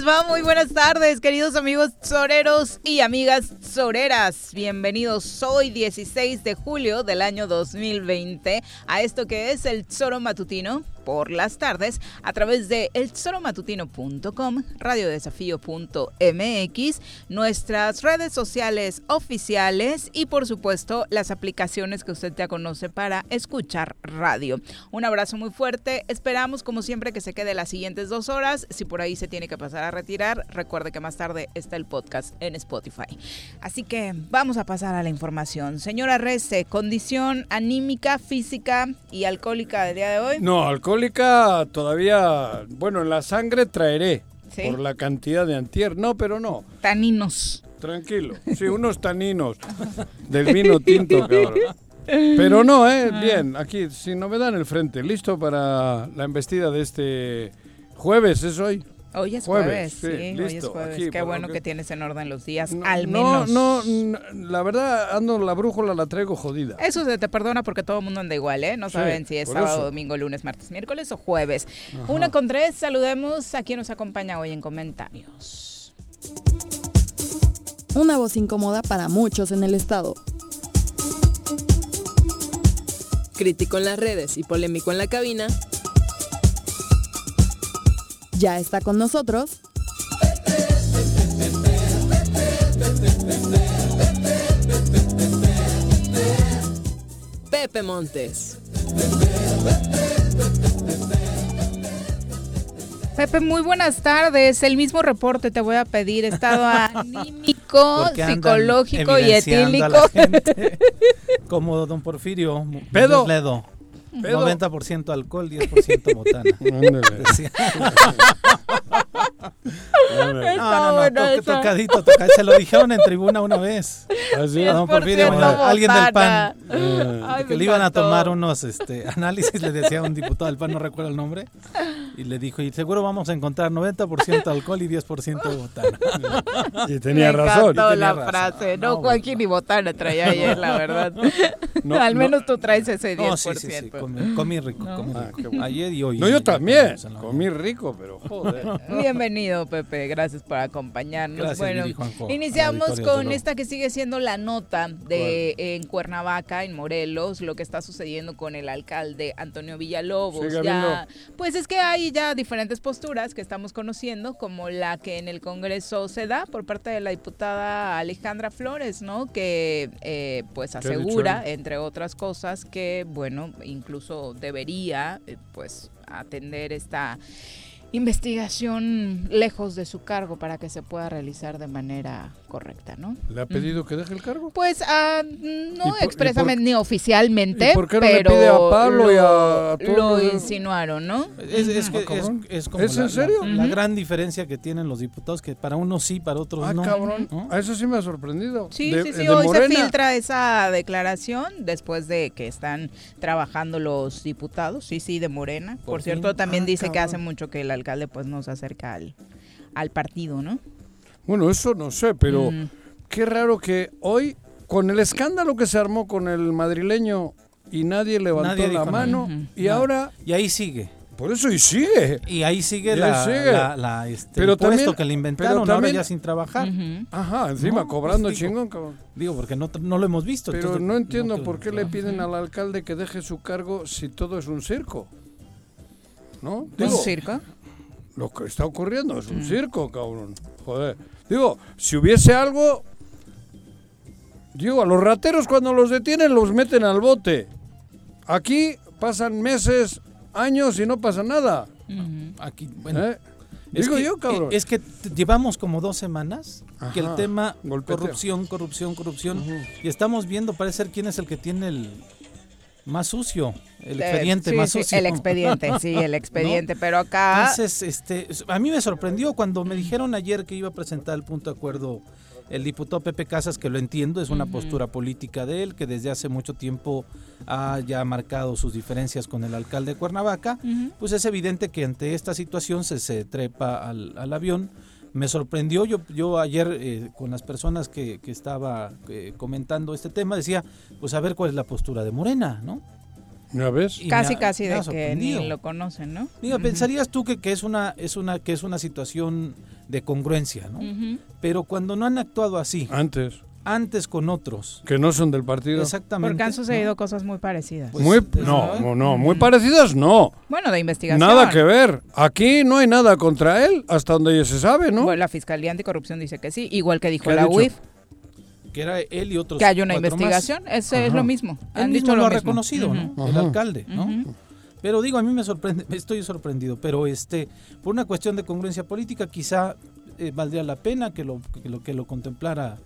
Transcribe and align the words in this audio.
Muy 0.00 0.40
buenas 0.40 0.72
tardes, 0.72 1.20
queridos 1.20 1.56
amigos 1.56 1.90
soreros 2.00 2.80
y 2.82 3.00
amigas 3.00 3.52
soreras. 3.60 4.54
Bienvenidos 4.54 5.42
hoy, 5.42 5.68
16 5.68 6.42
de 6.42 6.54
julio 6.54 7.02
del 7.02 7.20
año 7.20 7.46
2020, 7.46 8.62
a 8.86 9.02
esto 9.02 9.26
que 9.26 9.52
es 9.52 9.66
el 9.66 9.84
Zoro 9.90 10.18
Matutino 10.18 10.84
por 11.04 11.30
las 11.30 11.58
tardes 11.58 12.00
a 12.22 12.32
través 12.32 12.68
de 12.68 12.90
elzoromatutino.com, 12.94 14.62
radiodesafío.mx, 14.78 17.00
nuestras 17.28 18.02
redes 18.02 18.32
sociales 18.32 19.02
oficiales 19.08 20.10
y 20.12 20.26
por 20.26 20.46
supuesto 20.46 21.06
las 21.10 21.30
aplicaciones 21.30 22.04
que 22.04 22.12
usted 22.12 22.32
ya 22.36 22.48
conoce 22.48 22.88
para 22.88 23.24
escuchar 23.30 23.96
radio. 24.02 24.60
Un 24.90 25.04
abrazo 25.04 25.36
muy 25.36 25.50
fuerte, 25.50 26.04
esperamos 26.08 26.62
como 26.62 26.82
siempre 26.82 27.12
que 27.12 27.20
se 27.20 27.34
quede 27.34 27.54
las 27.54 27.68
siguientes 27.68 28.08
dos 28.08 28.28
horas, 28.28 28.66
si 28.70 28.84
por 28.84 29.00
ahí 29.00 29.16
se 29.16 29.28
tiene 29.28 29.48
que 29.48 29.58
pasar 29.58 29.84
a 29.84 29.90
retirar, 29.90 30.46
recuerde 30.48 30.92
que 30.92 31.00
más 31.00 31.16
tarde 31.16 31.48
está 31.54 31.76
el 31.76 31.86
podcast 31.86 32.34
en 32.40 32.54
Spotify. 32.56 33.18
Así 33.60 33.82
que 33.82 34.12
vamos 34.30 34.56
a 34.56 34.64
pasar 34.64 34.94
a 34.94 35.02
la 35.02 35.08
información. 35.08 35.80
Señora 35.80 36.18
Rece, 36.18 36.64
condición 36.64 37.46
anímica, 37.48 38.18
física 38.18 38.88
y 39.10 39.24
alcohólica 39.24 39.84
del 39.84 39.96
día 39.96 40.10
de 40.10 40.18
hoy. 40.20 40.36
No, 40.40 40.66
alcohólica 40.66 40.89
alcohólica 40.90 41.66
todavía, 41.70 42.64
bueno, 42.68 43.02
en 43.02 43.10
la 43.10 43.22
sangre 43.22 43.66
traeré 43.66 44.24
por 44.56 44.80
la 44.80 44.94
cantidad 44.94 45.46
de 45.46 45.54
antier. 45.54 45.96
No, 45.96 46.16
pero 46.16 46.40
no. 46.40 46.64
Taninos. 46.80 47.62
Tranquilo. 47.78 48.34
Sí, 48.56 48.64
unos 48.68 49.00
taninos 49.00 49.56
del 50.28 50.52
vino 50.52 50.80
tinto, 50.80 51.20
cabrón. 51.28 51.54
Pero 52.06 52.64
no, 52.64 52.90
¿eh? 52.90 53.12
Bien, 53.22 53.56
aquí, 53.56 53.88
sin 53.90 54.18
novedad 54.18 54.48
en 54.48 54.56
el 54.56 54.66
frente. 54.66 55.02
Listo 55.02 55.38
para 55.38 56.08
la 56.08 56.24
embestida 56.24 56.72
de 56.72 56.80
este 56.80 57.52
jueves, 57.94 58.42
¿es 58.42 58.58
hoy? 58.58 58.82
Hoy 59.12 59.34
es 59.34 59.44
jueves, 59.44 59.92
sí, 60.00 60.06
hoy 60.06 60.56
es 60.56 60.64
jueves. 60.64 61.10
Qué 61.10 61.22
bueno 61.22 61.48
que... 61.48 61.60
tienes 61.60 61.90
en 61.90 62.00
orden 62.02 62.28
los 62.28 62.44
días, 62.46 62.74
al 62.84 63.08
menos. 63.08 63.50
No, 63.50 63.82
no, 63.84 64.18
la 64.32 64.62
verdad, 64.62 65.16
ando 65.16 65.38
la 65.38 65.52
brújula, 65.52 65.94
la 65.94 66.06
traigo 66.06 66.36
jodida. 66.36 66.76
Eso 66.78 67.04
se 67.04 67.18
te 67.18 67.28
perdona 67.28 67.62
porque 67.64 67.82
todo 67.82 67.98
el 67.98 68.04
mundo 68.04 68.20
anda 68.20 68.34
igual, 68.34 68.62
¿eh? 68.62 68.76
No 68.76 68.88
saben 68.88 69.26
si 69.26 69.36
es 69.36 69.48
sábado, 69.48 69.84
domingo, 69.84 70.16
lunes, 70.16 70.44
martes, 70.44 70.70
miércoles 70.70 71.10
o 71.10 71.16
jueves. 71.16 71.66
Una 72.06 72.30
con 72.30 72.46
tres, 72.46 72.76
saludemos 72.76 73.54
a 73.54 73.62
quien 73.64 73.78
nos 73.78 73.90
acompaña 73.90 74.38
hoy 74.38 74.52
en 74.52 74.60
comentarios. 74.60 75.92
Una 77.94 78.16
voz 78.16 78.36
incómoda 78.36 78.82
para 78.82 79.08
muchos 79.08 79.50
en 79.50 79.64
el 79.64 79.74
estado. 79.74 80.14
Crítico 83.34 83.78
en 83.78 83.86
las 83.86 83.98
redes 83.98 84.38
y 84.38 84.44
polémico 84.44 84.92
en 84.92 84.98
la 84.98 85.08
cabina 85.08 85.48
ya 88.40 88.58
está 88.58 88.80
con 88.80 88.96
nosotros. 88.96 89.60
Pepe 97.50 97.82
Montes. 97.82 98.58
Pepe, 103.14 103.40
muy 103.40 103.60
buenas 103.60 104.02
tardes. 104.02 104.62
El 104.62 104.78
mismo 104.78 105.02
reporte 105.02 105.50
te 105.50 105.60
voy 105.60 105.76
a 105.76 105.84
pedir. 105.84 106.24
Estado 106.24 106.64
anímico, 106.64 108.08
psicológico 108.14 109.18
y 109.18 109.32
etílico. 109.32 110.10
como 111.48 111.84
don 111.86 112.00
Porfirio. 112.00 112.66
Pedo. 112.90 113.26
Ledo. 114.12 114.48
90% 114.48 115.12
alcohol, 115.12 115.50
10% 115.50 116.14
botana. 116.14 116.56
no, 120.16 120.32
no, 120.32 121.10
no, 121.10 121.42
tocadito, 121.42 122.04
Se 122.34 122.44
lo 122.44 122.56
dijeron 122.56 122.92
en 122.92 123.00
tribuna 123.00 123.40
una 123.40 123.56
vez. 123.56 124.06
Así, 124.36 124.66
¿Ah, 124.66 124.86
alguien 125.68 125.92
del 125.92 126.12
PAN. 126.12 126.54
que 127.46 127.56
le 127.56 127.64
iban 127.64 127.82
a 127.82 127.90
tomar 127.90 128.28
unos 128.28 128.64
este, 128.64 129.04
análisis, 129.08 129.60
le 129.60 129.72
decía 129.72 130.00
a 130.00 130.02
un 130.02 130.14
diputado 130.14 130.46
del 130.46 130.56
PAN, 130.56 130.72
no 130.72 130.78
recuerdo 130.78 131.10
el 131.10 131.16
nombre, 131.16 131.46
y 132.16 132.24
le 132.24 132.38
dijo, 132.38 132.62
y 132.62 132.72
seguro 132.72 133.02
vamos 133.02 133.28
a 133.28 133.32
encontrar 133.32 133.70
90% 133.70 134.46
alcohol 134.46 134.82
y 134.82 134.88
10% 134.88 135.56
botana. 135.56 135.98
Y 136.88 136.98
tenía 136.98 137.32
razón. 137.32 137.74
Y 137.74 137.96
la 137.96 138.14
frase. 138.14 138.76
No, 138.76 138.96
Joaquín 138.96 139.38
ni 139.38 139.46
botana 139.46 139.92
traía 139.92 140.26
ayer, 140.26 140.58
la 140.58 140.76
verdad. 140.76 141.12
Al 142.00 142.14
menos 142.14 142.44
tú 142.46 142.58
traes 142.58 142.88
ese 142.88 143.16
10%. 143.16 143.36
Sí, 143.36 143.54
sí, 143.54 143.70
sí, 143.70 143.90
comí, 143.90 144.60
rico, 144.60 144.84
comí 144.84 145.14
rico. 145.14 145.50
Ah, 145.60 145.64
ayer 145.64 145.92
y 145.92 146.02
hoy. 146.02 146.18
No, 146.18 146.28
yo 146.28 146.42
también. 146.42 146.96
Comí 147.20 147.48
rico, 147.48 147.96
pero 147.98 148.18
joder. 148.20 148.66
Bienvenido, 148.88 149.29
Pepe. 149.66 150.08
Gracias 150.08 150.42
por 150.42 150.58
acompañarnos. 150.58 151.58
bueno, 151.58 151.84
iniciamos 152.28 153.00
con 153.00 153.32
esta 153.32 153.54
que 153.54 153.64
sigue 153.64 153.90
siendo 153.90 154.18
la 154.18 154.36
nota 154.38 154.88
de 154.88 155.54
en 155.56 155.84
Cuernavaca, 155.84 156.64
en 156.64 156.74
Morelos, 156.74 157.40
lo 157.40 157.54
que 157.54 157.62
está 157.62 157.82
sucediendo 157.82 158.36
con 158.36 158.54
el 158.54 158.68
alcalde 158.68 159.34
Antonio 159.36 159.78
Villalobos. 159.78 160.62
Ya, 160.62 161.06
pues 161.36 161.54
es 161.54 161.66
que 161.66 161.78
hay 161.78 162.10
ya 162.10 162.34
diferentes 162.34 162.80
posturas 162.80 163.34
que 163.34 163.40
estamos 163.40 163.72
conociendo, 163.72 164.34
como 164.34 164.70
la 164.70 164.98
que 164.98 165.18
en 165.18 165.28
el 165.28 165.40
Congreso 165.40 166.08
se 166.08 166.26
da 166.26 166.46
por 166.46 166.66
parte 166.66 166.90
de 166.90 167.00
la 167.00 167.10
diputada 167.10 167.98
Alejandra 167.98 168.50
Flores, 168.50 169.02
¿no? 169.02 169.26
Que 169.26 169.90
eh, 170.02 170.44
pues 170.54 170.76
asegura, 170.76 171.42
entre 171.44 171.78
otras 171.78 172.14
cosas, 172.14 172.64
que 172.64 173.04
bueno, 173.08 173.52
incluso 173.64 174.34
debería 174.34 175.20
eh, 175.26 175.36
pues 175.52 175.90
atender 176.06 176.72
esta 176.72 177.18
investigación 177.92 179.28
lejos 179.30 179.74
de 179.74 179.84
su 179.84 180.04
cargo 180.04 180.36
para 180.36 180.58
que 180.58 180.68
se 180.68 180.82
pueda 180.82 181.08
realizar 181.08 181.58
de 181.58 181.66
manera 181.66 182.32
correcta, 182.48 182.94
¿no? 182.96 183.16
¿Le 183.28 183.40
ha 183.40 183.46
pedido 183.46 183.84
que 183.84 183.96
deje 183.96 184.14
el 184.14 184.22
cargo? 184.22 184.50
Pues 184.50 184.82
ah, 184.86 185.22
no 185.24 185.94
expresamente 186.00 186.62
ni 186.62 186.74
oficialmente, 186.74 187.72
por 187.74 187.88
qué 187.88 187.96
no 187.96 188.00
pero 188.00 188.30
le 188.30 188.36
pide 188.36 188.48
a 188.48 188.58
Pablo 188.58 189.04
lo, 189.04 189.12
y 189.12 189.16
a 189.16 189.76
lo 189.96 190.22
insinuaron, 190.22 191.06
¿no? 191.06 191.26
Es, 191.38 191.68
es, 191.68 191.90
que, 191.90 191.98
es, 192.48 192.68
como 192.68 192.84
¿Es 192.84 192.96
en 192.96 193.08
serio? 193.08 193.44
La, 193.44 193.66
gran 193.66 193.94
diferencia 193.94 194.46
que 194.46 194.58
tienen 194.58 194.88
los 194.88 195.00
diputados 195.00 195.42
que 195.42 195.54
para 195.56 195.76
unos 195.76 196.04
sí, 196.04 196.20
para 196.20 196.40
otros 196.40 196.64
ah, 196.64 196.74
no. 196.74 196.82
cabrón. 196.82 197.28
A 197.50 197.58
eso 197.58 197.74
sí 197.74 197.86
me 197.86 197.98
ha 197.98 198.02
sorprendido. 198.02 198.68
Sí, 198.70 198.92
sí, 199.02 199.12
sí. 199.12 199.28
Hoy 199.28 199.48
se 199.48 199.68
filtra 199.68 200.14
esa 200.14 200.70
declaración 200.70 201.64
después 201.64 202.08
de 202.08 202.30
que 202.30 202.46
están 202.46 202.90
trabajando 203.18 203.78
los 203.78 204.22
diputados. 204.22 204.84
Sí, 204.84 205.00
sí, 205.00 205.18
de 205.18 205.28
Morena. 205.28 205.78
Por, 205.84 206.02
cierto, 206.02 206.34
también 206.34 206.64
ah, 206.64 206.66
dice 206.66 206.90
que 206.90 206.98
hace 206.98 207.18
mucho 207.18 207.50
que 207.50 207.60
el 207.60 207.70
alcalde 207.80 208.08
pues 208.08 208.26
no 208.26 208.42
se 208.42 208.50
acerca 208.50 208.94
al, 208.94 209.14
al 209.74 209.90
partido, 209.90 210.42
¿no? 210.42 210.58
Bueno, 211.26 211.50
eso 211.50 211.74
no 211.74 211.90
sé, 211.90 212.14
pero 212.14 212.50
mm. 212.50 212.68
qué 213.08 213.26
raro 213.26 213.58
que 213.58 213.90
hoy 214.00 214.36
con 214.66 214.90
el 214.90 214.98
escándalo 214.98 215.56
que 215.56 215.66
se 215.66 215.78
armó 215.78 216.06
con 216.06 216.28
el 216.28 216.52
madrileño 216.52 217.34
y 217.70 217.84
nadie 217.84 218.20
levantó 218.20 218.66
la 218.68 218.84
mano 218.84 219.28
y 219.56 219.68
ahora 219.68 220.12
y 220.24 220.32
ahí 220.32 220.48
sigue 220.48 220.90
por 221.20 221.30
eso 221.32 221.50
y 221.50 221.58
sigue. 221.58 222.18
Y 222.26 222.44
ahí 222.44 222.62
sigue, 222.62 222.96
la, 222.96 223.76
La, 223.76 224.08
este, 224.08 224.30
pero 224.40 224.56
también, 224.56 224.94
que 224.94 225.04
le 225.04 225.12
inventaron 225.12 225.70
ahora 225.70 225.90
ya 225.90 226.02
sin 226.02 226.18
trabajar. 226.18 226.66
Ajá, 227.10 227.50
encima 227.50 227.86
cobrando 227.86 228.28
pues 228.28 228.38
chingón. 228.38 228.70
Digo, 229.14 229.36
porque 229.36 229.54
no, 229.54 229.70
no, 229.80 229.98
lo 229.98 230.06
hemos 230.06 230.24
visto. 230.24 230.50
Pero 230.50 230.78
no 230.78 230.96
entiendo 230.96 231.42
por 231.42 231.60
qué 231.60 231.72
le 231.72 231.84
piden 231.84 232.20
al 232.20 232.34
alcalde 232.34 232.84
que 232.84 232.96
deje 232.96 233.20
su 233.20 233.42
cargo 233.42 233.86
si 233.86 234.08
todo 234.08 234.38
es 234.38 234.48
un 234.48 234.62
circo. 234.62 235.08
¿No? 236.40 236.68
¿Un 236.78 236.90
circo? 237.04 237.38
Lo 238.16 238.28
que 238.30 238.44
está 238.44 238.64
ocurriendo 238.64 239.18
es 239.18 239.28
un 239.28 239.44
circo, 239.44 239.90
cabrón. 239.90 240.34
Joder. 240.64 240.96
Digo, 241.28 241.58
si 241.76 241.96
hubiese 241.96 242.34
algo... 242.34 242.84
Digo, 244.54 244.82
a 244.82 244.86
los 244.86 245.00
rateros 245.00 245.46
cuando 245.46 245.72
los 245.72 245.90
detienen 245.90 246.34
los 246.34 246.52
meten 246.52 246.84
al 246.84 247.00
bote. 247.00 247.48
Aquí 248.26 248.76
pasan 248.98 249.40
meses, 249.40 250.00
años 250.34 250.78
y 250.78 250.86
no 250.86 251.00
pasa 251.00 251.22
nada. 251.22 251.66
Aquí, 252.38 252.68
bueno. 252.82 253.04
¿Eh? 253.04 253.18
Digo 253.72 253.98
yo, 253.98 254.16
cabrón. 254.16 254.48
Es 254.50 254.66
que 254.66 254.80
llevamos 255.14 255.56
como 255.56 255.80
dos 255.80 255.96
semanas 255.96 256.64
que 256.92 257.00
el 257.00 257.14
tema 257.14 257.56
corrupción, 257.86 258.46
corrupción, 258.46 258.94
corrupción, 258.94 259.44
y 259.82 259.88
estamos 259.88 260.26
viendo 260.26 260.52
parecer 260.52 260.90
quién 260.90 261.06
es 261.06 261.18
el 261.18 261.26
que 261.26 261.36
tiene 261.36 261.68
el 261.68 261.90
más 262.84 263.08
sucio, 263.08 263.54
el 263.80 264.00
expediente 264.00 264.52
más 264.52 264.70
sucio. 264.70 264.98
el 264.98 265.06
expediente, 265.06 265.70
sí, 265.80 265.94
el 265.94 266.14
expediente, 266.14 266.76
pero 266.76 266.98
acá... 266.98 267.50
Entonces, 267.50 267.82
este, 267.82 268.28
a 268.48 268.58
mí 268.58 268.70
me 268.70 268.80
sorprendió 268.80 269.32
cuando 269.34 269.64
me 269.64 269.76
dijeron 269.76 270.14
ayer 270.14 270.44
que 270.44 270.54
iba 270.54 270.68
a 270.68 270.72
presentar 270.72 271.14
el 271.14 271.24
punto 271.24 271.50
de 271.50 271.56
acuerdo 271.56 272.02
el 272.50 272.64
diputado 272.64 273.00
Pepe 273.00 273.26
Casas, 273.26 273.58
que 273.58 273.70
lo 273.70 273.78
entiendo, 273.78 274.20
es 274.20 274.28
una 274.28 274.44
postura 274.44 274.88
política 274.88 275.46
de 275.46 275.62
él, 275.62 275.74
que 275.76 275.86
desde 275.86 276.10
hace 276.10 276.28
mucho 276.28 276.52
tiempo 276.52 277.04
ha 277.46 277.78
ya 277.86 278.04
marcado 278.04 278.56
sus 278.56 278.74
diferencias 278.74 279.28
con 279.28 279.44
el 279.44 279.54
alcalde 279.54 279.94
de 279.94 279.98
Cuernavaca, 279.98 280.58
pues 280.98 281.12
es 281.12 281.24
evidente 281.24 281.68
que 281.68 281.84
ante 281.84 282.14
esta 282.14 282.34
situación 282.34 282.82
se, 282.82 282.98
se 282.98 283.24
trepa 283.24 283.88
al, 283.88 284.32
avión. 284.32 284.68
Me 285.12 285.28
sorprendió, 285.28 285.84
yo, 285.84 286.00
yo 286.08 286.38
ayer 286.38 286.76
eh, 286.80 287.10
con 287.16 287.30
las 287.30 287.42
personas 287.42 287.88
que, 287.88 288.20
que 288.20 288.30
estaba 288.30 288.92
eh, 289.08 289.34
comentando 289.36 289.94
este 289.94 290.08
tema, 290.08 290.36
decía, 290.36 290.64
pues 291.00 291.14
a 291.14 291.20
ver 291.20 291.34
cuál 291.34 291.50
es 291.50 291.56
la 291.56 291.64
postura 291.64 292.04
de 292.04 292.12
Morena, 292.12 292.60
¿no? 292.64 292.80
¿Ya 293.52 293.70
ves? 293.70 294.00
casi, 294.08 294.36
casi 294.36 294.66
de 294.66 294.80
que 294.88 295.16
ni 295.16 295.48
lo 295.48 295.58
conocen, 295.58 296.14
¿no? 296.14 296.28
Diga, 296.40 296.58
pensarías 296.58 297.08
tú 297.08 297.24
que, 297.24 297.38
que, 297.38 297.50
es 297.50 297.62
una, 297.62 297.94
es 297.96 298.16
una, 298.16 298.38
que 298.38 298.52
es 298.52 298.62
una 298.62 298.78
situación 298.78 299.56
de 299.88 300.02
congruencia, 300.02 300.68
¿no? 300.68 300.78
Pero 301.40 301.64
cuando 301.64 301.96
no 301.96 302.06
han 302.06 302.18
actuado 302.18 302.58
así. 302.58 302.88
Antes. 302.92 303.40
Antes 303.64 304.08
con 304.08 304.28
otros. 304.30 304.82
Que 304.86 304.98
no 304.98 305.12
son 305.12 305.30
del 305.30 305.44
partido. 305.44 305.82
Exactamente. 305.82 306.30
Porque 306.30 306.42
han 306.42 306.52
sucedido 306.52 306.96
cosas 306.96 307.24
muy 307.24 307.38
parecidas. 307.38 307.90
Pues, 307.92 308.02
muy, 308.02 308.20
no, 308.42 308.94
no, 308.94 309.18
muy 309.18 309.36
parecidas 309.36 309.94
no. 309.94 310.32
Bueno, 310.48 310.72
de 310.72 310.78
investigación. 310.78 311.28
Nada 311.28 311.50
que 311.50 311.62
ver. 311.62 312.02
Aquí 312.14 312.64
no 312.64 312.78
hay 312.78 312.86
nada 312.86 313.16
contra 313.16 313.66
él, 313.66 313.84
hasta 313.88 314.14
donde 314.14 314.36
ya 314.36 314.44
se 314.44 314.58
sabe, 314.58 314.90
¿no? 314.90 315.02
Bueno, 315.02 315.18
la 315.18 315.28
Fiscalía 315.28 315.70
Anticorrupción 315.72 316.20
dice 316.20 316.38
que 316.38 316.50
sí, 316.50 316.68
igual 316.72 317.00
que 317.00 317.10
dijo 317.10 317.30
la 317.30 317.46
UIF 317.46 317.74
que 318.72 318.82
era 318.82 319.00
él 319.00 319.32
y 319.32 319.36
otros 319.36 319.58
que 319.58 319.64
hay 319.64 319.80
una 319.80 319.96
investigación 319.96 320.62
es 320.68 320.92
lo 321.12 321.24
mismo 321.24 321.58
han 321.74 321.92
dicho 321.92 322.14
lo, 322.14 322.26
ha 322.26 322.30
reconocido 322.30 322.94
¿no? 322.94 323.26
el 323.26 323.36
alcalde 323.36 323.84
no 323.88 324.32
pero 324.80 325.02
digo 325.02 325.18
a 325.18 325.22
mí 325.22 325.32
me 325.32 325.44
sorprende 325.44 325.84
estoy 325.90 326.22
sorprendido 326.22 326.80
pero 326.80 327.06
este 327.06 327.48
por 327.82 327.92
una 327.92 328.04
cuestión 328.04 328.36
de 328.36 328.44
congruencia 328.44 328.84
política 328.84 329.26
quizá 329.26 329.76
eh, 330.18 330.32
valdría 330.34 330.62
la 330.62 330.76
pena 330.76 331.12
que 331.12 331.24
lo 331.24 331.40
que 331.62 331.68
lo 331.68 331.82
que 331.82 331.94
lo 331.94 332.06
contemplara 332.06 332.78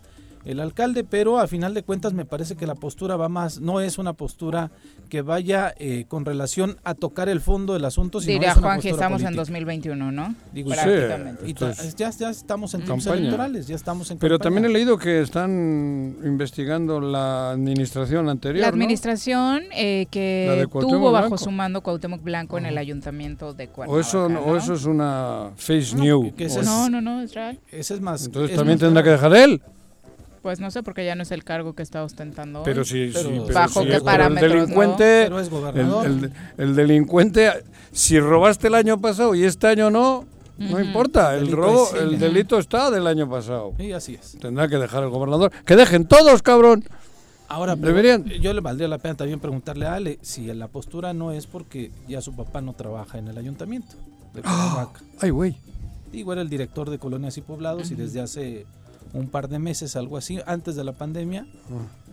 el 0.44 0.60
alcalde, 0.60 1.04
pero 1.04 1.38
a 1.38 1.46
final 1.46 1.74
de 1.74 1.82
cuentas 1.82 2.12
me 2.12 2.24
parece 2.24 2.56
que 2.56 2.66
la 2.66 2.74
postura 2.74 3.16
va 3.16 3.28
más, 3.28 3.60
no 3.60 3.80
es 3.80 3.98
una 3.98 4.12
postura 4.12 4.70
que 5.08 5.22
vaya 5.22 5.74
eh, 5.78 6.04
con 6.08 6.24
relación 6.24 6.76
a 6.84 6.94
tocar 6.94 7.28
el 7.28 7.40
fondo 7.40 7.72
del 7.72 7.84
asunto. 7.84 8.20
Sino 8.20 8.32
Diría 8.34 8.54
Juan 8.54 8.80
que 8.80 8.90
estamos 8.90 9.22
en 9.22 9.34
2021, 9.34 10.12
¿no? 10.12 10.34
Digo, 10.52 10.70
Prácticamente. 10.70 11.48
y 11.48 11.54
ya, 11.96 12.10
ya, 12.10 12.30
estamos 12.30 12.74
en 12.74 12.84
tiempos 12.84 13.06
electorales, 13.06 13.66
ya 13.66 13.76
estamos 13.76 14.10
en 14.10 14.18
Pero 14.18 14.38
también 14.38 14.66
he 14.66 14.68
leído 14.68 14.98
que 14.98 15.20
están 15.20 16.16
investigando 16.24 17.00
la 17.00 17.52
administración 17.52 18.28
anterior, 18.28 18.62
La 18.62 18.68
administración 18.68 19.62
eh, 19.74 20.06
que 20.10 20.66
tuvo 20.70 21.12
bajo 21.12 21.38
su 21.38 21.50
mando 21.50 21.80
Cuauhtémoc 21.82 22.22
Blanco 22.22 22.58
en 22.58 22.66
el 22.66 22.78
ayuntamiento 22.78 23.54
de 23.54 23.68
Cuernavaca. 23.68 23.96
O 23.96 24.00
eso, 24.00 24.26
o 24.26 24.56
eso 24.56 24.74
es 24.74 24.84
una 24.84 25.50
face 25.56 25.96
new. 25.96 26.32
no, 26.64 26.88
no, 26.90 27.00
no, 27.00 27.22
es 27.22 27.34
real. 27.34 27.58
Ese 27.70 27.94
es 27.94 28.00
más. 28.00 28.26
Entonces 28.26 28.56
también 28.56 28.78
tendrá 28.78 29.02
que 29.02 29.10
dejar 29.10 29.34
él. 29.34 29.62
Pues 30.44 30.60
no 30.60 30.70
sé, 30.70 30.82
porque 30.82 31.06
ya 31.06 31.14
no 31.14 31.22
es 31.22 31.30
el 31.30 31.42
cargo 31.42 31.72
que 31.72 31.82
está 31.82 32.04
ostentando. 32.04 32.64
Pero 32.64 32.84
sí, 32.84 33.10
sí, 33.14 33.40
bajo 33.50 33.82
qué 33.82 33.98
parámetros. 33.98 34.52
El 34.52 34.58
delincuente, 34.58 35.24
El, 35.24 36.32
el, 36.58 36.76
delincuente, 36.76 37.50
si 37.92 38.20
robaste 38.20 38.66
el 38.66 38.74
año 38.74 39.00
pasado 39.00 39.34
y 39.34 39.44
este 39.44 39.68
año 39.68 39.90
no, 39.90 40.26
no 40.58 40.80
importa. 40.80 41.34
El, 41.34 41.50
robo, 41.50 41.88
el 41.96 42.18
delito 42.18 42.58
está 42.58 42.90
del 42.90 43.06
año 43.06 43.26
pasado. 43.26 43.72
Y 43.78 43.92
así 43.92 44.16
es. 44.16 44.36
Tendrá 44.38 44.68
que 44.68 44.76
dejar 44.76 45.04
el 45.04 45.08
gobernador. 45.08 45.50
Que 45.64 45.76
dejen 45.76 46.06
todos, 46.06 46.42
cabrón. 46.42 46.84
Ahora, 47.48 47.74
deberían. 47.74 48.24
Yo 48.26 48.52
le 48.52 48.60
valdría 48.60 48.86
la 48.86 48.98
pena 48.98 49.14
también 49.14 49.40
preguntarle 49.40 49.86
a 49.86 49.94
Ale 49.94 50.18
si 50.20 50.52
la 50.52 50.68
postura 50.68 51.14
no 51.14 51.32
es 51.32 51.46
porque 51.46 51.90
ya 52.06 52.20
su 52.20 52.36
papá 52.36 52.60
no 52.60 52.74
trabaja 52.74 53.16
en 53.16 53.28
el 53.28 53.38
ayuntamiento 53.38 53.96
de 54.34 54.42
¡Ah! 54.44 54.90
Ay, 55.22 55.30
güey. 55.30 55.56
Igual 56.12 56.36
era 56.36 56.42
el 56.42 56.50
director 56.50 56.90
de 56.90 56.98
colonias 56.98 57.38
y 57.38 57.40
poblados 57.40 57.90
y 57.90 57.94
desde 57.94 58.20
hace 58.20 58.66
un 59.14 59.28
par 59.28 59.48
de 59.48 59.58
meses, 59.58 59.96
algo 59.96 60.16
así, 60.16 60.40
antes 60.46 60.76
de 60.76 60.84
la 60.84 60.92
pandemia, 60.92 61.46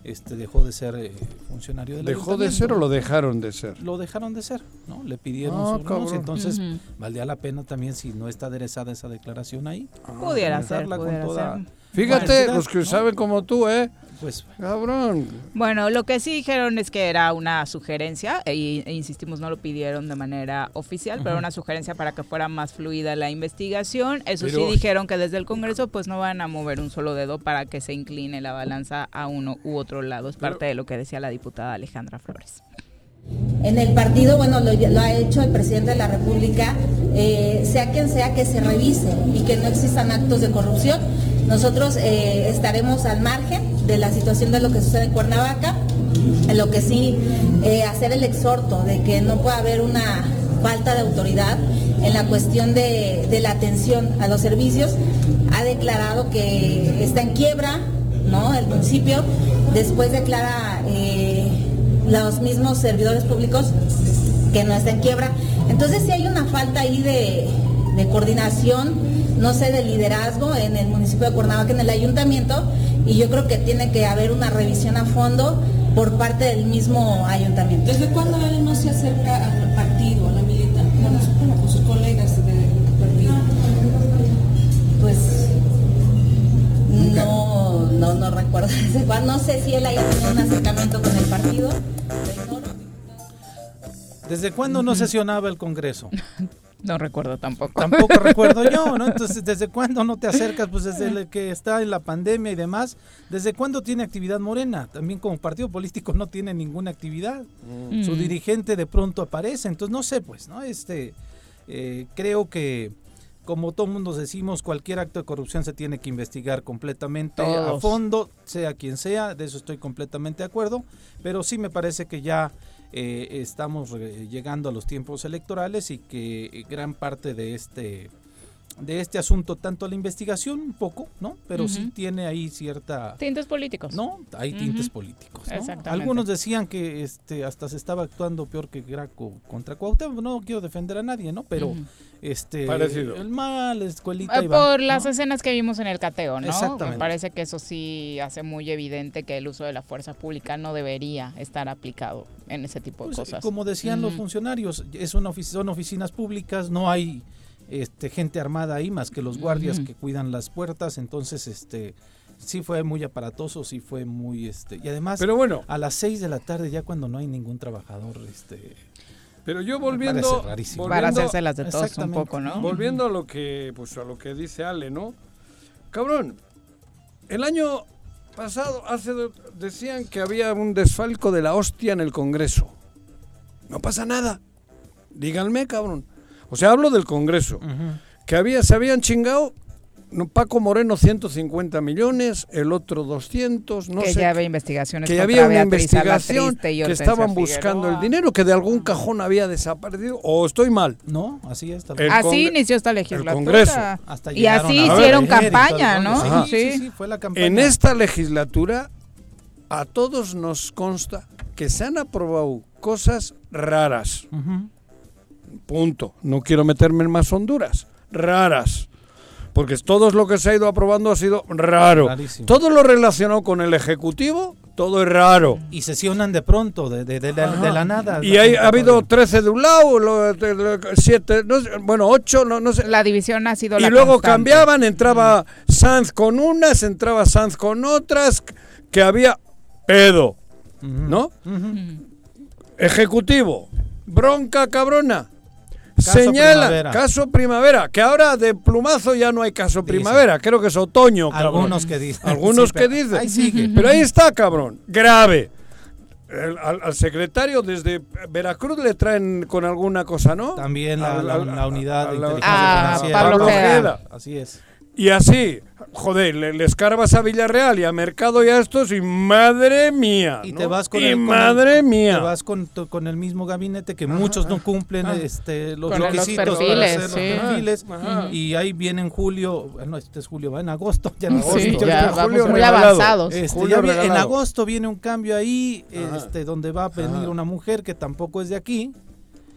este 0.03 0.36
dejó 0.36 0.63
de 0.63 0.71
ser 0.71 0.95
eh, 0.95 1.12
funcionario 1.50 1.98
del 1.98 2.06
¿Dejó 2.06 2.38
de 2.38 2.51
ser 2.51 2.71
o 2.71 2.77
lo 2.77 2.89
dejaron 2.89 3.42
de 3.42 3.51
ser? 3.51 3.81
Lo 3.81 3.98
dejaron 3.98 4.33
de 4.33 4.42
ser, 4.42 4.62
¿no? 4.88 5.03
Le 5.03 5.18
pidieron 5.18 5.59
ah, 5.59 5.80
su 6.07 6.15
entonces 6.15 6.59
valdría 6.98 7.25
la 7.25 7.36
pena 7.36 7.63
también 7.63 7.95
si 7.95 8.13
no 8.13 8.27
está 8.27 8.45
aderezada 8.48 8.92
esa 8.92 9.09
declaración 9.09 9.68
ahí. 9.68 9.89
pudiera 10.19 10.62
ser, 10.63 10.88
con 10.88 11.21
toda, 11.21 11.62
Fíjate, 11.94 12.48
los 12.48 12.68
que 12.68 12.86
saben 12.86 13.15
como 13.15 13.44
tú, 13.44 13.68
¿eh? 13.68 13.89
Pues, 14.21 14.45
cabrón. 14.59 15.27
Bueno, 15.56 15.89
lo 15.89 16.03
que 16.03 16.19
sí 16.19 16.31
dijeron 16.31 16.77
es 16.77 16.91
que 16.91 17.09
era 17.09 17.33
una 17.33 17.65
sugerencia, 17.65 18.41
e, 18.45 18.83
e 18.85 18.94
insistimos, 18.94 19.39
no 19.39 19.50
lo 19.50 19.57
pidieron 19.57 20.07
de 20.07 20.15
manera 20.15 20.69
oficial, 20.73 21.21
pero 21.23 21.39
una 21.39 21.50
sugerencia 21.50 21.95
para 21.95 22.12
que 22.12 22.23
fuera 22.23 22.47
más 22.47 22.71
fluida 22.71 23.15
la 23.15 23.31
investigación. 23.31 24.21
Eso 24.27 24.47
sí 24.47 24.63
dijeron 24.71 25.07
que 25.07 25.18
desde 25.18 25.38
el 25.38 25.45
Congreso 25.45 25.88
pues 25.88 26.07
no 26.07 26.19
van 26.19 26.41
a 26.41 26.47
mover 26.47 26.79
un 26.79 26.91
solo 26.91 27.15
dedo 27.15 27.39
para 27.39 27.65
que 27.65 27.81
se 27.81 27.94
incline 27.94 28.39
la 28.41 28.53
balanza 28.53 29.10
a 29.12 29.25
uno 29.25 29.57
u 29.63 29.75
otro 29.75 30.03
lado. 30.03 30.29
Es 30.29 30.38
parte 30.38 30.65
de 30.65 30.75
lo 30.75 30.86
que 30.86 30.98
decía 30.98 31.19
la 31.19 31.29
diputada 31.29 31.74
Alejandra 31.74 32.19
Flores. 32.19 32.62
En 33.63 33.77
el 33.77 33.93
partido, 33.93 34.38
bueno, 34.38 34.60
lo, 34.60 34.72
ha 35.00 35.13
hecho 35.13 35.41
el 35.41 35.51
presidente 35.51 35.91
de 35.91 35.98
la 35.98 36.07
República, 36.07 36.75
eh, 37.15 37.62
sea 37.65 37.91
quien 37.91 38.10
sea 38.10 38.34
que 38.34 38.45
se 38.45 38.60
revise 38.60 39.15
y 39.34 39.41
que 39.41 39.57
no 39.57 39.67
existan 39.67 40.12
actos 40.12 40.41
de 40.41 40.51
corrupción. 40.51 41.00
Nosotros 41.48 41.95
eh, 41.98 42.50
estaremos 42.50 43.05
al 43.05 43.22
margen 43.22 43.70
de 43.88 43.97
la 43.97 44.11
situación 44.11 44.51
de 44.51 44.59
lo 44.59 44.71
que 44.71 44.81
sucede 44.81 45.05
en 45.05 45.11
Cuernavaca, 45.11 45.75
en 46.47 46.57
lo 46.57 46.69
que 46.69 46.81
sí 46.81 47.17
eh, 47.63 47.83
hacer 47.83 48.11
el 48.11 48.23
exhorto 48.23 48.83
de 48.83 49.01
que 49.03 49.21
no 49.21 49.38
pueda 49.38 49.57
haber 49.57 49.81
una 49.81 50.25
falta 50.61 50.93
de 50.93 51.01
autoridad 51.01 51.57
en 52.03 52.13
la 52.13 52.25
cuestión 52.25 52.73
de, 52.73 53.39
la 53.41 53.51
atención 53.51 54.09
a 54.19 54.27
los 54.27 54.41
servicios. 54.41 54.91
Ha 55.53 55.63
declarado 55.63 56.29
que 56.29 57.03
está 57.03 57.21
en 57.21 57.33
quiebra, 57.33 57.79
¿no? 58.29 58.53
El 58.53 58.67
municipio, 58.67 59.23
después 59.73 60.11
declara 60.11 60.81
los 62.07 62.41
mismos 62.41 62.77
servidores 62.77 63.23
públicos 63.23 63.71
que 64.53 64.63
no 64.63 64.73
está 64.73 64.91
en 64.91 65.00
quiebra. 65.00 65.31
Entonces 65.69 66.03
sí 66.05 66.11
hay 66.11 66.27
una 66.27 66.45
falta 66.45 66.81
ahí 66.81 67.01
de, 67.01 67.47
coordinación, 68.10 68.95
no 69.38 69.53
sé, 69.53 69.71
de 69.71 69.83
liderazgo 69.83 70.55
en 70.55 70.77
el 70.77 70.88
municipio 70.88 71.29
de 71.29 71.33
Cuernavaca, 71.33 71.71
en 71.71 71.79
el 71.79 71.89
ayuntamiento, 71.89 72.63
y 73.05 73.17
yo 73.17 73.29
creo 73.29 73.48
que 73.48 73.57
tiene 73.57 73.91
que 73.91 74.05
haber 74.05 74.31
una 74.31 74.50
revisión 74.50 74.98
a 74.98 75.05
fondo 75.05 75.62
por 75.95 76.17
parte 76.17 76.45
del 76.45 76.65
mismo 76.65 77.25
ayuntamiento. 77.25 77.91
¿Desde 77.91 78.07
cuándo 78.07 78.38
él 78.45 78.63
no 78.63 78.75
se 78.75 78.89
acerca 78.89 79.45
al 79.45 79.75
partido, 79.75 80.29
a 80.29 80.31
la 80.31 80.41
militancia? 80.41 81.01
Bueno, 81.01 81.19
como 81.39 81.55
con 81.57 81.69
sus 81.69 81.81
colegas 81.81 82.45
del 82.45 82.65
partido. 83.00 83.33
Pues 85.01 85.17
no, 86.89 87.91
no, 87.91 88.13
no 88.13 88.31
recuerdo 88.31 88.67
desde 88.83 89.03
cuándo. 89.05 89.33
No 89.33 89.39
sé 89.39 89.62
si 89.63 89.74
él 89.74 89.86
haya 89.86 90.03
tenido 90.10 90.31
un 90.31 90.38
acercamiento 90.38 91.01
con 91.01 91.17
el 91.17 91.25
partido. 91.25 91.69
¿Desde 94.29 94.51
cuándo 94.51 94.81
no 94.81 94.95
sesionaba 94.95 95.50
el 95.50 95.57
Congreso? 95.57 96.10
No 96.83 96.97
recuerdo 96.97 97.38
tampoco. 97.38 97.79
Tampoco 97.79 98.13
recuerdo 98.19 98.69
yo, 98.69 98.97
¿no? 98.97 99.07
Entonces, 99.07 99.43
¿desde 99.43 99.67
cuándo 99.67 100.03
no 100.03 100.17
te 100.17 100.27
acercas? 100.27 100.67
Pues 100.67 100.83
desde 100.83 101.07
el 101.07 101.27
que 101.27 101.51
está 101.51 101.81
en 101.81 101.89
la 101.89 102.00
pandemia 102.00 102.51
y 102.51 102.55
demás. 102.55 102.97
¿Desde 103.29 103.53
cuándo 103.53 103.81
tiene 103.81 104.03
actividad 104.03 104.39
Morena? 104.39 104.88
También 104.91 105.19
como 105.19 105.38
partido 105.38 105.69
político 105.69 106.13
no 106.13 106.27
tiene 106.27 106.53
ninguna 106.53 106.91
actividad. 106.91 107.43
Mm. 107.91 108.03
Su 108.03 108.15
dirigente 108.15 108.75
de 108.75 108.85
pronto 108.85 109.21
aparece. 109.21 109.67
Entonces, 109.67 109.91
no 109.91 110.03
sé, 110.03 110.21
pues, 110.21 110.47
¿no? 110.47 110.61
Este, 110.61 111.13
eh, 111.67 112.07
creo 112.15 112.50
que 112.50 112.91
como 113.45 113.71
todo 113.71 113.88
mundo 113.88 114.13
decimos, 114.13 114.61
cualquier 114.61 115.00
acto 115.00 115.19
de 115.19 115.25
corrupción 115.25 115.63
se 115.63 115.73
tiene 115.73 115.97
que 115.97 116.09
investigar 116.09 116.63
completamente 116.63 117.41
a 117.41 117.79
fondo, 117.79 118.29
sea 118.45 118.75
quien 118.75 118.97
sea, 118.97 119.33
de 119.35 119.45
eso 119.45 119.57
estoy 119.57 119.77
completamente 119.77 120.43
de 120.43 120.45
acuerdo, 120.45 120.83
pero 121.23 121.41
sí 121.41 121.57
me 121.57 121.69
parece 121.69 122.05
que 122.05 122.21
ya 122.21 122.51
eh, 122.93 123.27
estamos 123.41 123.91
llegando 123.91 124.69
a 124.69 124.71
los 124.71 124.86
tiempos 124.86 125.25
electorales 125.25 125.91
y 125.91 125.98
que 125.98 126.65
gran 126.69 126.93
parte 126.93 127.33
de 127.33 127.55
este 127.55 128.10
de 128.79 129.00
este 129.00 129.17
asunto, 129.17 129.55
tanto 129.55 129.88
la 129.88 129.95
investigación 129.95 130.60
un 130.60 130.74
poco, 130.74 131.07
¿no? 131.19 131.38
Pero 131.48 131.67
sí 131.67 131.91
tiene 131.93 132.25
ahí 132.25 132.50
cierta... 132.50 133.15
Tintes 133.17 133.45
políticos. 133.45 133.93
No, 133.93 134.19
hay 134.33 134.53
tintes 134.53 134.89
políticos. 134.89 135.48
Algunos 135.86 136.25
decían 136.25 136.67
que 136.67 137.03
este 137.03 137.43
hasta 137.43 137.69
se 137.69 137.77
estaba 137.77 138.03
actuando 138.03 138.45
peor 138.45 138.69
que 138.69 138.81
Graco 138.81 139.33
contra 139.48 139.75
Cuauhtémoc, 139.75 140.21
no 140.21 140.41
quiero 140.41 140.62
defender 140.62 140.98
a 140.98 141.03
nadie, 141.03 141.31
¿no? 141.31 141.43
Pero 141.43 141.75
este 142.21 142.67
Parecido. 142.67 143.15
el 143.15 143.29
mal, 143.29 143.81
escuelita 143.81 144.39
eh, 144.39 144.47
Por 144.47 144.79
las 144.79 145.05
escenas 145.05 145.41
que 145.41 145.51
vimos 145.51 145.79
en 145.79 145.87
el 145.87 145.97
cateo, 145.97 146.39
¿no? 146.39 146.47
Exactamente. 146.47 146.91
Me 146.91 146.97
parece 146.97 147.31
que 147.31 147.41
eso 147.41 147.57
sí 147.57 148.19
hace 148.19 148.43
muy 148.43 148.69
evidente 148.69 149.23
que 149.23 149.37
el 149.37 149.47
uso 149.47 149.63
de 149.63 149.73
la 149.73 149.81
fuerza 149.81 150.13
pública 150.13 150.57
no 150.57 150.73
debería 150.73 151.33
estar 151.37 151.67
aplicado 151.67 152.27
en 152.47 152.63
ese 152.65 152.79
tipo 152.79 153.05
de 153.05 153.15
pues, 153.15 153.29
cosas. 153.29 153.41
Como 153.41 153.65
decían 153.65 154.01
los 154.01 154.13
funcionarios, 154.13 154.85
es 154.93 155.15
una 155.15 155.31
son 155.41 155.69
oficinas 155.69 156.11
públicas, 156.11 156.69
no 156.69 156.89
hay 156.89 157.23
este, 157.69 158.09
gente 158.09 158.39
armada 158.39 158.75
ahí 158.75 158.91
más 158.91 159.09
que 159.11 159.21
los 159.21 159.37
guardias 159.37 159.79
que 159.79 159.95
cuidan 159.95 160.31
las 160.31 160.49
puertas, 160.49 160.97
entonces 160.97 161.47
este 161.47 161.95
sí 162.37 162.61
fue 162.61 162.83
muy 162.83 163.03
aparatoso, 163.03 163.63
sí 163.63 163.79
fue 163.79 164.05
muy 164.05 164.47
este 164.47 164.79
y 164.83 164.87
además 164.87 165.19
Pero 165.19 165.35
bueno, 165.35 165.63
a 165.67 165.77
las 165.77 165.93
6 165.95 166.19
de 166.21 166.29
la 166.29 166.39
tarde 166.39 166.69
ya 166.69 166.81
cuando 166.81 167.07
no 167.07 167.17
hay 167.17 167.27
ningún 167.27 167.59
trabajador 167.59 168.17
este 168.29 168.75
pero 169.45 169.62
yo 169.62 169.79
volviendo, 169.79 170.45
para 170.88 171.10
hacerse 171.10 171.41
las 171.41 171.55
de 171.55 171.65
todos 171.65 171.98
un 171.98 172.12
poco, 172.12 172.39
¿no? 172.39 172.62
Volviendo 172.62 173.05
a 173.05 173.10
lo 173.10 173.25
que 173.25 173.74
pues 173.75 173.98
a 173.98 174.03
lo 174.03 174.17
que 174.17 174.33
dice 174.33 174.63
Ale, 174.63 174.91
¿no? 174.91 175.13
Cabrón. 175.89 176.38
El 177.29 177.43
año 177.43 177.86
pasado 178.36 178.83
hace 178.88 179.13
decían 179.57 180.05
que 180.05 180.19
había 180.19 180.53
un 180.53 180.74
desfalco 180.74 181.31
de 181.31 181.41
la 181.41 181.55
hostia 181.55 181.93
en 181.93 182.01
el 182.01 182.12
Congreso. 182.12 182.67
No 183.69 183.79
pasa 183.79 184.05
nada. 184.05 184.41
Díganme, 185.10 185.65
cabrón. 185.67 186.05
O 186.50 186.55
sea, 186.55 186.71
hablo 186.71 186.89
del 186.89 187.05
Congreso. 187.05 187.60
Que 188.25 188.36
había, 188.36 188.63
se 188.63 188.75
habían 188.75 189.01
chingado 189.01 189.53
Paco 190.34 190.60
Moreno 190.60 190.98
150 190.98 191.80
millones, 191.82 192.48
el 192.51 192.74
otro 192.74 193.03
200, 193.03 193.89
no 193.89 194.01
que 194.01 194.13
ya 194.13 194.30
había 194.32 194.44
investigaciones 194.44 195.10
que 195.10 195.22
había 195.22 195.46
una 195.46 195.62
investigación 195.62 196.58
que 196.58 196.91
estaban 196.91 197.34
buscando 197.34 197.89
el 197.89 198.00
dinero 198.00 198.34
que 198.34 198.44
de 198.44 198.53
algún 198.53 198.80
cajón 198.82 199.22
había 199.22 199.48
desaparecido 199.48 200.20
o 200.24 200.46
estoy 200.46 200.70
mal. 200.70 200.98
No, 201.06 201.39
así 201.44 201.72
inició 202.48 202.75
esta 202.75 202.94
legislatura. 202.94 203.32
El 203.32 203.36
Congreso. 203.36 203.80
y 204.34 204.46
así 204.46 204.86
hicieron 204.86 205.27
campaña, 205.27 206.00
¿no? 206.00 206.46
Sí, 206.46 206.74
sí, 206.74 206.91
fue 206.96 207.08
la 207.08 207.20
campaña. 207.20 207.46
En 207.46 207.60
esta 207.60 207.94
legislatura 207.94 208.89
a 209.70 209.86
todos 209.86 210.36
nos 210.36 210.72
consta 210.74 211.27
que 211.56 211.70
se 211.70 211.86
han 211.86 211.98
aprobado 211.98 212.62
cosas 212.82 213.36
raras. 213.51 214.27
Punto. 215.65 216.13
No 216.22 216.41
quiero 216.41 216.65
meterme 216.65 217.06
en 217.06 217.12
más 217.12 217.32
Honduras. 217.32 217.88
Raras. 218.12 218.89
Porque 219.53 219.77
todo 219.77 220.12
lo 220.12 220.27
que 220.27 220.38
se 220.38 220.51
ha 220.51 220.55
ido 220.55 220.67
aprobando 220.67 221.12
ha 221.12 221.15
sido 221.15 221.43
raro. 221.50 222.08
Todo 222.46 222.70
lo 222.70 222.84
relacionado 222.84 223.41
con 223.41 223.62
el 223.62 223.74
Ejecutivo, 223.74 224.55
todo 224.75 225.01
es 225.03 225.10
raro. 225.10 225.60
Y 225.72 225.81
sesionan 225.81 226.31
de 226.31 226.41
pronto, 226.41 226.89
de, 226.89 227.34
la, 227.34 227.84
nada. 227.84 228.20
Y 228.24 228.38
hay, 228.38 228.55
ha 228.55 228.67
habido 228.67 229.01
13 229.03 229.41
de 229.41 229.50
un 229.50 229.62
lado, 229.62 230.36
7, 230.93 231.43
bueno, 231.81 232.08
8, 232.08 232.46
no, 232.46 232.60
no 232.60 232.72
sé. 232.72 232.88
La 232.88 233.03
división 233.03 233.46
ha 233.48 233.55
sido 233.55 233.79
Y 233.79 233.89
luego 233.89 234.22
cambiaban, 234.22 234.84
entraba 234.84 235.46
Sanz 235.67 236.13
con 236.13 236.39
unas, 236.39 236.84
entraba 236.84 237.25
Sanz 237.25 237.58
con 237.58 237.84
otras, 237.84 238.43
que 238.89 239.01
había 239.01 239.38
pedo, 239.86 240.38
¿no? 240.81 241.31
Ejecutivo, 242.77 243.70
bronca 244.05 244.67
cabrona 244.67 245.30
Señala, 246.01 246.91
caso 246.91 247.29
primavera, 247.29 247.89
que 247.89 248.01
ahora 248.01 248.38
de 248.38 248.55
plumazo 248.55 249.15
ya 249.15 249.31
no 249.31 249.41
hay 249.41 249.51
caso 249.51 249.84
primavera, 249.84 250.39
creo 250.39 250.60
que 250.60 250.67
es 250.67 250.77
otoño, 250.77 251.29
Algunos 251.34 251.86
que 251.86 252.00
dicen. 252.00 252.29
Algunos 252.29 252.74
que 252.74 252.88
dicen. 252.88 253.74
Pero 253.75 253.89
ahí 253.89 254.01
está, 254.01 254.31
cabrón, 254.31 254.79
grave. 254.88 255.51
al, 256.62 256.93
secretario 256.93 257.62
desde 257.62 258.01
Veracruz 258.29 258.79
le 258.79 258.93
traen 258.93 259.46
con 259.48 259.65
alguna 259.65 260.05
cosa, 260.05 260.36
¿no? 260.36 260.55
También 260.55 261.01
la, 261.01 261.67
unidad 261.67 262.10
de 262.10 262.15
inteligencia 262.15 262.43
ah, 262.43 263.01
Pablo 263.12 264.00
Así 264.10 264.38
es. 264.38 264.62
Y 264.95 265.10
así, 265.10 265.60
joder, 265.93 266.36
le, 266.36 266.63
escarbas 266.63 267.13
a 267.13 267.21
Villarreal 267.21 267.79
y 267.79 267.86
a 267.86 267.91
Mercado 267.91 268.43
y 268.43 268.50
a 268.50 268.60
estos 268.60 268.91
y 268.91 269.01
madre 269.01 269.91
mía. 269.91 270.41
Y 270.43 270.53
te 270.53 270.67
vas 270.67 270.89
con 270.89 271.01
el, 271.01 271.17
madre 271.17 271.81
mía. 271.81 272.17
Te 272.17 272.24
vas 272.24 272.43
con, 272.43 272.65
con, 272.65 273.07
el 273.07 273.15
mismo 273.15 273.45
gabinete 273.45 273.95
que 273.95 274.07
muchos 274.07 274.48
no 274.48 274.62
cumplen 274.62 275.07
este, 275.07 275.77
los 275.77 275.98
requisitos 275.98 276.45
los 276.45 276.57
perfiles, 276.57 277.13
perfiles. 277.13 277.86
Y 278.31 278.55
ahí 278.55 278.74
viene 278.74 279.01
en 279.01 279.10
julio, 279.10 279.69
no, 279.86 279.98
este 279.98 280.19
es 280.19 280.27
julio, 280.27 280.51
va 280.51 280.60
en 280.60 280.69
agosto, 280.69 281.13
ya 281.19 281.29
en 281.29 281.38
agosto. 281.38 281.86
ya, 281.86 282.12
vamos 282.12 282.50
muy 282.50 282.62
avanzados. 282.62 283.33
Este, 283.33 283.60
en 284.05 284.12
agosto 284.12 284.65
viene 284.65 284.88
un 284.88 284.95
cambio 284.95 285.36
ahí, 285.36 285.86
este, 286.15 286.43
donde 286.43 286.71
va 286.71 286.86
a 286.86 286.89
venir 286.89 287.29
una 287.29 287.43
mujer 287.43 287.83
que 287.83 287.93
tampoco 287.93 288.41
es 288.41 288.50
de 288.50 288.55
aquí 288.55 288.91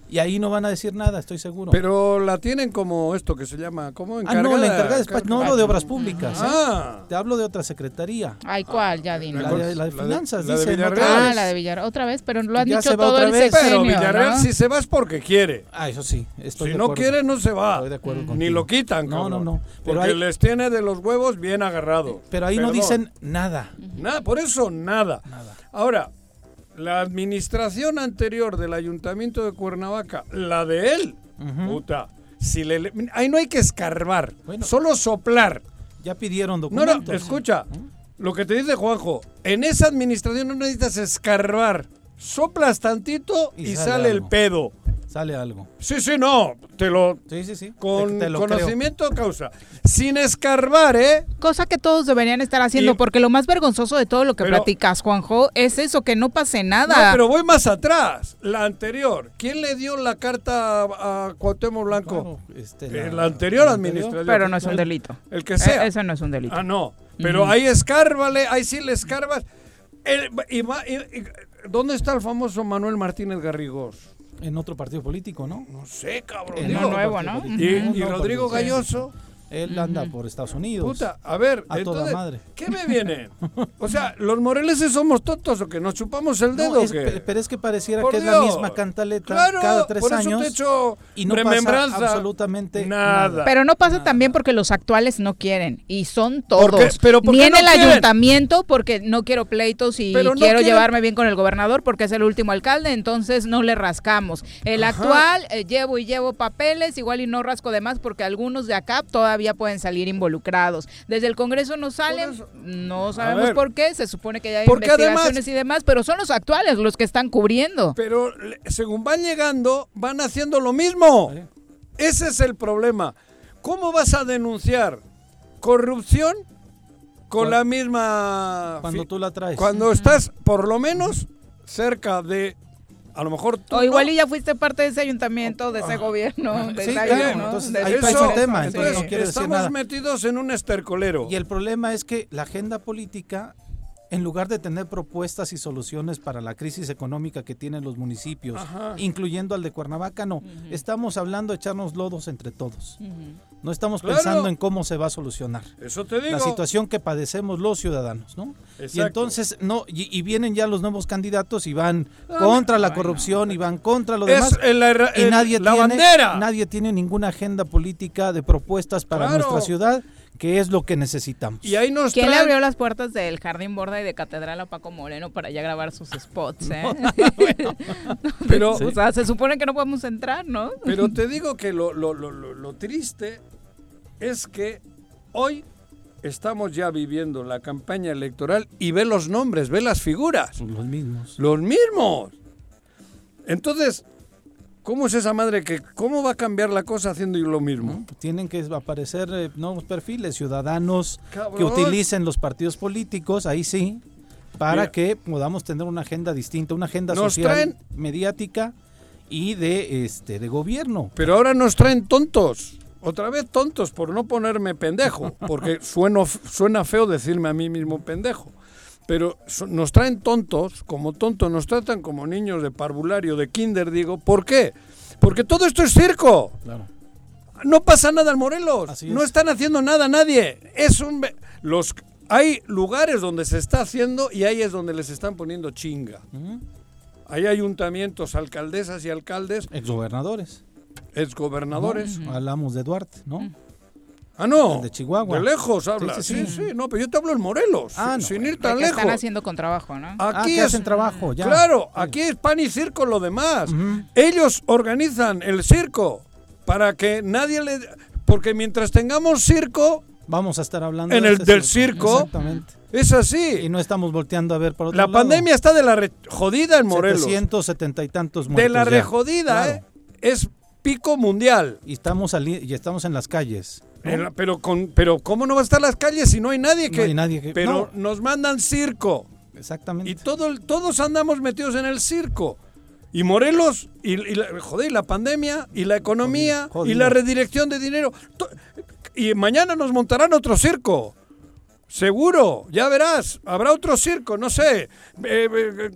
y 0.09 0.19
ahí 0.19 0.39
no 0.39 0.51
van 0.51 0.65
a 0.65 0.69
decir 0.69 0.95
nada, 0.95 1.19
estoy 1.19 1.39
seguro. 1.39 1.73
Pero 1.73 2.21
la 2.21 2.39
tienen 2.39 2.71
como 2.71 3.15
esto 3.15 3.35
que 3.35 3.47
se 3.47 3.57
llama, 3.57 3.93
¿cómo 3.93 4.21
encargada? 4.21 4.41
Ah, 4.41 4.51
no, 4.51 4.57
la 4.57 4.67
encargada 4.67 5.03
de 5.03 5.23
no 5.25 5.41
hablo 5.41 5.57
de 5.57 5.63
obras 5.63 5.85
públicas. 5.85 6.41
¿eh? 6.41 6.45
Ah. 6.47 7.05
Te 7.09 7.15
hablo 7.15 7.37
de 7.37 7.45
otra 7.45 7.63
secretaría. 7.63 8.37
Ay, 8.45 8.65
¿cuál? 8.65 9.03
Ya 9.03 9.19
dime. 9.19 9.43
La 9.43 9.53
de, 9.53 9.75
la 9.75 9.87
de 9.87 9.93
finanzas, 9.93 10.47
la 10.47 10.59
de, 10.59 10.67
Villarreal. 10.67 11.09
Ah, 11.11 11.35
la 11.35 11.47
de 11.47 11.55
Villarreal. 11.55 11.87
Otra 11.87 12.05
vez, 12.05 12.23
pero 12.23 12.43
lo 12.43 12.59
han 12.59 12.67
dicho 12.67 12.97
todo 12.97 13.19
el 13.19 13.33
vez. 13.33 13.53
Pero 13.53 13.83
Villarreal 13.83 14.39
si 14.39 14.53
se 14.53 14.69
va 14.69 14.79
es 14.79 14.87
porque 14.87 15.21
quiere. 15.21 15.65
Ah, 15.73 15.89
eso 15.89 16.03
sí. 16.03 16.27
Estoy 16.39 16.73
si 16.73 16.79
no 16.79 16.91
quiere, 16.91 17.23
no 17.23 17.41
se 17.41 17.53
va. 17.53 17.77
Estoy 17.77 17.89
de 17.89 17.97
acuerdo 17.97 18.35
Ni 18.35 18.51
lo 18.51 18.67
quitan, 18.67 19.09
No, 19.09 19.29
no, 19.29 19.41
no. 19.41 19.61
porque 19.85 20.15
les 20.15 20.39
tiene 20.39 20.71
de 20.71 20.83
los 20.83 20.99
huevos 20.99 21.41
bien 21.41 21.63
agarrado. 21.63 22.21
Pero 22.31 22.47
ahí 22.47 22.59
no 22.59 22.73
dicen 22.73 23.11
nada. 23.21 23.73
Nada, 23.97 24.21
por 24.23 24.39
eso 24.39 24.71
nada. 24.71 25.23
Nada. 25.25 25.55
Ahora, 25.73 26.11
la 26.77 27.01
administración 27.01 27.99
anterior 27.99 28.57
del 28.57 28.73
ayuntamiento 28.73 29.45
de 29.45 29.53
Cuernavaca, 29.53 30.25
la 30.33 30.65
de 30.65 30.95
él, 30.95 31.15
puta, 31.67 32.09
si 32.39 32.65
le, 32.65 32.93
ahí 33.13 33.29
no 33.29 33.37
hay 33.37 33.47
que 33.47 33.59
escarbar, 33.59 34.33
solo 34.61 34.97
soplar. 34.97 35.63
Ya 36.03 36.15
pidieron 36.15 36.61
documentos. 36.61 37.01
No, 37.01 37.05
no, 37.07 37.13
escucha, 37.13 37.65
lo 38.19 38.33
que 38.35 38.45
te 38.45 38.55
dice 38.55 38.75
Juanjo, 38.75 39.23
en 39.43 39.65
esa 39.65 39.87
administración 39.87 40.49
no 40.49 40.55
necesitas 40.55 40.97
escarbar, 40.97 41.87
soplas 42.17 42.81
tantito 42.81 43.53
y, 43.57 43.77
sale 43.77 44.11
el 44.11 44.23
pedo 44.23 44.73
sale 45.15 45.37
algo. 45.37 45.69
Sí, 45.79 46.01
sí, 46.01 46.19
no, 46.19 46.57
te 46.77 46.91
lo... 46.91 47.21
Sí, 47.31 47.45
sí, 47.45 47.55
sí. 47.55 47.73
Con 47.79 48.19
conocimiento 48.19 49.09
causa. 49.11 49.53
Sin 49.85 50.17
escarbar, 50.17 50.97
¿eh? 50.97 51.25
Cosa 51.39 51.67
que 51.67 51.79
todos 51.79 52.07
deberían 52.07 52.41
estar 52.41 52.61
haciendo, 52.63 52.97
porque 52.97 53.21
lo 53.21 53.31
más 53.31 53.47
vergonzoso 53.47 53.97
de 53.97 54.07
todo 54.07 54.25
lo 54.25 54.35
que 54.35 54.45
platicas, 54.45 55.03
Juanjo, 55.03 55.51
es 55.55 55.79
eso, 55.79 56.03
que 56.03 56.17
no 56.17 56.31
pase 56.31 56.65
nada. 56.65 57.07
No, 57.07 57.13
pero 57.13 57.29
voy 57.29 57.45
más 57.45 57.69
atrás. 57.69 58.37
La 58.41 58.65
anterior. 58.65 59.31
¿Quién 59.37 59.61
le 59.61 59.77
dio 59.77 59.97
la 59.97 60.17
carta 60.17 60.83
a 60.83 61.35
Cuauhtémoc 61.39 61.85
Blanco? 61.85 62.41
este, 62.57 62.91
la, 62.91 63.13
la, 63.13 63.25
anterior 63.27 63.69
administración. 63.69 64.27
Pero 64.27 64.49
no 64.49 64.57
es 64.57 64.65
un 64.65 64.75
delito. 64.75 65.17
El 65.31 65.45
que 65.45 65.59
sea. 65.59 65.85
E, 65.85 65.87
eso 65.87 66.03
no 66.03 66.13
es 66.13 66.21
un 66.23 66.33
delito. 66.33 66.57
Ah, 66.57 66.65
no. 66.65 66.93
Pero 67.19 67.47
ahí 67.47 67.65
escárbale, 67.67 68.49
ahí 68.49 68.65
sí 68.65 68.81
le 68.81 68.93
escarbas. 68.93 69.45
¿Dónde 71.69 71.95
está 71.95 72.15
el 72.15 72.21
famoso 72.21 72.65
Manuel 72.65 72.97
Martínez 72.97 73.39
Garrigós? 73.39 74.14
En 74.43 74.57
otro 74.57 74.77
partido 74.77 75.03
político, 75.03 75.47
¿no? 75.47 75.67
No 75.71 75.87
sé, 75.87 76.23
cabrón. 76.23 76.59
En 76.59 76.73
nuevo, 76.73 77.23
¿no? 77.23 77.45
Y, 77.47 78.03
Rodrigo 78.03 78.49
Galloso. 78.49 79.13
Él 79.63 79.79
anda 79.79 80.05
por 80.07 80.27
Estados 80.27 80.55
Unidos. 80.55 80.87
Puta, 80.87 81.19
a 81.23 81.37
ver, 81.37 81.65
a 81.69 81.79
toda 81.83 82.11
madre. 82.13 82.41
¿qué 82.55 82.69
me 82.69 82.87
viene? 82.87 83.29
O 83.79 83.89
sea, 83.89 84.15
¿los 84.19 84.41
moreleses 84.41 84.93
somos 84.93 85.23
tontos 85.23 85.61
o 85.61 85.69
que 85.69 85.81
nos 85.81 85.95
chupamos 85.95 86.41
el 86.43 86.57
dedo? 86.57 86.81
o 86.81 86.89
qué? 86.89 87.23
Pero 87.25 87.41
es 87.41 87.49
que 87.49 87.59
pareciera 87.59 88.03
que 88.11 88.17
es 88.17 88.25
la 88.25 88.41
misma 88.41 88.73
cantaleta 88.73 89.35
cada 89.61 89.87
tres 89.87 90.11
años. 90.13 90.55
y 91.15 91.27
no 91.27 91.35
pasa 91.35 91.85
absolutamente 91.85 92.87
nada. 92.87 93.45
Pero 93.45 93.65
no 93.65 93.77
pasa 93.77 94.03
también 94.03 94.33
porque 94.33 94.53
los 94.53 94.71
actuales 94.71 95.21
no 95.21 95.35
quieren 95.35 95.85
y 95.87 96.07
son 96.07 96.43
todos. 96.43 96.99
¿Pero 96.99 97.21
Ni 97.23 97.43
en 97.43 97.57
el 97.57 97.69
ayuntamiento 97.69 98.65
porque 98.65 99.01
no 99.01 99.25
quiero 99.25 99.47
pleitos 99.47 100.01
y 100.01 100.13
quiero 100.13 100.61
llevarme 100.61 101.01
bien 101.01 101.15
con 101.15 101.27
el 101.27 101.35
gobernador 101.35 101.83
porque 101.83 102.05
es 102.05 102.13
el 102.13 102.23
último 102.23 102.53
alcalde, 102.53 102.93
entonces 102.93 103.47
no 103.47 103.63
le 103.63 103.75
rascamos. 103.75 104.45
El 104.65 104.85
actual 104.85 105.47
eh, 105.51 105.65
llevo 105.65 105.99
y 105.99 106.05
llevo 106.05 106.33
papeles, 106.33 106.97
igual 106.99 107.21
y 107.21 107.27
no 107.27 107.43
rasco 107.43 107.71
de 107.71 107.81
más 107.81 107.99
porque 107.99 108.25
algunos 108.25 108.67
de 108.67 108.75
acá 108.75 109.03
todavía 109.03 109.44
pueden 109.53 109.79
salir 109.79 110.09
involucrados. 110.09 110.89
Desde 111.09 111.27
el 111.27 111.37
Congreso 111.37 111.77
no 111.77 111.91
salen, 111.91 112.43
no 112.55 113.13
sabemos 113.13 113.51
por 113.51 113.75
qué, 113.75 113.95
se 113.95 114.07
supone 114.07 114.41
que 114.41 114.53
ya 114.53 114.61
hay 114.61 114.67
investigaciones 114.67 115.47
y 115.49 115.53
demás, 115.53 115.83
pero 115.85 116.03
son 116.03 116.17
los 116.17 116.31
actuales 116.31 116.79
los 116.79 116.97
que 116.97 117.05
están 117.05 117.29
cubriendo. 117.29 117.93
Pero 117.95 118.33
según 118.65 119.05
van 119.05 119.23
llegando, 119.23 119.91
van 119.93 120.23
haciendo 120.23 120.61
lo 120.61 120.73
mismo. 120.73 121.33
Ese 121.99 122.29
es 122.29 122.41
el 122.41 122.55
problema. 122.55 123.15
¿Cómo 123.61 123.93
vas 123.93 124.15
a 124.15 124.25
denunciar 124.25 125.01
corrupción 125.61 126.35
con 127.29 127.51
la 127.51 127.65
misma... 127.65 128.79
Cuando 128.81 129.05
tú 129.07 129.19
la 129.19 129.31
traes. 129.31 129.57
Cuando 129.57 129.91
estás, 129.91 130.31
por 130.45 130.69
lo 130.69 130.79
menos, 130.79 131.27
cerca 131.65 132.23
de 132.23 132.57
a 133.15 133.25
lo 133.25 133.31
mejor 133.31 133.61
O 133.71 133.83
igual 133.83 134.09
y 134.09 134.17
ya 134.17 134.27
fuiste 134.27 134.55
parte 134.55 134.83
de 134.83 134.89
ese 134.89 135.01
ayuntamiento, 135.01 135.73
de 135.73 135.81
ese 135.81 135.95
ah. 135.95 135.97
gobierno. 135.97 136.73
De 136.73 136.85
sí, 136.85 136.93
claro, 136.93 137.45
entonces 137.45 137.75
ahí 137.77 137.95
eso, 137.95 138.29
el 138.31 138.35
tema. 138.35 138.67
Entonces, 138.67 139.11
no 139.11 139.19
estamos 139.19 139.71
metidos 139.71 140.25
en 140.25 140.39
un 140.39 140.51
estercolero. 140.51 141.29
Y 141.31 141.37
el 141.37 141.47
problema 141.47 141.95
es 141.95 142.05
que 142.05 142.29
la 142.31 142.43
agenda 142.43 142.79
política 142.81 143.55
en 144.11 144.23
lugar 144.23 144.47
de 144.49 144.59
tener 144.61 144.87
propuestas 144.87 145.53
y 145.53 145.57
soluciones 145.57 146.21
para 146.21 146.41
la 146.41 146.55
crisis 146.55 146.89
económica 146.89 147.43
que 147.43 147.55
tienen 147.57 147.83
los 147.83 147.97
municipios, 147.97 148.61
incluyendo 148.97 149.55
al 149.55 149.63
de 149.63 149.73
Cuernavaca, 149.73 150.25
no. 150.25 150.43
Estamos 150.71 151.17
hablando 151.17 151.53
de 151.53 151.57
echarnos 151.57 151.97
lodos 151.97 152.29
entre 152.29 152.53
todos. 152.53 152.99
No 153.65 153.73
estamos 153.73 154.03
pensando 154.03 154.47
en 154.47 154.57
cómo 154.57 154.85
se 154.85 154.99
va 154.99 155.07
a 155.07 155.11
solucionar. 155.11 155.63
Eso 155.81 156.05
te 156.05 156.21
digo. 156.21 156.33
La 156.33 156.39
situación 156.39 156.87
que 156.87 157.01
padecemos 157.01 157.61
los 157.61 157.81
ciudadanos, 157.81 158.37
¿no? 158.37 158.55
Y 158.93 159.01
entonces, 159.01 159.57
no, 159.61 159.87
y, 159.89 160.21
vienen 160.21 160.55
ya 160.55 160.67
los 160.67 160.83
nuevos 160.83 161.07
candidatos 161.07 161.67
y 161.67 161.73
van 161.73 162.07
ah, 162.29 162.37
contra 162.41 162.79
la 162.79 162.93
corrupción 162.93 163.51
y 163.51 163.57
van 163.57 163.79
contra 163.79 164.19
lo 164.19 164.27
demás. 164.27 164.59
y 165.17 165.25
nadie 165.31 165.61
tiene, 165.61 165.97
nadie 166.39 166.67
tiene 166.67 166.93
ninguna 166.93 167.29
agenda 167.29 167.65
política 167.65 168.35
de 168.35 168.43
propuestas 168.43 169.07
para 169.07 169.31
nuestra 169.31 169.63
ciudad 169.63 170.05
que 170.39 170.59
es 170.59 170.69
lo 170.69 170.83
que 170.83 170.97
necesitamos. 170.97 171.65
Y 171.65 171.77
ahí 171.77 171.91
nos 171.91 172.13
¿Quién 172.13 172.29
le 172.29 172.37
abrió 172.37 172.59
las 172.59 172.77
puertas 172.77 173.13
del 173.13 173.39
Jardín 173.39 173.75
Borda 173.77 174.01
y 174.01 174.05
de 174.05 174.15
Catedral 174.15 174.61
a 174.61 174.67
Paco 174.67 174.91
Moreno 174.91 175.31
para 175.31 175.51
ya 175.51 175.63
grabar 175.63 175.93
sus 175.93 176.11
spots? 176.11 176.71
¿eh? 176.71 176.85
pero, 178.49 178.73
o 178.73 178.91
sea, 178.91 179.13
se 179.13 179.25
supone 179.25 179.59
que 179.59 179.67
no 179.67 179.75
podemos 179.75 180.03
entrar, 180.05 180.45
¿no? 180.45 180.73
Pero 180.85 181.09
te 181.13 181.29
digo 181.29 181.57
que 181.57 181.73
lo, 181.73 181.93
lo, 181.93 182.13
lo, 182.13 182.31
lo 182.31 182.73
triste 182.75 183.41
es 184.21 184.47
que 184.47 184.81
hoy 185.33 185.65
estamos 186.23 186.73
ya 186.73 186.91
viviendo 186.91 187.45
la 187.45 187.61
campaña 187.61 188.13
electoral 188.13 188.69
y 188.79 188.93
ve 188.93 189.05
los 189.05 189.29
nombres, 189.29 189.69
ve 189.69 189.81
las 189.81 190.01
figuras. 190.01 190.61
Los 190.61 190.87
mismos. 190.87 191.39
Los 191.39 191.61
mismos. 191.61 192.33
Entonces, 193.47 194.05
¿Cómo 194.85 195.07
es 195.07 195.15
esa 195.15 195.33
madre 195.33 195.65
que 195.65 195.81
cómo 195.95 196.23
va 196.23 196.33
a 196.33 196.35
cambiar 196.35 196.69
la 196.69 196.83
cosa 196.83 197.11
haciendo 197.11 197.39
lo 197.39 197.59
mismo? 197.59 198.05
Tienen 198.19 198.49
que 198.49 198.61
aparecer 198.71 199.31
eh, 199.33 199.51
nuevos 199.57 199.83
perfiles, 199.83 200.35
ciudadanos 200.35 201.19
que 201.57 201.65
utilicen 201.65 202.27
los 202.27 202.37
partidos 202.37 202.77
políticos, 202.77 203.47
ahí 203.47 203.65
sí, 203.65 204.03
para 204.59 204.93
que 204.93 205.17
podamos 205.17 205.65
tener 205.65 205.87
una 205.87 206.03
agenda 206.03 206.35
distinta, 206.35 206.75
una 206.75 206.85
agenda 206.85 207.15
social, 207.15 207.79
mediática 207.97 208.75
y 209.31 209.55
de 209.55 210.05
este 210.05 210.39
de 210.39 210.49
gobierno. 210.49 211.11
Pero 211.15 211.35
ahora 211.35 211.55
nos 211.55 211.77
traen 211.77 212.07
tontos. 212.07 212.79
Otra 213.05 213.31
vez 213.31 213.47
tontos 213.51 213.91
por 213.91 214.11
no 214.11 214.25
ponerme 214.25 214.75
pendejo, 214.75 215.35
porque 215.47 215.79
sueno, 215.83 216.27
suena 216.27 216.85
feo 216.85 217.07
decirme 217.07 217.49
a 217.49 217.53
mí 217.53 217.69
mismo 217.69 218.01
pendejo 218.01 218.51
pero 219.07 219.39
nos 219.69 219.93
traen 219.93 220.21
tontos, 220.21 220.83
como 220.85 221.13
tontos, 221.13 221.51
nos 221.51 221.67
tratan 221.67 222.01
como 222.01 222.27
niños 222.27 222.63
de 222.63 222.71
parvulario, 222.71 223.37
de 223.37 223.49
kinder, 223.49 223.91
digo. 223.91 224.19
¿Por 224.19 224.45
qué? 224.45 224.73
Porque 225.21 225.45
todo 225.45 225.67
esto 225.67 225.83
es 225.83 225.93
circo. 225.93 226.53
No 227.65 227.85
pasa 227.85 228.13
nada 228.13 228.33
en 228.33 228.39
Morelos. 228.39 229.03
No 229.05 229.23
están 229.23 229.49
haciendo 229.49 229.83
nada 229.83 230.09
nadie. 230.09 230.59
Es 230.75 231.01
un 231.01 231.25
los 231.63 231.95
hay 232.29 232.63
lugares 232.67 233.21
donde 233.21 233.45
se 233.45 233.59
está 233.59 233.83
haciendo 233.83 234.31
y 234.33 234.45
ahí 234.45 234.63
es 234.63 234.73
donde 234.73 234.95
les 234.95 235.11
están 235.11 235.37
poniendo 235.37 235.71
chinga. 235.71 236.21
Hay 237.27 237.47
ayuntamientos, 237.47 238.35
alcaldesas 238.35 239.05
y 239.05 239.11
alcaldes. 239.11 239.69
Exgobernadores. 239.71 240.64
Exgobernadores. 241.15 242.21
Hablamos 242.29 242.75
de 242.75 242.83
Duarte, 242.83 243.23
¿no? 243.27 243.51
Ah, 244.37 244.47
no. 244.47 244.81
De 244.83 244.91
Chihuahua. 244.91 245.39
De 245.39 245.45
lejos 245.45 245.87
habla. 245.87 246.21
Sí 246.23 246.47
sí, 246.47 246.63
No, 246.75 246.89
pero 246.89 247.03
yo 247.03 247.11
te 247.11 247.19
hablo 247.19 247.33
en 247.33 247.41
Morelos. 247.41 247.95
Ah, 247.97 248.17
sin 248.21 248.45
ir 248.45 248.59
tan 248.59 248.79
lejos. 248.79 248.99
Están 248.99 249.11
haciendo 249.11 249.43
con 249.43 249.55
trabajo, 249.55 249.99
¿no? 249.99 250.09
Aquí 250.19 250.59
ah, 250.59 250.67
hacen 250.67 250.83
trabajo, 250.83 251.33
ya. 251.33 251.47
Claro, 251.47 251.91
aquí 251.95 252.21
es 252.21 252.35
pan 252.35 252.59
y 252.59 252.69
circo 252.69 253.07
lo 253.07 253.21
demás. 253.21 253.71
Ellos 254.15 254.63
organizan 254.67 255.43
el 255.43 255.63
circo 255.63 256.23
para 256.65 256.95
que 256.95 257.23
nadie 257.23 257.63
le. 257.63 257.79
Porque 258.25 258.55
mientras 258.55 258.91
tengamos 258.91 259.43
circo. 259.43 260.03
Vamos 260.27 260.59
a 260.59 260.63
estar 260.63 260.83
hablando 260.83 261.15
en 261.15 261.27
el, 261.27 261.39
del 261.39 261.63
circo. 261.63 262.21
Exactamente. 262.21 262.73
Es 262.91 263.13
así. 263.13 263.59
Y 263.63 263.69
no 263.69 263.79
estamos 263.79 264.11
volteando 264.11 264.55
a 264.55 264.59
ver 264.59 264.75
por 264.75 264.87
otro 264.89 264.97
La 264.97 265.09
pandemia 265.09 265.55
está 265.55 265.75
de 265.75 265.83
la 265.83 266.09
jodida 266.29 266.79
en 266.79 266.87
Morelos. 266.87 267.23
770 267.25 268.03
y 268.05 268.09
tantos 268.09 268.49
muertos. 268.49 268.63
De 268.63 268.69
la 268.71 268.85
rejodida, 268.85 269.69
¿eh? 269.69 269.85
Es 270.23 270.49
pico 270.85 271.17
mundial. 271.17 271.81
Y 271.85 271.95
estamos, 271.95 272.37
y 272.47 272.73
estamos 272.73 273.05
en 273.05 273.13
las 273.13 273.27
calles 273.27 273.83
pero, 274.37 274.59
con, 274.59 274.89
pero 274.89 275.19
¿cómo 275.19 275.47
no 275.47 275.55
va 275.55 275.63
a 275.63 275.65
estar 275.65 275.81
las 275.81 275.97
calles 275.97 276.31
si 276.31 276.41
no 276.41 276.51
hay 276.51 276.59
nadie 276.59 276.91
que... 276.91 276.99
No 276.99 277.05
hay 277.05 277.15
nadie 277.15 277.41
que... 277.41 277.53
Pero 277.53 277.91
nos 277.95 278.21
mandan 278.21 278.61
circo. 278.61 279.27
Exactamente. 279.57 280.11
Y 280.11 280.15
todo, 280.15 280.55
todos 280.61 281.01
andamos 281.01 281.41
metidos 281.41 281.75
en 281.75 281.87
el 281.87 282.01
circo. 282.01 282.59
Y 283.13 283.23
Morelos, 283.23 283.89
y, 284.03 284.17
la, 284.17 284.61
joder, 284.61 284.93
la 284.93 285.05
pandemia, 285.05 285.69
y 285.73 285.85
la 285.85 285.97
economía, 285.97 286.69
y 286.85 286.95
la 286.95 287.09
redirección 287.09 287.69
de 287.69 287.79
dinero. 287.79 288.13
Y 289.15 289.35
mañana 289.35 289.77
nos 289.77 289.93
montarán 289.93 290.35
otro 290.35 290.57
circo. 290.57 291.15
Seguro, 291.87 292.67
ya 292.71 292.89
verás, 292.89 293.41
habrá 293.45 293.73
otro 293.73 293.97
circo, 293.97 294.37
no 294.37 294.51
sé. 294.51 294.89
Eh, 295.23 295.49
eh, 295.53 295.91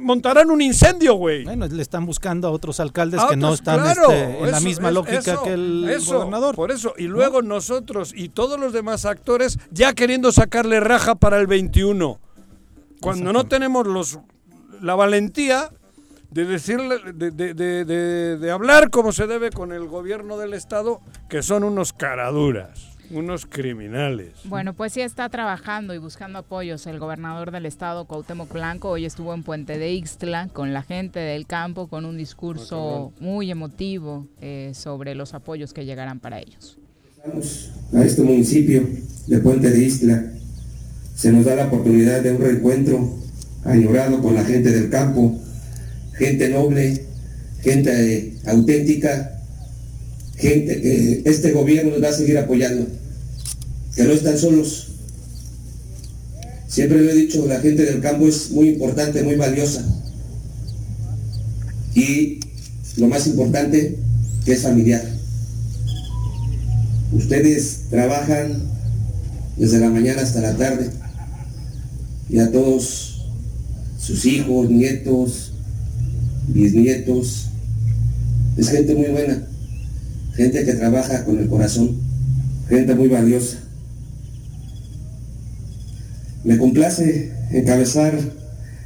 montarán 0.00 0.50
un 0.50 0.60
incendio, 0.60 1.14
güey. 1.14 1.44
Bueno, 1.44 1.66
le 1.66 1.82
están 1.82 2.06
buscando 2.06 2.48
a 2.48 2.50
otros 2.50 2.80
alcaldes 2.80 3.20
que 3.28 3.36
no 3.36 3.52
están 3.54 3.86
este, 3.86 4.38
en 4.40 4.50
la 4.50 4.60
misma 4.60 4.90
lógica 4.90 5.42
que 5.44 5.52
el 5.52 6.02
gobernador. 6.06 6.54
Por 6.54 6.70
eso, 6.70 6.94
y 6.96 7.04
luego 7.04 7.42
nosotros 7.42 8.12
y 8.16 8.30
todos 8.30 8.58
los 8.58 8.72
demás 8.72 9.04
actores 9.04 9.58
ya 9.70 9.92
queriendo 9.92 10.32
sacarle 10.32 10.80
raja 10.80 11.14
para 11.14 11.38
el 11.38 11.46
21. 11.46 12.18
Cuando 13.00 13.32
no 13.32 13.44
tenemos 13.44 13.86
los 13.86 14.18
la 14.80 14.94
valentía 14.94 15.70
de 16.30 16.44
decirle, 16.46 16.98
de, 17.12 17.30
de, 17.30 17.84
de 18.38 18.50
hablar 18.50 18.90
como 18.90 19.12
se 19.12 19.26
debe 19.26 19.50
con 19.50 19.72
el 19.72 19.86
gobierno 19.86 20.38
del 20.38 20.54
Estado, 20.54 21.00
que 21.28 21.42
son 21.42 21.62
unos 21.62 21.92
caraduras. 21.92 22.91
Unos 23.12 23.44
criminales. 23.44 24.30
Bueno, 24.44 24.72
pues 24.72 24.94
sí 24.94 25.02
está 25.02 25.28
trabajando 25.28 25.92
y 25.92 25.98
buscando 25.98 26.38
apoyos. 26.38 26.86
El 26.86 26.98
gobernador 26.98 27.50
del 27.50 27.66
estado, 27.66 28.06
Cuauhtémoc 28.06 28.50
Blanco, 28.50 28.88
hoy 28.88 29.04
estuvo 29.04 29.34
en 29.34 29.42
Puente 29.42 29.76
de 29.76 29.92
Ixtla 29.92 30.48
con 30.54 30.72
la 30.72 30.82
gente 30.82 31.18
del 31.18 31.46
campo 31.46 31.88
con 31.88 32.06
un 32.06 32.16
discurso 32.16 33.12
muy 33.20 33.50
emotivo 33.50 34.26
eh, 34.40 34.72
sobre 34.74 35.14
los 35.14 35.34
apoyos 35.34 35.74
que 35.74 35.84
llegarán 35.84 36.20
para 36.20 36.38
ellos. 36.38 36.78
A 37.94 38.02
este 38.02 38.22
municipio 38.22 38.82
de 39.26 39.38
Puente 39.40 39.70
de 39.70 39.84
Ixtla 39.84 40.32
se 41.14 41.32
nos 41.32 41.44
da 41.44 41.54
la 41.54 41.66
oportunidad 41.66 42.22
de 42.22 42.32
un 42.32 42.40
reencuentro 42.40 43.18
añorado 43.64 44.22
con 44.22 44.34
la 44.34 44.44
gente 44.44 44.70
del 44.70 44.88
campo, 44.88 45.38
gente 46.16 46.48
noble, 46.48 47.04
gente 47.60 48.38
auténtica, 48.46 49.38
gente 50.34 50.80
que 50.80 51.22
este 51.26 51.52
gobierno 51.52 51.90
nos 51.90 52.02
va 52.02 52.08
a 52.08 52.12
seguir 52.12 52.38
apoyando 52.38 53.01
que 53.94 54.04
no 54.04 54.12
están 54.12 54.38
solos. 54.38 54.88
Siempre 56.68 57.02
lo 57.02 57.10
he 57.10 57.14
dicho, 57.14 57.46
la 57.46 57.60
gente 57.60 57.84
del 57.84 58.00
campo 58.00 58.26
es 58.26 58.50
muy 58.50 58.70
importante, 58.70 59.22
muy 59.22 59.36
valiosa. 59.36 59.84
Y 61.94 62.40
lo 62.96 63.08
más 63.08 63.26
importante, 63.26 63.98
que 64.44 64.52
es 64.52 64.62
familiar. 64.62 65.02
Ustedes 67.12 67.82
trabajan 67.90 68.62
desde 69.56 69.80
la 69.80 69.90
mañana 69.90 70.22
hasta 70.22 70.40
la 70.40 70.56
tarde 70.56 70.90
y 72.30 72.38
a 72.38 72.50
todos 72.50 73.26
sus 73.98 74.24
hijos, 74.24 74.70
nietos, 74.70 75.52
bisnietos. 76.48 77.48
Es 78.56 78.68
gente 78.70 78.94
muy 78.94 79.08
buena, 79.08 79.46
gente 80.34 80.64
que 80.64 80.72
trabaja 80.72 81.24
con 81.24 81.38
el 81.38 81.48
corazón, 81.48 81.98
gente 82.68 82.94
muy 82.94 83.08
valiosa. 83.08 83.61
Me 86.44 86.58
complace 86.58 87.32
encabezar 87.52 88.18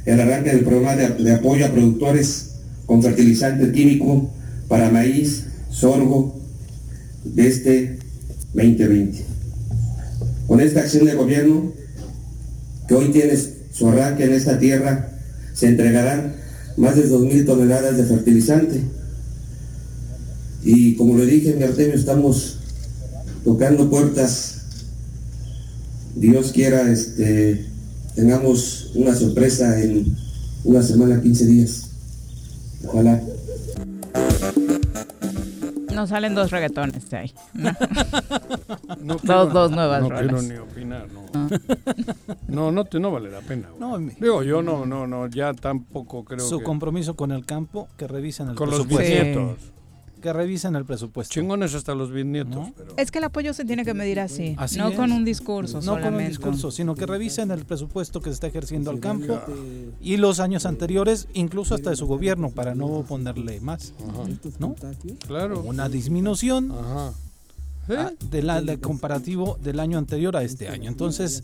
el 0.05 0.19
arranque 0.19 0.51
del 0.51 0.63
programa 0.63 0.95
de, 0.95 1.33
apoyo 1.33 1.65
a 1.65 1.71
productores 1.71 2.51
con 2.85 3.01
fertilizante 3.01 3.71
químico 3.71 4.29
para 4.67 4.89
maíz, 4.89 5.45
sorgo 5.69 6.39
de 7.23 7.47
este 7.47 7.97
2020. 8.53 9.25
Con 10.47 10.61
esta 10.61 10.81
acción 10.81 11.05
de 11.05 11.15
gobierno 11.15 11.73
que 12.87 12.95
hoy 12.95 13.11
tiene 13.11 13.33
su 13.71 13.89
arranque 13.89 14.25
en 14.25 14.33
esta 14.33 14.59
tierra, 14.59 15.09
se 15.53 15.67
entregarán 15.67 16.35
más 16.77 16.95
de 16.95 17.09
2.000 17.09 17.45
toneladas 17.45 17.97
de 17.97 18.03
fertilizante. 18.03 18.81
Y 20.63 20.95
como 20.95 21.17
lo 21.17 21.25
dije, 21.25 21.55
mi 21.55 21.63
Artemio, 21.63 21.95
estamos 21.95 22.59
tocando 23.43 23.89
puertas 23.89 24.56
Dios 26.19 26.51
quiera, 26.51 26.89
este, 26.91 27.63
tengamos 28.15 28.91
una 28.95 29.13
sorpresa 29.13 29.79
en 29.79 30.15
una 30.63 30.81
semana, 30.81 31.21
15 31.21 31.45
días. 31.45 31.91
Ojalá. 32.87 33.21
No 35.93 36.07
salen 36.07 36.33
dos 36.33 36.49
reggaetones 36.49 37.07
de 37.09 37.17
ahí. 37.17 37.33
dos, 39.03 39.53
dos 39.53 39.71
nuevas 39.71 40.01
No 40.01 40.09
quiero 40.09 40.41
ni 40.41 40.55
opinar, 40.55 41.07
no. 41.11 41.47
No, 42.47 42.71
no, 42.71 42.85
te, 42.85 42.99
no 42.99 43.11
vale 43.11 43.29
la 43.29 43.41
pena. 43.41 43.69
No, 43.79 43.97
Digo, 43.99 44.41
yo 44.41 44.63
no, 44.63 44.87
no, 44.87 45.05
no, 45.05 45.27
ya 45.27 45.53
tampoco 45.53 46.23
creo 46.25 46.39
Su 46.39 46.61
compromiso 46.61 47.15
con 47.15 47.31
el 47.31 47.45
campo, 47.45 47.87
que 47.95 48.07
revisen 48.07 48.49
el 48.49 48.55
Con 48.55 48.71
los 48.71 48.87
bisnietos 48.87 49.76
que 50.27 50.33
revisen 50.33 50.75
el 50.75 50.83
presupuesto. 50.83 51.33
Chingones 51.33 51.73
hasta 51.73 51.95
los 51.95 52.11
bisnietos. 52.11 52.67
Es 52.97 53.11
que 53.11 53.19
el 53.19 53.23
apoyo 53.23 53.53
se 53.53 53.63
tiene 53.63 53.85
que 53.85 53.93
medir 53.93 54.19
así, 54.19 54.57
no 54.77 54.93
con 54.93 55.13
un 55.13 55.23
discurso. 55.23 55.79
No 55.79 56.01
con 56.01 56.15
un 56.15 56.27
discurso, 56.27 56.69
sino 56.69 56.95
que 56.95 57.05
revisen 57.05 57.49
el 57.49 57.63
presupuesto 57.63 58.19
que 58.19 58.29
se 58.29 58.33
está 58.33 58.47
ejerciendo 58.47 58.91
al 58.91 58.99
campo 58.99 59.39
y 60.01 60.17
los 60.17 60.41
años 60.41 60.65
anteriores, 60.65 61.29
incluso 61.33 61.75
hasta 61.75 61.91
de 61.91 61.95
su 61.95 62.07
gobierno, 62.07 62.49
para 62.49 62.75
no 62.75 63.05
ponerle 63.07 63.61
más. 63.61 63.93
¿No? 64.59 64.75
Claro. 65.25 65.61
Una 65.61 65.87
disminución. 65.87 66.73
del 68.29 68.79
comparativo 68.81 69.57
del 69.63 69.79
año 69.79 69.97
anterior 69.97 70.35
a 70.35 70.43
este 70.43 70.67
año. 70.67 70.89
Entonces, 70.89 71.43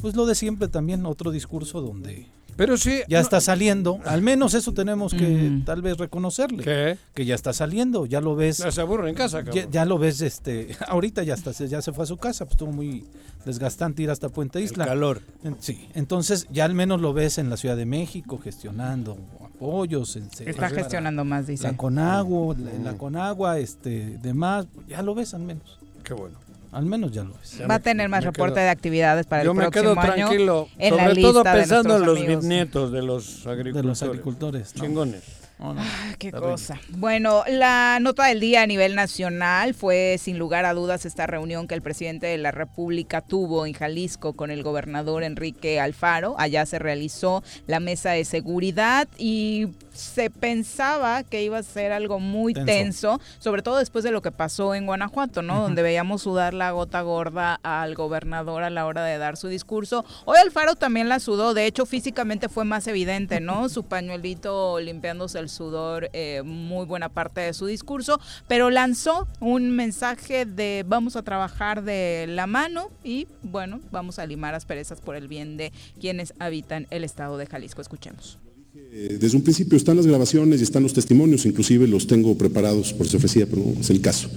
pues 0.00 0.14
lo 0.14 0.24
de 0.24 0.36
siempre 0.36 0.68
también, 0.68 1.04
otro 1.04 1.32
discurso 1.32 1.80
donde 1.80 2.28
pero 2.56 2.76
sí. 2.76 3.02
Ya 3.08 3.20
está 3.20 3.40
saliendo. 3.40 3.98
Al 4.04 4.22
menos 4.22 4.54
eso 4.54 4.72
tenemos 4.72 5.12
que 5.14 5.62
tal 5.64 5.82
vez 5.82 5.98
reconocerle. 5.98 6.62
¿Qué? 6.62 6.98
Que 7.14 7.24
ya 7.24 7.34
está 7.34 7.52
saliendo. 7.52 8.06
Ya 8.06 8.20
lo 8.20 8.36
ves. 8.36 8.58
Ya 8.58 8.70
se 8.70 8.80
aburre 8.80 9.08
en 9.08 9.14
casa, 9.14 9.42
ya, 9.70 9.84
lo 9.84 9.98
ves, 9.98 10.20
este. 10.20 10.76
Ahorita 10.88 11.22
ya 11.22 11.34
está, 11.34 11.52
ya 11.52 11.82
se 11.82 11.92
fue 11.92 12.04
a 12.04 12.06
su 12.06 12.16
casa. 12.16 12.44
Pues 12.44 12.52
estuvo 12.52 12.72
muy 12.72 13.04
desgastante 13.44 14.02
ir 14.02 14.10
hasta 14.10 14.28
Puente 14.28 14.60
Isla. 14.60 14.84
El 14.84 14.90
calor. 14.90 15.22
Sí. 15.60 15.88
Entonces 15.94 16.46
ya 16.50 16.64
al 16.64 16.74
menos 16.74 17.00
lo 17.00 17.12
ves 17.12 17.38
en 17.38 17.50
la 17.50 17.56
Ciudad 17.56 17.76
de 17.76 17.86
México 17.86 18.38
gestionando 18.38 19.18
apoyos. 19.44 20.16
está 20.16 20.68
gestionando 20.70 21.24
más, 21.24 21.46
dice. 21.46 21.64
La 21.64 21.76
Conagua, 21.76 22.56
la, 22.58 22.92
la 22.92 22.98
Conagua, 22.98 23.58
este, 23.58 24.18
demás. 24.22 24.66
Ya 24.88 25.02
lo 25.02 25.14
ves 25.14 25.34
al 25.34 25.42
menos. 25.42 25.78
Qué 26.02 26.14
bueno. 26.14 26.38
Al 26.72 26.86
menos 26.86 27.10
ya 27.10 27.24
lo 27.24 27.34
es. 27.42 27.60
Va 27.68 27.76
a 27.76 27.78
tener 27.80 28.08
más 28.08 28.24
reporte 28.24 28.60
de 28.60 28.68
actividades 28.68 29.26
para 29.26 29.42
el 29.42 29.50
próximo 29.50 29.70
año. 29.70 29.70
Yo 29.70 29.90
me 29.90 29.94
quedo 29.94 30.14
tranquilo, 30.14 30.68
sobre 30.88 31.22
todo 31.22 31.42
pensando 31.42 31.96
en 31.96 32.06
los 32.06 32.26
bisnietos 32.26 32.92
de 32.92 33.02
los 33.02 33.46
agricultores. 33.46 33.74
De 33.74 33.82
los 33.82 34.02
agricultores. 34.02 34.74
Chingones. 34.74 35.40
Ah, 35.62 36.14
qué 36.18 36.32
cosa. 36.32 36.80
Bueno, 36.88 37.44
la 37.46 37.98
nota 38.00 38.26
del 38.26 38.40
día 38.40 38.62
a 38.62 38.66
nivel 38.66 38.94
nacional 38.94 39.74
fue 39.74 40.16
sin 40.18 40.38
lugar 40.38 40.64
a 40.64 40.72
dudas 40.72 41.04
esta 41.04 41.26
reunión 41.26 41.68
que 41.68 41.74
el 41.74 41.82
presidente 41.82 42.28
de 42.28 42.38
la 42.38 42.50
República 42.50 43.20
tuvo 43.20 43.66
en 43.66 43.74
Jalisco 43.74 44.32
con 44.32 44.50
el 44.50 44.62
gobernador 44.62 45.22
Enrique 45.22 45.78
Alfaro. 45.78 46.34
Allá 46.38 46.64
se 46.64 46.78
realizó 46.78 47.42
la 47.66 47.78
mesa 47.78 48.12
de 48.12 48.24
seguridad 48.24 49.06
y 49.18 49.68
se 50.00 50.30
pensaba 50.30 51.22
que 51.22 51.42
iba 51.42 51.58
a 51.58 51.62
ser 51.62 51.92
algo 51.92 52.18
muy 52.18 52.54
tenso. 52.54 53.20
sobre 53.38 53.62
todo 53.62 53.78
después 53.78 54.02
de 54.04 54.10
lo 54.10 54.22
que 54.22 54.32
pasó 54.32 54.74
en 54.74 54.86
Guanajuato, 54.86 55.42
¿no? 55.42 55.60
Donde 55.60 55.82
veíamos 55.82 56.22
sudar 56.22 56.54
la 56.54 56.70
gota 56.70 57.02
gorda 57.02 57.60
al 57.62 57.94
gobernador 57.94 58.62
a 58.62 58.70
la 58.70 58.86
hora 58.86 59.04
de 59.04 59.18
dar 59.18 59.36
su 59.36 59.48
discurso. 59.48 60.04
Hoy 60.24 60.38
Alfaro 60.38 60.74
también 60.74 61.08
la 61.08 61.20
sudó, 61.20 61.54
de 61.54 61.66
hecho 61.66 61.86
físicamente 61.86 62.48
fue 62.48 62.64
más 62.64 62.86
evidente, 62.86 63.40
¿no? 63.40 63.68
Su 63.68 63.84
pañuelito 63.84 64.80
limpiándose 64.80 65.38
el 65.38 65.48
sudor, 65.48 66.10
eh, 66.12 66.42
muy 66.44 66.86
buena 66.86 67.08
parte 67.08 67.40
de 67.42 67.52
su 67.52 67.66
discurso, 67.66 68.20
pero 68.48 68.70
lanzó 68.70 69.28
un 69.40 69.70
mensaje 69.70 70.46
de 70.46 70.84
vamos 70.86 71.16
a 71.16 71.22
trabajar 71.22 71.82
de 71.82 72.26
la 72.28 72.46
mano 72.46 72.90
y 73.04 73.28
bueno, 73.42 73.80
vamos 73.90 74.18
a 74.18 74.26
limar 74.26 74.54
asperezas 74.54 75.00
por 75.00 75.16
el 75.16 75.28
bien 75.28 75.56
de 75.56 75.72
quienes 76.00 76.34
habitan 76.38 76.86
el 76.90 77.04
estado 77.04 77.36
de 77.38 77.46
Jalisco. 77.46 77.80
Escuchemos. 77.80 78.38
Desde 78.72 79.36
un 79.36 79.42
principio 79.42 79.76
están 79.76 79.96
las 79.96 80.06
grabaciones 80.06 80.60
y 80.60 80.62
están 80.62 80.84
los 80.84 80.92
testimonios, 80.92 81.44
inclusive 81.44 81.88
los 81.88 82.06
tengo 82.06 82.38
preparados 82.38 82.92
por 82.92 83.08
si 83.08 83.16
ofrecía, 83.16 83.46
pero 83.46 83.64
es 83.80 83.90
el 83.90 84.00
caso. 84.00 84.28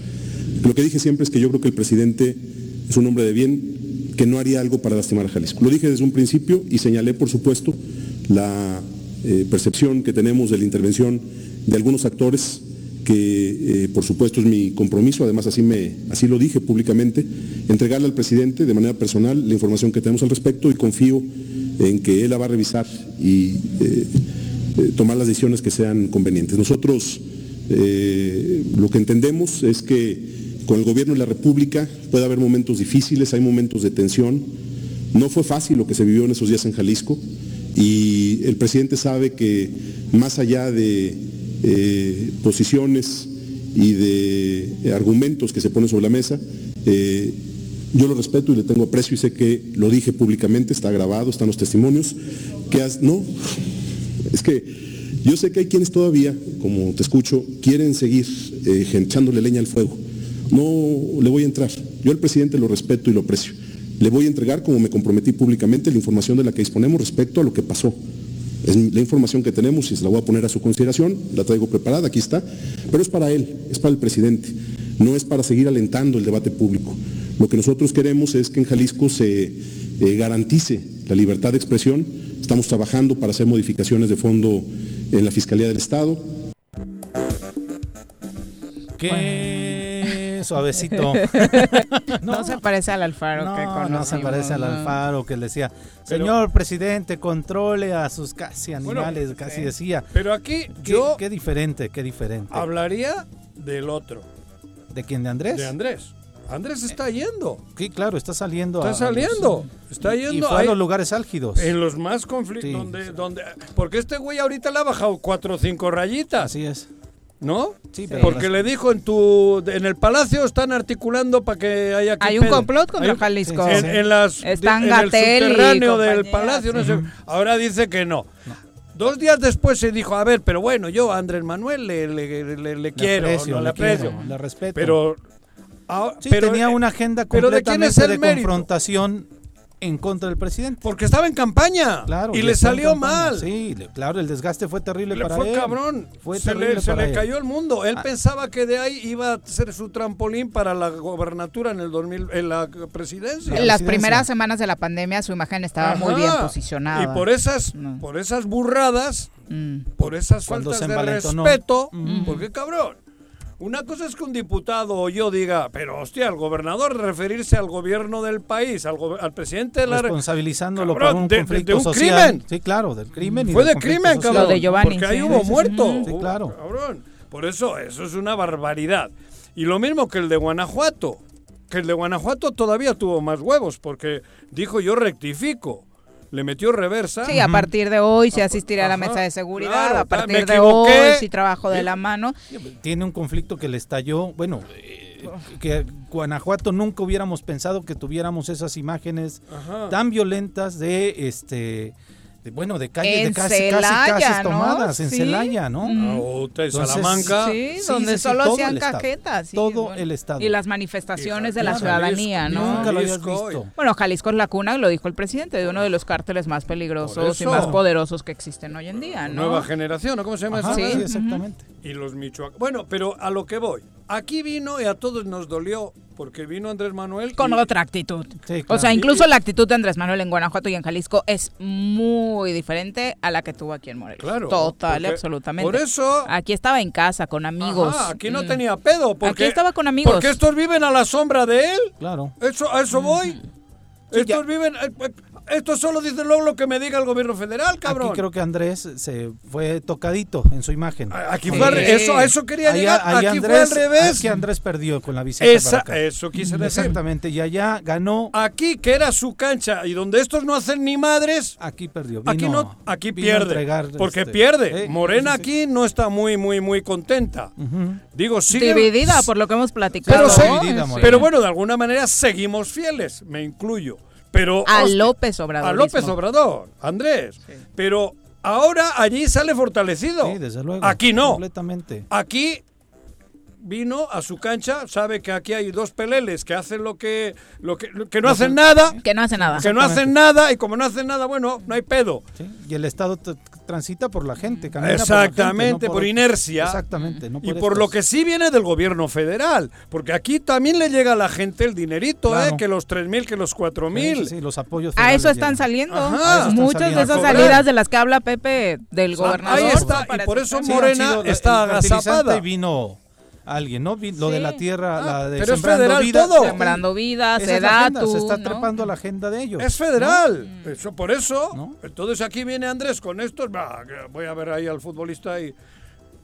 Lo 0.63 0.74
que 0.74 0.82
dije 0.82 0.98
siempre 0.98 1.24
es 1.24 1.30
que 1.30 1.39
yo 1.39 1.50
creo 1.50 1.62
que 1.62 1.67
el 1.67 1.74
presidente 1.74 2.36
es 2.89 2.98
un 2.98 3.06
hombre 3.06 3.26
de 3.26 3.34
bien 3.34 4.13
que 4.17 4.26
no 4.26 4.39
haría 4.39 4.60
algo 4.60 4.82
para 4.82 4.96
lastimar 4.96 5.28
a 5.28 5.30
Jalisco. 5.30 5.63
Lo 5.63 5.69
dije 5.69 5.89
desde 5.89 6.04
un 6.04 6.12
principio 6.12 6.63
y 6.67 6.80
señalé, 6.80 7.13
por 7.13 7.30
supuesto, 7.30 7.76
la 8.28 8.82
eh, 9.24 9.46
percepción 9.50 10.02
que 10.02 10.13
tenemos 10.13 10.50
de 10.50 10.58
la 10.58 10.63
intervención 10.63 11.22
de 11.67 11.76
algunos 11.76 12.06
actores 12.06 12.62
que 13.06 13.84
eh, 13.84 13.89
por 13.89 14.04
supuesto 14.04 14.39
es 14.39 14.46
mi 14.46 14.72
compromiso, 14.72 15.24
además 15.24 15.46
así, 15.46 15.62
me, 15.62 15.91
así 16.10 16.28
lo 16.28 16.39
dije 16.39 16.60
públicamente, 16.60 17.26
entregarle 17.67 18.08
al 18.08 18.13
presidente 18.13 18.65
de 18.65 18.74
manera 18.74 18.93
personal 18.93 19.48
la 19.48 19.54
información 19.54 19.91
que 19.91 20.02
tenemos 20.02 20.24
al 20.24 20.30
respecto 20.30 20.72
y 20.72 20.74
confío 20.74 21.22
en 21.89 22.00
que 22.00 22.24
él 22.24 22.32
la 22.32 22.38
va 22.38 22.46
a 22.46 22.50
revisar 22.50 22.88
y 23.19 23.56
eh, 23.80 24.08
eh, 24.78 24.91
tomar 24.96 25.17
las 25.17 25.28
decisiones 25.28 25.62
que 25.62 25.72
sean 25.72 26.08
convenientes. 26.08 26.58
Nosotros 26.58 27.22
lo 27.69 28.89
que 28.89 28.98
entendemos 28.98 29.63
es 29.63 29.82
que 29.82 30.19
con 30.65 30.80
el 30.80 30.86
gobierno 30.86 31.13
de 31.13 31.19
la 31.19 31.26
República 31.26 31.88
puede 32.12 32.26
haber 32.26 32.38
momentos 32.38 32.80
difíciles, 32.80 33.34
hay 33.34 33.39
momentos 33.39 33.82
de 33.84 33.89
tensión. 33.89 34.43
No 35.13 35.30
fue 35.30 35.43
fácil 35.43 35.78
lo 35.78 35.88
que 35.88 35.93
se 35.93 36.06
vivió 36.06 36.26
en 36.26 36.32
esos 36.32 36.50
días 36.50 36.65
en 36.65 36.74
Jalisco 36.74 37.17
y 37.76 38.41
el 38.43 38.56
presidente 38.58 38.98
sabe 38.98 39.34
que 39.34 39.69
más 40.12 40.39
allá 40.39 40.72
de 40.72 41.15
eh, 41.63 42.30
posiciones 42.43 43.28
y 43.76 43.93
de 43.93 44.74
eh, 44.84 44.93
argumentos 44.93 45.54
que 45.54 45.62
se 45.62 45.69
ponen 45.69 45.89
sobre 45.89 46.04
la 46.04 46.10
mesa. 46.10 46.39
Eh, 46.86 47.34
yo 47.93 48.08
lo 48.08 48.15
respeto 48.15 48.53
y 48.53 48.56
le 48.56 48.63
tengo 48.63 48.84
aprecio 48.84 49.15
y 49.15 49.17
sé 49.17 49.34
que 49.34 49.62
lo 49.75 49.89
dije 49.89 50.13
públicamente, 50.13 50.73
está 50.73 50.91
grabado, 50.91 51.29
están 51.29 51.47
los 51.47 51.58
testimonios. 51.58 52.15
Que 52.69 52.84
no, 53.01 53.23
es 54.32 54.41
que 54.41 54.63
yo 55.23 55.38
sé 55.38 55.51
que 55.51 55.62
hay 55.62 55.65
quienes 55.67 55.91
todavía, 55.91 56.36
como 56.60 56.91
te 56.93 57.03
escucho, 57.03 57.45
quieren 57.62 57.93
seguir 57.93 58.25
echándole 58.65 59.41
leña 59.41 59.60
al 59.60 59.67
fuego. 59.67 59.97
No 60.51 61.21
le 61.21 61.29
voy 61.29 61.43
a 61.43 61.45
entrar. 61.45 61.71
Yo 62.03 62.12
al 62.12 62.17
presidente 62.17 62.58
lo 62.58 62.67
respeto 62.67 63.10
y 63.10 63.13
lo 63.13 63.21
aprecio. 63.21 63.53
Le 63.99 64.10
voy 64.10 64.25
a 64.25 64.27
entregar, 64.27 64.63
como 64.63 64.79
me 64.79 64.89
comprometí 64.89 65.32
públicamente, 65.32 65.91
la 65.91 65.97
información 65.97 66.38
de 66.38 66.43
la 66.43 66.51
que 66.51 66.60
disponemos 66.60 66.99
respecto 66.99 67.41
a 67.41 67.43
lo 67.43 67.53
que 67.53 67.62
pasó 67.62 67.93
es 68.65 68.75
la 68.75 68.99
información 68.99 69.43
que 69.43 69.51
tenemos 69.51 69.91
y 69.91 69.95
se 69.95 70.03
la 70.03 70.10
voy 70.10 70.19
a 70.19 70.25
poner 70.25 70.45
a 70.45 70.49
su 70.49 70.62
consideración, 70.62 71.17
la 71.36 71.43
traigo 71.43 71.67
preparada, 71.67 72.08
aquí 72.08 72.19
está, 72.19 72.43
pero 72.89 73.03
es 73.03 73.10
para 73.10 73.29
él, 73.29 73.47
es 73.69 73.77
para 73.77 73.91
el 73.91 73.97
presidente, 73.97 74.49
no 74.99 75.15
es 75.15 75.25
para 75.25 75.43
seguir 75.43 75.67
alentando 75.67 76.17
el 76.17 76.23
debate 76.23 76.49
público. 76.49 76.95
Lo 77.39 77.48
que 77.50 77.58
nosotros 77.58 77.93
queremos 77.93 78.36
es 78.36 78.50
que 78.50 78.60
en 78.60 78.65
Jalisco 78.65 79.10
se 79.10 79.43
eh, 79.43 80.15
garantice 80.17 80.80
la 81.08 81.15
libertad 81.15 81.52
de 81.52 81.58
expresión, 81.58 82.06
estamos 82.39 82.67
trabajando 82.67 83.15
para 83.15 83.32
hacer 83.32 83.46
modificaciones 83.46 84.10
de 84.10 84.15
fondo 84.15 84.63
en 85.12 85.26
la 85.26 85.32
Fiscalía 85.32 85.67
del 85.67 85.78
Estado. 85.78 86.17
suavecito. 90.43 91.13
no, 92.22 92.43
se 92.43 92.58
parece 92.60 92.91
al 92.91 93.02
Alfaro 93.02 93.46
no, 93.46 93.56
que 93.56 93.63
conocimos. 93.63 93.89
No 93.89 94.06
se 94.06 94.19
parece 94.19 94.54
al 94.54 94.63
Alfaro 94.63 95.26
que 95.26 95.38
le 95.38 95.46
decía, 95.48 95.72
señor 96.04 96.52
presidente, 96.52 97.17
controle 97.17 97.93
a 97.93 98.10
sus 98.10 98.34
casi 98.34 98.74
animales, 98.74 99.34
casi 99.36 99.62
eh, 99.62 99.65
decía. 99.65 100.04
Pero 100.13 100.34
aquí 100.34 100.67
yo... 100.84 101.15
Qué 101.17 101.30
diferente, 101.30 101.89
qué 101.89 102.04
diferente. 102.04 102.50
Hablaría 102.52 103.26
del 103.56 103.89
otro. 103.89 104.22
¿De 104.93 105.04
quién? 105.04 105.24
¿De 105.24 105.30
Andrés? 105.30 105.58
De 105.58 105.67
Andrés. 105.67 106.13
Andrés 106.53 106.83
está 106.83 107.09
yendo. 107.09 107.57
Sí, 107.77 107.89
claro, 107.89 108.17
está 108.17 108.33
saliendo. 108.33 108.79
Está 108.79 108.93
saliendo. 108.93 109.65
está 109.89 110.15
yendo. 110.15 110.49
a 110.49 110.63
los 110.63 110.77
lugares 110.77 111.11
álgidos. 111.13 111.59
En 111.59 111.79
los 111.79 111.97
más 111.97 112.25
conflictos. 112.25 112.71
Donde, 112.71 113.11
donde, 113.11 113.41
porque 113.75 113.97
este 113.97 114.17
güey 114.17 114.39
ahorita 114.39 114.71
le 114.71 114.79
ha 114.79 114.83
bajado 114.83 115.17
cuatro 115.17 115.55
o 115.55 115.57
cinco 115.57 115.89
rayitas. 115.91 116.45
Así 116.45 116.65
es. 116.65 116.89
¿No? 117.39 117.73
Sí, 117.91 118.07
Porque 118.21 118.49
le 118.49 118.63
dijo 118.63 118.91
en 118.91 119.01
tu 119.01 119.61
en 119.67 119.85
el 119.85 119.97
palacio 119.97 120.45
están 120.45 120.71
articulando 120.71 121.43
para 121.43 121.59
que 121.59 121.93
haya 121.93 122.15
Hay 122.21 122.39
un 122.39 122.47
complot 122.47 122.89
contra 122.89 123.17
Jalisco. 123.17 123.67
En, 123.67 124.07
las 124.07 124.43
Están 124.45 124.83
en 124.83 124.93
el 124.93 125.11
subterráneo 125.11 125.97
del 125.97 126.25
palacio, 126.25 126.71
no 126.71 126.83
sé. 126.83 126.99
Ahora 127.25 127.57
dice 127.57 127.89
que 127.89 128.05
no. 128.05 128.25
Dos 128.95 129.17
días 129.17 129.39
después 129.39 129.79
se 129.79 129.91
dijo, 129.91 130.15
a 130.15 130.23
ver, 130.23 130.41
pero 130.41 130.61
bueno, 130.61 130.87
yo 130.87 131.11
a 131.11 131.17
Andrés 131.17 131.43
Manuel 131.43 131.87
le, 131.87 132.07
le, 132.07 132.93
quiero, 132.93 133.27
le, 133.27 133.69
aprecio, 133.69 134.13
le 134.27 134.37
respeto. 134.37 134.73
Pero, 134.75 135.15
ah, 135.88 136.13
pero 136.30 136.52
tenía 136.52 136.69
una 136.69 136.88
agenda 136.88 137.26
completamente 137.26 138.08
de 138.08 138.19
confrontación 138.19 139.28
en 139.84 139.98
contra 139.98 140.30
del 140.30 140.38
presidente. 140.38 140.80
Porque 140.82 141.06
estaba 141.06 141.28
en 141.28 141.34
campaña. 141.34 142.06
Claro. 142.06 142.34
Y 142.34 142.41
le 142.41 142.56
salió 142.56 142.96
mal. 142.96 143.39
Sí, 143.39 143.76
claro, 143.93 144.19
el 144.19 144.28
desgaste 144.28 144.67
fue 144.67 144.80
terrible 144.82 145.15
le 145.15 145.24
para 145.24 145.36
fue 145.36 145.52
cabrón. 145.52 146.08
Fue 146.24 146.39
se 146.39 146.56
le, 146.56 146.80
se 146.80 146.96
le 146.96 147.12
cayó 147.12 147.38
el 147.38 147.43
mundo. 147.43 147.84
Él 147.84 147.96
ah. 147.98 148.04
pensaba 148.04 148.50
que 148.50 148.65
de 148.65 148.80
ahí 148.80 149.00
iba 149.04 149.34
a 149.34 149.39
ser 149.43 149.74
su 149.74 149.89
trampolín 149.89 150.52
para 150.52 150.74
la 150.74 150.89
gobernatura 150.89 151.72
en 151.72 151.82
el 151.82 151.91
2000, 151.91 152.28
en 152.32 152.50
la 152.50 152.69
presidencia. 152.91 153.56
En 153.56 153.67
las 153.67 153.84
primeras 153.84 154.26
semanas 154.26 154.58
de 154.60 154.67
la 154.67 154.78
pandemia 154.78 155.22
su 155.22 155.34
imagen 155.34 155.65
estaba 155.65 155.96
muy 155.96 156.15
bien 156.15 156.32
posicionada. 156.39 157.04
Y 157.04 157.08
por 157.08 157.30
esas, 157.30 157.74
por 158.00 158.17
esas 158.17 158.46
burradas, 158.46 159.32
mm. 159.50 159.82
por 159.98 160.15
esas 160.15 160.46
faltas 160.46 160.80
de 160.80 161.02
respeto, 161.02 161.89
mm. 161.91 162.24
porque 162.26 162.52
cabrón. 162.52 163.02
Una 163.59 163.83
cosa 163.83 164.05
es 164.05 164.15
que 164.15 164.23
un 164.23 164.33
diputado 164.33 164.95
o 164.95 165.09
yo 165.09 165.31
diga, 165.31 165.69
pero 165.71 165.99
hostia, 165.99 166.27
el 166.27 166.35
gobernador 166.35 166.97
referirse 166.97 167.55
al 167.55 167.67
gobierno 167.67 168.21
del 168.21 168.41
país, 168.41 168.85
al, 168.85 168.97
al 169.19 169.33
presidente 169.33 169.81
de 169.81 169.87
la 169.87 170.01
responsabilizándolo 170.01 170.93
por 170.93 171.15
un 171.15 171.27
conflicto 171.29 171.71
de, 171.71 171.73
un 171.75 171.83
social. 171.83 172.29
crimen. 172.31 172.47
Sí, 172.47 172.59
claro, 172.59 172.95
del 172.95 173.07
crimen. 173.07 173.49
Fue 173.49 173.63
de 173.63 173.75
crimen, 173.75 174.19
cabrón. 174.19 174.49
de 174.49 174.59
Giovanni. 174.59 174.89
Porque 174.89 175.05
ahí 175.05 175.21
hubo 175.21 175.43
muerto. 175.43 176.01
Sí, 176.05 176.13
claro. 176.19 176.55
Cabrón. 176.55 177.03
Por 177.29 177.45
eso, 177.45 177.77
eso 177.77 178.03
es 178.03 178.13
una 178.15 178.35
barbaridad. 178.35 179.09
Y 179.55 179.65
lo 179.65 179.79
mismo 179.79 180.07
que 180.07 180.19
el 180.19 180.29
de 180.29 180.37
Guanajuato, 180.37 181.17
que 181.69 181.79
el 181.79 181.87
de 181.87 181.93
Guanajuato 181.93 182.51
todavía 182.51 182.95
tuvo 182.95 183.21
más 183.21 183.39
huevos, 183.39 183.79
porque 183.79 184.21
dijo 184.51 184.79
yo 184.79 184.95
rectifico 184.95 185.85
le 186.34 186.43
metió 186.43 186.72
reversa. 186.72 187.26
Sí, 187.26 187.39
a 187.39 187.48
partir 187.48 187.91
de 187.91 188.00
hoy 188.00 188.32
se 188.32 188.41
asistirá 188.41 188.88
a 188.88 188.89
la 188.89 188.98
mesa 188.98 189.19
de 189.22 189.30
seguridad, 189.30 189.96
a 189.96 190.06
partir 190.06 190.48
de 190.48 190.58
hoy 190.58 190.89
si 191.19 191.30
trabajo 191.30 191.69
de 191.69 191.84
la 191.84 191.96
mano. 191.96 192.34
Tiene 192.82 193.06
un 193.06 193.12
conflicto 193.12 193.56
que 193.56 193.67
le 193.67 193.78
estalló, 193.78 194.34
bueno, 194.34 194.62
eh, 194.76 195.30
que 195.60 195.86
Guanajuato 196.10 196.72
nunca 196.72 197.04
hubiéramos 197.04 197.43
pensado 197.43 197.84
que 197.84 197.93
tuviéramos 197.93 198.50
esas 198.50 198.78
imágenes 198.78 199.43
tan 199.91 200.10
violentas 200.10 200.80
de 200.80 201.28
este 201.28 201.93
bueno, 202.51 202.79
de 202.79 202.89
calles, 202.89 203.29
de 203.29 203.34
casi, 203.34 203.69
casi, 203.69 204.43
tomadas 204.43 204.99
en 204.99 205.10
Celaya, 205.10 205.69
¿no? 205.69 205.86
Uh 205.86 206.49
Salamanca. 206.71 207.49
Sí, 207.49 207.77
donde 207.88 208.17
solo 208.17 208.43
hacían 208.43 208.77
caquetas. 208.77 209.51
todo 209.51 209.93
el 209.93 210.12
Estado. 210.12 210.41
Y 210.41 210.49
las 210.49 210.67
manifestaciones 210.67 211.56
de 211.56 211.63
la 211.63 211.77
ciudadanía, 211.77 212.49
¿no? 212.49 212.75
Nunca 212.75 212.91
lo 212.91 212.99
habías 212.99 213.23
visto. 213.23 213.65
Bueno, 213.75 213.93
Jalisco 213.93 214.29
es 214.29 214.36
la 214.36 214.47
cuna, 214.47 214.77
lo 214.77 214.89
dijo 214.89 215.08
el 215.08 215.13
presidente, 215.13 215.58
de 215.58 215.67
uno 215.67 215.82
de 215.82 215.89
los 215.89 216.06
cárteles 216.06 216.47
más 216.47 216.65
peligrosos 216.65 217.39
y 217.39 217.45
más 217.45 217.67
poderosos 217.67 218.23
que 218.23 218.32
existen 218.32 218.75
hoy 218.75 218.88
en 218.88 218.99
día, 218.99 219.27
¿no? 219.27 219.43
Nueva 219.43 219.63
generación, 219.63 220.17
¿no? 220.17 220.23
¿Cómo 220.23 220.38
se 220.38 220.45
llama 220.45 220.60
eso? 220.60 220.73
Sí, 220.75 220.84
exactamente. 220.84 221.65
Y 221.84 221.93
los 221.93 222.15
Michoacán. 222.15 222.60
Bueno, 222.60 222.86
pero 222.88 223.19
a 223.19 223.29
lo 223.29 223.45
que 223.45 223.58
voy. 223.58 223.82
Aquí 224.08 224.43
vino 224.43 224.79
y 224.82 224.86
a 224.86 224.95
todos 224.95 225.25
nos 225.25 225.47
dolió 225.47 225.93
porque 226.13 226.45
vino 226.45 226.69
Andrés 226.69 226.93
Manuel. 226.93 227.36
Con 227.36 227.54
otra 227.54 227.82
actitud. 227.82 228.26
O 228.67 228.78
sea, 228.78 228.93
incluso 228.93 229.28
la 229.28 229.36
actitud 229.36 229.67
de 229.67 229.76
Andrés 229.76 229.97
Manuel 229.97 230.21
en 230.21 230.30
Guanajuato 230.30 230.69
y 230.69 230.76
en 230.76 230.84
Jalisco 230.84 231.23
es 231.28 231.52
muy 231.60 232.52
diferente 232.52 233.17
a 233.21 233.32
la 233.32 233.41
que 233.41 233.54
tuvo 233.54 233.73
aquí 233.73 233.89
en 233.89 233.99
Morelos. 233.99 234.23
Claro. 234.23 234.47
Total, 234.47 235.06
absolutamente. 235.06 235.65
Por 235.65 235.76
eso. 235.76 236.26
Aquí 236.28 236.54
estaba 236.54 236.82
en 236.82 236.91
casa, 236.91 237.28
con 237.28 237.45
amigos. 237.45 237.95
aquí 238.10 238.30
no 238.30 238.43
mm. 238.43 238.47
tenía 238.47 238.78
pedo. 238.78 239.15
Porque, 239.15 239.43
aquí 239.43 239.43
estaba 239.43 239.73
con 239.73 239.88
amigos. 239.88 240.13
Porque 240.13 240.30
estos 240.30 240.56
viven 240.56 240.84
a 240.84 240.91
la 240.91 241.06
sombra 241.06 241.45
de 241.45 241.73
él. 241.73 241.80
Claro. 241.99 242.34
Eso, 242.41 242.73
a 242.73 242.82
eso 242.82 243.02
voy. 243.02 243.41
estos 244.12 244.45
viven. 244.45 244.76
Eh, 244.76 244.91
eh, 244.99 245.13
esto 245.49 245.77
solo 245.77 246.01
dice 246.01 246.23
luego 246.23 246.41
lo 246.43 246.56
que 246.56 246.67
me 246.67 246.79
diga 246.79 246.99
el 246.99 247.06
gobierno 247.06 247.36
federal, 247.36 247.79
cabrón. 247.79 248.10
Aquí 248.10 248.17
creo 248.17 248.32
que 248.32 248.39
Andrés 248.39 248.88
se 248.95 249.32
fue 249.49 249.82
tocadito 249.82 250.43
en 250.51 250.63
su 250.63 250.71
imagen. 250.71 251.10
Aquí 251.29 251.49
fue 251.49 251.93
eso, 251.93 252.17
a 252.17 252.23
eso 252.23 252.45
quería 252.45 252.73
llegar. 252.73 253.01
aquí 253.03 253.39
fue 253.39 253.60
al 253.60 253.69
revés. 253.69 254.17
Aquí 254.17 254.27
Andrés 254.27 254.60
perdió 254.60 255.01
con 255.01 255.15
la 255.15 255.23
visita. 255.23 255.45
eso 255.45 256.32
quise 256.32 256.58
decir. 256.58 256.65
Exactamente. 256.65 257.29
Y 257.29 257.39
allá 257.39 257.79
ganó. 257.84 258.29
Aquí, 258.34 258.77
que 258.77 258.93
era 258.93 259.12
su 259.12 259.36
cancha 259.36 259.86
y 259.86 259.93
donde 259.93 260.19
estos 260.19 260.43
no 260.43 260.56
hacen 260.56 260.84
ni 260.84 260.97
madres. 260.97 261.58
Aquí 261.60 261.88
perdió. 261.88 262.23
aquí 262.25 262.47
no, 262.47 262.77
aquí 262.86 263.12
pierde. 263.12 263.65
porque 263.97 264.21
este, 264.21 264.32
pierde. 264.32 264.86
¿eh? 264.86 264.89
Morena 264.89 265.34
aquí 265.34 265.67
no 265.67 265.86
está 265.86 266.10
muy, 266.10 266.38
muy, 266.38 266.62
muy 266.62 266.82
contenta. 266.82 267.51
Digo, 268.13 268.41
sigue. 268.41 268.73
Dividida 268.73 269.21
por 269.23 269.38
lo 269.38 269.47
que 269.47 269.53
hemos 269.53 269.71
platicado. 269.71 270.29
Pero, 270.36 270.95
pero 271.01 271.19
bueno, 271.19 271.41
de 271.41 271.47
alguna 271.47 271.77
manera 271.77 272.08
seguimos 272.08 272.71
fieles, 272.71 273.23
me 273.23 273.43
incluyo. 273.43 273.97
Pero, 274.34 274.63
a 274.67 274.86
López 274.88 275.39
Obrador. 275.39 275.69
A 275.69 275.74
López 275.74 276.04
Obrador, 276.06 276.67
Andrés. 276.82 277.39
Pero 277.76 278.15
ahora 278.41 278.93
allí 278.98 279.28
sale 279.28 279.54
fortalecido. 279.54 280.26
Sí, 280.26 280.39
desde 280.39 280.63
luego. 280.63 280.84
Aquí 280.84 281.13
no. 281.13 281.34
Completamente. 281.34 282.04
Aquí 282.10 282.63
vino 283.60 284.08
a 284.12 284.24
su 284.24 284.38
cancha, 284.38 284.88
sabe 284.88 285.22
que 285.22 285.32
aquí 285.32 285.54
hay 285.54 285.72
dos 285.72 285.91
peleles 285.91 286.43
que 286.43 286.56
hacen 286.56 286.84
lo 286.84 286.98
que 286.98 287.36
lo 287.60 287.78
que, 287.78 287.89
que 288.10 288.22
no, 288.22 288.30
hacen 288.30 288.56
nada, 288.56 288.93
que 289.04 289.13
no 289.13 289.22
hacen 289.22 289.39
nada, 289.39 289.60
que 289.60 289.72
no 289.72 289.82
hacen 289.82 290.13
nada 290.13 290.52
y 290.52 290.58
como 290.58 290.76
no 290.78 290.84
hacen 290.84 291.06
nada, 291.06 291.28
bueno, 291.28 291.62
no 291.67 291.76
hay 291.76 291.84
pedo. 291.84 292.24
Y 292.67 292.74
el 292.74 292.86
Estado 292.86 293.17
transita 293.63 294.10
por 294.10 294.26
la 294.26 294.36
gente, 294.36 294.71
Exactamente, 294.89 295.88
por, 295.88 296.06
inercia. 296.06 296.65
Exactamente, 296.65 297.32
Y 297.41 297.54
por 297.54 297.78
lo 297.78 297.89
que 297.89 298.04
sí 298.04 298.23
viene 298.23 298.52
del 298.52 298.63
gobierno 298.63 299.08
federal, 299.08 299.71
porque 299.89 300.13
aquí 300.13 300.39
también 300.39 300.80
le 300.80 300.89
llega 300.89 301.13
a 301.13 301.15
la 301.15 301.30
gente 301.30 301.65
el 301.65 301.73
dinerito, 301.73 302.39
¿eh? 302.39 302.56
que 302.58 302.67
los 302.67 302.88
tres 302.88 303.08
mil, 303.08 303.26
que 303.26 303.36
los 303.36 303.54
cuatro 303.54 303.89
mil. 303.89 304.28
Sí, 304.28 304.41
los 304.41 304.58
apoyos. 304.58 304.93
A 304.97 305.13
eso 305.13 305.30
están 305.30 305.58
saliendo. 305.58 305.95
Muchas 306.52 306.95
de 306.95 307.02
esas 307.02 307.21
salidas 307.21 307.65
de 307.65 307.73
las 307.73 307.89
que 307.89 307.97
habla 307.97 308.19
Pepe 308.19 308.80
del 308.91 309.15
gobernador. 309.15 309.60
Ahí 309.60 309.67
está, 309.73 310.08
y 310.13 310.26
por 310.26 310.39
eso 310.39 310.62
Morena 310.62 311.21
está 311.26 311.63
agazapada. 311.63 312.38
Y 312.38 312.41
vino 312.41 313.02
alguien, 313.45 313.84
¿no? 313.84 313.97
Lo 314.17 314.29
de 314.29 314.39
la 314.39 314.56
tierra, 314.56 315.01
la 315.01 315.29
de 315.29 315.39
Pero 315.39 315.56
sembrando 315.56 315.84
es 315.84 315.89
federal 315.89 316.03
vida, 316.03 316.27
todo. 316.27 316.43
Sembrando 316.43 316.93
vida, 316.93 317.39
se 317.39 317.60
da 317.60 317.89
Se 318.06 318.17
está 318.17 318.41
trepando 318.41 318.86
la 318.86 318.93
agenda 318.93 319.29
de 319.29 319.43
ellos. 319.43 319.63
Es 319.63 319.77
federal. 319.77 320.47
Eso, 320.65 320.93
por 320.93 321.12
eso. 321.12 321.75
Entonces 321.84 322.21
aquí 322.21 322.43
viene 322.43 322.67
Andrés 322.67 323.01
con 323.01 323.19
esto. 323.19 323.47
Voy 324.12 324.25
a 324.25 324.34
ver 324.34 324.49
ahí 324.49 324.67
al 324.67 324.82
futbolista 324.82 325.39
y 325.39 325.53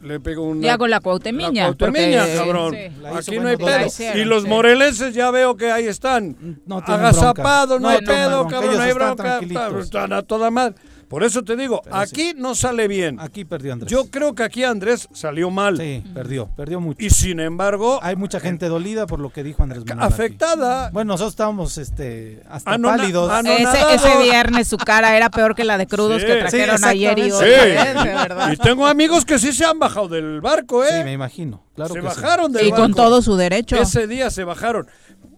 le 0.01 0.19
pego 0.19 0.43
un. 0.43 0.61
Ya 0.61 0.77
con 0.77 0.89
la 0.89 0.99
cuautemiña. 0.99 1.67
La 1.67 1.73
cuautemiña, 1.75 2.25
cabrón. 2.35 2.75
Aquí 3.15 3.39
no 3.39 3.47
hay 3.47 3.57
pedo. 3.57 3.87
Y 4.15 4.23
los 4.23 4.45
morelenses 4.45 5.13
ya 5.13 5.31
veo 5.31 5.55
que 5.55 5.71
ahí 5.71 5.87
están. 5.87 6.61
No 6.65 6.77
agazapados, 6.77 7.81
no, 7.81 7.89
hay 7.89 8.01
pedo, 8.01 8.47
cabrón, 8.47 8.77
no 8.77 8.81
hay 8.81 8.93
bronca. 8.93 9.39
Están 9.79 10.13
a 10.13 10.21
toda 10.21 10.49
madre. 10.49 10.75
Por 11.09 11.23
eso 11.23 11.43
te 11.43 11.55
digo, 11.55 11.81
aquí 11.91 12.33
no 12.37 12.53
sale 12.53 12.87
bien. 12.87 13.19
Aquí 13.19 13.43
perdió 13.43 13.73
Andrés. 13.73 13.91
Yo 13.91 14.11
creo 14.11 14.35
que 14.35 14.43
aquí 14.43 14.63
Andrés 14.63 15.09
salió 15.11 15.49
mal. 15.49 15.77
Sí, 15.77 16.03
perdió, 16.13 16.49
perdió 16.55 16.79
mucho. 16.79 17.03
Y 17.03 17.09
sin 17.09 17.39
embargo... 17.39 17.99
Hay 18.03 18.15
mucha 18.15 18.39
gente 18.39 18.67
dolida 18.67 19.07
por 19.07 19.19
lo 19.19 19.31
que 19.31 19.41
dijo 19.41 19.63
Andrés 19.63 19.83
Manuel 19.85 20.05
Afectada. 20.05 20.91
Bueno, 20.91 21.13
nosotros 21.13 21.33
estábamos 21.33 21.79
este, 21.79 22.43
hasta 22.47 22.77
pálidos. 22.77 23.31
Ese, 23.43 24.21
viernes 24.21 24.67
su 24.67 24.77
cara 24.77 25.17
era 25.17 25.31
peor 25.31 25.55
que 25.55 25.63
la 25.63 25.79
de 25.79 25.87
crudos 25.87 26.23
que 26.23 26.35
trajeron 26.35 26.83
ayer 26.83 27.17
y 27.17 27.31
hoy. 27.31 27.49
Y 28.53 28.57
tengo 28.57 28.85
amigos 28.85 29.25
que 29.25 29.39
sí 29.39 29.51
se 29.51 29.65
han 29.65 29.79
bajado 29.79 30.09
del 30.09 30.41
barco, 30.41 30.83
¿eh? 30.83 30.99
Sí, 30.99 31.03
me 31.03 31.13
imagino. 31.13 31.63
Claro 31.75 31.93
se 31.93 32.01
bajaron 32.01 32.51
del 32.51 32.69
barco. 32.69 32.77
Y 32.77 32.79
con 32.79 32.93
todo 32.93 33.23
su 33.23 33.35
derecho. 33.35 33.77
Ese 33.77 34.05
día 34.05 34.29
se 34.29 34.43
bajaron. 34.43 34.87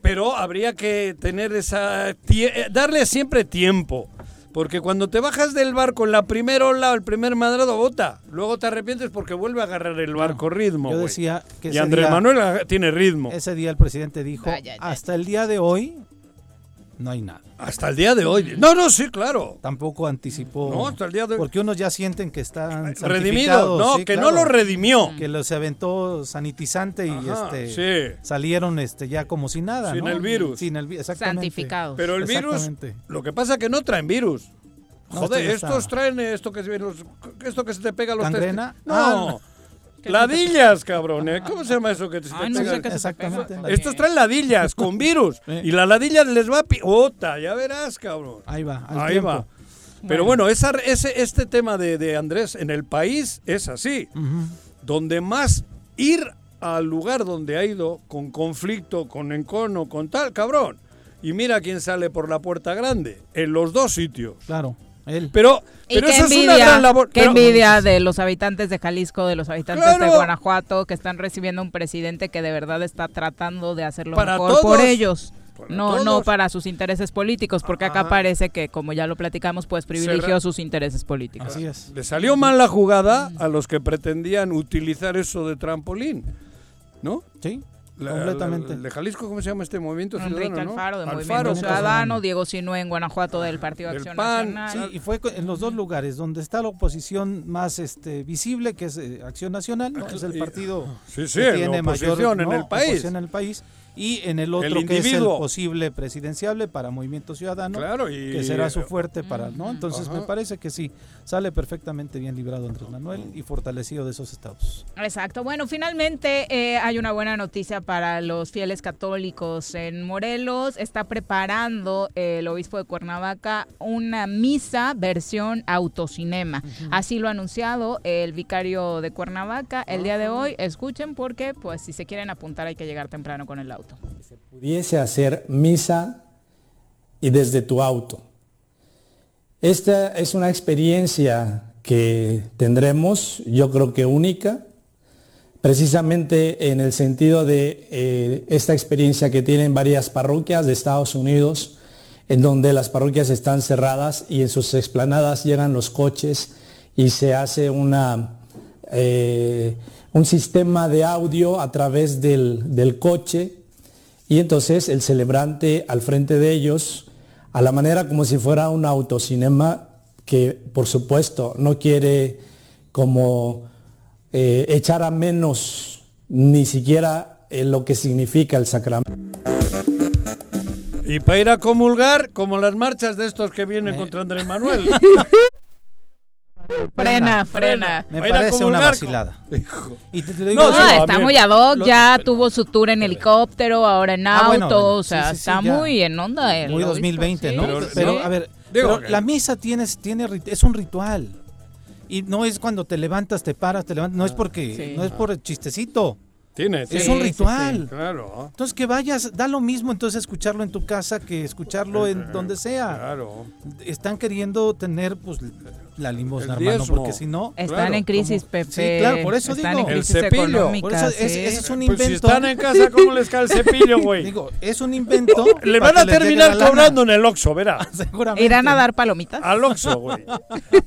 Pero 0.01 0.35
habría 0.35 0.73
que 0.73 1.15
tener 1.19 1.53
esa... 1.53 2.09
Eh, 2.09 2.67
darle 2.71 3.05
siempre 3.05 3.45
tiempo. 3.45 4.09
Porque 4.53 4.81
cuando 4.81 5.09
te 5.09 5.19
bajas 5.19 5.53
del 5.53 5.73
barco 5.73 6.05
en 6.05 6.11
la 6.11 6.23
primera 6.23 6.67
ola, 6.67 6.93
el 6.93 7.03
primer 7.03 7.35
madrado, 7.35 7.77
bota. 7.77 8.19
Luego 8.31 8.57
te 8.57 8.67
arrepientes 8.67 9.09
porque 9.09 9.33
vuelve 9.33 9.61
a 9.61 9.65
agarrar 9.65 9.99
el 9.99 10.13
barco 10.13 10.49
ritmo. 10.49 10.91
Yo 10.91 10.97
decía 10.97 11.43
que. 11.61 11.69
Y 11.69 11.77
Andrés 11.77 12.09
Manuel 12.09 12.65
tiene 12.67 12.91
ritmo. 12.91 13.31
Ese 13.31 13.55
día 13.55 13.69
el 13.69 13.77
presidente 13.77 14.23
dijo: 14.23 14.51
hasta 14.79 15.15
el 15.15 15.25
día 15.25 15.47
de 15.47 15.59
hoy 15.59 15.97
no 16.97 17.11
hay 17.11 17.21
nada. 17.21 17.41
Hasta 17.61 17.89
el 17.89 17.95
día 17.95 18.15
de 18.15 18.25
hoy. 18.25 18.55
No, 18.57 18.73
no, 18.73 18.89
sí, 18.89 19.09
claro. 19.09 19.59
Tampoco 19.61 20.07
anticipó. 20.07 20.71
No, 20.73 20.87
hasta 20.87 21.05
el 21.05 21.11
día 21.11 21.27
de 21.27 21.35
hoy. 21.35 21.37
Porque 21.37 21.59
unos 21.59 21.77
ya 21.77 21.89
sienten 21.89 22.31
que 22.31 22.41
están 22.41 22.95
redimidos. 22.95 23.79
No, 23.79 24.03
que 24.03 24.17
no 24.17 24.31
lo 24.31 24.45
redimió. 24.45 25.11
Que 25.17 25.27
los 25.27 25.51
aventó 25.51 26.25
sanitizante 26.25 27.07
y 27.07 27.19
este 27.29 28.17
salieron 28.23 28.79
este 28.79 29.07
ya 29.07 29.25
como 29.25 29.49
si 29.49 29.61
nada. 29.61 29.93
Sin 29.93 30.07
el 30.07 30.19
virus. 30.19 30.59
Sin 30.59 30.75
el 30.75 30.91
exactamente. 30.91 31.41
Santificados. 31.41 31.97
Pero 31.97 32.15
el 32.15 32.25
virus. 32.25 32.69
Lo 33.07 33.21
que 33.21 33.31
pasa 33.33 33.53
es 33.53 33.59
que 33.59 33.69
no 33.69 33.81
traen 33.83 34.07
virus. 34.07 34.49
Joder, 35.09 35.49
estos 35.51 35.87
traen 35.87 36.19
esto 36.19 36.51
que, 36.51 36.61
esto 37.45 37.65
que 37.65 37.73
se 37.73 37.81
te 37.81 37.91
pega 37.93 38.13
a 38.13 38.15
los 38.15 38.23
¿Gangrena? 38.23 38.75
No. 38.85 38.93
Ah, 38.95 39.37
ladillas, 40.05 40.83
cabrón. 40.83 41.29
¿eh? 41.29 41.41
¿Cómo 41.45 41.63
se 41.63 41.73
llama 41.73 41.91
eso 41.91 42.09
que 42.09 42.21
te, 42.21 42.27
Exactamente. 42.27 43.55
Estos 43.67 43.95
traen 43.95 44.15
ladillas 44.15 44.75
con 44.75 44.97
virus. 44.97 45.41
Y 45.63 45.71
la 45.71 45.85
ladilla 45.85 46.23
les 46.23 46.49
va 46.49 46.59
a... 46.59 46.65
Ota, 46.83 47.39
ya 47.39 47.53
verás, 47.53 47.99
cabrón. 47.99 48.41
Ahí 48.45 48.63
va. 48.63 48.85
Ahí 48.87 49.19
va. 49.19 49.45
Pero 50.07 50.25
bueno, 50.25 50.47
esa, 50.47 50.71
ese, 50.85 51.21
este 51.21 51.45
tema 51.45 51.77
de, 51.77 52.17
Andrés 52.17 52.55
en 52.55 52.69
el 52.69 52.83
país 52.83 53.41
es 53.45 53.67
así. 53.67 54.07
Donde 54.81 55.21
más 55.21 55.63
ir 55.97 56.31
al 56.59 56.85
lugar 56.85 57.25
donde 57.25 57.57
ha 57.57 57.65
ido 57.65 57.99
con 58.07 58.31
conflicto, 58.31 59.07
con 59.07 59.31
encono, 59.31 59.89
con 59.89 60.09
tal, 60.09 60.31
cabrón. 60.33 60.77
Y 61.21 61.33
mira 61.33 61.61
quién 61.61 61.81
sale 61.81 62.09
por 62.09 62.29
la 62.29 62.39
puerta 62.39 62.73
grande. 62.73 63.21
En 63.33 63.53
los 63.53 63.73
dos 63.73 63.93
sitios. 63.93 64.35
Claro. 64.45 64.75
Pero, 65.05 65.63
pero 65.87 66.07
eso 66.07 66.25
es 66.25 66.31
una 66.31 66.57
gran 66.57 66.81
labor. 66.81 67.09
Qué 67.09 67.23
envidia 67.23 67.81
de 67.81 67.99
los 67.99 68.19
habitantes 68.19 68.69
de 68.69 68.79
Jalisco, 68.79 69.25
de 69.27 69.35
los 69.35 69.49
habitantes 69.49 69.99
de 69.99 70.09
Guanajuato, 70.09 70.85
que 70.85 70.93
están 70.93 71.17
recibiendo 71.17 71.61
un 71.61 71.71
presidente 71.71 72.29
que 72.29 72.41
de 72.41 72.51
verdad 72.51 72.83
está 72.83 73.07
tratando 73.07 73.75
de 73.75 73.83
hacerlo 73.83 74.17
mejor 74.17 74.61
por 74.61 74.79
ellos. 74.81 75.33
no, 75.69 76.03
no 76.03 76.23
para 76.23 76.49
sus 76.49 76.65
intereses 76.65 77.11
políticos, 77.11 77.63
porque 77.63 77.85
acá 77.85 78.09
parece 78.09 78.49
que, 78.49 78.69
como 78.69 78.93
ya 78.93 79.07
lo 79.07 79.15
platicamos, 79.15 79.67
pues 79.67 79.85
privilegió 79.85 80.39
sus 80.39 80.59
intereses 80.59 81.03
políticos. 81.03 81.49
Así 81.49 81.65
es. 81.65 81.91
Le 81.93 82.03
salió 82.03 82.37
mal 82.37 82.57
la 82.57 82.67
jugada 82.67 83.31
a 83.37 83.47
los 83.47 83.67
que 83.67 83.79
pretendían 83.79 84.51
utilizar 84.51 85.17
eso 85.17 85.47
de 85.47 85.55
trampolín, 85.55 86.23
¿no? 87.01 87.23
Sí 87.41 87.61
completamente. 88.09 88.75
de 88.75 88.91
Jalisco, 88.91 89.27
¿cómo 89.27 89.41
se 89.41 89.49
llama 89.49 89.63
este 89.63 89.79
movimiento 89.79 90.17
Enrique 90.17 90.59
Alfaro, 90.59 90.99
de 90.99 91.05
Movimiento 91.05 91.55
Ciudadano, 91.55 92.21
Diego 92.21 92.45
Sinue 92.45 92.79
en 92.79 92.89
Guanajuato 92.89 93.41
del 93.41 93.59
Partido 93.59 93.89
Acción 93.89 94.17
Nacional. 94.17 94.69
Sí, 94.71 94.79
y 94.95 94.99
fue 94.99 95.19
en 95.35 95.45
los 95.45 95.59
dos 95.59 95.73
lugares, 95.73 96.17
donde 96.17 96.41
está 96.41 96.61
la 96.61 96.69
oposición 96.69 97.43
más 97.47 97.79
este 97.79 98.23
visible, 98.23 98.73
que 98.73 98.85
es 98.85 98.97
eh, 98.97 99.21
Acción 99.25 99.51
Nacional, 99.51 99.93
es 100.13 100.23
el 100.23 100.37
partido 100.37 100.85
que 101.15 101.25
tiene 101.25 101.81
mayor 101.81 102.41
en 102.41 102.51
el 102.51 102.67
país. 102.67 103.05
en 103.05 103.15
el 103.15 103.27
país 103.27 103.63
y 103.95 104.21
en 104.23 104.39
el 104.39 104.53
otro 104.53 104.85
que 104.85 104.97
es 104.97 105.13
el 105.13 105.23
posible 105.23 105.91
presidenciable 105.91 106.67
para 106.67 106.91
Movimiento 106.91 107.35
Ciudadano, 107.35 107.77
claro, 107.77 108.07
que 108.07 108.43
será 108.43 108.69
su 108.69 108.81
fuerte 108.81 109.23
para, 109.23 109.49
¿no? 109.49 109.69
Entonces 109.69 110.09
me 110.09 110.21
parece 110.21 110.57
que 110.57 110.69
sí, 110.69 110.91
sale 111.23 111.51
perfectamente 111.51 112.19
bien 112.19 112.35
librado 112.35 112.67
Andrés 112.67 112.89
Manuel 112.89 113.31
y 113.33 113.41
fortalecido 113.41 114.05
de 114.05 114.11
esos 114.11 114.31
estados. 114.31 114.85
Exacto. 114.97 115.43
Bueno, 115.43 115.67
finalmente 115.67 116.47
eh, 116.49 116.77
hay 116.77 116.97
una 116.97 117.11
buena 117.11 117.37
noticia 117.37 117.81
para 117.81 118.21
los 118.21 118.51
fieles 118.51 118.81
católicos 118.81 119.75
en 119.75 120.03
Morelos. 120.03 120.77
Está 120.77 121.05
preparando 121.05 122.09
el 122.15 122.47
obispo 122.47 122.77
de 122.77 122.83
Cuernavaca 122.83 123.67
una 123.79 124.27
misa 124.27 124.93
versión 124.95 125.63
autocinema. 125.67 126.63
Así 126.91 127.19
lo 127.19 127.27
ha 127.27 127.31
anunciado 127.31 127.99
el 128.03 128.33
vicario 128.33 129.01
de 129.01 129.11
Cuernavaca 129.11 129.83
el 129.83 130.03
día 130.03 130.17
de 130.17 130.29
hoy. 130.29 130.55
Escuchen 130.57 131.15
porque, 131.15 131.53
pues, 131.53 131.81
si 131.81 131.93
se 131.93 132.05
quieren 132.05 132.29
apuntar 132.29 132.67
hay 132.67 132.75
que 132.75 132.85
llegar 132.85 133.07
temprano 133.07 133.45
con 133.45 133.59
el 133.59 133.71
auto. 133.71 133.80
Se 134.27 134.37
pudiese 134.49 134.97
hacer 134.97 135.45
misa 135.47 136.23
y 137.19 137.29
desde 137.29 137.61
tu 137.61 137.81
auto. 137.81 138.21
Esta 139.61 140.07
es 140.17 140.33
una 140.33 140.49
experiencia 140.49 141.73
que 141.83 142.43
tendremos, 142.57 143.43
yo 143.45 143.69
creo 143.69 143.93
que 143.93 144.05
única, 144.05 144.65
precisamente 145.61 146.71
en 146.71 146.79
el 146.79 146.91
sentido 146.91 147.45
de 147.45 147.87
eh, 147.91 148.45
esta 148.47 148.73
experiencia 148.73 149.29
que 149.29 149.43
tienen 149.43 149.73
varias 149.73 150.09
parroquias 150.09 150.65
de 150.65 150.73
Estados 150.73 151.13
Unidos, 151.13 151.77
en 152.27 152.41
donde 152.41 152.73
las 152.73 152.89
parroquias 152.89 153.29
están 153.29 153.61
cerradas 153.61 154.25
y 154.29 154.41
en 154.41 154.49
sus 154.49 154.73
explanadas 154.73 155.43
llegan 155.43 155.73
los 155.73 155.89
coches 155.89 156.53
y 156.95 157.09
se 157.11 157.35
hace 157.35 157.69
una, 157.69 158.39
eh, 158.91 159.75
un 160.13 160.25
sistema 160.25 160.87
de 160.87 161.03
audio 161.03 161.61
a 161.61 161.71
través 161.71 162.21
del, 162.21 162.75
del 162.75 162.97
coche 162.97 163.60
y 164.31 164.39
entonces 164.39 164.87
el 164.87 165.01
celebrante 165.01 165.83
al 165.89 165.99
frente 165.99 166.39
de 166.39 166.53
ellos, 166.53 167.11
a 167.51 167.61
la 167.61 167.73
manera 167.73 168.07
como 168.07 168.23
si 168.23 168.37
fuera 168.37 168.69
un 168.69 168.85
autocinema, 168.85 169.89
que 170.23 170.57
por 170.71 170.87
supuesto 170.87 171.53
no 171.57 171.77
quiere 171.77 172.39
como 172.93 173.69
eh, 174.31 174.65
echar 174.69 175.03
a 175.03 175.11
menos 175.11 176.05
ni 176.29 176.65
siquiera 176.65 177.45
lo 177.49 177.83
que 177.83 177.93
significa 177.93 178.55
el 178.55 178.67
sacramento. 178.67 179.11
Y 181.03 181.19
para 181.19 181.39
ir 181.39 181.49
a 181.49 181.57
comulgar, 181.57 182.29
como 182.29 182.57
las 182.57 182.73
marchas 182.73 183.17
de 183.17 183.25
estos 183.25 183.51
que 183.51 183.65
vienen 183.65 183.97
contra 183.97 184.21
Andrés 184.21 184.47
Manuel. 184.47 184.89
Frena, 186.95 187.45
frena. 187.45 188.05
Me 188.09 188.19
parece 188.21 188.65
una 188.65 188.79
vacilada. 188.79 189.37
no, 190.55 190.89
está 191.01 191.19
muy 191.19 191.37
ad 191.37 191.49
hoc, 191.49 191.85
ya 191.85 192.19
tuvo 192.23 192.49
su 192.49 192.65
tour 192.65 192.89
en 192.89 193.03
helicóptero, 193.03 193.85
ahora 193.85 194.13
en 194.13 194.27
ah, 194.27 194.39
auto, 194.39 194.95
o 194.95 195.03
sea, 195.03 195.31
está 195.31 195.61
muy 195.61 196.01
en 196.01 196.19
onda. 196.19 196.53
muy 196.69 196.83
2020, 196.83 197.53
¿no? 197.53 197.67
Pero, 197.93 198.19
a 198.19 198.27
ver, 198.29 198.49
la 199.09 199.21
misa 199.21 199.55
tiene, 199.55 199.85
tiene, 200.01 200.27
es 200.45 200.63
un 200.63 200.73
ritual. 200.73 201.27
Y 202.07 202.23
no 202.23 202.43
es 202.43 202.59
cuando 202.59 202.83
te 202.83 202.97
levantas, 202.97 203.41
te 203.41 203.53
paras, 203.53 203.85
te 203.85 203.95
levantas, 203.95 204.17
no 204.17 204.25
es 204.25 204.33
porque, 204.33 204.95
no 204.97 205.05
es 205.05 205.11
por 205.11 205.31
el 205.31 205.41
chistecito. 205.41 206.17
Tiene, 206.53 206.83
es 206.83 207.07
un 207.07 207.21
ritual. 207.21 207.87
claro. 207.87 208.47
Entonces 208.49 208.73
que 208.73 208.85
vayas, 208.85 209.31
da 209.33 209.47
lo 209.47 209.61
mismo 209.61 209.93
entonces 209.93 210.19
escucharlo 210.19 210.63
en 210.63 210.71
tu 210.71 210.85
casa 210.85 211.21
que 211.21 211.45
escucharlo 211.45 212.07
en 212.07 212.31
donde 212.33 212.57
sea. 212.57 212.97
Claro. 212.97 213.45
Están 213.85 214.17
queriendo 214.17 214.73
tener 214.73 215.15
pues 215.15 215.39
la 216.01 216.11
limosna, 216.11 216.55
hermano, 216.55 216.85
porque 216.85 217.13
si 217.13 217.25
no... 217.25 217.53
Están 217.55 217.93
en 217.93 218.03
crisis, 218.03 218.43
Pepe. 218.43 218.71
Sí, 218.71 218.99
claro, 218.99 219.23
por 219.23 219.35
eso 219.35 219.53
están 219.53 219.77
digo. 219.77 219.89
En 219.89 219.95
crisis 219.95 220.15
el 220.15 220.23
cepillo. 220.23 220.71
Por 220.81 220.93
eso 220.93 221.07
es, 221.07 221.21
ese 221.21 221.47
es 221.47 221.69
un 221.69 221.83
invento. 221.83 221.97
Pues 221.97 222.07
si 222.07 222.13
están 222.15 222.45
en 222.45 222.57
casa, 222.57 222.89
¿cómo 222.89 223.11
les 223.13 223.29
cae 223.29 223.43
el 223.43 223.49
cepillo, 223.49 223.99
güey? 223.99 224.23
Digo, 224.23 224.49
es 224.61 224.81
un 224.81 224.93
invento. 224.93 225.45
Le 225.63 225.79
van 225.79 225.97
a 225.97 226.05
terminar 226.05 226.57
cobrando 226.57 227.03
en 227.03 227.11
el 227.11 227.25
Oxxo, 227.25 227.53
verá. 227.53 227.87
Seguramente. 227.93 228.43
¿Irán 228.43 228.67
a 228.67 228.75
dar 228.75 228.93
palomitas? 228.93 229.41
Al 229.43 229.63
Oxxo, 229.63 229.99
güey. 229.99 230.25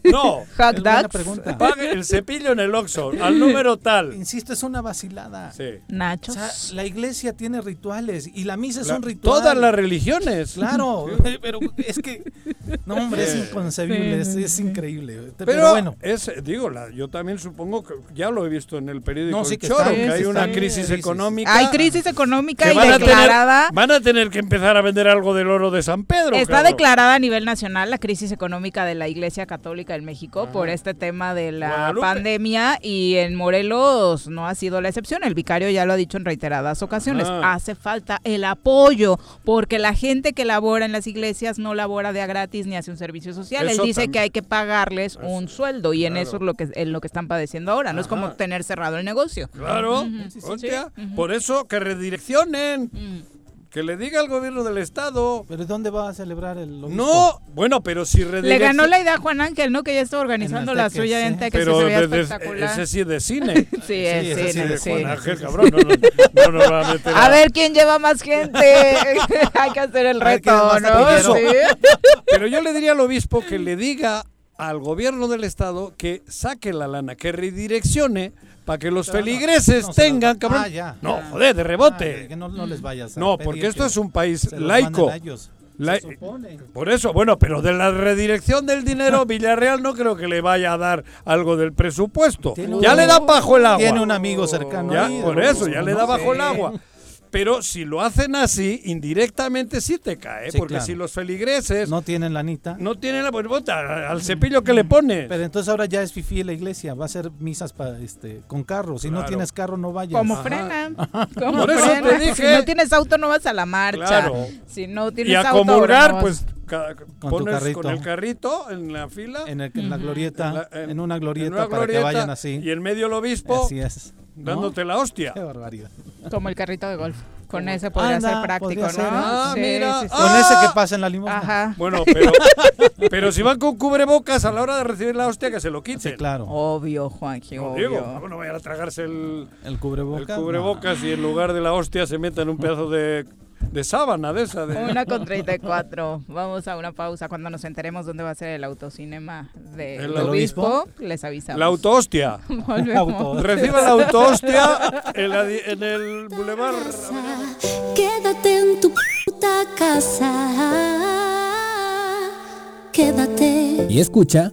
No. 0.05 0.43
Dogs. 0.59 1.57
Pague 1.59 1.91
el 1.91 2.05
cepillo 2.05 2.53
en 2.53 2.61
el 2.61 2.75
Oxxo, 2.75 3.13
al 3.21 3.39
número 3.39 3.79
tal. 3.79 4.15
Insisto, 4.15 4.53
es 4.53 4.63
una 4.63 4.83
vacilada. 4.83 5.53
Sí. 5.53 5.65
Nachos. 5.89 6.37
O 6.37 6.39
sea, 6.39 6.75
la 6.75 6.85
iglesia 6.85 7.33
tiene 7.33 7.61
rituales 7.61 8.29
y 8.33 8.45
la 8.45 8.57
misa 8.57 8.83
es 8.83 8.91
un 8.91 9.03
ritual. 9.03 9.41
Todas 9.41 9.57
las 9.57 9.75
religiones. 9.75 10.55
Claro, 10.55 11.07
pero 11.41 11.61
es 11.79 11.99
que... 11.99 12.23
No, 12.87 12.95
hombre, 12.97 13.25
es 13.25 13.35
inconcebible, 13.35 14.21
es, 14.21 14.61
increíble. 14.61 15.04
Pero 15.37 15.71
bueno, 15.71 15.97
es, 16.03 16.31
digo, 16.43 16.71
la, 16.71 16.91
yo 16.91 17.09
también 17.09 17.39
supongo 17.39 17.83
que 17.83 17.95
ya 18.15 18.31
lo 18.31 18.47
he 18.47 18.49
visto 18.49 18.79
en 18.79 18.89
el 18.89 19.03
periódico 19.03 19.43
que, 19.49 19.59
Choro, 19.59 19.91
que 19.91 20.11
hay 20.11 20.25
una 20.25 20.51
crisis 20.53 20.91
económica. 20.91 21.55
Hay 21.55 21.69
crisis 21.69 22.07
económica 22.07 22.73
y 22.73 22.89
declarada. 22.89 23.69
van 23.73 23.91
a 23.91 24.01
tener 24.01 24.31
que 24.31 24.39
empezar 24.39 24.77
a 24.77 24.83
vender 24.83 25.09
algo 25.09 25.35
del 25.35 25.49
oro 25.49 25.71
de 25.71 25.83
San 25.83 26.05
Pedro. 26.05 26.37
Está 26.37 26.63
declarada 26.63 27.15
a 27.15 27.19
nivel 27.19 27.45
nacional 27.45 27.91
la 27.91 27.99
crisis 27.99 28.33
económica 28.33 28.85
de 28.85 28.95
la 28.95 29.09
Iglesia 29.09 29.47
Católica 29.47 29.95
en 29.95 30.05
México 30.05 30.49
por 30.53 30.69
este 30.69 30.95
tema 30.95 31.35
de 31.35 31.53
la 31.53 31.95
pandemia 32.01 32.79
y 32.83 33.17
en 33.17 33.35
Morelos 33.35 34.29
no 34.29 34.47
ha 34.47 34.55
sido 34.55 34.81
la 34.81 34.89
excepción. 34.89 35.25
El 35.25 35.35
vicario 35.35 35.71
ya 35.71 35.85
lo 35.85 35.93
ha 35.93 35.97
dicho 35.97 36.17
en 36.17 36.25
reiteradas 36.25 36.83
ocasiones. 36.83 37.27
Hace 37.29 37.75
falta 37.75 38.21
el 38.25 38.45
apoyo 38.45 39.19
porque 39.45 39.79
la 39.79 39.95
gente 39.95 40.33
que 40.33 40.45
labora 40.45 40.85
en 40.85 40.93
las 40.93 41.07
iglesias 41.07 41.59
no 41.59 41.75
labora 41.75 42.13
de 42.13 42.23
a 42.23 42.27
gratis 42.27 42.67
ni 42.67 42.77
hace 42.77 42.91
un 42.91 42.97
servicio 42.97 43.33
social. 43.33 43.69
Él 43.69 43.79
dice 43.83 44.09
que 44.09 44.19
hay 44.19 44.31
que 44.31 44.43
pagarles 44.95 45.19
un 45.23 45.49
sueldo 45.49 45.95
y 45.95 46.07
en 46.07 46.17
eso 46.17 46.37
es 46.37 46.43
lo 46.43 46.55
que 46.55 46.69
en 46.75 46.93
lo 46.93 47.01
que 47.01 47.07
están 47.07 47.29
padeciendo 47.29 47.73
ahora, 47.73 47.93
no 47.93 48.01
es 48.01 48.07
como 48.07 48.33
tener 48.33 48.65
cerrado 48.65 48.99
el 48.99 49.05
negocio. 49.05 49.49
Claro, 49.49 50.07
por 51.17 51.33
eso 51.33 51.67
que 51.67 51.81
redireccionen. 51.81 52.91
Mm. 52.93 53.35
Que 53.71 53.83
le 53.83 53.97
diga 53.97 54.21
al 54.21 54.29
gobierno 54.29 54.63
del 54.63 54.79
estado. 54.79 55.45
¿Pero 55.49 55.67
dónde 55.67 55.91
va 55.91 56.09
a 56.09 56.15
celebrar 56.15 56.59
el 56.59 56.81
No, 56.81 57.41
bueno, 57.55 57.83
pero 57.83 58.05
si 58.05 58.25
Le 58.25 58.59
ganó 58.59 58.87
la 58.87 59.01
idea 59.01 59.15
a 59.15 59.19
Juan 59.19 59.41
Ángel, 59.41 59.73
¿no? 59.73 59.83
Que 59.83 59.95
ya 59.95 60.01
está 60.01 60.21
organizando 60.21 60.75
la 60.75 60.91
suya 60.91 61.27
en 61.27 61.41
Teques, 61.41 61.59
pero 61.59 61.81
se 61.81 61.85
veía 61.87 62.01
espectacular. 62.03 62.71
ese 62.71 62.87
sí 62.87 63.01
es 63.01 63.09
de 63.09 63.19
cine. 63.19 63.67
sí, 63.85 63.95
es 64.07 64.53
cine, 64.53 64.69
de 64.69 64.79
Juan 64.79 65.07
Ángel, 65.07 65.41
cabrón. 65.41 65.73
No, 66.35 66.53
no, 66.53 66.71
va 66.71 66.89
a, 66.89 66.93
meter 66.93 67.13
a, 67.17 67.29
ver 67.31 67.51
quién 67.51 67.75
lleva 67.75 67.99
más 67.99 68.23
gente. 68.23 68.61
Hay 69.55 69.73
que 69.73 69.81
hacer 69.81 70.07
el 70.07 70.21
reto, 70.21 70.79
¿no? 70.79 71.35
Pero 72.27 72.47
yo 72.47 72.61
le 72.61 72.73
diría 72.75 72.93
al 72.93 73.01
obispo 73.01 73.45
que 73.45 73.59
le 73.59 73.75
diga 73.75 74.25
al 74.57 74.79
gobierno 74.79 75.29
del 75.29 75.45
estado 75.45 75.93
que 75.97 76.23
saque 76.29 76.73
la 76.73 76.87
lana, 76.87 77.17
que 77.17 77.33
redireccione 77.33 78.33
para 78.65 78.79
que 78.79 78.91
los 78.91 79.11
feligreses 79.11 79.87
tengan, 79.95 80.39
cabrón. 80.39 80.65
Ah, 80.81 80.95
no, 81.03 81.21
joder, 81.31 81.55
de 81.55 81.65
rebote. 81.65 82.23
Ah, 82.25 82.29
que 82.29 82.37
no, 82.37 82.67
les 82.67 82.81
vayas 82.81 83.17
No, 83.17 83.37
porque 83.39 83.67
esto 83.67 83.85
es 83.85 83.97
un 83.97 84.11
país 84.11 84.51
laico. 84.53 85.11
por 86.73 86.89
eso, 86.89 87.13
bueno, 87.13 87.39
pero 87.39 87.61
de 87.61 87.73
la 87.73 87.91
redirección 87.91 88.65
del 88.65 88.85
dinero, 88.85 89.27
Villarreal 89.27 89.83
no 89.83 89.95
creo 89.95 90.17
que 90.17 90.29
le 90.29 90.41
vaya 90.41 90.73
a 90.73 90.79
dar 90.79 91.05
algo 91.25 91.57
del 91.57 91.73
presupuesto. 91.73 92.55
Ya 92.81 92.95
le 92.95 93.07
da 93.07 93.19
bajo 93.19 93.57
el 93.57 93.67
agua. 93.67 93.79
Tiene 93.79 94.01
un 94.01 94.11
amigo 94.11 94.47
cercano. 94.47 94.93
por 95.23 95.43
eso, 95.43 95.69
ya 95.69 95.83
le 95.83 95.95
da 95.95 96.07
bajo 96.07 96.33
el 96.33 96.41
agua. 96.41 96.73
Pero 97.35 97.63
si 97.63 97.85
lo 97.85 98.01
hacen 98.01 98.37
así, 98.37 98.81
indirectamente 98.85 99.81
sí 99.81 99.99
te 99.99 100.19
cae, 100.19 100.53
porque 100.53 100.81
si 100.81 100.95
los 100.95 101.11
feligreses... 101.11 101.89
No 101.89 102.01
tienen 102.01 102.33
la 102.33 102.39
anita. 102.39 102.77
No 102.79 102.95
tienen 102.95 103.25
la... 103.25 103.33
Pues, 103.33 103.69
al 103.69 104.23
cepillo 104.23 104.63
que 104.63 104.73
le 104.73 104.85
pone. 104.85 105.27
Pero 105.29 105.43
entonces 105.43 105.69
ahora 105.69 105.87
ya 105.87 106.01
es 106.01 106.13
fifí 106.13 106.45
la 106.45 106.53
iglesia, 106.53 106.95
va 106.95 107.07
a 107.07 107.09
ser 107.09 107.33
misas 107.41 107.73
para 107.73 107.99
este 107.99 108.43
con 108.47 108.63
carro. 108.63 108.99
Si 108.99 109.11
no 109.11 109.25
tienes 109.25 109.51
carro, 109.51 109.77
no 109.77 109.93
vayas. 109.93 110.17
Como 110.17 110.37
frena. 110.45 110.93
Como 111.35 111.65
frena. 111.65 112.35
Si 112.37 112.43
no 112.45 112.65
tienes 112.65 112.93
auto, 112.93 113.19
no 113.19 113.27
vas 113.27 113.45
a 113.47 113.53
la 113.53 113.67
marcha. 113.67 114.07
Claro. 114.07 114.47
Si 114.67 114.87
no 114.87 115.11
tienes 115.11 115.33
y 115.33 115.35
a 115.35 115.51
comulgar, 115.51 116.21
pues 116.21 116.47
con 117.21 117.31
pones 117.31 117.75
con 117.75 117.87
el 117.89 118.01
carrito 118.01 118.71
en 118.71 118.93
la 118.93 119.09
fila. 119.09 119.41
En, 119.49 119.59
la 119.59 119.97
glorieta, 119.97 120.69
en, 120.71 121.01
una 121.01 121.19
glorieta 121.19 121.69
para 121.69 121.89
que 121.89 121.99
vayan 121.99 122.31
así. 122.31 122.61
Y 122.63 122.71
en 122.71 122.81
medio 122.81 123.09
el 123.09 123.13
obispo. 123.13 123.65
Así 123.65 123.81
es 123.81 124.15
dándote 124.35 124.85
la 124.85 124.99
hostia. 124.99 125.33
Qué 125.33 125.41
barbaridad. 125.41 125.91
Como 126.31 126.49
el 126.49 126.55
carrito 126.55 126.89
de 126.89 126.97
golf. 126.97 127.17
Con 127.49 127.69
ese 127.69 127.91
podría 127.91 128.21
ser 128.21 128.43
práctico, 128.43 128.83
¿no? 128.83 128.89
Ah, 128.99 129.55
mira. 129.57 130.01
Con 130.09 130.37
ese 130.37 130.55
que 130.61 130.75
pasa 130.75 130.97
en 130.97 131.03
la 131.03 131.09
limosna. 131.09 131.39
Ajá. 131.39 131.75
Bueno, 131.77 132.03
pero, 132.13 132.33
pero 133.11 133.31
si 133.31 133.43
van 133.43 133.59
con 133.61 133.77
cubrebocas 133.77 134.45
a 134.45 134.51
la 134.51 134.63
hora 134.63 134.79
de 134.79 134.85
recibir 134.85 135.15
la 135.15 135.29
hostia, 135.29 135.53
que 135.53 135.61
se 135.61 135.71
lo 135.71 135.83
quiten. 135.83 136.01
Sí, 136.01 136.13
claro. 136.15 136.47
Obvio, 136.49 137.11
Juanji, 137.11 137.57
no, 137.57 137.67
obvio. 137.73 137.91
Digo, 137.91 138.29
no 138.29 138.39
vayan 138.39 138.57
a 138.57 138.61
tragarse 138.61 139.05
el, 139.05 139.49
el 139.65 139.79
cubrebocas, 139.79 140.37
el 140.37 140.43
cubrebocas 140.43 141.03
y 141.05 141.13
en 141.13 141.23
lugar 141.23 141.53
de 141.53 141.61
la 141.61 141.73
hostia 141.73 142.07
se 142.07 142.19
metan 142.19 142.49
un 142.49 142.59
pedazo 142.59 142.91
de 142.91 143.25
de 143.73 143.85
sábana 143.85 144.33
de 144.33 144.43
esa. 144.43 144.67
De... 144.67 144.77
Una 144.91 145.05
con 145.05 145.25
34. 145.25 146.23
Vamos 146.29 146.69
a 146.69 146.77
una 146.77 146.93
pausa. 146.93 147.29
Cuando 147.29 147.51
nos 147.51 147.65
enteremos 147.65 148.07
dónde 148.07 148.23
va 148.23 148.31
a 148.31 148.35
ser 148.35 148.49
el 148.51 148.65
autocinema 148.65 149.51
del 149.77 150.15
de 150.15 150.21
obispo, 150.21 150.89
les 150.99 151.25
avisamos. 151.25 151.59
La 151.59 151.67
autohostia. 151.67 152.39
Reciba 152.49 153.83
la 153.83 153.91
autohostia 153.91 154.79
en, 155.15 155.33
en 155.33 155.83
el 155.83 156.29
bulevar. 156.29 156.75
Quédate 157.95 158.59
en 158.59 158.81
tu 158.81 158.93
puta 159.25 159.65
casa. 159.77 160.31
Quédate. 162.93 163.87
Y 163.89 164.01
escucha. 164.01 164.53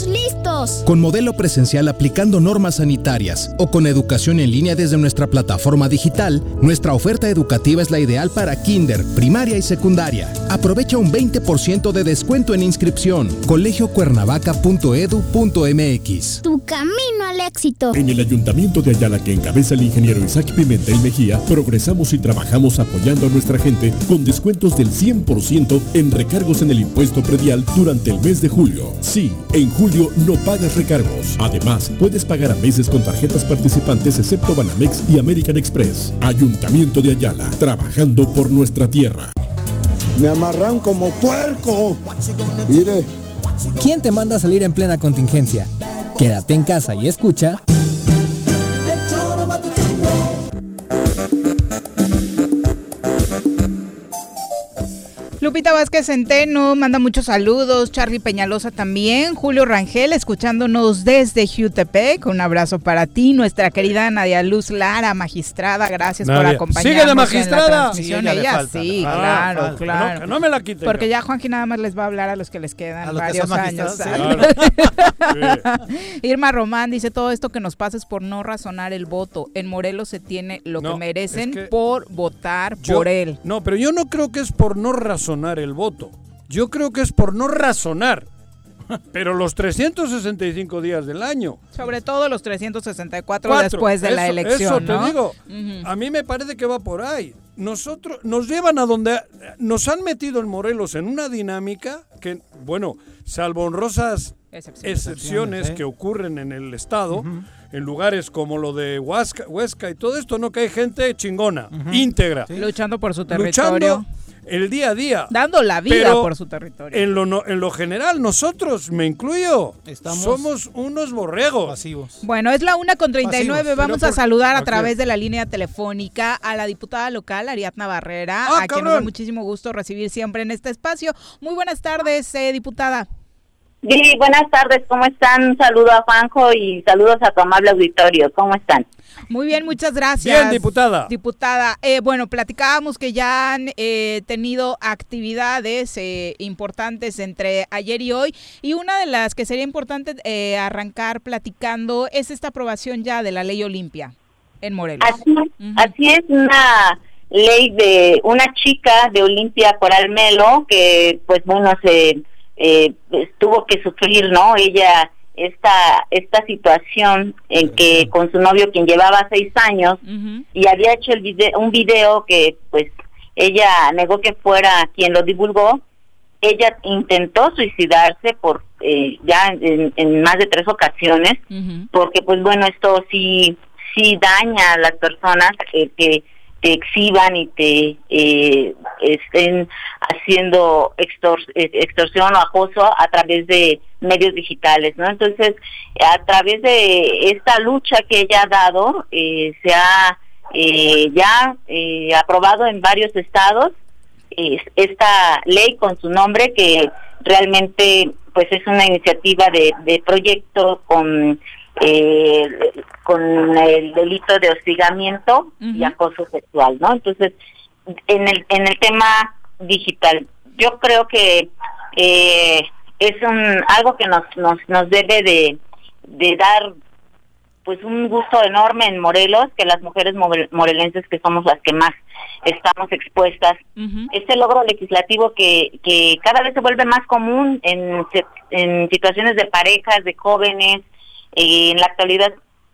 estamos 0.00 0.06
listos. 0.06 0.82
Con 0.84 1.00
modelo 1.00 1.32
presencial 1.34 1.88
aplicando 1.88 2.40
normas 2.40 2.76
sanitarias 2.76 3.50
o 3.58 3.70
con 3.70 3.86
educación 3.86 4.40
en 4.40 4.50
línea 4.50 4.74
desde 4.74 4.96
nuestra 4.96 5.26
plataforma 5.26 5.86
digital, 5.88 6.42
nuestra 6.60 6.94
oferta 6.94 7.28
educativa 7.28 7.82
es 7.82 7.90
la 7.90 8.00
ideal 8.00 8.30
para 8.30 8.62
kinder, 8.62 9.04
primaria 9.14 9.56
y 9.56 9.62
secundaria. 9.62 10.32
Aprovecha 10.48 10.98
un 10.98 11.12
20% 11.12 11.92
de 11.92 12.04
descuento 12.04 12.54
en 12.54 12.62
inscripción. 12.62 13.28
colegiocuernavaca.edu.mx. 13.46 16.42
Tu 16.42 16.64
camino 16.64 17.24
al 17.28 17.40
éxito. 17.40 17.94
En 17.94 18.08
el 18.08 18.20
Ayuntamiento 18.20 18.82
de 18.82 18.92
Ayala 18.92 19.22
que 19.22 19.32
encabeza 19.32 19.74
el 19.74 19.82
ingeniero 19.82 20.24
Isaac 20.24 20.54
Pimentel 20.54 21.00
Mejía, 21.00 21.40
progresamos 21.46 22.12
y 22.12 22.18
trabajamos 22.18 22.78
apoyando 22.78 23.26
a 23.26 23.30
nuestra 23.30 23.58
gente 23.58 23.92
con 24.08 24.24
descuentos 24.24 24.76
del 24.76 24.90
100% 24.90 25.80
en 25.94 26.10
recargos 26.10 26.62
en 26.62 26.70
el 26.70 26.80
impuesto 26.80 27.22
predial 27.22 27.64
durante 27.76 28.10
el 28.10 28.20
mes 28.20 28.40
de 28.40 28.48
julio. 28.48 28.92
Sí, 29.00 29.32
en 29.52 29.70
julio 29.70 29.89
no 29.96 30.34
pagas 30.44 30.76
recargos. 30.76 31.36
Además, 31.38 31.90
puedes 31.98 32.24
pagar 32.24 32.52
a 32.52 32.54
meses 32.56 32.88
con 32.88 33.02
tarjetas 33.02 33.44
participantes 33.44 34.18
excepto 34.18 34.54
Banamex 34.54 35.02
y 35.08 35.18
American 35.18 35.56
Express. 35.56 36.12
Ayuntamiento 36.20 37.00
de 37.00 37.12
Ayala, 37.12 37.48
trabajando 37.58 38.32
por 38.32 38.50
nuestra 38.50 38.88
tierra. 38.88 39.32
Me 40.20 40.28
amarran 40.28 40.78
como 40.80 41.10
puerco. 41.10 41.96
Mire. 42.68 43.04
¿Quién 43.82 44.00
te 44.00 44.10
manda 44.10 44.36
a 44.36 44.38
salir 44.38 44.62
en 44.62 44.72
plena 44.72 44.98
contingencia? 44.98 45.66
Quédate 46.16 46.54
en 46.54 46.62
casa 46.62 46.94
y 46.94 47.08
escucha. 47.08 47.62
Lupita 55.50 55.72
Vázquez 55.72 56.06
Centeno 56.06 56.76
manda 56.76 57.00
muchos 57.00 57.24
saludos, 57.24 57.90
Charlie 57.90 58.20
Peñalosa 58.20 58.70
también, 58.70 59.34
Julio 59.34 59.64
Rangel 59.64 60.12
escuchándonos 60.12 61.04
desde 61.04 61.44
Jutepec, 61.48 62.24
un 62.26 62.40
abrazo 62.40 62.78
para 62.78 63.08
ti, 63.08 63.32
nuestra 63.32 63.72
querida 63.72 64.08
Nadia 64.12 64.44
Luz 64.44 64.70
Lara, 64.70 65.12
magistrada, 65.12 65.88
gracias 65.88 66.28
por 66.28 66.46
acompañarnos. 66.46 66.82
¿Sigue 66.82 67.04
de 67.04 67.14
magistrada? 67.16 67.92
Sí, 67.94 68.14
ella, 68.14 68.64
sí, 68.70 69.00
claro, 69.02 69.74
claro. 69.74 70.20
No, 70.20 70.34
no, 70.34 70.38
me 70.38 70.48
la 70.48 70.60
quiten. 70.60 70.86
Porque 70.86 71.08
ya 71.08 71.20
Juanji 71.20 71.48
nada 71.48 71.66
más 71.66 71.80
les 71.80 71.98
va 71.98 72.04
a 72.04 72.06
hablar 72.06 72.28
a 72.28 72.36
los 72.36 72.48
que 72.48 72.60
les 72.60 72.76
quedan 72.76 73.12
varios 73.16 73.50
años. 73.50 73.98
Irma 76.22 76.52
Román 76.52 76.92
dice 76.92 77.10
todo 77.10 77.32
esto 77.32 77.48
que 77.48 77.58
nos 77.58 77.74
pasa 77.74 77.96
es 77.96 78.06
por 78.06 78.22
no 78.22 78.44
razonar 78.44 78.92
el 78.92 79.04
voto. 79.04 79.48
En 79.54 79.66
Morelos 79.66 80.10
se 80.10 80.20
tiene 80.20 80.62
lo 80.64 80.80
que 80.80 80.94
merecen 80.94 81.66
por 81.72 82.08
votar 82.08 82.76
por 82.76 83.08
él. 83.08 83.40
No, 83.42 83.64
pero 83.64 83.76
yo 83.76 83.90
no 83.90 84.06
creo 84.06 84.30
que 84.30 84.38
es 84.38 84.52
por 84.52 84.76
no 84.76 84.92
razonar 84.92 85.39
el 85.44 85.72
voto. 85.72 86.10
Yo 86.48 86.68
creo 86.68 86.92
que 86.92 87.00
es 87.00 87.12
por 87.12 87.34
no 87.34 87.48
razonar. 87.48 88.26
Pero 89.12 89.34
los 89.34 89.54
365 89.54 90.80
días 90.80 91.06
del 91.06 91.22
año. 91.22 91.58
Sobre 91.70 92.00
todo 92.00 92.28
los 92.28 92.42
364 92.42 93.58
después 93.58 94.00
de 94.00 94.10
la 94.10 94.26
elección. 94.26 94.84
Eso 94.84 94.98
te 94.98 95.06
digo. 95.06 95.32
A 95.84 95.96
mí 95.96 96.10
me 96.10 96.24
parece 96.24 96.56
que 96.56 96.66
va 96.66 96.80
por 96.80 97.02
ahí. 97.02 97.34
Nosotros 97.56 98.18
nos 98.22 98.48
llevan 98.48 98.78
a 98.78 98.86
donde 98.86 99.20
nos 99.58 99.86
han 99.88 100.02
metido 100.02 100.40
en 100.40 100.48
Morelos 100.48 100.94
en 100.94 101.06
una 101.06 101.28
dinámica 101.28 102.04
que, 102.20 102.42
bueno, 102.64 102.96
salvo 103.24 103.64
honrosas 103.64 104.34
excepciones, 104.50 105.70
que 105.70 105.84
ocurren 105.84 106.38
en 106.38 106.52
el 106.52 106.74
estado, 106.74 107.22
en 107.72 107.84
lugares 107.84 108.30
como 108.30 108.58
lo 108.58 108.72
de 108.72 108.98
Huasca, 108.98 109.44
Huesca 109.46 109.90
y 109.90 109.94
todo 109.94 110.16
esto, 110.16 110.38
no 110.38 110.50
que 110.50 110.60
hay 110.60 110.68
gente 110.68 111.14
chingona, 111.14 111.68
íntegra, 111.92 112.46
luchando 112.48 112.98
por 112.98 113.14
su 113.14 113.24
territorio 113.24 114.04
el 114.46 114.70
día 114.70 114.90
a 114.90 114.94
día. 114.94 115.26
Dando 115.30 115.62
la 115.62 115.80
vida 115.80 116.12
por 116.12 116.36
su 116.36 116.46
territorio. 116.46 116.98
En 116.98 117.14
lo, 117.14 117.46
en 117.46 117.60
lo 117.60 117.70
general, 117.70 118.20
nosotros, 118.20 118.90
me 118.90 119.06
incluyo, 119.06 119.74
somos 120.02 120.70
unos 120.74 121.12
borregos. 121.12 121.70
Pasivos. 121.70 122.20
Bueno, 122.22 122.50
es 122.50 122.62
la 122.62 122.76
una 122.76 122.96
con 122.96 123.12
39. 123.12 123.74
Vamos 123.74 124.02
a 124.02 124.12
saludar 124.12 124.56
a 124.56 124.62
través 124.62 124.96
de 124.96 125.06
la 125.06 125.16
línea 125.16 125.46
telefónica 125.46 126.34
a 126.34 126.56
la 126.56 126.66
diputada 126.66 127.10
local, 127.10 127.48
Ariadna 127.48 127.86
Barrera, 127.86 128.46
ah, 128.48 128.62
a 128.62 128.66
quien 128.66 128.84
nos 128.84 128.94
da 128.94 129.00
muchísimo 129.00 129.42
gusto 129.42 129.72
recibir 129.72 130.10
siempre 130.10 130.42
en 130.42 130.50
este 130.50 130.70
espacio. 130.70 131.12
Muy 131.40 131.54
buenas 131.54 131.80
tardes, 131.80 132.34
eh, 132.34 132.52
diputada. 132.52 133.08
Sí, 133.88 134.14
buenas 134.18 134.42
tardes, 134.50 134.82
¿cómo 134.88 135.06
están? 135.06 135.42
Un 135.42 135.56
saludo 135.56 135.90
a 135.90 136.02
Juanjo 136.02 136.52
y 136.52 136.82
saludos 136.86 137.16
a 137.22 137.30
tu 137.30 137.40
amable 137.40 137.70
auditorio, 137.70 138.30
¿cómo 138.34 138.54
están? 138.54 138.86
Muy 139.28 139.46
bien, 139.46 139.64
muchas 139.64 139.94
gracias. 139.94 140.38
Bien, 140.38 140.50
diputada. 140.50 141.06
Diputada, 141.08 141.78
eh, 141.82 142.00
bueno, 142.00 142.26
platicábamos 142.26 142.98
que 142.98 143.12
ya 143.12 143.54
han 143.54 143.70
eh, 143.76 144.22
tenido 144.26 144.78
actividades 144.80 145.96
eh, 145.96 146.34
importantes 146.38 147.18
entre 147.18 147.66
ayer 147.70 148.02
y 148.02 148.12
hoy 148.12 148.34
y 148.62 148.74
una 148.74 148.98
de 148.98 149.06
las 149.06 149.34
que 149.34 149.46
sería 149.46 149.64
importante 149.64 150.14
arrancar 150.58 151.20
platicando 151.20 152.08
es 152.12 152.30
esta 152.30 152.48
aprobación 152.48 153.04
ya 153.04 153.22
de 153.22 153.32
la 153.32 153.44
ley 153.44 153.62
Olimpia 153.62 154.14
en 154.60 154.74
Morelos. 154.74 155.08
Así, 155.08 155.34
así 155.76 156.08
es 156.08 156.24
una 156.28 156.98
ley 157.30 157.70
de 157.70 158.20
una 158.24 158.52
chica 158.54 159.10
de 159.12 159.22
Olimpia 159.22 159.76
Coral 159.78 160.10
Melo 160.10 160.66
que 160.68 161.20
pues 161.26 161.40
bueno 161.44 161.72
se 161.82 162.22
eh, 162.62 162.92
tuvo 163.38 163.64
que 163.64 163.82
sufrir, 163.82 164.30
¿no? 164.30 164.54
Ella 164.54 165.10
esta 165.40 166.06
esta 166.10 166.44
situación 166.46 167.34
en 167.48 167.70
que 167.70 168.08
con 168.10 168.30
su 168.30 168.38
novio 168.38 168.70
quien 168.70 168.86
llevaba 168.86 169.26
seis 169.30 169.52
años 169.56 169.98
y 170.52 170.66
había 170.66 170.92
hecho 170.92 171.12
el 171.12 171.20
video, 171.20 171.58
un 171.58 171.70
video 171.70 172.24
que 172.26 172.56
pues 172.70 172.86
ella 173.36 173.92
negó 173.94 174.20
que 174.20 174.34
fuera 174.34 174.70
quien 174.94 175.12
lo 175.12 175.22
divulgó 175.22 175.80
ella 176.42 176.76
intentó 176.82 177.54
suicidarse 177.54 178.34
por 178.40 178.64
eh, 178.80 179.18
ya 179.24 179.54
en, 179.60 180.22
más 180.22 180.36
de 180.38 180.46
tres 180.46 180.66
ocasiones 180.68 181.34
porque 181.90 182.22
pues 182.22 182.42
bueno 182.42 182.66
esto 182.66 183.04
sí 183.10 183.56
sí 183.94 184.18
daña 184.20 184.74
a 184.74 184.78
las 184.78 184.92
personas 184.92 185.50
eh, 185.72 185.90
que 185.96 186.22
te 186.60 186.72
exhiban 186.74 187.36
y 187.36 187.46
te 187.48 187.96
eh, 188.08 188.74
estén 189.00 189.68
haciendo 190.00 190.94
extorsión 190.96 192.34
o 192.34 192.38
acoso 192.38 192.82
a 192.84 193.08
través 193.08 193.46
de 193.46 193.80
medios 194.00 194.34
digitales, 194.34 194.96
¿no? 194.96 195.08
Entonces, 195.08 195.54
a 196.00 196.24
través 196.24 196.60
de 196.62 197.30
esta 197.30 197.58
lucha 197.60 197.96
que 198.08 198.20
ella 198.20 198.42
ha 198.42 198.48
dado, 198.48 199.06
se 199.10 199.74
ha 199.74 200.18
ya 201.12 201.56
aprobado 202.18 202.66
en 202.66 202.80
varios 202.80 203.14
estados 203.16 203.72
esta 204.76 205.40
ley 205.44 205.76
con 205.76 205.98
su 206.00 206.08
nombre 206.08 206.52
que 206.54 206.90
realmente 207.20 208.10
pues 208.32 208.46
es 208.50 208.66
una 208.66 208.86
iniciativa 208.86 209.46
de, 209.52 209.72
de 209.84 210.02
proyecto 210.04 210.82
con 210.86 211.40
eh, 211.80 212.72
con 213.02 213.22
el 213.56 213.94
delito 213.94 214.38
de 214.38 214.50
hostigamiento 214.50 215.52
y 215.60 215.82
acoso 215.82 216.26
sexual, 216.26 216.78
¿no? 216.80 216.92
Entonces, 216.92 217.32
en 218.06 218.28
el 218.28 218.44
en 218.48 218.68
el 218.68 218.78
tema 218.78 219.34
digital, 219.58 220.26
yo 220.56 220.78
creo 220.78 221.08
que 221.08 221.48
eh, 221.96 222.60
es 222.98 223.22
un 223.22 223.64
algo 223.68 223.96
que 223.96 224.06
nos 224.06 224.24
nos, 224.36 224.58
nos 224.68 224.90
debe 224.90 225.22
de, 225.22 225.58
de 226.06 226.36
dar 226.36 226.74
pues 227.64 227.82
un 227.82 228.08
gusto 228.08 228.42
enorme 228.42 228.86
en 228.86 228.98
Morelos 228.98 229.46
que 229.56 229.64
las 229.64 229.80
mujeres 229.82 230.14
morelenses 230.14 231.06
que 231.08 231.20
somos 231.20 231.44
las 231.44 231.60
que 231.62 231.72
más 231.72 231.92
estamos 232.44 232.90
expuestas 232.90 233.52
este 234.12 234.36
logro 234.36 234.64
legislativo 234.64 235.34
que, 235.34 235.78
que 235.82 236.16
cada 236.22 236.42
vez 236.42 236.54
se 236.54 236.60
vuelve 236.60 236.84
más 236.84 237.06
común 237.06 237.60
en, 237.62 238.04
en 238.50 238.88
situaciones 238.90 239.36
de 239.36 239.44
parejas 239.46 240.02
de 240.04 240.14
jóvenes 240.14 240.80
en 241.32 241.76
la 241.76 241.86
actualidad 241.86 242.32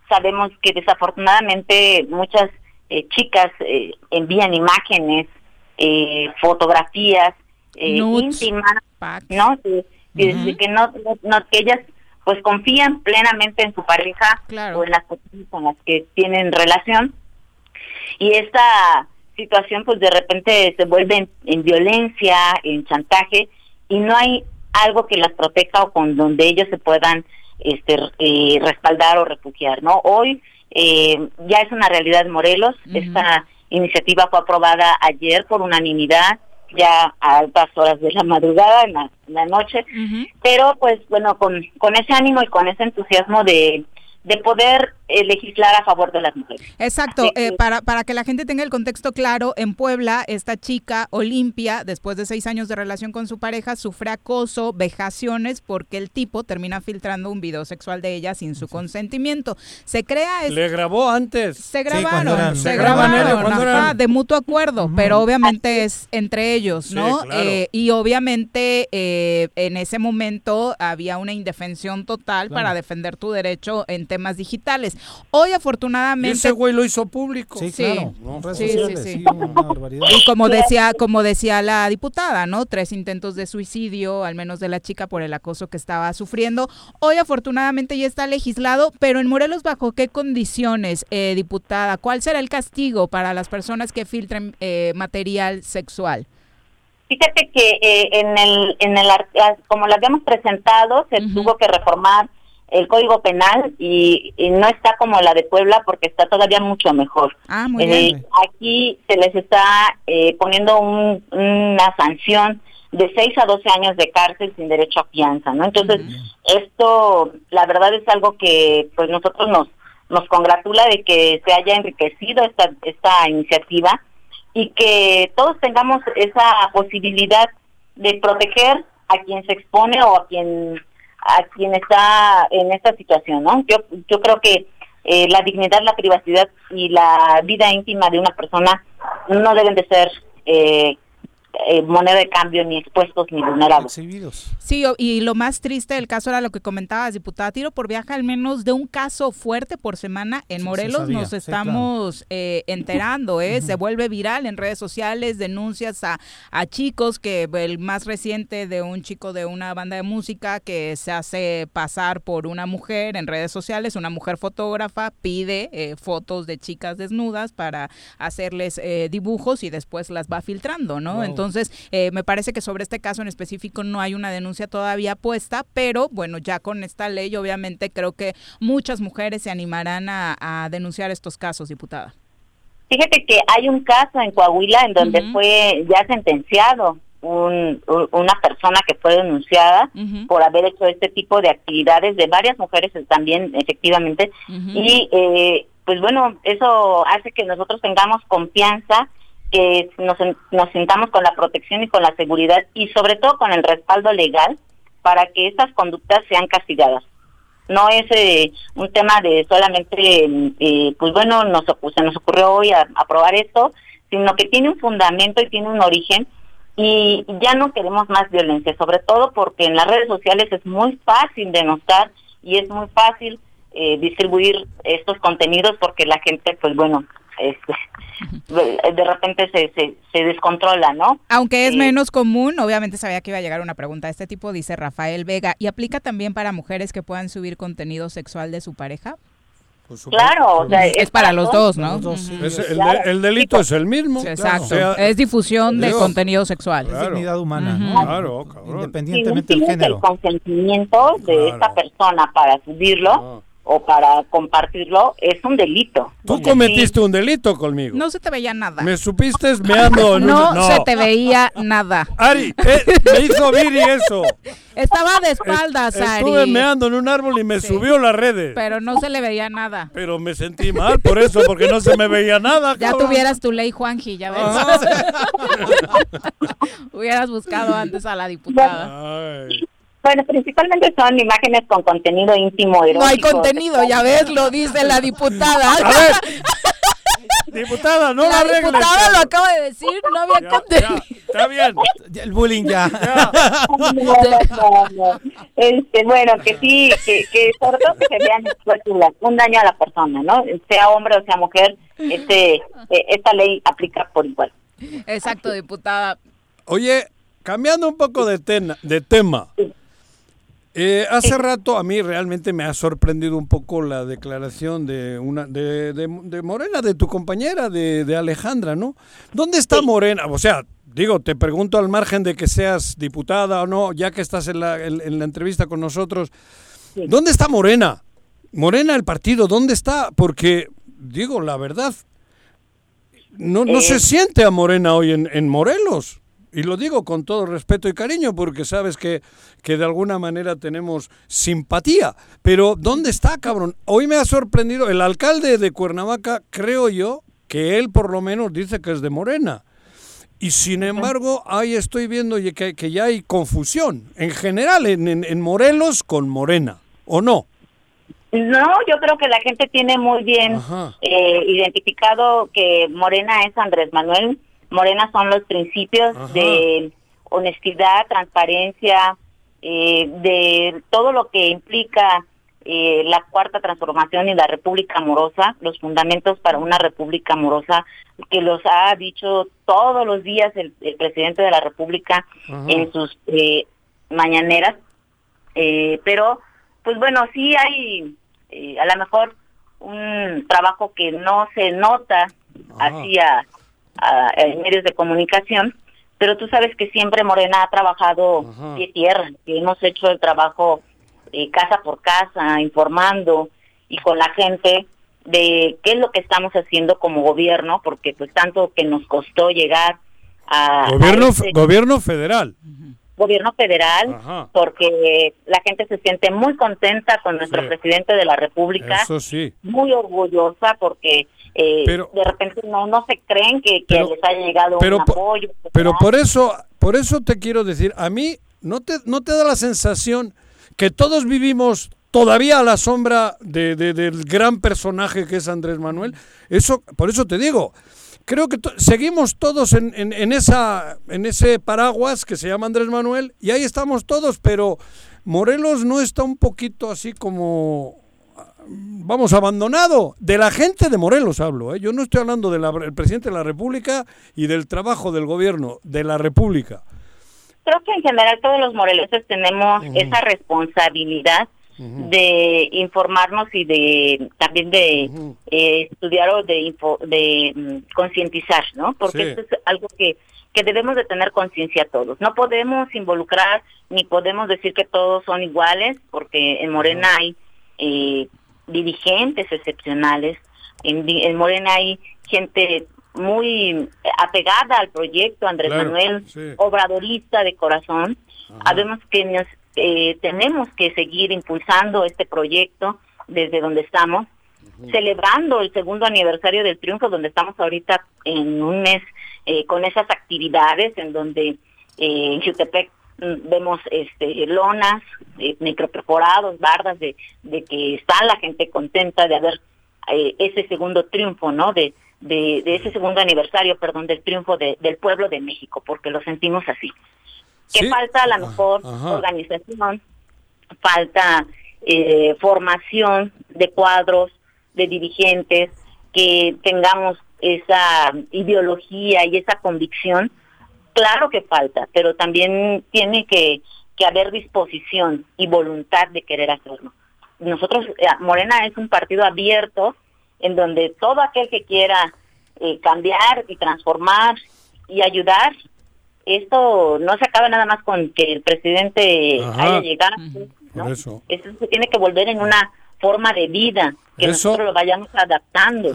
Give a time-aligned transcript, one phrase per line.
[0.08, 2.50] sabemos que desafortunadamente muchas
[2.88, 5.26] eh, chicas eh, envían imágenes
[6.40, 7.34] fotografías
[7.76, 8.72] íntimas
[9.28, 10.92] no que no,
[11.22, 11.80] no que ellas
[12.26, 14.42] pues confían plenamente en su pareja
[14.74, 17.14] o en las personas con las que tienen relación.
[18.18, 23.48] Y esta situación pues de repente se vuelve en, violencia, en chantaje
[23.88, 24.42] y no hay
[24.72, 27.24] algo que las proteja o con donde ellos se puedan
[27.58, 30.00] este eh, respaldar o refugiar, ¿no?
[30.04, 36.38] Hoy eh, ya es una realidad en Morelos, esta iniciativa fue aprobada ayer por unanimidad
[36.76, 38.94] ya a altas horas de la madrugada, en
[39.34, 39.84] la, noche,
[40.42, 43.84] pero pues bueno, con, con ese ánimo y con ese entusiasmo de,
[44.24, 46.66] de poder eh, legislar a favor de las mujeres.
[46.78, 51.06] Exacto, eh, para, para que la gente tenga el contexto claro, en Puebla, esta chica
[51.10, 56.10] Olimpia, después de seis años de relación con su pareja, sufre acoso, vejaciones, porque el
[56.10, 59.56] tipo termina filtrando un video sexual de ella sin su consentimiento.
[59.84, 60.48] Se crea...
[60.48, 61.56] Le grabó antes.
[61.56, 67.20] Se grabaron, se, grabaron, de mutuo acuerdo, pero obviamente es entre ellos, ¿no?
[67.32, 74.06] Eh, y obviamente en ese momento había una indefensión total para defender tu derecho en
[74.06, 74.95] temas digitales.
[75.30, 76.36] Hoy afortunadamente...
[76.36, 77.58] ese güey lo hizo público.
[77.58, 78.14] Sí, claro.
[78.54, 79.24] Sí, sí, sí,
[80.10, 82.66] y como decía, como decía la diputada, ¿no?
[82.66, 86.68] Tres intentos de suicidio, al menos de la chica, por el acoso que estaba sufriendo.
[87.00, 91.96] Hoy afortunadamente ya está legislado, pero en Morelos, ¿bajo qué condiciones, eh, diputada?
[91.96, 96.26] ¿Cuál será el castigo para las personas que filtren eh, material sexual?
[97.08, 99.06] Fíjate que eh, en el, en el,
[99.68, 102.28] como lo habíamos presentado, se tuvo que reformar
[102.68, 107.36] el Código Penal y, no está como la de Puebla porque está todavía mucho mejor.
[107.48, 108.26] Ah, muy eh, bien.
[108.44, 109.62] Aquí se les está
[110.06, 112.60] eh, poniendo una sanción
[112.92, 115.64] de 6 a 12 años de cárcel sin derecho a fianza, ¿no?
[115.64, 116.00] Entonces,
[116.44, 119.68] esto, la verdad es algo que pues nosotros nos
[120.08, 124.00] nos congratula de que se haya enriquecido esta esta iniciativa
[124.54, 127.48] y que todos tengamos esa posibilidad
[127.96, 130.80] de proteger a quien se expone o a quien
[131.26, 133.64] a quien está en esta situación, ¿no?
[133.66, 134.66] Yo, yo creo que
[135.04, 138.84] eh, la dignidad, la privacidad y la vida íntima de una persona
[139.28, 140.10] no deben de ser
[140.44, 140.96] eh,
[141.68, 143.92] eh, moneda de cambio ni expuestos ni vulnerables.
[144.58, 148.12] Sí, y lo más triste del caso era lo que comentabas, diputada Tiro por viaje
[148.12, 153.62] al menos de un caso fuerte por semana en Morelos nos estamos eh, enterando, ¿eh?
[153.62, 156.18] se vuelve viral en redes sociales, denuncias a,
[156.50, 160.94] a chicos, que el más reciente de un chico de una banda de música que
[160.96, 166.46] se hace pasar por una mujer en redes sociales, una mujer fotógrafa, pide eh, fotos
[166.46, 167.88] de chicas desnudas para
[168.18, 168.80] hacerles
[169.10, 171.24] dibujos y después las va filtrando, ¿no?
[171.24, 174.66] Entonces entonces, eh, me parece que sobre este caso en específico no hay una denuncia
[174.66, 180.08] todavía puesta, pero bueno, ya con esta ley obviamente creo que muchas mujeres se animarán
[180.08, 182.14] a, denunciar estos casos, diputada.
[182.88, 188.94] Fíjate que hay un caso en Coahuila en donde fue ya sentenciado una persona que
[188.94, 189.90] fue denunciada
[190.28, 194.30] por haber hecho este tipo de actividades de varias mujeres también efectivamente.
[194.48, 199.08] Y eh, pues bueno eso hace que nosotros tengamos confianza
[199.56, 200.16] que nos,
[200.50, 204.12] nos sintamos con la protección y con la seguridad y sobre todo con el respaldo
[204.12, 204.58] legal
[205.00, 207.02] para que estas conductas sean castigadas.
[207.68, 210.28] No es eh, un tema de solamente,
[210.60, 213.72] eh, pues bueno, nos, se nos ocurrió hoy aprobar esto,
[214.10, 216.26] sino que tiene un fundamento y tiene un origen
[216.76, 220.98] y ya no queremos más violencia, sobre todo porque en las redes sociales es muy
[221.04, 222.10] fácil denostar
[222.42, 223.40] y es muy fácil
[223.72, 227.04] eh, distribuir estos contenidos porque la gente, pues bueno,
[227.38, 227.74] este,
[228.48, 229.72] de repente se,
[230.12, 231.20] se, descontrola, ¿no?
[231.28, 234.26] Aunque es eh, menos común, obviamente sabía que iba a llegar una pregunta de este
[234.26, 238.60] tipo, dice Rafael Vega, ¿y aplica también para mujeres que puedan subir contenido sexual de
[238.60, 239.16] su pareja?
[239.88, 242.00] Pues claro, o sea, es, para los dos, ¿no?
[243.04, 244.20] el, delito es el mismo.
[244.26, 244.96] Exacto.
[244.96, 246.88] es difusión de contenido sexual.
[246.88, 249.94] Es dignidad humana, Claro, Independientemente del género.
[249.96, 256.12] el consentimiento de esta persona para subirlo, o para compartirlo es un delito.
[256.24, 257.96] Tú cometiste un delito conmigo.
[257.96, 258.82] No se te veía nada.
[258.82, 260.20] Me supiste meando.
[260.20, 262.06] no, no, se te veía nada.
[262.16, 264.22] Ari, eh, me hizo Viri eso.
[264.76, 266.18] Estaba de espaldas, Ari.
[266.20, 268.52] Estuve meando en un árbol y me subió las redes.
[268.54, 269.90] Pero no se le veía nada.
[269.92, 272.76] Pero me sentí mal por eso, porque no se me veía nada.
[272.78, 274.42] Ya tuvieras tu ley, Juanji, ya ves.
[274.44, 274.78] Ah.
[276.92, 279.42] Hubieras buscado antes a la diputada.
[279.44, 279.66] Ay.
[280.06, 282.80] Bueno, principalmente son imágenes con contenido íntimo.
[282.94, 285.72] no hay contenido, ya ves, lo dice la diputada.
[285.72, 286.12] A ver.
[287.52, 291.02] Diputada, no la, la diputada lo acaba de decir, no había contenido.
[291.10, 291.74] está bien.
[292.14, 292.88] El bullying ya.
[295.56, 298.44] Este, bueno, que sí, que, que sobre todo que se vean
[299.20, 300.44] un daño a la persona, ¿no?
[300.68, 302.56] Sea hombre o sea mujer, este,
[302.90, 304.52] eh, esta ley aplica por igual.
[305.06, 306.18] Exacto, diputada.
[306.66, 307.08] Oye,
[307.42, 308.38] cambiando un poco de,
[308.82, 309.48] de tema.
[310.78, 315.46] Eh, hace rato a mí realmente me ha sorprendido un poco la declaración de una
[315.46, 318.94] de, de, Morena, de tu compañera, de, de, Alejandra, ¿no?
[319.32, 320.26] ¿Dónde está Morena?
[320.26, 324.20] O sea, digo, te pregunto al margen de que seas diputada o no, ya que
[324.20, 326.30] estás en la, en, la entrevista con nosotros,
[327.08, 328.04] ¿dónde está Morena?
[328.52, 330.10] Morena, el partido, ¿dónde está?
[330.14, 331.94] Porque, digo, la verdad,
[333.38, 334.00] no, no se eh.
[334.00, 336.20] siente a Morena hoy en, en Morelos.
[336.52, 339.22] Y lo digo con todo respeto y cariño porque sabes que,
[339.62, 342.14] que de alguna manera tenemos simpatía.
[342.42, 343.76] Pero ¿dónde está, cabrón?
[343.84, 348.52] Hoy me ha sorprendido el alcalde de Cuernavaca, creo yo, que él por lo menos
[348.52, 349.64] dice que es de Morena.
[350.38, 355.40] Y sin embargo, ahí estoy viendo que, que ya hay confusión en general en, en,
[355.40, 357.46] Morelos con Morena, ¿o no?
[358.32, 360.60] No, yo creo que la gente tiene muy bien
[361.00, 364.38] eh, identificado que Morena es Andrés Manuel
[364.70, 366.92] Morena son los principios de
[367.24, 369.16] honestidad, transparencia,
[369.62, 372.24] eh, de todo lo que implica
[372.64, 377.84] eh, la cuarta transformación y la república amorosa, los fundamentos para una república amorosa,
[378.30, 382.26] que los ha dicho todos los días el, presidente de la república
[382.68, 383.66] en sus eh,
[384.10, 384.74] mañaneras.
[386.04, 386.40] pero,
[386.82, 388.14] pues bueno, sí hay
[388.78, 389.34] a lo mejor
[389.80, 392.26] un trabajo que no se nota
[392.78, 393.46] hacia
[394.36, 395.74] en medios de comunicación,
[396.18, 398.44] pero tú sabes que siempre Morena ha trabajado
[398.76, 400.82] pie tierra, que hemos hecho el trabajo
[401.32, 403.48] eh, casa por casa, informando
[403.88, 404.86] y con la gente
[405.24, 409.50] de qué es lo que estamos haciendo como gobierno, porque pues tanto que nos costó
[409.50, 409.98] llegar
[410.46, 410.88] a...
[410.90, 412.54] Gobierno, gobierno federal.
[413.16, 418.96] Gobierno federal, porque la gente se siente muy contenta con nuestro presidente de la República.
[419.02, 419.54] Eso sí.
[419.62, 421.26] Muy orgullosa porque
[421.58, 425.48] eh, pero, de repente no, no se creen que, les haya llegado un apoyo.
[425.72, 429.42] Pero por eso, por eso te quiero decir, a mí no te, no te da
[429.42, 430.34] la sensación
[430.76, 436.14] que todos vivimos todavía a la sombra de, del gran personaje que es Andrés Manuel.
[436.50, 437.72] Eso, por eso te digo,
[438.26, 442.88] creo que seguimos todos en, en, en, esa, en ese paraguas que se llama Andrés
[442.88, 444.76] Manuel y ahí estamos todos, pero
[445.24, 448.05] Morelos no está un poquito así como
[448.68, 450.14] vamos, abandonado.
[450.18, 451.80] De la gente de Morelos hablo, ¿eh?
[451.80, 454.04] yo no estoy hablando del presidente de la República
[454.34, 456.82] y del trabajo del gobierno, de la República.
[457.64, 461.48] Creo que en general todos los moreleses tenemos esa responsabilidad
[461.78, 465.10] de informarnos y de también de
[465.50, 466.74] eh, estudiar o de,
[467.06, 468.94] de mm, concientizar, ¿no?
[468.94, 470.16] Porque eso es algo que,
[470.54, 472.18] que debemos de tener conciencia todos.
[472.18, 477.36] No podemos involucrar ni podemos decir que todos son iguales, porque en Morena hay
[477.78, 478.28] eh,
[478.66, 480.38] dirigentes excepcionales.
[480.82, 481.98] En, Morena hay
[482.28, 483.88] gente muy
[484.18, 486.24] apegada al proyecto, Andrés Manuel,
[486.58, 488.16] obradorista de corazón.
[488.64, 489.44] Sabemos que
[489.76, 494.26] eh, tenemos que seguir impulsando este proyecto desde donde estamos,
[494.90, 499.02] celebrando el segundo aniversario del triunfo, donde estamos ahorita en un mes
[499.46, 501.56] eh, con esas actividades en donde eh,
[501.98, 505.02] en Jutepec vemos este lonas,
[505.38, 509.60] eh, microperforados, bardas de, de que está la gente contenta de haber
[510.12, 511.72] eh, ese segundo triunfo, ¿no?
[511.72, 516.64] De, de, ese segundo aniversario, perdón, del triunfo del pueblo de México, porque lo sentimos
[516.68, 516.90] así.
[517.72, 520.00] Que falta a lo mejor organización,
[520.80, 521.46] falta
[521.82, 524.32] eh, formación de cuadros,
[524.74, 525.70] de dirigentes,
[526.12, 530.30] que tengamos esa ideología y esa convicción,
[530.96, 533.60] claro que falta, pero también tiene que,
[533.96, 536.92] que haber disposición y voluntad de querer hacerlo.
[537.38, 539.94] Nosotros, eh, Morena es un partido abierto
[540.40, 542.14] en donde todo aquel que quiera
[542.60, 544.36] eh, cambiar y transformar
[544.88, 545.52] y ayudar,
[546.24, 550.16] esto no se acaba nada más con que el presidente haya llegado,
[550.74, 550.88] ¿no?
[550.88, 551.22] Eso.
[551.28, 555.90] se tiene que volver en una forma de vida, que nosotros lo vayamos adaptando.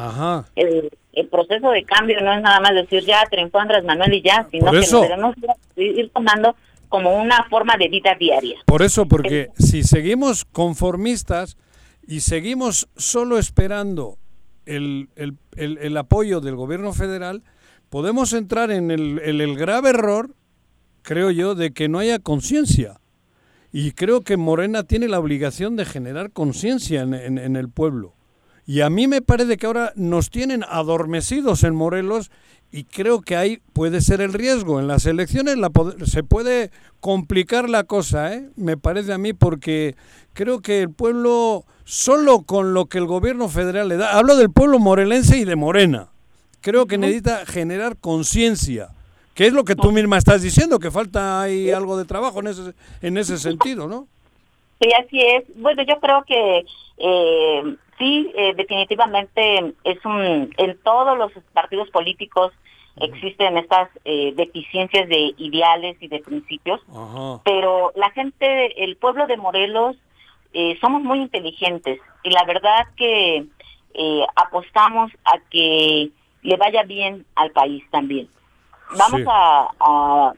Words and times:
El, 1.14 1.28
proceso 1.28 1.70
de 1.72 1.84
cambio 1.84 2.20
no 2.22 2.34
es 2.34 2.41
nada 2.41 2.59
más 2.59 2.74
decir 2.74 3.03
ya 3.05 3.24
triunfó 3.30 3.59
Andrés 3.59 3.84
Manuel 3.84 4.14
y 4.14 4.22
ya, 4.22 4.47
sino 4.49 4.72
que 4.72 4.80
nos 4.80 4.91
debemos 4.91 5.36
ir 5.76 6.09
tomando 6.14 6.55
como 6.91 7.16
una 7.22 7.45
forma 7.49 7.78
de 7.78 7.88
vida 7.88 8.16
diaria. 8.20 8.57
Por 8.66 8.82
eso, 8.82 9.05
porque 9.07 9.49
si 9.57 9.84
seguimos 9.84 10.45
conformistas 10.45 11.57
y 12.05 12.20
seguimos 12.20 12.89
solo 12.97 13.38
esperando 13.38 14.18
el, 14.66 15.09
el, 15.16 15.38
el, 15.55 15.97
apoyo 15.97 16.41
del 16.41 16.55
gobierno 16.55 16.91
federal, 16.93 17.43
podemos 17.89 18.34
entrar 18.34 18.72
en 18.72 18.91
el, 18.91 19.20
el 19.20 19.55
grave 19.55 19.91
error, 19.91 20.36
creo 21.01 21.32
yo, 21.32 21.55
de 21.55 21.72
que 21.72 21.88
no 21.88 21.99
haya 21.99 22.20
conciencia. 22.20 22.99
Y 23.72 23.91
creo 23.91 24.22
que 24.22 24.36
Morena 24.36 24.84
tiene 24.84 25.07
la 25.07 25.20
obligación 25.20 25.78
de 25.78 25.86
generar 25.86 26.32
conciencia 26.32 27.01
en, 27.01 27.14
en, 27.14 27.55
el 27.55 27.70
pueblo. 27.70 28.16
Y 28.66 28.82
a 28.82 28.89
mí 28.89 29.07
me 29.07 29.22
parece 29.22 29.57
que 29.57 29.66
ahora 29.66 29.91
nos 29.95 30.30
tienen 30.30 30.64
adormecidos 30.68 31.64
en 31.64 31.76
Morelos 31.76 32.32
y 32.72 32.86
creo 32.86 33.22
que 33.22 33.36
ahí 33.36 33.59
puede 33.74 34.01
ser 34.01 34.22
el 34.22 34.34
riesgo. 34.34 34.80
En 34.80 34.88
las 34.88 35.05
elecciones 35.05 35.57
la, 35.57 35.72
se 36.05 36.24
puede 36.24 36.72
complicar 36.99 37.70
la 37.70 37.84
cosa, 37.84 38.34
¿eh? 38.34 38.49
me 38.55 38.78
parece 38.78 39.14
a 39.14 39.18
mí, 39.18 39.34
porque 39.34 39.95
creo 40.34 40.62
que 40.62 40.82
el 40.82 40.89
pueblo, 40.91 41.66
solo 41.84 42.43
con 42.43 42.74
lo 42.74 42.86
que 42.86 42.99
el 42.99 43.05
gobierno 43.05 43.49
federal 43.49 43.89
le 43.89 43.97
da, 43.97 44.18
hablo 44.18 44.38
del 44.38 44.51
pueblo 44.51 44.80
morelense 44.80 45.38
y 45.38 45.43
de 45.43 45.55
Morena, 45.55 46.09
creo 46.62 46.86
que 46.86 46.97
necesita 46.97 47.45
generar 47.45 47.97
conciencia 47.97 48.89
que 49.34 49.47
es 49.47 49.53
lo 49.53 49.64
que 49.64 49.76
tú 49.76 49.91
misma 49.91 50.18
estás 50.18 50.41
diciendo, 50.41 50.80
que 50.80 50.91
falta 50.91 51.41
ahí 51.41 51.72
algo 51.72 51.97
de 51.97 52.05
trabajo 52.05 52.41
en 52.41 52.47
ese, 52.47 52.74
en 53.01 53.18
ese 53.18 53.38
sentido, 53.38 53.88
¿no? 53.88 54.07
Sí, 54.80 54.89
así 54.93 55.20
es. 55.20 55.45
Bueno, 55.55 55.84
yo 55.84 55.99
creo 55.99 56.24
que 56.28 56.66
eh, 56.97 57.76
sí, 58.02 58.32
eh, 58.36 58.56
definitivamente 58.56 59.76
es 59.84 60.04
un, 60.06 60.52
en 60.58 60.78
todos 60.80 61.16
los 61.16 61.32
partidos 61.54 61.88
políticos 61.91 62.52
existen 62.99 63.58
estas 63.58 63.89
eh, 64.06 64.34
deficiencias 64.36 65.08
de 65.08 65.34
ideales 65.38 65.97
y 66.02 66.08
de 66.08 66.20
principios, 66.20 66.82
pero 67.45 67.93
la 67.95 68.10
gente, 68.10 68.84
el 68.84 68.97
pueblo 68.97 69.28
de 69.28 69.38
Morelos, 69.38 69.95
eh, 70.54 70.78
somos 70.82 71.04
muy 71.04 71.20
inteligentes 71.20 71.99
y 72.24 72.32
la 72.32 72.43
verdad 72.43 72.88
que 72.97 73.45
apostamos 74.36 75.12
a 75.26 75.38
que 75.52 76.10
le 76.41 76.58
vaya 76.58 76.84
bien 76.84 77.26
al 77.36 77.52
país 77.52 77.84
también. 77.91 78.28
Vamos 78.97 79.22
a, 79.28 80.34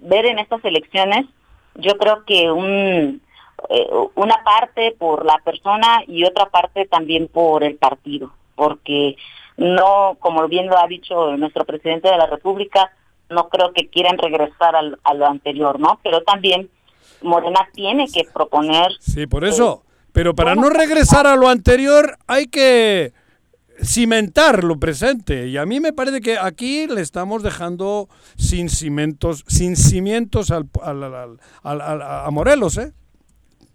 ver 0.00 0.26
en 0.26 0.38
estas 0.38 0.64
elecciones, 0.64 1.26
yo 1.74 1.98
creo 1.98 2.24
que 2.24 2.52
un, 2.52 3.20
eh, 3.68 3.86
una 4.14 4.42
parte 4.44 4.94
por 4.98 5.24
la 5.24 5.38
persona 5.44 6.02
y 6.06 6.24
otra 6.24 6.46
parte 6.46 6.86
también 6.86 7.28
por 7.28 7.64
el 7.64 7.76
partido, 7.76 8.32
porque 8.54 9.16
no, 9.56 10.16
como 10.20 10.46
bien 10.48 10.68
lo 10.68 10.78
ha 10.78 10.86
dicho 10.86 11.36
nuestro 11.36 11.64
presidente 11.64 12.08
de 12.08 12.16
la 12.16 12.26
República, 12.26 12.92
no 13.28 13.48
creo 13.48 13.72
que 13.72 13.88
quieran 13.88 14.16
regresar 14.16 14.74
a 14.76 15.14
lo 15.14 15.26
anterior, 15.26 15.78
¿no? 15.78 16.00
Pero 16.02 16.22
también 16.22 16.70
Morena 17.20 17.68
tiene 17.74 18.06
que 18.06 18.24
proponer... 18.32 18.92
Sí, 19.00 19.26
por 19.26 19.44
eso. 19.44 19.82
Eh, 19.84 19.88
pero 20.12 20.34
para 20.34 20.54
no 20.54 20.70
regresar 20.70 21.26
a 21.26 21.36
lo 21.36 21.48
anterior 21.48 22.16
hay 22.26 22.46
que 22.46 23.12
cimentar 23.82 24.64
lo 24.64 24.78
presente. 24.78 25.48
Y 25.48 25.56
a 25.56 25.66
mí 25.66 25.80
me 25.80 25.92
parece 25.92 26.20
que 26.20 26.38
aquí 26.38 26.86
le 26.86 27.00
estamos 27.00 27.42
dejando 27.42 28.08
sin 28.36 28.68
cimientos, 28.68 29.44
sin 29.46 29.76
cimientos 29.76 30.50
al, 30.50 30.68
a 31.62 32.28
Morelos, 32.30 32.78
¿eh? 32.78 32.92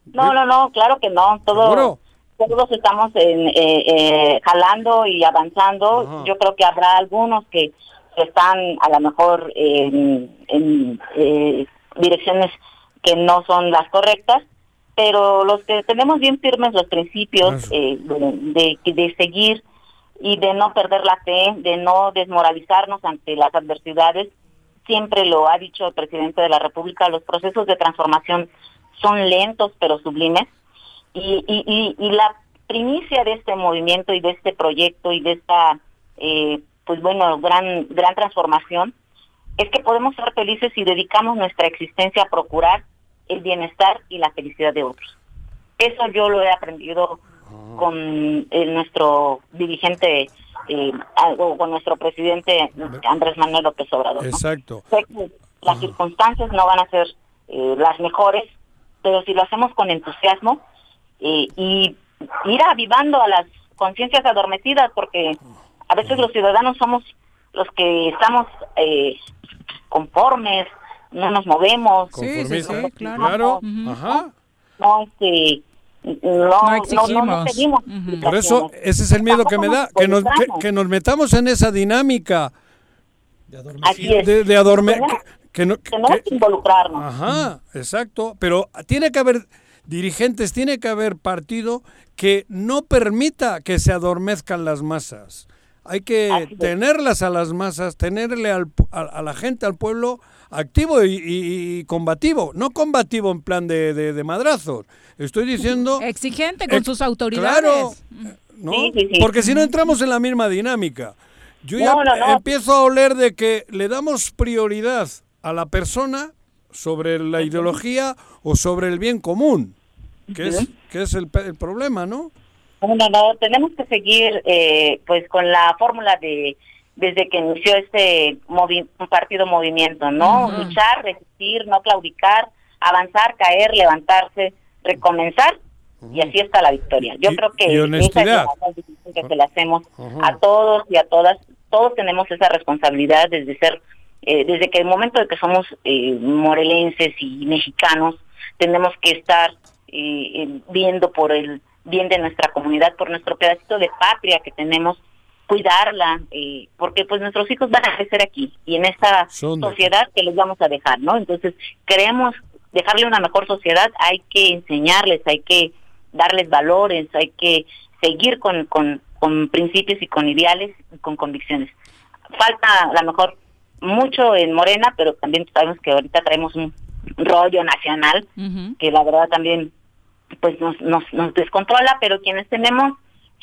No, 0.06 0.34
no, 0.34 0.46
no, 0.46 0.72
claro 0.72 1.00
que 1.00 1.10
no. 1.10 1.42
Todo, 1.46 2.00
todos 2.38 2.72
estamos 2.72 3.12
en, 3.16 3.48
eh, 3.48 3.54
eh, 3.56 4.42
jalando 4.44 5.06
y 5.06 5.24
avanzando. 5.24 6.24
Yo 6.26 6.38
creo 6.38 6.56
que 6.56 6.66
habrá 6.66 6.98
algunos 6.98 7.46
que, 7.48 7.72
están 8.16 8.78
a 8.80 8.90
lo 8.90 9.00
mejor 9.00 9.52
en, 9.56 10.30
eh, 11.16 11.66
direcciones 11.96 12.52
que 13.02 13.16
no 13.16 13.44
son 13.46 13.72
las 13.72 13.90
correctas, 13.90 14.44
pero 14.96 15.44
los 15.44 15.64
que 15.64 15.82
tenemos 15.82 16.20
bien 16.20 16.40
firmes 16.40 16.74
los 16.74 16.86
principios 16.86 17.68
de, 17.72 18.78
de 18.86 19.16
seguir 19.18 19.64
y 20.20 20.38
de 20.38 20.54
no 20.54 20.74
perder 20.76 21.04
la 21.04 21.18
fe, 21.26 21.56
de 21.58 21.78
no 21.78 22.12
desmoralizarnos 22.12 23.04
ante 23.04 23.36
las 23.36 23.54
adversidades. 23.56 24.30
Siempre 24.86 25.26
lo 25.26 25.50
ha 25.50 25.58
dicho 25.58 25.88
el 25.88 25.94
presidente 25.94 26.42
de 26.42 26.50
la 26.50 26.60
República, 26.60 27.10
los 27.10 27.24
procesos 27.24 27.66
de 27.66 27.78
transformación 27.78 28.48
son 29.04 29.30
lentos 29.30 29.72
pero 29.80 30.00
sublimes. 30.00 30.48
Y, 31.14 31.44
y, 31.48 31.96
y, 32.00 32.10
la 32.10 32.36
primicia 32.66 33.24
de 33.24 33.34
este 33.34 33.56
movimiento 33.56 34.14
y 34.14 34.20
de 34.20 34.32
este 34.32 34.52
proyecto 34.52 35.12
y 35.12 35.20
de 35.20 35.34
esta, 35.34 35.80
eh, 36.18 36.60
pues 36.86 37.00
bueno, 37.04 37.38
gran, 37.40 37.86
gran 37.90 38.16
transformación 38.16 38.96
es 39.58 39.70
que 39.70 39.84
podemos 39.84 40.16
ser 40.16 40.34
felices 40.34 40.72
si 40.74 40.84
dedicamos 40.84 41.38
nuestra 41.38 41.68
existencia 41.68 42.24
a 42.24 42.30
procurar 42.30 42.84
el 43.28 43.42
bienestar 43.42 44.02
y 44.10 44.18
la 44.18 44.32
felicidad 44.32 44.74
de 44.74 44.84
otros. 44.84 45.16
Eso 45.78 46.08
yo 46.08 46.30
lo 46.30 46.42
he 46.42 46.50
aprendido 46.50 47.20
con 47.78 48.48
eh, 48.50 48.66
nuestro 48.66 49.42
dirigente 49.52 50.28
eh, 50.68 50.92
o 51.38 51.58
con 51.58 51.72
nuestro 51.72 51.98
presidente 51.98 52.72
Andrés 53.04 53.38
Manuel 53.38 53.64
López 53.64 53.92
Obrador. 53.92 54.26
Exacto. 54.26 54.84
las 55.62 55.80
circunstancias 55.80 56.52
no 56.52 56.66
van 56.66 56.80
a 56.80 56.90
ser 56.90 57.08
eh, 57.48 57.76
las 57.78 58.00
mejores, 58.00 58.44
pero 59.04 59.22
si 59.24 59.34
lo 59.34 59.44
hacemos 59.44 59.74
con 59.76 59.92
entusiasmo 59.92 60.62
y 61.20 61.96
ir 62.46 62.62
avivando 62.64 63.22
a 63.22 63.28
las 63.28 63.46
conciencias 63.76 64.26
adormecidas, 64.26 64.92
porque 64.96 65.38
a 65.88 65.96
veces 65.96 66.18
los 66.18 66.32
ciudadanos 66.32 66.78
somos 66.78 67.04
los 67.54 67.68
que 67.76 68.10
estamos 68.10 68.48
conformes, 69.90 70.68
no 71.12 71.30
nos 71.30 71.46
movemos. 71.46 72.10
Sí, 72.14 72.46
sí, 72.46 72.92
claro. 72.96 73.60
Ajá. 73.90 74.32
No, 74.80 75.04
este, 75.04 75.62
no, 76.04 76.76
exigimos. 76.76 77.84
Por 78.22 78.36
eso, 78.36 78.72
ese 78.82 79.04
es 79.04 79.12
el 79.12 79.24
miedo 79.24 79.46
que 79.46 79.58
me 79.58 79.70
da, 79.70 79.90
que 79.96 80.08
nos, 80.08 80.24
que, 80.60 80.72
nos 80.72 80.88
metamos 80.88 81.34
en 81.34 81.48
esa 81.48 81.72
dinámica 81.72 82.52
de, 83.48 84.44
de, 84.44 84.58
adormecer. 84.58 85.04
Que, 85.54 85.66
no, 85.66 85.78
que, 85.78 85.92
involucrarnos. 86.32 87.02
Ajá, 87.02 87.62
exacto. 87.74 88.36
Pero 88.40 88.70
tiene 88.88 89.12
que 89.12 89.20
haber 89.20 89.48
dirigentes, 89.86 90.52
tiene 90.52 90.80
que 90.80 90.88
haber 90.88 91.16
partido 91.16 91.84
que 92.16 92.46
no 92.50 92.82
permita 92.82 93.62
que 93.62 93.80
se 93.80 93.94
adormezcan 93.94 94.66
las 94.66 94.82
masas. 94.82 95.48
Hay 95.86 96.02
que 96.02 96.56
tenerlas 96.60 97.22
a 97.22 97.30
las 97.30 97.54
masas, 97.54 97.98
tenerle 97.98 98.52
al, 98.52 98.72
a, 98.92 99.22
la 99.22 99.34
gente, 99.34 99.66
al 99.66 99.76
pueblo, 99.76 100.20
activo 100.50 101.04
y, 101.04 101.84
combativo. 101.86 102.52
No 102.56 102.72
combativo 102.72 103.32
en 103.32 103.42
plan 103.42 103.68
de, 103.68 103.94
de 103.94 104.24
madrazos, 104.24 104.86
Estoy 105.18 105.46
diciendo... 105.46 106.00
Exigente 106.02 106.68
con 106.68 106.84
sus 106.84 107.02
autoridades. 107.02 107.62
Claro, 107.62 107.94
¿no? 108.58 108.72
Porque 109.20 109.44
si 109.44 109.54
no 109.54 109.62
entramos 109.62 110.02
en 110.02 110.10
la 110.10 110.20
misma 110.20 110.50
dinámica. 110.50 111.16
Yo 111.64 111.78
ya 111.78 111.96
empiezo 112.34 112.74
a 112.74 112.84
oler 112.84 113.16
de 113.16 113.36
que 113.36 113.66
le 113.70 113.88
damos 113.88 114.32
prioridad 114.32 115.08
a 115.44 115.54
la 115.54 115.68
persona 115.68 116.32
sobre 116.72 117.20
la 117.20 117.42
ideología 117.42 118.16
o 118.42 118.56
sobre 118.56 118.88
el 118.88 118.98
bien 118.98 119.20
común, 119.20 119.76
que 120.36 120.48
es, 120.48 120.68
que 120.92 121.04
es 121.04 121.14
el, 121.14 121.30
problema, 121.30 122.06
¿no? 122.06 122.32
No, 122.82 122.96
no, 122.96 123.36
tenemos 123.40 123.72
que 123.78 123.86
seguir 123.86 124.42
eh, 124.46 125.00
pues 125.06 125.28
con 125.30 125.50
la 125.50 125.76
fórmula 125.78 126.18
de 126.20 126.58
desde 126.96 127.28
que 127.28 127.38
inició 127.38 127.76
este 127.76 128.38
partido 129.10 129.48
movimiento, 129.48 130.12
¿no? 130.12 130.52
Luchar, 130.52 131.04
resistir, 131.04 131.66
no 131.68 131.82
claudicar, 131.82 132.50
avanzar, 132.80 133.36
caer, 133.36 133.74
levantarse, 133.74 134.54
recomenzar 134.84 135.60
y 136.14 136.22
así 136.22 136.40
está 136.40 136.62
la 136.62 136.72
victoria. 136.72 137.16
Yo 137.20 137.36
creo 137.36 137.52
que 137.52 137.66
esa 138.00 138.22
es 138.22 138.28
la 138.28 138.48
que 139.28 139.36
le 139.36 139.44
hacemos 139.44 139.84
a 140.22 140.38
todos 140.38 140.84
y 140.90 140.98
a 140.98 141.04
todas 141.04 141.38
todos 141.70 141.96
tenemos 141.96 142.30
esa 142.30 142.50
responsabilidad 142.50 143.30
desde 143.32 143.58
ser, 143.58 143.82
eh, 144.26 144.46
desde 144.46 144.70
que 144.70 144.80
el 144.80 144.86
momento 144.86 145.20
de 145.20 145.28
que 145.28 145.38
somos 145.38 145.68
eh, 145.84 146.18
morelenses 146.22 147.14
y 147.20 147.46
mexicanos, 147.46 148.16
tenemos 148.58 148.94
que 149.02 149.12
estar 149.12 149.54
eh, 149.88 150.60
viendo 150.70 151.12
por 151.12 151.32
el 151.32 151.62
bien 151.84 152.08
de 152.08 152.20
nuestra 152.20 152.52
comunidad, 152.54 152.96
por 152.96 153.10
nuestro 153.10 153.38
pedacito 153.38 153.78
de 153.78 153.90
patria 154.00 154.40
que 154.40 154.52
tenemos, 154.52 154.98
cuidarla, 155.46 156.22
porque 156.78 157.04
pues 157.04 157.20
nuestros 157.20 157.52
hijos 157.52 157.70
van 157.70 157.86
a 157.86 157.98
crecer 157.98 158.24
aquí 158.24 158.54
y 158.66 158.78
en 158.78 158.86
esta 158.86 159.28
sociedad 159.30 160.10
que 160.16 160.24
les 160.24 160.34
vamos 160.34 160.60
a 160.62 160.70
dejar, 160.70 161.00
¿no? 161.02 161.18
Entonces, 161.18 161.54
queremos 161.86 162.34
dejarle 162.72 163.06
una 163.06 163.20
mejor 163.20 163.46
sociedad, 163.46 163.92
hay 164.00 164.24
que 164.30 164.54
enseñarles, 164.54 165.22
hay 165.26 165.40
que 165.40 165.74
darles 166.14 166.50
valores, 166.50 167.08
hay 167.14 167.34
que 167.38 167.66
seguir 168.02 168.40
con, 168.40 168.66
con, 168.68 169.02
con 169.20 169.50
principios 169.50 170.02
y 170.02 170.08
con 170.08 170.30
ideales 170.30 170.74
y 170.94 170.98
con 171.00 171.18
convicciones. 171.18 171.70
Falta 172.40 172.90
a 172.90 173.04
lo 173.04 173.12
mejor 173.12 173.38
mucho 173.84 174.36
en 174.36 174.54
Morena, 174.54 174.94
pero 174.98 175.14
también 175.14 175.46
sabemos 175.54 175.78
que 175.80 175.92
ahorita 175.92 176.22
traemos 176.22 176.56
un 176.56 176.74
rollo 177.18 177.64
nacional 177.64 178.28
que 178.80 178.92
la 178.92 179.04
verdad 179.04 179.28
también 179.30 179.72
pues 180.40 180.60
nos, 180.60 180.80
nos, 180.82 181.04
nos 181.14 181.34
descontrola, 181.34 181.98
pero 182.00 182.22
quienes 182.22 182.48
tenemos 182.48 182.94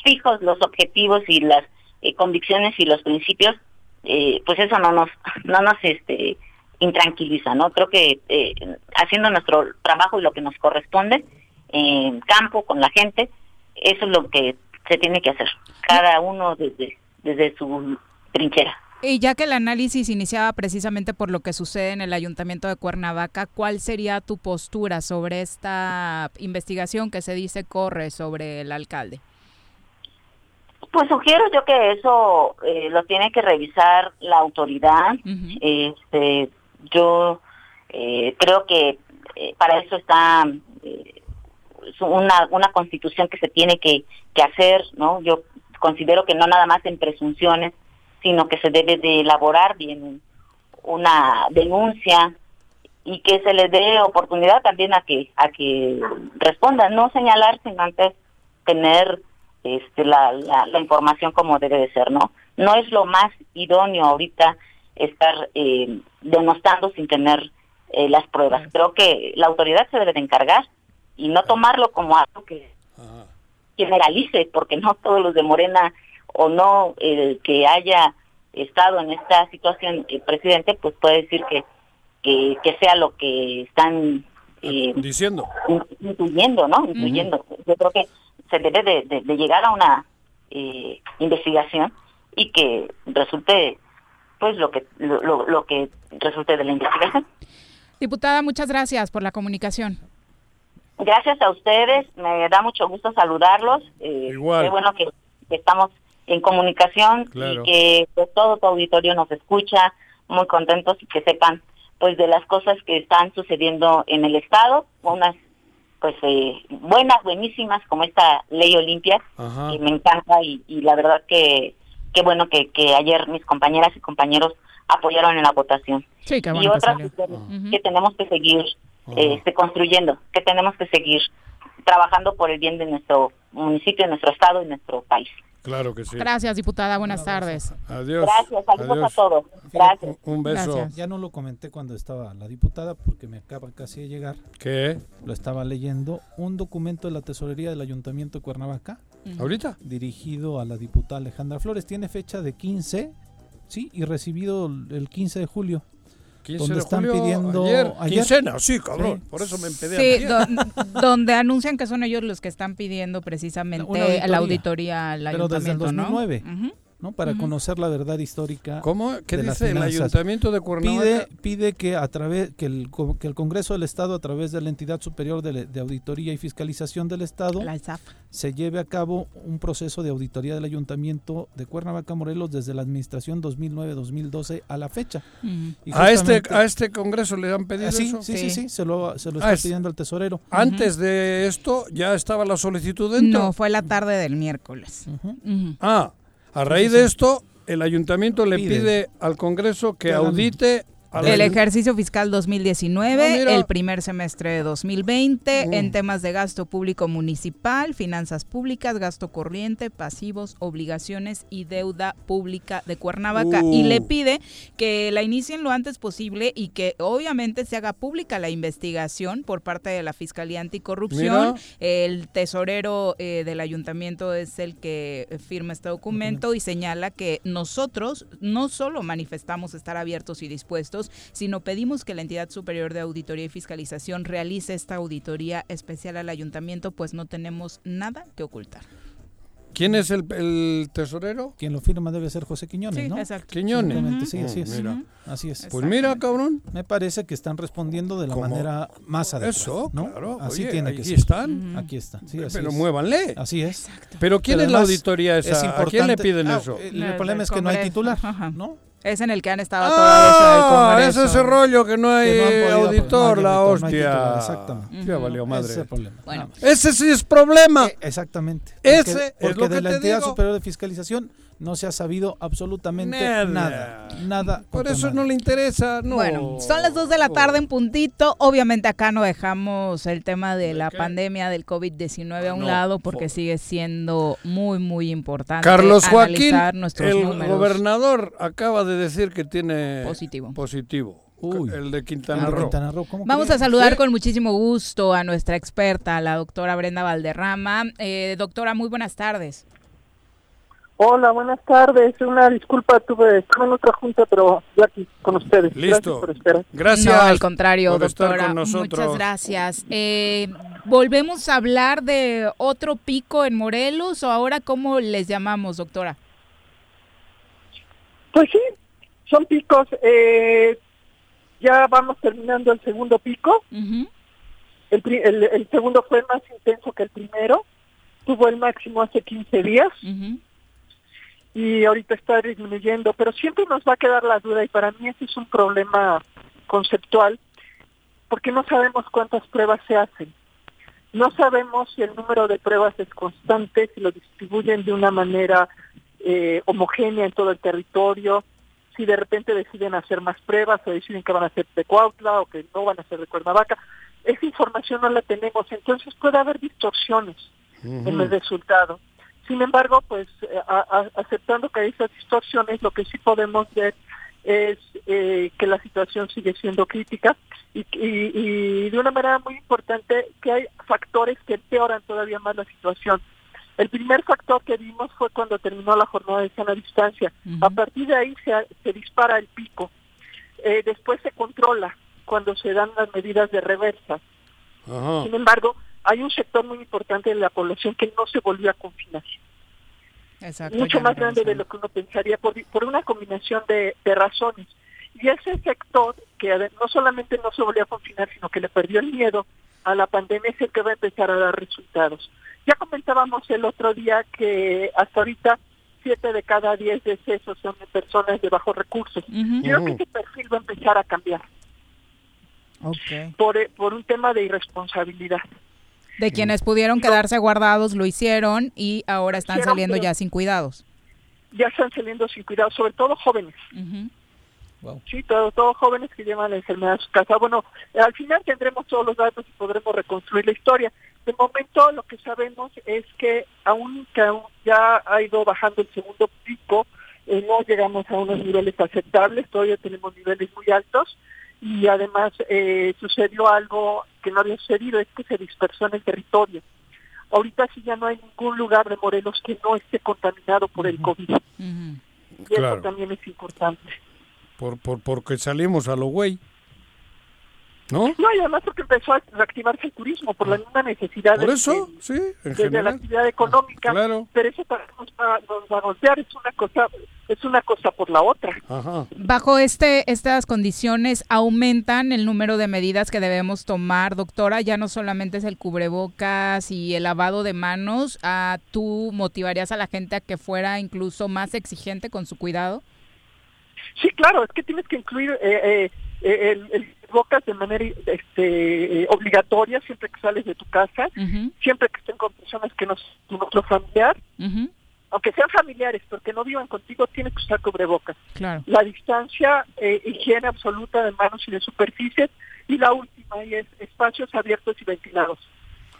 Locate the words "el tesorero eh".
221.79-223.43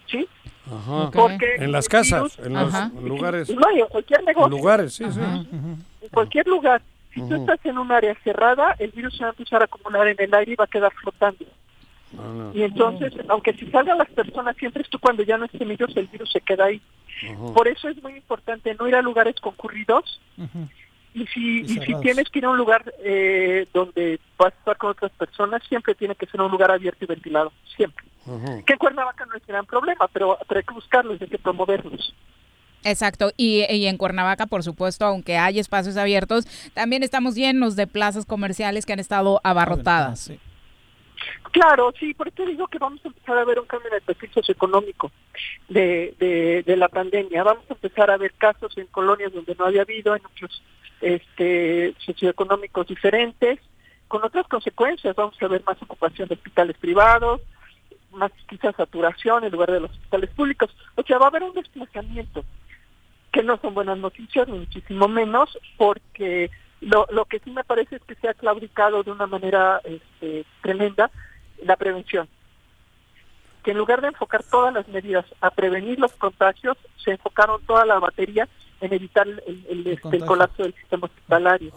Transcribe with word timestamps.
¿Sí? 0.07 0.27
Ajá. 0.65 1.11
Porque 1.11 1.55
en 1.57 1.71
las 1.71 1.89
casas, 1.89 2.39
en 2.39 2.53
los 2.53 2.93
lugares. 3.03 3.49
No, 3.49 3.69
en 3.69 3.85
cualquier 3.87 4.23
negocio. 4.23 4.45
En 4.45 4.51
lugares, 4.51 4.93
sí, 4.93 5.05
sí. 5.11 5.19
En 5.19 6.09
cualquier 6.11 6.47
lugar. 6.47 6.81
Si 7.14 7.22
tú 7.22 7.36
estás 7.36 7.59
en 7.66 7.78
un 7.78 7.91
área 7.91 8.16
cerrada, 8.24 8.76
el 8.80 8.91
virus 8.91 9.18
se 9.18 9.24
va 9.24 9.30
a 9.30 9.34
empezar 9.34 9.62
a 9.62 9.66
acumular 9.66 10.07
en 10.07 10.16
el 10.18 10.34
aire 10.34 10.53
y 10.53 10.55
va 10.55 10.66
a 10.66 10.68
quedar 10.68 10.93
flotando. 10.93 11.45
Ah, 12.18 12.51
y 12.53 12.64
entonces, 12.64 13.14
aunque 13.28 13.53
si 13.53 13.70
salgan 13.70 13.97
las 13.97 14.09
personas, 14.09 14.55
siempre 14.57 14.84
tú 14.89 14.99
cuando 14.99 15.24
ya 15.24 15.38
no 15.38 15.45
estén 15.45 15.72
ellos, 15.72 15.91
el 15.95 16.07
virus 16.07 16.32
se 16.32 16.41
queda 16.41 16.66
ahí. 16.66 16.82
Por 17.53 17.68
eso 17.68 17.89
es 17.89 18.01
muy 18.01 18.14
importante 18.14 18.74
no 18.76 18.88
ir 18.88 18.95
a 18.95 19.01
lugares 19.01 19.36
concurridos. 19.41 20.20
Y 21.14 21.28
si, 21.28 21.68
si 21.68 21.80
tienes 22.01 22.30
que 22.30 22.39
ir 22.39 22.45
a 22.45 22.49
un 22.49 22.57
lugar 22.57 22.93
eh, 23.03 23.68
donde 23.74 24.20
vas 24.38 24.53
a 24.53 24.57
estar 24.57 24.78
con 24.78 24.91
otras 24.91 25.12
personas, 25.12 25.62
siempre 25.68 25.93
tiene 25.93 26.16
que 26.16 26.26
ser 26.26 26.41
un 26.41 26.49
lugar 26.49 26.72
abierto 26.72 27.03
y 27.03 27.07
ventilado, 27.07 27.51
siempre. 27.76 28.05
Que 28.66 28.74
en 28.74 28.80
Cuernavaca 28.80 29.26
no 29.26 29.36
es 29.36 29.45
gran 29.45 29.66
problema, 29.66 30.07
pero, 30.07 30.38
hay 30.47 30.64
que 30.64 30.74
buscarlos, 30.74 31.22
hay 31.22 31.28
que 31.28 31.38
promoverlos. 31.38 32.16
Exacto, 32.84 33.32
y, 33.38 33.63
en 33.69 33.97
Cuernavaca, 33.97 34.47
por 34.47 34.63
supuesto, 34.63 35.05
aunque 35.05 35.38
hay 35.38 35.59
espacios 35.59 35.97
abiertos, 35.97 36.45
también 36.73 37.03
estamos 37.03 37.36
llenos 37.36 37.75
de 37.75 37.88
plazas 37.88 38.25
comerciales 38.25 38.86
que 38.86 38.93
han 38.93 38.99
estado 38.99 39.39
abarrotadas. 39.43 40.32
Claro, 41.51 41.93
sí, 41.99 42.13
por 42.13 42.29
eso 42.29 42.45
digo 42.45 42.67
que 42.67 42.79
vamos 42.79 42.99
a 43.03 43.09
empezar 43.09 43.38
a 43.38 43.45
ver 43.45 43.59
un 43.59 43.65
cambio 43.65 43.89
en 43.89 43.95
el 43.95 44.01
perfil 44.01 44.32
socioeconómico 44.34 45.11
de, 45.69 46.63
de, 46.65 46.77
la 46.77 46.88
pandemia. 46.88 47.43
Vamos 47.43 47.65
a 47.69 47.73
empezar 47.73 48.09
a 48.09 48.17
ver 48.17 48.34
casos 48.34 48.75
en 48.77 48.88
colonias 48.88 49.34
donde 49.34 49.55
no 49.55 49.65
había 49.65 49.82
habido, 49.82 50.15
en 50.15 50.25
otros 50.25 50.63
este, 51.01 51.93
socioeconómicos 52.05 52.88
diferentes, 52.88 53.59
con 54.07 54.23
otras 54.23 54.47
consecuencias. 54.47 55.15
Vamos 55.15 55.36
a 55.41 55.47
ver 55.47 55.61
más 55.65 55.82
ocupación 55.82 56.27
de 56.29 56.36
hospitales 56.36 56.77
privados, 56.77 57.41
más 58.13 58.32
quizás 58.47 58.75
saturación 58.75 59.43
en 59.43 59.51
lugar 59.51 59.71
de 59.71 59.82
los 59.82 59.91
hospitales 59.91 60.29
públicos. 60.32 60.75
O 60.95 61.03
sea, 61.03 61.17
va 61.17 61.25
a 61.25 61.29
haber 61.29 61.43
un 61.43 61.53
desplazamiento 61.53 62.43
que 63.32 63.43
no 63.43 63.57
son 63.57 63.73
buenas 63.73 63.97
noticias, 63.97 64.47
ni 64.47 64.59
muchísimo 64.59 65.07
menos, 65.07 65.57
porque 65.77 66.51
lo, 66.82 67.07
lo 67.11 67.25
que 67.25 67.39
sí 67.39 67.51
me 67.51 67.63
parece 67.63 67.95
es 67.97 68.01
que 68.03 68.15
se 68.15 68.27
ha 68.27 68.34
claudicado 68.34 69.03
de 69.03 69.11
una 69.11 69.27
manera 69.27 69.82
este, 69.84 70.45
tremenda 70.61 71.11
la 71.63 71.77
prevención. 71.77 72.27
Que 73.63 73.71
en 73.71 73.77
lugar 73.77 74.01
de 74.01 74.07
enfocar 74.07 74.43
todas 74.43 74.73
las 74.73 74.88
medidas 74.88 75.25
a 75.39 75.51
prevenir 75.51 75.99
los 75.99 76.11
contagios, 76.13 76.77
se 77.03 77.11
enfocaron 77.11 77.61
toda 77.65 77.86
la 77.86 77.99
batería 77.99 78.47
en 78.82 78.93
evitar 78.93 79.27
el, 79.27 79.84
este, 79.86 80.19
colapso 80.19 80.63
del 80.63 80.73
sistema 80.73 81.05
hospitalario. 81.05 81.71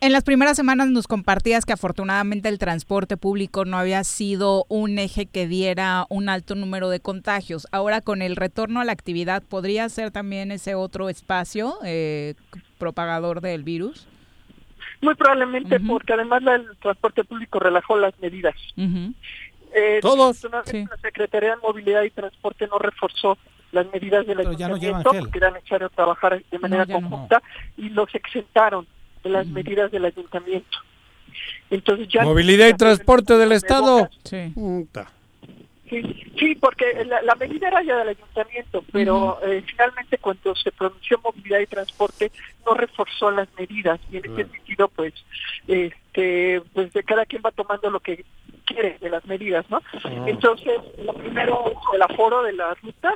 En 0.00 0.12
las 0.12 0.22
primeras 0.22 0.56
semanas 0.56 0.88
nos 0.88 1.08
compartías 1.08 1.66
que 1.66 1.72
afortunadamente 1.72 2.48
el 2.48 2.60
transporte 2.60 3.16
público 3.16 3.64
no 3.64 3.76
había 3.76 4.04
sido 4.04 4.64
un 4.68 4.96
eje 4.96 5.26
que 5.26 5.48
diera 5.48 6.06
un 6.08 6.28
alto 6.28 6.54
número 6.54 6.88
de 6.88 7.00
contagios. 7.00 7.66
Ahora 7.72 8.00
con 8.00 8.22
el 8.22 8.36
retorno 8.36 8.80
a 8.80 8.84
la 8.84 8.92
actividad, 8.92 9.42
¿podría 9.42 9.88
ser 9.88 10.12
también 10.12 10.52
ese 10.52 10.76
otro 10.76 11.08
espacio 11.08 11.78
eh, 11.84 12.34
propagador 12.78 13.40
del 13.40 13.64
virus? 13.64 14.06
Muy 15.00 15.16
probablemente 15.16 15.80
porque 15.80 16.12
además 16.12 16.42
el 16.46 16.76
transporte 16.76 17.24
público 17.24 17.58
relajó 17.58 17.98
las 17.98 18.16
medidas. 18.20 18.54
Eh, 19.74 19.98
Todos. 20.00 20.44
La 20.44 20.62
Secretaría 21.02 21.50
de 21.50 21.56
Movilidad 21.56 22.04
y 22.04 22.10
Transporte 22.10 22.68
no 22.68 22.78
reforzó 22.78 23.36
las 23.72 23.86
medidas 23.92 24.24
del 24.26 24.38
ayuntamiento 24.38 25.10
porque 25.10 25.38
eran 25.38 25.54
necesario 25.54 25.90
trabajar 25.90 26.40
de 26.50 26.58
manera 26.60 26.86
conjunta 26.86 27.42
y 27.76 27.88
los 27.88 28.14
exentaron 28.14 28.86
de 29.22 29.30
las 29.30 29.46
medidas 29.46 29.90
del 29.90 30.04
ayuntamiento. 30.04 30.78
Entonces 31.70 32.08
ya 32.08 32.24
Movilidad 32.24 32.68
y 32.68 32.74
transporte 32.74 33.36
del 33.36 33.52
Estado. 33.52 34.08
Sí. 34.24 34.52
Sí, 36.38 36.54
porque 36.60 37.04
la, 37.04 37.34
medida 37.36 37.68
era 37.68 37.82
ya 37.82 37.96
del 37.96 38.10
ayuntamiento, 38.10 38.84
pero 38.92 39.38
eh, 39.42 39.62
finalmente 39.66 40.18
cuando 40.18 40.54
se 40.54 40.70
pronunció 40.70 41.18
movilidad 41.24 41.60
y 41.60 41.66
transporte 41.66 42.30
no 42.66 42.74
reforzó 42.74 43.30
las 43.30 43.48
medidas 43.58 43.98
y 44.12 44.18
en 44.18 44.26
ese 44.26 44.50
sentido 44.50 44.88
pues 44.88 45.14
este 45.66 46.60
pues 46.74 46.92
de 46.92 47.02
cada 47.04 47.24
quien 47.24 47.42
va 47.44 47.52
tomando 47.52 47.88
lo 47.90 48.00
que 48.00 48.24
quiere 48.66 48.98
de 49.00 49.08
las 49.08 49.24
medidas, 49.24 49.64
¿no? 49.70 49.80
Entonces, 50.26 50.74
lo 51.02 51.14
primero 51.14 51.72
el 51.94 52.02
aforo 52.02 52.42
de 52.42 52.52
las 52.52 52.78
rutas 52.82 53.14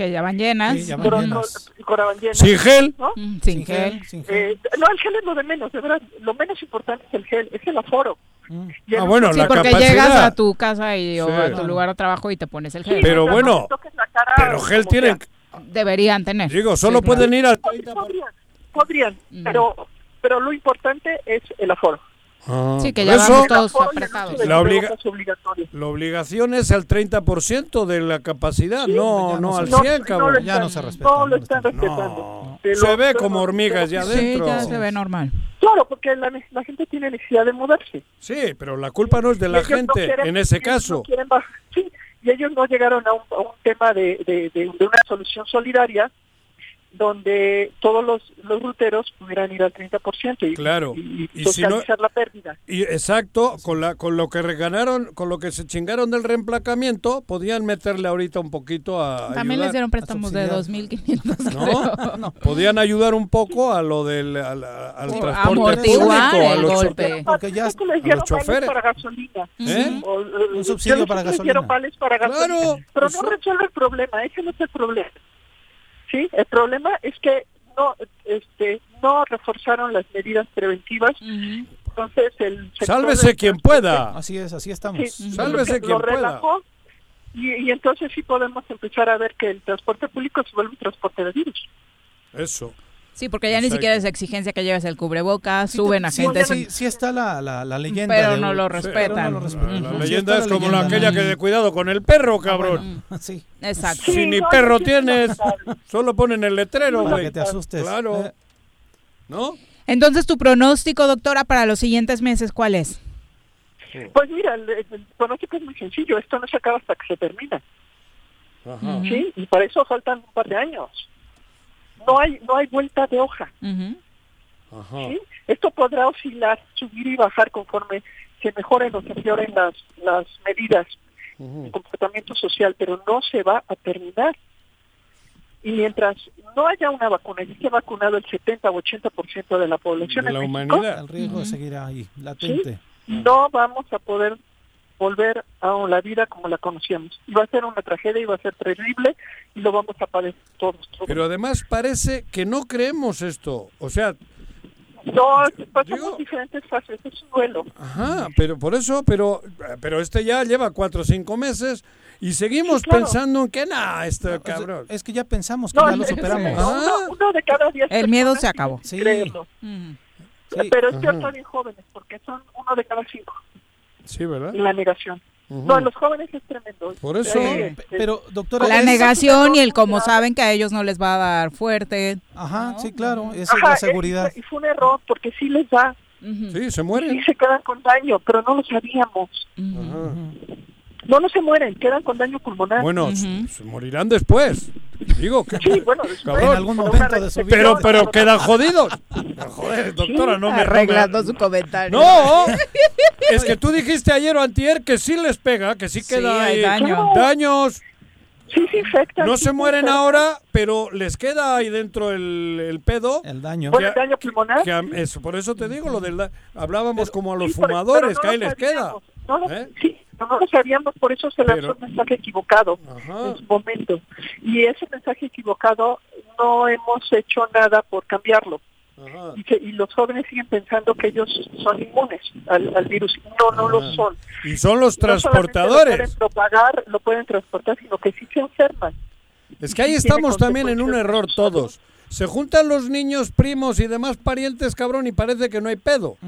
que 0.00 0.10
ya 0.10 0.22
van 0.22 0.38
llenas. 0.38 0.78
Sí, 0.78 0.86
Sin 2.32 2.58
gel. 2.58 2.94
¿no? 2.98 3.12
Sin, 3.42 3.66
gel. 3.66 4.00
Eh, 4.28 4.56
no, 4.78 4.86
el 4.90 4.98
gel 4.98 5.14
es 5.16 5.24
lo 5.24 5.34
de 5.34 5.42
menos, 5.42 5.70
de 5.72 5.80
verdad. 5.82 6.00
Lo 6.20 6.32
menos 6.32 6.62
importante 6.62 7.04
es 7.08 7.14
el 7.14 7.26
gel, 7.26 7.50
es 7.52 7.66
el 7.66 7.76
aforo. 7.76 8.16
Mm. 8.48 8.68
Ah, 8.98 9.04
bueno, 9.04 9.30
sí, 9.34 9.42
porque 9.46 9.74
llegas 9.74 10.16
a 10.16 10.34
tu 10.34 10.54
casa 10.54 10.96
y, 10.96 11.20
o 11.20 11.28
a 11.30 11.52
tu 11.52 11.66
lugar 11.66 11.90
de 11.90 11.94
trabajo 11.96 12.30
y 12.30 12.38
te 12.38 12.46
pones 12.46 12.74
el 12.76 12.84
gel. 12.84 13.00
pero 13.02 13.28
bueno, 13.28 13.68
pero 14.36 14.58
gel 14.60 14.86
tienen... 14.86 15.18
Deberían 15.64 16.24
tener. 16.24 16.50
Digo, 16.50 16.76
solo 16.76 17.02
pueden 17.02 17.34
ir 17.34 17.44
al... 17.44 17.58
Podrían, 17.58 17.94
podrían 18.72 19.18
mm. 19.30 19.42
pero, 19.42 19.88
pero 20.22 20.40
lo 20.40 20.52
importante 20.52 21.20
es 21.26 21.42
el 21.58 21.70
aforo. 21.72 22.00
Ah, 22.46 22.78
sí, 22.80 22.92
que 22.92 23.04
ya 23.04 23.16
vamos 23.16 23.46
todos 23.46 23.74
apretados. 23.80 24.38
La, 24.38 24.62
la, 25.72 25.86
obligación 25.86 26.54
es 26.54 26.70
al 26.70 26.86
30% 26.86 27.84
de 27.84 28.00
la 28.00 28.20
capacidad, 28.20 28.86
no, 28.86 29.38
no, 29.38 29.58
al 29.58 29.68
100, 29.68 30.02
cabrón. 30.04 30.42
ya 30.44 30.58
no 30.58 30.68
se 30.68 30.80
respeta. 30.80 31.10
No 31.10 31.26
lo 31.26 31.36
están 31.36 31.62
respetando. 31.62 32.58
Se 32.62 32.96
ve 32.96 33.14
como 33.14 33.40
hormigas 33.40 33.90
ya 33.90 34.02
adentro. 34.02 34.46
Sí, 34.46 34.50
ya 34.50 34.60
se 34.60 34.78
ve 34.78 34.90
normal. 34.90 35.30
Claro, 35.58 35.86
porque 35.86 36.16
la, 36.16 36.32
la, 36.50 36.64
gente 36.64 36.86
tiene 36.86 37.10
necesidad 37.10 37.44
de 37.44 37.52
mudarse. 37.52 38.02
Sí, 38.18 38.54
pero 38.58 38.78
la 38.78 38.90
culpa 38.90 39.20
no 39.20 39.30
es 39.30 39.38
de 39.38 39.48
la 39.48 39.62
gente 39.62 40.14
en 40.24 40.36
ese 40.38 40.60
caso. 40.60 41.02
sí, 41.74 41.92
y 42.22 42.30
ellos 42.30 42.52
no 42.52 42.64
llegaron 42.66 43.06
a 43.06 43.12
un, 43.12 43.20
a 43.30 43.40
un 43.40 43.54
tema 43.62 43.92
de, 43.92 44.22
de, 44.26 44.50
de, 44.54 44.70
de 44.78 44.86
una 44.86 44.98
solución 45.06 45.46
solidaria 45.46 46.10
donde 46.92 47.72
todos 47.80 48.04
los, 48.04 48.32
los 48.42 48.62
ruteros 48.62 49.12
pudieran 49.18 49.52
ir 49.52 49.62
al 49.62 49.72
30% 49.72 50.50
y, 50.50 50.54
claro. 50.54 50.94
y, 50.96 51.28
socializar 51.44 52.00
la 52.00 52.08
pérdida. 52.08 52.58
Y 52.66 52.82
exacto, 52.82 53.56
con 53.62 53.80
la 53.80 53.94
con 53.94 54.16
lo 54.16 54.28
que 54.28 54.42
reganaron, 54.42 55.14
con 55.14 55.28
lo 55.28 55.38
que 55.38 55.52
se 55.52 55.66
chingaron 55.66 56.10
del 56.10 56.24
reemplacamiento, 56.24 57.22
podían 57.22 57.64
meterle 57.64 58.08
ahorita 58.08 58.40
un 58.40 58.50
poquito 58.50 59.02
a 59.02 59.32
También 59.34 59.60
les 59.60 59.72
dieron 59.72 59.90
préstamos 59.90 60.32
de 60.32 60.50
2.500. 60.50 61.54
¿No? 61.54 62.16
¿No? 62.16 62.30
Podían 62.32 62.78
ayudar 62.78 63.14
un 63.14 63.28
poco 63.28 63.72
a 63.72 63.82
lo 63.82 64.04
del 64.04 64.36
al, 64.36 64.60
transporte 65.20 65.88
público, 65.88 66.12
a 66.12 66.56
los, 66.56 66.74
golpe. 66.74 67.22
Porque 67.24 67.52
ya 67.52 67.66
les 67.66 68.02
dieron 68.02 68.24
choferes 68.24 68.68
para 68.68 68.80
gasolina. 68.80 69.48
¿Eh? 69.58 70.02
un 70.54 70.64
subsidio 70.64 71.06
para 71.06 71.22
gasolina. 71.22 71.30
Les 71.30 71.42
dieron 71.42 71.66
para 71.66 72.18
gasolina. 72.18 72.46
Claro, 72.46 72.78
pero 72.92 73.08
no 73.10 73.22
resuelve 73.22 73.64
el 73.64 73.70
problema, 73.70 74.24
ese 74.24 74.42
no 74.42 74.50
es 74.50 74.60
el 74.60 74.68
problema. 74.68 75.10
Sí, 76.10 76.28
el 76.32 76.44
problema 76.46 76.90
es 77.02 77.18
que 77.20 77.46
no, 77.76 77.94
este, 78.24 78.80
no 79.02 79.24
reforzaron 79.24 79.92
las 79.92 80.04
medidas 80.12 80.46
preventivas. 80.54 81.12
Entonces 81.20 82.32
el 82.38 82.70
sálvese 82.80 83.36
quien 83.36 83.58
pueda. 83.58 84.16
Así 84.16 84.36
es, 84.38 84.52
así 84.52 84.70
estamos. 84.70 85.12
sálvese 85.12 85.80
quien 85.80 85.98
pueda. 85.98 86.40
Y, 87.32 87.54
y, 87.54 87.70
entonces 87.70 88.10
sí 88.12 88.22
podemos 88.24 88.64
empezar 88.68 89.08
a 89.08 89.16
ver 89.16 89.36
que 89.36 89.50
el 89.50 89.62
transporte 89.62 90.08
público 90.08 90.42
se 90.42 90.52
vuelve 90.52 90.72
un 90.72 90.76
transporte 90.76 91.24
de 91.24 91.30
virus. 91.30 91.68
Eso. 92.32 92.74
Sí, 93.14 93.28
porque 93.28 93.50
ya 93.50 93.60
ni 93.60 93.70
siquiera 93.70 93.94
es 93.94 94.04
exigencia 94.04 94.52
que 94.52 94.64
lleves 94.64 94.84
el 94.84 94.96
cubrebocas, 94.96 95.70
suben 95.70 96.06
a 96.06 96.10
gente. 96.10 96.44
Sí, 96.44 96.66
sí, 96.70 96.86
está 96.86 97.12
la, 97.12 97.42
la, 97.42 97.78
leyenda. 97.78 98.14
Pero 98.14 98.36
no 98.38 98.54
lo 98.54 98.68
respetan. 98.68 99.34
La, 99.34 99.92
leyenda 99.92 100.38
es 100.38 100.46
como 100.46 100.70
la 100.70 100.80
aquella 100.80 101.12
que 101.12 101.20
de 101.20 101.36
cuidado 101.36 101.72
con 101.72 101.88
el 101.90 102.02
perro, 102.02 102.38
cabrón. 102.38 103.02
sí. 103.20 103.44
Exacto. 103.60 104.10
Si 104.12 104.26
ni 104.26 104.40
perro 104.40 104.80
tienes, 104.80 105.36
solo 105.86 106.14
ponen 106.14 106.44
el 106.44 106.56
letrero, 106.56 107.04
Para 107.04 107.20
que 107.20 107.30
te 107.30 107.40
asustes. 107.40 107.82
Claro. 107.82 108.24
Eh. 108.24 108.32
¿No? 109.28 109.54
Entonces, 109.86 110.26
tu 110.26 110.38
pronóstico, 110.38 111.06
doctora, 111.06 111.44
para 111.44 111.66
los 111.66 111.78
siguientes 111.78 112.22
meses, 112.22 112.52
¿cuál 112.52 112.74
es? 112.74 113.00
Pues 114.12 114.30
mira, 114.30 114.54
el, 114.54 114.86
pronóstico 115.18 115.56
es 115.56 115.62
muy 115.62 115.74
sencillo. 115.74 116.16
Esto 116.16 116.38
no 116.38 116.46
se 116.46 116.56
acaba 116.56 116.78
hasta 116.78 116.94
que 116.94 117.06
se 117.06 117.16
termina. 117.16 117.60
Ajá. 118.64 119.02
Sí, 119.02 119.32
y 119.36 119.46
para 119.46 119.64
eso 119.64 119.84
faltan 119.84 120.22
un 120.26 120.32
par 120.32 120.48
de 120.48 120.56
años 120.56 120.90
no 122.06 122.18
hay 122.18 122.40
no 122.46 122.56
hay 122.56 122.66
vuelta 122.66 123.06
de 123.06 123.20
hoja. 123.20 123.50
Esto 125.46 125.70
podrá 125.70 126.06
oscilar, 126.08 126.60
subir 126.74 127.06
y 127.06 127.16
bajar 127.16 127.50
conforme 127.50 128.02
se 128.40 128.52
mejoren 128.56 128.94
o 128.94 129.02
se 129.02 129.12
empeoren 129.12 129.52
las, 129.54 129.74
las 130.02 130.26
medidas 130.44 130.86
de 131.38 131.70
comportamiento 131.70 132.34
social, 132.34 132.74
pero 132.78 133.02
no 133.06 133.20
se 133.22 133.42
va 133.42 133.64
a 133.66 133.74
terminar. 133.74 134.36
Y 135.62 135.72
mientras 135.72 136.16
no 136.56 136.66
haya 136.66 136.90
una 136.90 137.08
vacuna 137.08 137.42
y 137.42 137.52
esté 137.52 137.68
vacunado 137.68 138.16
el 138.16 138.24
70 138.24 138.70
o 138.70 138.80
80% 138.80 139.58
de 139.58 139.68
la 139.68 139.78
población 139.78 140.24
de 140.24 140.32
la 140.32 140.40
humanidad, 140.40 141.00
el 141.00 141.08
riesgo 141.08 141.44
seguirá 141.44 141.86
ahí, 141.86 142.06
latente. 142.20 142.78
No 143.06 143.48
vamos 143.50 143.92
a 143.92 143.98
poder 143.98 144.38
volver 145.00 145.44
a 145.62 145.72
la 145.88 146.00
vida 146.02 146.26
como 146.26 146.46
la 146.46 146.58
conocíamos. 146.58 147.18
Y 147.26 147.32
va 147.32 147.44
a 147.44 147.46
ser 147.46 147.64
una 147.64 147.80
tragedia 147.82 148.20
y 148.20 148.26
va 148.26 148.34
a 148.34 148.38
ser 148.38 148.54
terrible 148.54 149.16
y 149.54 149.60
lo 149.60 149.72
vamos 149.72 149.96
a 149.98 150.06
padecer 150.06 150.40
todos. 150.58 150.88
Pero 151.06 151.24
además 151.24 151.64
parece 151.68 152.26
que 152.30 152.44
no 152.44 152.66
creemos 152.66 153.22
esto. 153.22 153.70
O 153.80 153.88
sea... 153.88 154.14
No, 155.02 155.38
pasamos 155.72 156.18
diferentes 156.18 156.62
fases, 156.66 157.00
es 157.02 157.22
un 157.22 157.30
duelo. 157.30 157.64
Ajá, 157.78 158.28
pero 158.36 158.58
por 158.58 158.74
eso, 158.74 159.02
pero 159.02 159.40
pero 159.80 159.98
este 159.98 160.22
ya 160.26 160.44
lleva 160.44 160.72
cuatro 160.72 161.00
o 161.00 161.04
cinco 161.04 161.38
meses 161.38 161.82
y 162.20 162.34
seguimos 162.34 162.82
pensando 162.82 163.44
en 163.44 163.48
que 163.48 163.64
nada, 163.64 164.06
este 164.06 164.38
cabrón. 164.40 164.84
Es 164.90 165.02
que 165.02 165.14
ya 165.14 165.24
pensamos 165.24 165.72
que 165.72 165.80
ya 165.80 165.96
lo 165.96 166.04
superamos. 166.04 167.08
uno, 167.08 167.32
de 167.32 167.42
cada 167.42 167.70
diez 167.70 167.86
El 167.88 168.08
miedo 168.08 168.36
se 168.36 168.46
acabó. 168.46 168.78
Sí. 168.82 169.00
Pero 169.00 170.88
es 170.90 170.96
están 170.96 171.32
bien 171.32 171.44
jóvenes, 171.44 171.82
porque 171.94 172.18
son 172.26 172.42
uno 172.54 172.76
de 172.76 172.84
cada 172.84 173.02
cinco. 173.10 173.32
Sí, 174.04 174.26
¿verdad? 174.26 174.54
La 174.54 174.72
negación. 174.72 175.20
No, 175.48 175.80
los 175.80 175.92
jóvenes 175.96 176.32
es 176.32 176.42
tremendo. 176.44 176.94
Por 177.00 177.16
eso. 177.16 177.40
pero, 177.90 178.22
doctora. 178.30 178.68
La 178.68 178.82
negación 178.82 179.56
y 179.56 179.58
el 179.58 179.72
como 179.72 180.00
saben 180.00 180.34
que 180.34 180.42
a 180.42 180.52
ellos 180.52 180.70
no 180.70 180.84
les 180.84 181.00
va 181.00 181.16
a 181.16 181.18
dar 181.18 181.50
fuerte. 181.50 182.18
Ajá, 182.36 182.76
sí, 182.78 182.92
claro. 182.92 183.32
Esa 183.34 183.56
es 183.56 183.62
la 183.62 183.76
seguridad. 183.76 184.32
y 184.36 184.42
fue 184.42 184.60
un 184.60 184.66
error 184.66 185.00
porque 185.08 185.32
sí 185.38 185.48
les 185.48 185.68
da. 185.68 185.96
Sí, 186.20 186.70
se 186.70 186.82
mueren. 186.82 187.10
Sí, 187.10 187.22
se 187.24 187.34
quedan 187.34 187.62
con 187.62 187.82
daño, 187.82 188.20
pero 188.20 188.42
no 188.42 188.54
lo 188.56 188.62
sabíamos. 188.62 189.28
No, 191.10 191.18
no 191.18 191.28
se 191.28 191.40
mueren, 191.40 191.74
quedan 191.74 192.02
con 192.04 192.16
daño 192.16 192.38
pulmonar. 192.38 192.82
Bueno, 192.82 193.10
se 193.16 193.64
morirán 193.64 194.08
después. 194.08 194.70
Digo 195.18 195.44
que. 195.44 195.56
Sí, 195.58 195.80
bueno, 195.80 196.04
cabrón, 196.24 196.50
en 196.50 196.56
algún 196.56 196.76
momento 196.76 197.20
de 197.20 197.30
su 197.30 197.40
vida. 197.40 197.56
Pero, 197.56 197.78
pero 197.82 198.10
quedan 198.12 198.38
jodidos. 198.38 198.92
Joder, 199.48 199.94
doctora, 199.94 200.38
no 200.38 200.50
me 200.52 200.60
Arreglando 200.60 201.22
su 201.24 201.34
comentario. 201.34 201.98
No, 201.98 202.44
es 203.30 203.44
que 203.44 203.56
tú 203.56 203.72
dijiste 203.72 204.12
ayer 204.12 204.36
o 204.36 204.40
antier 204.40 204.82
que 204.84 204.98
sí 204.98 205.16
les 205.16 205.36
pega, 205.36 205.74
que 205.74 205.88
sí 205.88 206.02
queda 206.06 206.44
hay 206.44 206.60
daño. 206.60 207.10
daños. 207.14 207.82
Sí, 208.54 208.66
sí, 208.70 208.78
infecta. 208.78 209.24
No 209.24 209.36
sí, 209.36 209.44
se 209.44 209.50
sí, 209.50 209.56
mueren 209.56 209.88
ahora, 209.88 210.38
pero 210.52 210.90
les 210.92 211.16
queda 211.16 211.56
ahí 211.56 211.70
dentro 211.70 212.10
el, 212.12 212.60
el 212.68 212.80
pedo. 212.80 213.22
El 213.24 213.42
daño. 213.42 213.70
Bueno, 213.72 213.88
el 213.88 213.94
daño 213.94 214.16
pulmonar. 214.16 214.62
Que 214.62 215.02
eso, 215.02 215.20
por 215.20 215.34
eso 215.34 215.54
te 215.56 215.68
digo 215.68 215.88
lo 215.90 216.00
del 216.00 216.30
hablábamos 216.54 217.10
como 217.10 217.32
a 217.32 217.36
los 217.36 217.48
Sí, 217.52 217.54
fumadores, 217.54 218.16
pero 218.16 218.20
que 218.20 218.26
no 218.26 218.30
ahí 218.32 218.38
lo 218.38 218.46
les 218.46 218.54
queda. 218.54 218.94
No 219.28 219.38
lo- 219.38 219.50
¿Eh? 219.50 219.68
Sí, 219.80 219.96
no, 220.20 220.26
no 220.26 220.38
lo 220.38 220.46
sabíamos, 220.46 220.94
por 221.00 221.12
eso 221.12 221.30
se 221.30 221.42
lanzó 221.44 221.60
Pero- 221.62 221.74
un 221.74 221.80
mensaje 221.88 222.14
equivocado 222.14 222.78
en 223.08 223.36
su 223.36 223.44
momento. 223.48 224.00
Y 224.42 224.64
ese 224.64 224.86
mensaje 224.90 225.26
equivocado 225.26 225.98
no 226.38 226.68
hemos 226.68 227.12
hecho 227.12 227.48
nada 227.54 227.82
por 227.82 228.04
cambiarlo. 228.06 228.60
Y, 229.34 229.42
se- 229.44 229.56
y 229.56 229.72
los 229.72 229.92
jóvenes 229.94 230.26
siguen 230.28 230.46
pensando 230.46 230.94
que 230.94 231.06
ellos 231.08 231.28
son 231.62 231.80
inmunes 231.82 232.20
al, 232.48 232.76
al 232.76 232.84
virus. 232.84 233.18
No, 233.38 233.50
no 233.56 233.68
lo 233.70 233.80
son. 233.94 234.14
Y 234.44 234.58
son 234.58 234.78
los 234.78 234.98
No 234.98 235.06
transportadores. 235.06 235.92
Lo 235.98 236.04
pueden 236.04 236.18
propagar, 236.18 236.84
lo 236.86 237.00
pueden 237.00 237.24
transportar, 237.24 237.78
sino 237.78 237.96
que 237.96 238.12
sí 238.12 238.28
se 238.32 238.40
enferman. 238.40 238.92
Es 239.58 239.74
que 239.74 239.82
ahí 239.82 239.94
estamos 239.94 240.36
también 240.36 240.68
en 240.68 240.82
un 240.82 240.94
error 240.94 241.26
todos. 241.34 241.80
Se 242.10 242.26
juntan 242.26 242.68
los 242.68 242.90
niños, 242.90 243.30
primos 243.30 243.80
y 243.80 243.86
demás 243.86 244.16
parientes, 244.18 244.74
cabrón, 244.74 245.06
y 245.06 245.12
parece 245.12 245.48
que 245.48 245.60
no 245.62 245.68
hay 245.70 245.76
pedo. 245.76 246.18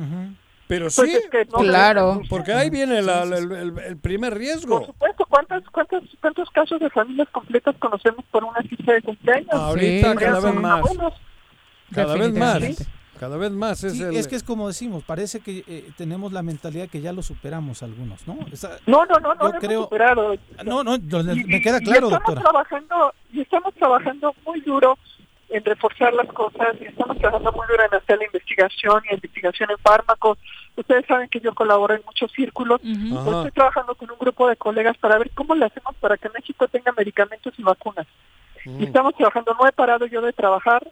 Pero 0.73 0.87
Pues 0.87 0.95
sí, 0.95 1.15
es 1.17 1.29
que 1.29 1.45
no- 1.45 1.59
Claro. 1.59 2.23
porque 2.31 2.55
ahí 2.55 2.71
viene 2.71 3.03
la- 3.03 3.27
la- 3.27 3.37
el, 3.37 3.53
el- 3.53 3.79
el 3.79 3.97
primer 3.99 4.31
Por 4.33 4.39
riesgo. 4.39 4.87
supuesto, 4.87 5.27
¿cuántos, 5.29 5.63
cuántos, 5.71 6.03
¿cuántos 6.19 6.49
casos 6.49 6.81
de 6.81 6.89
familias 6.89 7.29
completas 7.31 7.77
conocemos 7.79 8.25
por 8.31 8.43
una 8.43 8.63
fiesta 8.63 8.95
de 8.95 9.03
cumpleaños? 9.03 9.53
Ahorita 9.53 10.13
Sí, 10.13 10.17
cada 10.19 10.41
Son 10.41 10.53
vez 10.55 10.63
más. 10.63 10.79
abuelos. 10.79 11.13
Cada 11.95 12.15
vez 12.15 12.33
más. 12.33 12.89
Cada 13.21 13.37
vez 13.37 13.51
más 13.53 13.85
es 13.85 13.93
Sí, 13.99 14.03
el... 14.03 14.17
es 14.17 14.27
que 14.27 14.35
es 14.37 14.43
como 14.43 14.67
decimos, 14.67 15.05
parece 15.05 15.41
que 15.41 15.63
eh, 15.69 15.91
tenemos 15.99 16.33
la 16.33 16.43
mentalidad 16.43 16.89
que 16.89 17.03
ya 17.03 17.13
lo 17.13 17.23
superamos 17.23 17.83
algunos, 17.83 18.27
¿no? 18.27 18.39
Esa- 18.51 18.79
No, 18.87 19.05
no, 19.05 19.21
no, 19.21 19.35
no 19.35 19.35
Yo 19.35 19.43
lo 19.43 19.49
hemos 19.51 19.61
creo- 19.61 19.83
superado. 19.83 20.35
no, 20.65 20.83
no, 20.85 20.95
Y- 20.97 21.45
me 21.45 21.61
queda 21.61 21.81
y 21.83 21.85
claro, 21.85 22.07
estamos 22.07 22.11
doctora. 22.13 22.41
trabajando 22.41 23.15
y 23.31 23.43
estamos 23.43 23.75
trabajando 23.75 24.35
muy 24.47 24.61
duro 24.63 24.99
en 25.51 25.63
reforzar 25.67 26.15
las 26.15 26.29
cosas 26.29 26.69
y 26.81 26.85
estamos 26.87 27.19
trabajando 27.19 27.53
muy 27.53 27.67
duro 27.69 27.83
en 27.85 27.95
hacer 27.95 28.19
la 28.19 28.25
investigación 28.25 29.03
y 29.11 29.15
investigación 29.15 29.71
en 29.71 29.77
fármacos. 29.79 30.39
Ustedes 30.83 31.07
saben 31.07 31.29
que 31.29 31.41
yo 31.41 31.55
colaboro 31.55 31.95
en 31.95 32.03
muchos 32.05 32.31
círculos. 32.33 32.81
Pues 32.81 33.37
estoy 33.37 33.51
trabajando 33.53 33.95
con 33.95 34.11
un 34.11 34.19
grupo 34.19 34.49
de 34.49 34.57
colegas 34.57 34.97
para 34.99 35.19
ver 35.19 35.31
cómo 35.31 35.55
le 35.55 35.67
hacemos 35.67 35.95
para 35.97 36.17
que 36.17 36.29
México 36.29 36.69
tenga 36.69 36.93
medicamentos 36.93 37.55
y 37.57 37.63
vacunas. 37.63 38.07
Y 38.65 38.85
estamos 38.85 39.15
trabajando, 39.15 39.57
no 39.59 39.67
he 39.67 39.73
parado 39.73 40.07
yo 40.07 40.21
de 40.21 40.33
trabajar 40.33 40.87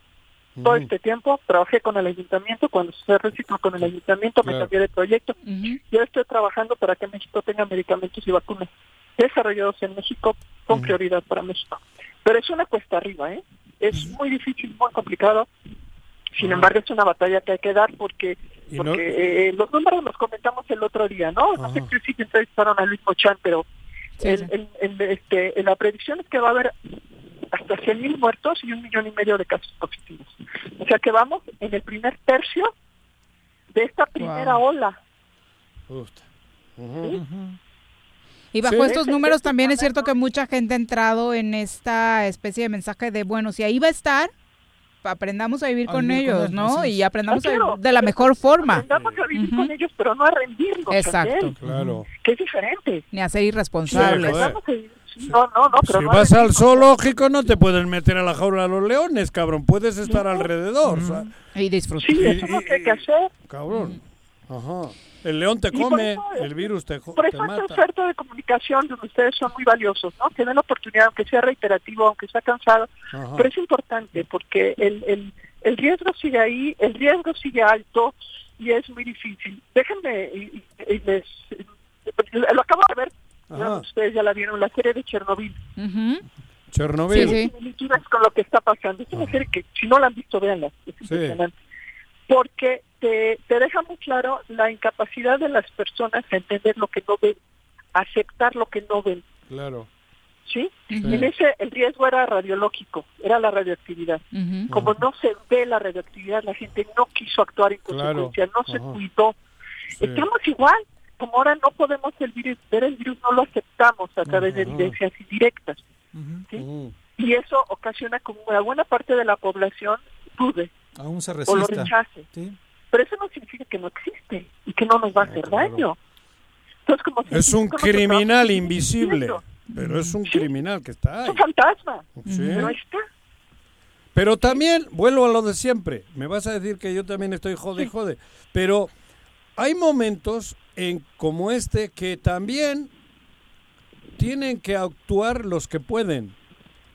todo 0.63 0.75
este 0.77 0.99
tiempo, 0.99 1.41
trabajé 1.47 1.81
con 1.81 1.97
el 1.97 2.07
ayuntamiento, 2.07 2.69
cuando 2.69 2.93
se 2.93 3.17
recicló 3.19 3.59
con 3.59 3.75
el 3.77 3.85
ayuntamiento, 3.85 4.43
me 4.43 4.59
cambié 4.59 4.81
de 4.81 4.89
proyecto. 4.89 5.35
Yo 5.91 6.03
estoy 6.03 6.25
trabajando 6.25 6.77
para 6.77 6.97
que 6.97 7.07
México 7.07 7.41
tenga 7.43 7.65
medicamentos 7.67 8.27
y 8.27 8.31
vacunas 8.31 8.69
desarrollados 9.17 9.81
en 9.83 9.95
México 9.95 10.37
con 10.67 10.81
prioridad 10.81 11.23
para 11.23 11.43
México. 11.43 11.79
Pero 12.25 12.39
es 12.39 12.51
una 12.51 12.67
cuesta 12.67 12.97
arriba, 12.97 13.33
¿eh? 13.33 13.43
Es 13.79 14.07
muy 14.09 14.31
difícil, 14.31 14.75
muy 14.79 14.91
complicado. 14.93 15.49
Sin 16.39 16.53
embargo, 16.53 16.79
es 16.79 16.91
una 16.91 17.05
batalla 17.05 17.41
que 17.41 17.53
hay 17.53 17.59
que 17.59 17.73
dar 17.73 17.93
porque, 17.97 18.37
Y 18.71 18.77
no- 18.77 18.85
porque 18.85 19.49
eh, 19.49 19.53
los 19.53 19.71
números 19.73 20.05
los 20.05 20.17
comentamos 20.17 20.65
el 20.71 20.83
otro 20.83 21.09
día, 21.09 21.33
¿no? 21.33 21.55
No 21.57 21.73
sé 21.73 21.83
si 22.07 22.15
entrevistaron 22.19 22.77
a 22.79 22.85
Luis 22.87 23.01
Mochan, 23.07 23.37
pero 23.43 23.67
Sí, 24.19 24.29
el- 24.29 24.39
sí. 24.39 24.45
el- 24.51 24.69
el- 24.81 25.01
este, 25.11 25.63
la 25.63 25.77
predicción 25.77 26.21
es 26.21 26.27
que 26.29 26.39
va 26.39 26.49
a 26.49 26.51
haber 26.53 26.73
hasta 27.51 27.77
100 27.79 28.01
mil 28.01 28.17
muertos 28.19 28.61
y 28.63 28.73
un 28.73 28.83
millón 28.83 29.07
y 29.07 29.11
medio 29.11 29.37
de 29.39 29.45
casos 29.45 29.73
positivos. 29.81 30.27
O 30.79 30.85
sea 30.87 30.99
que 30.99 31.11
vamos 31.11 31.43
en 31.59 31.75
el 31.75 31.83
primer 31.83 32.17
tercio 32.25 32.73
de 33.75 33.83
esta 33.85 34.07
primera 34.07 34.57
Wow. 34.57 34.67
ola. 34.69 35.01
Y 38.53 38.61
bajo 38.63 38.75
Sí. 38.77 38.83
estos 38.83 39.07
números 39.07 39.43
también 39.43 39.71
es 39.71 39.79
cierto 39.81 40.03
que 40.03 40.15
mucha 40.15 40.47
gente 40.47 40.75
ha 40.75 40.77
entrado 40.77 41.35
en 41.35 41.55
esta 41.55 42.27
especie 42.27 42.65
de 42.65 42.69
mensaje 42.69 43.11
de, 43.11 43.23
bueno, 43.23 43.53
si 43.53 43.63
ahí 43.63 43.79
va 43.79 43.87
a 43.87 43.91
estar, 43.91 44.31
aprendamos 45.05 45.63
a 45.63 45.69
vivir 45.69 45.89
A 45.89 45.93
con 45.93 46.07
vivir 46.07 46.27
con 46.27 46.35
ellos, 46.37 46.49
él, 46.51 46.55
¿no? 46.55 46.85
Y 46.85 47.03
aprendamos 47.03 47.45
Ah, 47.45 47.49
a 47.49 47.53
claro. 47.53 47.67
vivir 47.73 47.83
de 47.85 47.93
la 47.93 48.03
mejor 48.03 48.37
forma, 48.37 48.75
Aprendamos 48.77 49.13
a 49.19 49.27
vivir 49.27 49.47
Ujú. 49.49 49.57
con 49.57 49.71
ellos, 49.71 49.91
pero 49.97 50.15
no 50.15 50.25
a 50.25 50.31
rendirnos. 50.31 50.95
Exacto. 50.95 51.55
Claro. 51.61 52.07
Que 52.23 52.33
es 52.33 52.39
diferente. 52.39 53.05
ni 53.13 53.21
a 53.21 53.29
ser 53.29 53.43
irresponsables. 53.45 54.37
a 54.37 54.53
sí, 54.67 54.91
No, 55.29 55.47
no, 55.55 55.69
no, 55.69 55.79
pero 55.87 55.99
Si 55.99 56.05
no 56.05 56.11
a 56.13 56.15
vas 56.15 56.33
al 56.33 56.53
zoológico 56.55 57.29
no 57.29 57.43
te 57.45 57.57
pueden 57.57 57.89
meter 57.89 58.17
a 58.17 58.23
la 58.23 58.33
jaula 58.35 58.65
a 58.65 58.69
los 58.69 58.83
leones, 58.87 59.31
cabrón. 59.31 59.67
Puedes 59.67 59.99
estar 59.99 60.27
alrededor. 60.27 60.99
o 60.99 61.07
sea, 61.07 61.25
Y 61.55 61.69
disfrutar. 61.69 62.07
Sí, 62.11 62.17
Y- 62.21 62.27
eso 62.27 62.45
es 62.45 62.51
lo 62.51 62.61
y- 62.61 62.65
que 62.65 62.75
hay 62.75 62.83
que 62.85 62.91
hacer. 62.93 63.31
cabrón. 63.49 64.01
Ajá. 64.49 64.89
El 65.25 65.39
león 65.41 65.61
te 65.61 65.71
come, 65.71 66.13
eso- 66.13 66.25
el 66.41 66.55
virus 66.55 66.85
te, 66.85 66.99
Por 67.01 67.27
eso 67.27 67.45
esta 67.45 67.65
oferta 67.67 68.07
de 68.07 68.15
comunicación 68.15 68.89
donde 68.89 69.07
ustedes 69.07 69.35
son 69.37 69.53
muy 69.55 69.65
valiosos, 69.65 70.15
¿no? 70.19 70.29
Que 70.31 70.45
den 70.45 70.55
la 70.55 70.61
oportunidad, 70.63 71.07
aunque 71.07 71.25
sea 71.25 71.41
reiterativo, 71.41 72.07
aunque 72.09 72.27
sea 72.29 72.41
cansado, 72.41 72.89
Ajá. 73.13 73.37
pero 73.37 73.49
es 73.49 73.57
importante 73.59 74.25
porque 74.25 74.75
el, 74.79 75.05
el, 75.07 75.33
el 75.63 75.77
riesgo 75.77 76.13
sigue 76.15 76.39
ahí, 76.39 76.75
el 76.79 76.95
riesgo 76.95 77.35
sigue 77.35 77.63
alto 77.63 78.15
y 78.59 78.71
es 78.71 78.89
muy 78.91 79.05
difícil. 79.05 79.63
Déjenme, 79.75 80.31
y, 80.35 80.39
y- 80.39 80.65
y 80.95 80.99
les, 81.01 81.25
lo 82.55 82.61
acabo 82.61 82.83
de 82.89 82.95
ver, 82.95 83.13
ustedes 83.81 84.15
ya 84.15 84.23
la 84.23 84.33
vieron, 84.33 84.59
la 84.61 84.69
serie 84.71 84.93
de 84.95 85.03
Chernobyl. 85.05 85.55
Ujú. 85.77 86.21
Chernobyl. 86.71 87.29
Sí, 87.29 87.51
sí. 87.53 87.85
con 88.09 88.23
lo 88.23 88.31
que 88.31 88.43
está 88.43 88.61
pasando. 88.61 89.03
Es 89.03 89.13
una 89.13 89.27
serie 89.31 89.49
que, 89.51 89.65
si 89.79 89.87
no 89.87 89.99
la 89.99 90.07
han 90.07 90.15
visto, 90.15 90.39
véanla. 90.41 90.69
Es 90.87 90.95
impresionante. 91.01 91.57
Porque 92.31 92.83
te, 93.01 93.41
te 93.49 93.59
deja 93.59 93.83
muy 93.83 93.97
claro 93.97 94.41
la 94.47 94.71
incapacidad 94.71 95.41
de 95.41 95.49
las 95.49 95.69
personas 95.73 96.25
a 96.31 96.37
entender 96.37 96.79
lo 96.79 96.87
que 96.87 97.03
no 97.09 97.17
ven, 97.21 97.35
aceptar 97.93 98.55
lo 98.55 98.67
que 98.67 98.83
no 98.89 99.03
ven. 99.03 99.25
Claro. 99.49 99.89
¿Sí? 100.47 100.71
En 100.89 101.25
ese, 101.25 101.57
el 101.59 101.73
riesgo 101.73 102.07
era 102.07 102.27
radiológico, 102.27 103.05
era 103.23 103.41
la 103.41 103.51
radioactividad. 103.51 104.21
Como 104.71 104.95
no 104.95 105.13
se 105.21 105.37
ve 105.49 105.67
la 105.67 105.81
radioactividad, 105.81 106.45
la 106.45 106.55
gente 106.55 106.87
no 106.97 107.07
quiso 107.07 107.43
actuar 107.43 107.73
en 107.73 107.79
Claro. 107.79 108.31
consecuencia, 108.31 108.49
no 108.55 108.73
se 108.73 108.79
cuidó. 108.79 109.35
Sí. 109.99 110.05
Estamos 110.05 110.39
igual, 110.47 110.79
como 111.19 111.37
ahora 111.37 111.57
no 111.57 111.71
podemos 111.73 112.15
el 112.21 112.31
virus, 112.31 112.59
ver 112.71 112.85
el 112.85 112.95
virus, 112.97 113.19
no 113.23 113.33
lo 113.33 113.43
aceptamos 113.43 114.11
a 114.17 114.23
través 114.23 114.55
de 114.55 114.63
evidencias 114.63 115.13
indirectas. 115.21 115.79
¿sí? 116.49 116.93
Y 117.19 117.33
eso 117.35 117.65
ocasiona 117.69 118.21
como 118.21 118.41
una 118.47 118.61
buena 118.61 118.85
parte 118.85 119.17
de 119.17 119.25
la 119.25 119.37
población 119.37 119.99
dude 120.39 120.71
Aún 121.01 121.21
se 121.23 121.31
o 121.33 121.35
lo 121.35 121.41
resista. 121.67 121.85
rechace. 121.85 122.25
Sí. 122.35 122.57
Pero 122.91 123.03
eso 123.05 123.17
no 123.17 123.29
significa 123.29 123.65
que 123.67 123.79
no 123.79 123.89
existe 123.89 124.47
y 124.67 124.73
que 124.73 124.85
no 124.87 124.99
nos 124.99 125.13
va 125.17 125.23
a 125.23 125.25
hacer 125.27 125.43
claro. 125.43 125.71
daño. 125.71 125.97
Entonces, 126.81 127.05
como 127.05 127.25
Es 127.31 127.53
un 127.55 127.69
criminal 127.69 128.51
invisible, 128.51 129.31
pero 129.75 130.01
es 130.01 130.13
un 130.15 130.25
Sí. 130.25 130.31
criminal 130.39 130.83
que 130.83 130.91
está 130.91 131.23
Es 131.23 131.25
ahí. 131.25 131.31
un 131.31 131.37
fantasma, 131.37 132.05
Sí. 132.27 132.43
pero 132.47 132.67
ahí 132.67 132.75
está. 132.77 132.99
Pero 134.13 134.37
también, 134.37 134.87
vuelvo 134.91 135.25
a 135.25 135.29
lo 135.29 135.41
de 135.43 135.55
siempre, 135.55 136.05
me 136.17 136.27
vas 136.27 136.47
a 136.49 136.59
decir 136.59 136.79
que 136.79 136.93
yo 136.93 137.05
también 137.07 137.33
estoy 137.33 137.55
jode 137.55 137.85
y 137.85 137.87
jode, 137.87 138.19
pero 138.53 138.89
hay 139.57 139.75
momentos 139.75 140.57
en 140.75 141.05
como 141.17 141.53
este 141.53 141.91
que 141.91 142.17
también 142.17 142.91
tienen 144.17 144.61
que 144.61 144.77
actuar 144.77 145.45
los 145.45 145.69
que 145.69 145.81
pueden 145.81 146.35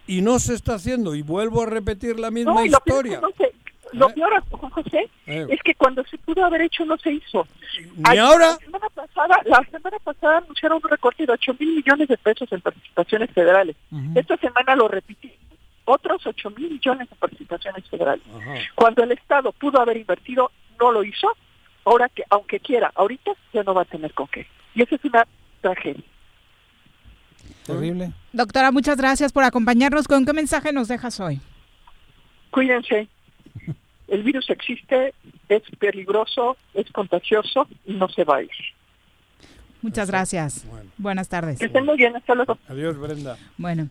y 0.08 0.22
no 0.22 0.40
se 0.40 0.54
está 0.54 0.76
haciendo 0.76 1.16
y 1.16 1.22
vuelvo 1.22 1.64
a 1.64 1.66
repetir 1.68 2.20
la 2.20 2.32
misma 2.32 2.54
No, 2.56 2.66
y 2.66 2.70
lo 2.70 2.80
peor, 2.82 3.06
historia. 3.08 3.14
es 3.30 3.36
que 3.38 3.44
no 3.44 3.50
se- 3.50 3.56
lo 3.94 4.10
¿Eh? 4.10 4.14
peor, 4.14 4.44
Juan 4.50 4.72
José, 4.72 5.10
Eh. 5.28 5.46
es 5.50 5.62
que 5.64 5.76
cuando 5.76 6.04
se 6.06 6.18
pudo 6.18 6.44
haber 6.46 6.62
hecho 6.62 6.86
no 6.86 6.98
se 6.98 7.14
hizo. 7.14 7.48
Ni 7.96 8.04
Ay, 8.04 8.18
ahora, 8.18 8.48
La 8.52 8.58
semana 8.58 8.90
pasada, 8.90 9.38
la 9.46 9.64
semana 9.72 9.98
pasada 10.04 10.38
anunciaron 10.40 10.80
un 10.84 10.90
recorte 10.90 11.26
de 11.26 11.32
8 11.34 11.56
mil 11.60 11.76
millones 11.76 12.08
de 12.08 12.18
pesos 12.18 12.52
en 12.52 12.62
participaciones 12.62 13.32
federales. 13.32 13.76
Esta 14.16 14.38
semana 14.38 14.76
lo 14.76 14.88
repití. 14.88 15.32
Otros 15.86 16.26
8 16.26 16.50
mil 16.52 16.72
millones 16.72 17.10
de 17.10 17.16
participaciones 17.16 17.88
federales. 17.90 18.24
Cuando 18.74 19.04
el 19.04 19.12
Estado 19.12 19.52
pudo 19.52 19.80
haber 19.80 19.98
invertido, 19.98 20.52
no 20.80 20.92
lo 20.92 21.04
hizo. 21.04 21.28
Ahora 21.86 22.10
que, 22.10 22.24
aunque 22.32 22.60
quiera, 22.60 22.92
ahorita 22.96 23.32
ya 23.54 23.62
no 23.64 23.76
va 23.76 23.84
a 23.84 23.86
tener 23.86 24.12
con 24.14 24.28
qué. 24.28 24.48
Y 24.74 24.82
eso 24.82 24.96
es 24.96 25.06
una 25.06 25.28
tragedia. 25.62 26.04
Terrible. 27.66 28.12
Doctora, 28.34 28.72
muchas 28.72 28.98
gracias 28.98 29.32
por 29.32 29.44
acompañarnos. 29.44 30.08
¿Con 30.08 30.26
qué 30.26 30.34
mensaje 30.34 30.72
nos 30.74 30.88
dejas 30.88 31.20
hoy? 31.20 31.40
Cuídense. 32.52 33.08
El 34.08 34.24
virus 34.24 34.50
existe, 34.50 35.14
es 35.50 35.64
peligroso, 35.80 36.58
es 36.74 36.92
contagioso 36.92 37.68
y 37.86 37.94
no 37.94 38.08
se 38.10 38.24
va 38.24 38.38
a 38.38 38.44
ir. 38.44 38.50
Muchas 39.82 40.10
gracias. 40.10 40.66
Buenas 40.98 41.30
tardes. 41.30 41.60
Que 41.60 41.66
estén 41.66 41.86
muy 41.86 41.98
bien, 41.98 42.16
hasta 42.16 42.34
luego. 42.36 42.58
adiós 42.68 42.98
Brenda. 42.98 43.38
Bueno, 43.58 43.90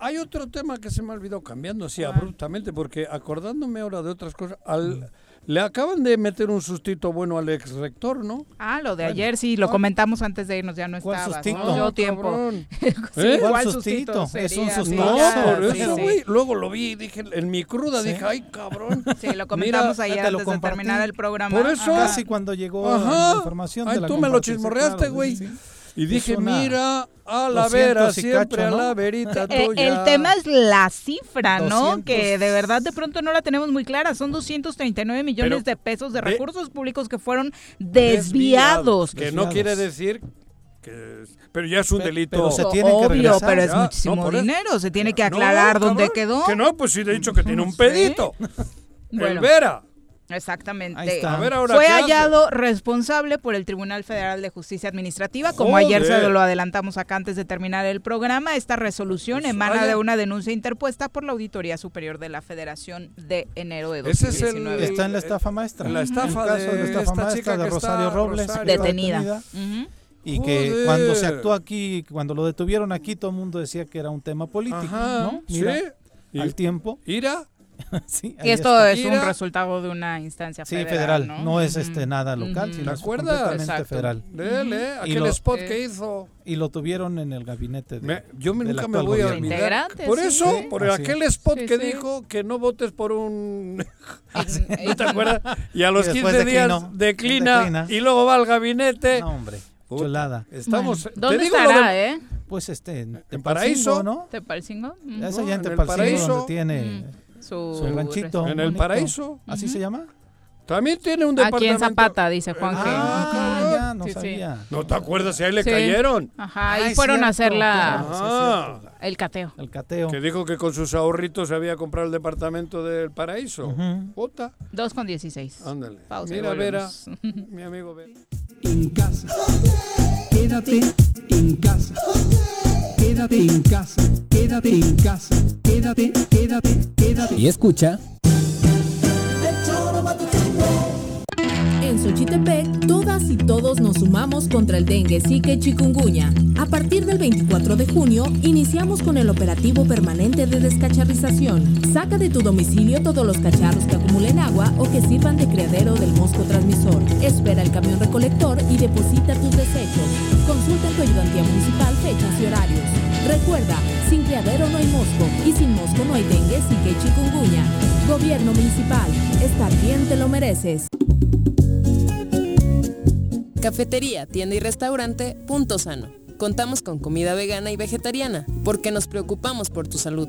Hay 0.00 0.16
otro 0.16 0.48
tema 0.48 0.78
que 0.78 0.90
se 0.90 1.02
me 1.02 1.12
ha 1.12 1.14
olvidado 1.14 1.42
cambiando 1.42 1.84
así 1.86 2.02
abruptamente 2.02 2.72
porque 2.72 3.06
acordándome 3.08 3.80
ahora 3.80 4.02
de 4.02 4.10
otras 4.10 4.34
cosas, 4.34 4.58
al 4.66 5.10
Le 5.48 5.60
acaban 5.60 6.02
de 6.02 6.16
meter 6.16 6.50
un 6.50 6.60
sustito 6.60 7.12
bueno 7.12 7.38
al 7.38 7.48
ex 7.48 7.70
rector, 7.72 8.24
¿no? 8.24 8.46
Ah, 8.58 8.80
lo 8.82 8.96
de 8.96 9.04
ayer 9.04 9.36
sí, 9.36 9.56
lo 9.56 9.70
comentamos 9.70 10.20
antes 10.22 10.48
de 10.48 10.58
irnos, 10.58 10.74
ya 10.74 10.88
no 10.88 11.00
¿Cuál 11.00 11.18
estaba. 11.20 11.34
sustito? 11.36 11.76
¿no? 11.76 11.86
Ah, 11.86 11.92
tiempo. 11.92 12.50
Sí, 12.80 12.86
¿Eh? 13.22 13.38
¿Cuál 13.40 13.52
¿Cuál 13.52 13.64
sustito? 13.70 14.26
sustito? 14.26 14.38
Es 14.38 14.56
un 14.56 14.70
sustito. 14.70 15.04
No, 15.04 15.16
ya, 15.16 15.44
por 15.60 15.72
sí, 15.72 15.80
eso, 15.82 15.94
sí. 15.96 16.02
güey. 16.02 16.22
Luego 16.26 16.54
lo 16.56 16.68
vi 16.68 16.90
y 16.90 16.94
dije, 16.96 17.22
en 17.32 17.50
mi 17.50 17.62
cruda 17.64 18.02
Sí. 18.02 18.08
dije, 18.08 18.24
ay, 18.24 18.42
cabrón. 18.50 19.04
Sí, 19.20 19.28
lo 19.34 19.46
comentamos 19.46 19.96
Mira, 19.98 20.04
ayer 20.04 20.18
antes 20.26 20.38
de 20.38 20.44
compartí. 20.44 20.76
terminar 20.76 21.00
el 21.02 21.12
programa. 21.14 21.56
Por 21.56 21.70
eso- 21.70 21.92
Ajá. 21.94 22.06
Casi 22.08 22.24
cuando 22.24 22.52
llegó 22.52 22.92
Ajá. 22.92 23.30
la 23.30 23.36
información. 23.36 23.88
Ay, 23.88 23.94
te 23.96 24.00
la 24.00 24.06
tú 24.08 24.18
me 24.18 24.28
lo 24.28 24.40
chismorreaste, 24.40 24.96
claro, 24.96 25.12
güey. 25.14 25.36
sí, 25.36 25.46
sí. 25.46 25.58
Y 25.96 26.06
dije, 26.06 26.36
una 26.36 26.58
mira, 26.60 27.08
a 27.24 27.48
la 27.48 27.62
200 27.64 27.72
vera, 27.72 28.12
siempre 28.12 28.56
cacho, 28.58 28.62
a 28.66 28.70
la 28.70 28.88
¿no? 28.88 28.94
verita 28.94 29.46
Eh, 29.48 29.66
tuya. 29.66 29.88
el 29.88 30.04
tema 30.04 30.34
es 30.34 30.46
la 30.46 30.90
cifra, 30.90 31.58
¿no? 31.60 31.80
200. 31.96 32.04
Que 32.04 32.36
de 32.38 32.50
verdad 32.52 32.82
de 32.82 32.92
pronto 32.92 33.22
no 33.22 33.32
la 33.32 33.40
tenemos 33.42 33.70
muy 33.72 33.84
clara. 33.84 34.14
Son 34.14 34.30
239 34.30 35.22
millones 35.22 35.50
Pero 35.50 35.62
de 35.62 35.76
pesos 35.76 36.12
de 36.12 36.20
recursos 36.20 36.68
públicos 36.70 37.08
que 37.08 37.18
fueron 37.18 37.52
desviados. 37.78 39.14
Que 39.14 39.32
no 39.32 39.48
quiere 39.48 39.74
decir 39.76 40.20
que... 40.82 41.24
Pero 41.52 41.66
ya 41.66 41.80
es 41.80 41.90
un 41.90 41.98
delito. 42.00 42.30
pero 42.36 42.50
se 42.50 42.64
tiene 42.66 42.90
que 43.00 43.08
regresar. 43.08 43.48
pero 43.48 43.62
es 43.62 43.70
Ya, 43.70 43.76
muchísimo 43.78 44.30
no, 44.30 44.30
dinero. 44.38 44.78
Se 44.78 44.90
tiene 44.90 45.12
que 45.14 45.22
No, 45.22 45.28
aclarar 45.28 45.80
dónde 45.80 46.08
cabrón, 46.08 46.14
quedó. 46.14 46.44
Que 46.46 46.56
no, 46.56 46.76
pues 46.76 46.92
sí 46.92 47.02
le 47.04 47.12
he 47.12 47.14
dicho 47.14 47.32
que 47.32 47.42
tiene 47.42 47.62
un 47.62 47.72
Sí. 47.72 47.78
pedito. 47.78 48.34
Bueno. 49.08 49.26
El 49.28 49.38
Vera. 49.38 49.82
Exactamente. 50.28 50.98
Ahí 51.00 51.08
está. 51.08 51.34
A 51.36 51.40
ver 51.40 51.52
ahora 51.54 51.74
Fue 51.76 51.86
hace. 51.86 52.02
hallado 52.02 52.50
responsable 52.50 53.38
por 53.38 53.54
el 53.54 53.64
Tribunal 53.64 54.02
Federal 54.04 54.42
de 54.42 54.50
Justicia 54.50 54.88
Administrativa, 54.88 55.52
como 55.52 55.76
ayer 55.76 56.04
se 56.04 56.28
lo 56.28 56.40
adelantamos 56.40 56.96
acá 56.98 57.16
antes 57.16 57.36
de 57.36 57.44
terminar 57.44 57.86
el 57.86 58.00
programa. 58.00 58.56
Esta 58.56 58.76
resolución 58.76 59.40
Pues, 59.42 59.50
emana 59.50 59.74
vaya. 59.76 59.86
de 59.86 59.94
una 59.96 60.16
denuncia 60.16 60.52
interpuesta 60.52 61.08
por 61.08 61.24
la 61.24 61.32
Auditoría 61.32 61.76
Superior 61.78 62.18
de 62.18 62.28
la 62.28 62.42
Federación 62.42 63.10
de 63.16 63.46
enero 63.54 63.92
de 63.92 64.00
Ese 64.00 64.28
es 64.28 64.42
el- 64.42 64.64
2019. 64.64 64.84
Está 64.84 65.04
en 65.06 65.12
la 65.12 65.18
estafa 65.18 65.50
maestra. 65.50 65.86
En 65.86 65.94
la 65.94 66.02
estafa 66.02 66.42
el 66.42 66.48
caso 66.48 66.72
de 66.72 66.78
la 66.78 66.84
estafa 66.84 67.00
esta 67.02 67.14
maestra 67.14 67.34
chica 67.36 67.56
de 67.56 67.70
Rosario 67.70 68.10
Robles. 68.10 68.46
Rosario. 68.48 68.72
Detenida. 68.72 69.42
Y 70.24 70.40
que 70.42 70.70
Joder. 70.70 70.86
cuando 70.86 71.14
se 71.14 71.26
actuó 71.26 71.52
aquí, 71.52 72.04
cuando 72.10 72.34
lo 72.34 72.44
detuvieron 72.44 72.90
aquí, 72.90 73.14
todo 73.14 73.30
el 73.30 73.36
mundo 73.36 73.60
decía 73.60 73.84
que 73.84 74.00
era 74.00 74.10
un 74.10 74.20
tema 74.20 74.48
político, 74.48 74.76
Ajá, 74.82 75.20
¿no? 75.20 75.42
Mira, 75.48 75.74
sí. 76.32 76.38
Al 76.40 76.54
tiempo. 76.56 76.98
Ira. 77.06 77.44
sí, 78.06 78.36
Y 78.42 78.50
esto 78.50 78.68
está. 78.74 78.92
es 78.92 79.04
un 79.04 79.10
Mira. 79.10 79.24
resultado 79.24 79.82
de 79.82 79.88
una 79.88 80.20
instancia 80.20 80.64
Sí, 80.64 80.76
federal. 80.76 81.22
federal, 81.22 81.26
¿no? 81.28 81.38
no, 81.44 81.60
es 81.60 81.76
este 81.76 82.06
nada 82.06 82.36
local, 82.36 82.70
Ujú. 82.70 82.78
sino 82.78 82.90
¿Te 82.90 82.94
es 82.96 83.00
acuerdas? 83.02 83.26
completamente 83.42 83.62
Exacto. 83.64 83.84
federal. 83.88 84.22
De 84.32 84.60
él. 84.60 84.68
Y 85.06 85.10
Aquel 85.12 85.22
lo- 85.24 85.26
spot 85.30 85.58
eh, 85.60 85.66
que 85.66 85.80
hizo. 85.84 86.28
Y 86.44 86.56
lo 86.56 86.68
tuvieron 86.68 87.18
en 87.18 87.32
el 87.32 87.44
gabinete 87.44 88.00
de, 88.00 88.06
Me- 88.06 88.22
yo 88.38 88.54
me- 88.54 88.64
del 88.64 88.76
nunca 88.76 88.88
me 88.88 89.00
voy 89.02 89.20
a 89.20 89.26
olvidar. 89.28 89.88
Por 90.06 90.18
sí. 90.20 90.26
eso, 90.28 90.44
Sí, 90.58 90.66
por 90.70 90.84
así 90.88 91.02
aquel 91.02 91.22
es. 91.22 91.28
spot 91.30 91.58
Sí, 91.58 91.66
que 91.66 91.78
sí. 91.78 91.86
dijo 91.86 92.24
que 92.28 92.44
no 92.44 92.58
votes 92.58 92.92
por 92.92 93.12
un... 93.12 93.84
¿No 94.86 94.94
te 94.96 95.04
acuerdas? 95.04 95.40
Y 95.74 95.82
a 95.82 95.90
los 95.90 96.06
Y 96.08 96.12
15 96.12 96.26
después 96.32 96.46
días 96.46 96.68
declinó. 96.68 96.90
declina, 96.94 97.58
Declina. 97.58 97.86
y 97.88 98.00
luego 98.00 98.24
va 98.26 98.34
al 98.36 98.46
gabinete. 98.46 99.20
No, 99.20 99.30
hombre, 99.30 99.58
Puta, 99.88 100.04
chulada. 100.04 100.46
Estamos... 100.50 101.02
Bueno, 101.04 101.14
te 101.14 101.20
¿Dónde 101.20 101.44
estará, 101.46 101.90
de- 101.90 102.08
eh? 102.10 102.20
Pues 102.48 102.68
este, 102.68 103.00
en 103.00 103.24
En 103.30 103.42
Paraíso. 103.42 103.96
Tepalcingo, 103.96 104.02
¿no? 104.04 104.28
¿Tepalcingo? 104.30 104.94
Esa 105.20 105.42
ya 105.42 105.54
en 105.56 105.62
Tepalcingo 105.62 106.26
donde 106.28 106.46
tiene 106.46 106.82
Mm. 106.82 107.04
Su, 107.48 107.76
su 107.78 107.94
ranchito. 107.94 108.46
En 108.46 108.60
el. 108.60 108.74
Paraíso. 108.74 109.40
¿Así 109.46 109.68
se 109.68 109.78
llama? 109.78 110.04
También 110.66 110.98
tiene 111.00 111.24
un 111.24 111.38
Aquí 111.38 111.44
departamento... 111.44 111.84
en 111.84 111.90
Zapata, 111.90 112.28
dice 112.28 112.52
Juan 112.52 112.74
G. 112.74 112.82
Ah, 112.84 113.68
ya, 113.72 113.94
no 113.94 114.02
Sí, 114.02 114.10
sí. 114.10 114.14
sabía. 114.14 114.58
¿No 114.68 114.84
te 114.84 114.94
acuerdas 114.94 115.36
si 115.36 115.44
ahí 115.44 115.52
le 115.52 115.62
Sí. 115.62 115.70
cayeron? 115.70 116.32
Ajá, 116.36 116.72
Ah, 116.72 116.80
y 116.80 116.90
es 116.90 116.96
fueron 116.96 117.22
a 117.22 117.32
cierto, 117.32 117.54
hacer 117.54 117.58
la, 117.60 117.72
claro, 118.08 118.08
sí, 118.14 118.20
Ah. 118.24 118.78
cierto. 118.80 118.96
el 119.00 119.16
cateo. 119.16 119.52
El 119.58 119.70
cateo. 119.70 120.08
Que 120.10 120.20
dijo 120.20 120.44
que 120.44 120.56
con 120.56 120.74
sus 120.74 120.92
ahorritos 120.94 121.50
se 121.50 121.54
había 121.54 121.76
comprado 121.76 122.06
el 122.06 122.12
departamento 122.12 122.82
del 122.84 123.12
Paraíso. 123.12 123.68
Ujú. 123.68 124.12
Puta. 124.16 124.54
2 124.72 124.92
con 124.92 125.06
16. 125.06 125.64
Ándale. 125.64 125.98
Pausa 126.08 126.34
y 126.34 126.38
Mira, 126.40 126.54
Vera, 126.54 126.88
mi 127.22 127.62
amigo 127.62 127.94
Vera. 127.94 128.12
en 128.64 128.90
casa. 128.90 129.28
Quédate 130.30 130.80
en 131.30 131.54
casa. 131.56 131.94
Quédate 133.16 133.40
en 133.40 133.62
casa. 133.62 134.02
Quédate 134.28 134.74
en 134.74 134.96
casa. 134.96 135.34
Quédate, 135.62 136.12
quédate, 136.28 136.68
quédate. 136.96 137.34
Y 137.38 137.48
escucha. 137.48 137.98
En 141.82 141.98
Xochitepec, 141.98 142.86
todas 142.86 143.22
y 143.30 143.38
todos 143.38 143.80
nos 143.80 143.94
sumamos 143.94 144.48
contra 144.48 144.76
el 144.76 144.84
dengue, 144.84 145.22
zika 145.22 145.52
y 145.52 145.60
chikungunya. 145.60 146.30
A 146.58 146.66
partir 146.66 147.06
del 147.06 147.16
24 147.16 147.76
de 147.76 147.86
junio, 147.86 148.26
iniciamos 148.42 149.02
con 149.02 149.16
el 149.16 149.30
operativo 149.30 149.86
permanente 149.86 150.46
de 150.46 150.60
descacharrización. 150.60 151.64
Saca 151.94 152.18
de 152.18 152.28
tu 152.28 152.42
domicilio 152.42 153.02
todos 153.02 153.26
los 153.26 153.38
cacharros 153.38 153.86
que 153.86 153.96
acumulen 153.96 154.40
agua 154.40 154.74
o 154.76 154.82
que 154.92 155.00
sirvan 155.00 155.38
de 155.38 155.48
criadero 155.48 155.94
del 155.94 156.12
mosco 156.12 156.42
transmisor. 156.42 157.02
Espera 157.22 157.62
el 157.62 157.70
camión 157.70 157.98
recolector 157.98 158.58
y 158.70 158.76
deposita 158.76 159.32
tus 159.40 159.56
desechos. 159.56 160.25
Consulta 160.46 160.88
en 160.88 160.94
tu 160.94 161.02
ayudantía 161.02 161.42
municipal 161.42 161.94
fechas 161.96 162.40
y 162.40 162.46
horarios. 162.46 162.84
Recuerda, 163.26 163.76
sin 164.08 164.22
criadero 164.22 164.68
no 164.68 164.78
hay 164.78 164.86
mosco 164.86 165.26
y 165.44 165.52
sin 165.52 165.74
mosco 165.74 166.04
no 166.04 166.14
hay 166.14 166.22
dengue, 166.22 166.60
zika 166.68 166.88
y 166.88 166.98
chikungunya. 167.02 167.64
Gobierno 168.08 168.52
municipal, 168.52 169.10
estar 169.42 169.72
bien 169.82 170.06
te 170.08 170.16
lo 170.16 170.28
mereces. 170.28 170.86
Cafetería, 173.60 174.26
tienda 174.26 174.54
y 174.54 174.60
restaurante 174.60 175.36
Punto 175.48 175.80
Sano. 175.80 176.12
Contamos 176.38 176.82
con 176.82 177.00
comida 177.00 177.34
vegana 177.34 177.72
y 177.72 177.76
vegetariana, 177.76 178.46
porque 178.62 178.92
nos 178.92 179.08
preocupamos 179.08 179.70
por 179.70 179.88
tu 179.88 179.98
salud. 179.98 180.28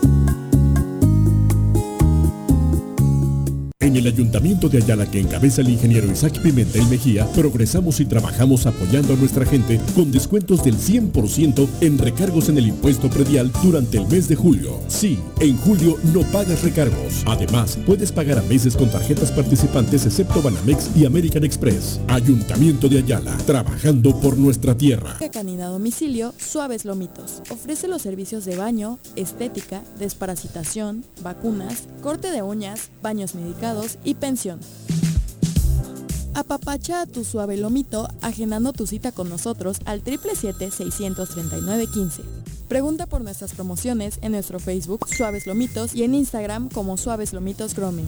En 3.81 3.95
el 3.95 4.05
Ayuntamiento 4.05 4.69
de 4.69 4.77
Ayala 4.77 5.09
que 5.09 5.19
encabeza 5.19 5.61
el 5.61 5.69
ingeniero 5.69 6.11
Isaac 6.11 6.39
Pimentel 6.39 6.85
Mejía, 6.85 7.25
progresamos 7.33 7.99
y 7.99 8.05
trabajamos 8.05 8.67
apoyando 8.67 9.15
a 9.15 9.17
nuestra 9.17 9.43
gente 9.43 9.81
con 9.95 10.11
descuentos 10.11 10.63
del 10.63 10.77
100% 10.77 11.67
en 11.81 11.97
recargos 11.97 12.47
en 12.49 12.59
el 12.59 12.67
impuesto 12.67 13.09
predial 13.09 13.51
durante 13.63 13.97
el 13.97 14.07
mes 14.07 14.27
de 14.27 14.35
julio. 14.35 14.79
Sí, 14.87 15.17
en 15.39 15.57
julio 15.57 15.97
no 16.13 16.21
pagas 16.31 16.61
recargos. 16.61 17.23
Además, 17.25 17.79
puedes 17.83 18.11
pagar 18.11 18.37
a 18.37 18.43
meses 18.43 18.77
con 18.77 18.87
tarjetas 18.91 19.31
participantes 19.31 20.05
excepto 20.05 20.43
Banamex 20.43 20.91
y 20.95 21.05
American 21.05 21.43
Express. 21.43 21.99
Ayuntamiento 22.07 22.87
de 22.87 22.99
Ayala, 22.99 23.35
trabajando 23.47 24.15
por 24.19 24.37
nuestra 24.37 24.77
tierra. 24.77 25.17
Canina 25.31 25.65
domicilio, 25.67 26.35
Suaves 26.37 26.85
Lomitos. 26.85 27.41
Ofrece 27.49 27.87
los 27.87 28.03
servicios 28.03 28.45
de 28.45 28.57
baño, 28.57 28.99
estética, 29.15 29.81
desparasitación, 29.97 31.03
vacunas, 31.23 31.87
corte 32.03 32.29
de 32.29 32.43
uñas, 32.43 32.91
baños 33.01 33.33
medicados 33.33 33.70
y 34.03 34.15
pensión. 34.15 34.59
Apapacha 36.33 37.01
a 37.01 37.05
tu 37.05 37.25
suave 37.25 37.57
lomito 37.57 38.07
agendando 38.21 38.73
tu 38.73 38.87
cita 38.87 39.11
con 39.11 39.29
nosotros 39.29 39.77
al 39.85 40.03
777-639-15. 40.03 42.23
Pregunta 42.67 43.05
por 43.05 43.21
nuestras 43.21 43.53
promociones 43.53 44.17
en 44.21 44.31
nuestro 44.31 44.57
Facebook 44.59 45.07
Suaves 45.07 45.45
Lomitos 45.45 45.93
y 45.93 46.01
en 46.03 46.15
Instagram 46.15 46.69
como 46.69 46.97
Suaves 46.97 47.33
Lomitos 47.33 47.75
Grooming. 47.75 48.07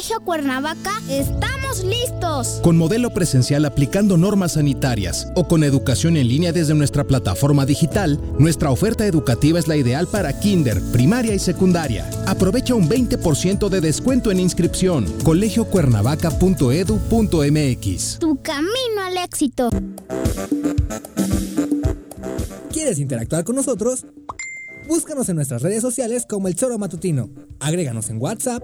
Cuernavaca 0.09 0.99
estamos 1.09 1.83
listos. 1.83 2.59
Con 2.63 2.75
modelo 2.75 3.13
presencial 3.13 3.65
aplicando 3.65 4.17
normas 4.17 4.53
sanitarias 4.53 5.31
o 5.35 5.47
con 5.47 5.63
educación 5.63 6.17
en 6.17 6.27
línea 6.27 6.51
desde 6.51 6.73
nuestra 6.73 7.03
plataforma 7.03 7.67
digital, 7.67 8.19
nuestra 8.39 8.71
oferta 8.71 9.05
educativa 9.05 9.59
es 9.59 9.67
la 9.67 9.75
ideal 9.75 10.07
para 10.07 10.39
kinder, 10.39 10.81
primaria 10.91 11.35
y 11.35 11.39
secundaria. 11.39 12.09
Aprovecha 12.25 12.73
un 12.73 12.89
20% 12.89 13.69
de 13.69 13.79
descuento 13.79 14.31
en 14.31 14.39
inscripción. 14.39 15.05
colegiocuernavaca.edu.mx. 15.23 18.19
Tu 18.19 18.41
camino 18.41 19.01
al 19.05 19.19
éxito. 19.19 19.69
¿Quieres 22.71 22.97
interactuar 22.97 23.43
con 23.43 23.55
nosotros? 23.55 24.07
Búscanos 24.87 25.29
en 25.29 25.35
nuestras 25.35 25.61
redes 25.61 25.83
sociales 25.83 26.25
como 26.27 26.47
El 26.47 26.55
Choro 26.55 26.79
Matutino. 26.79 27.29
Agréganos 27.59 28.09
en 28.09 28.19
WhatsApp 28.19 28.63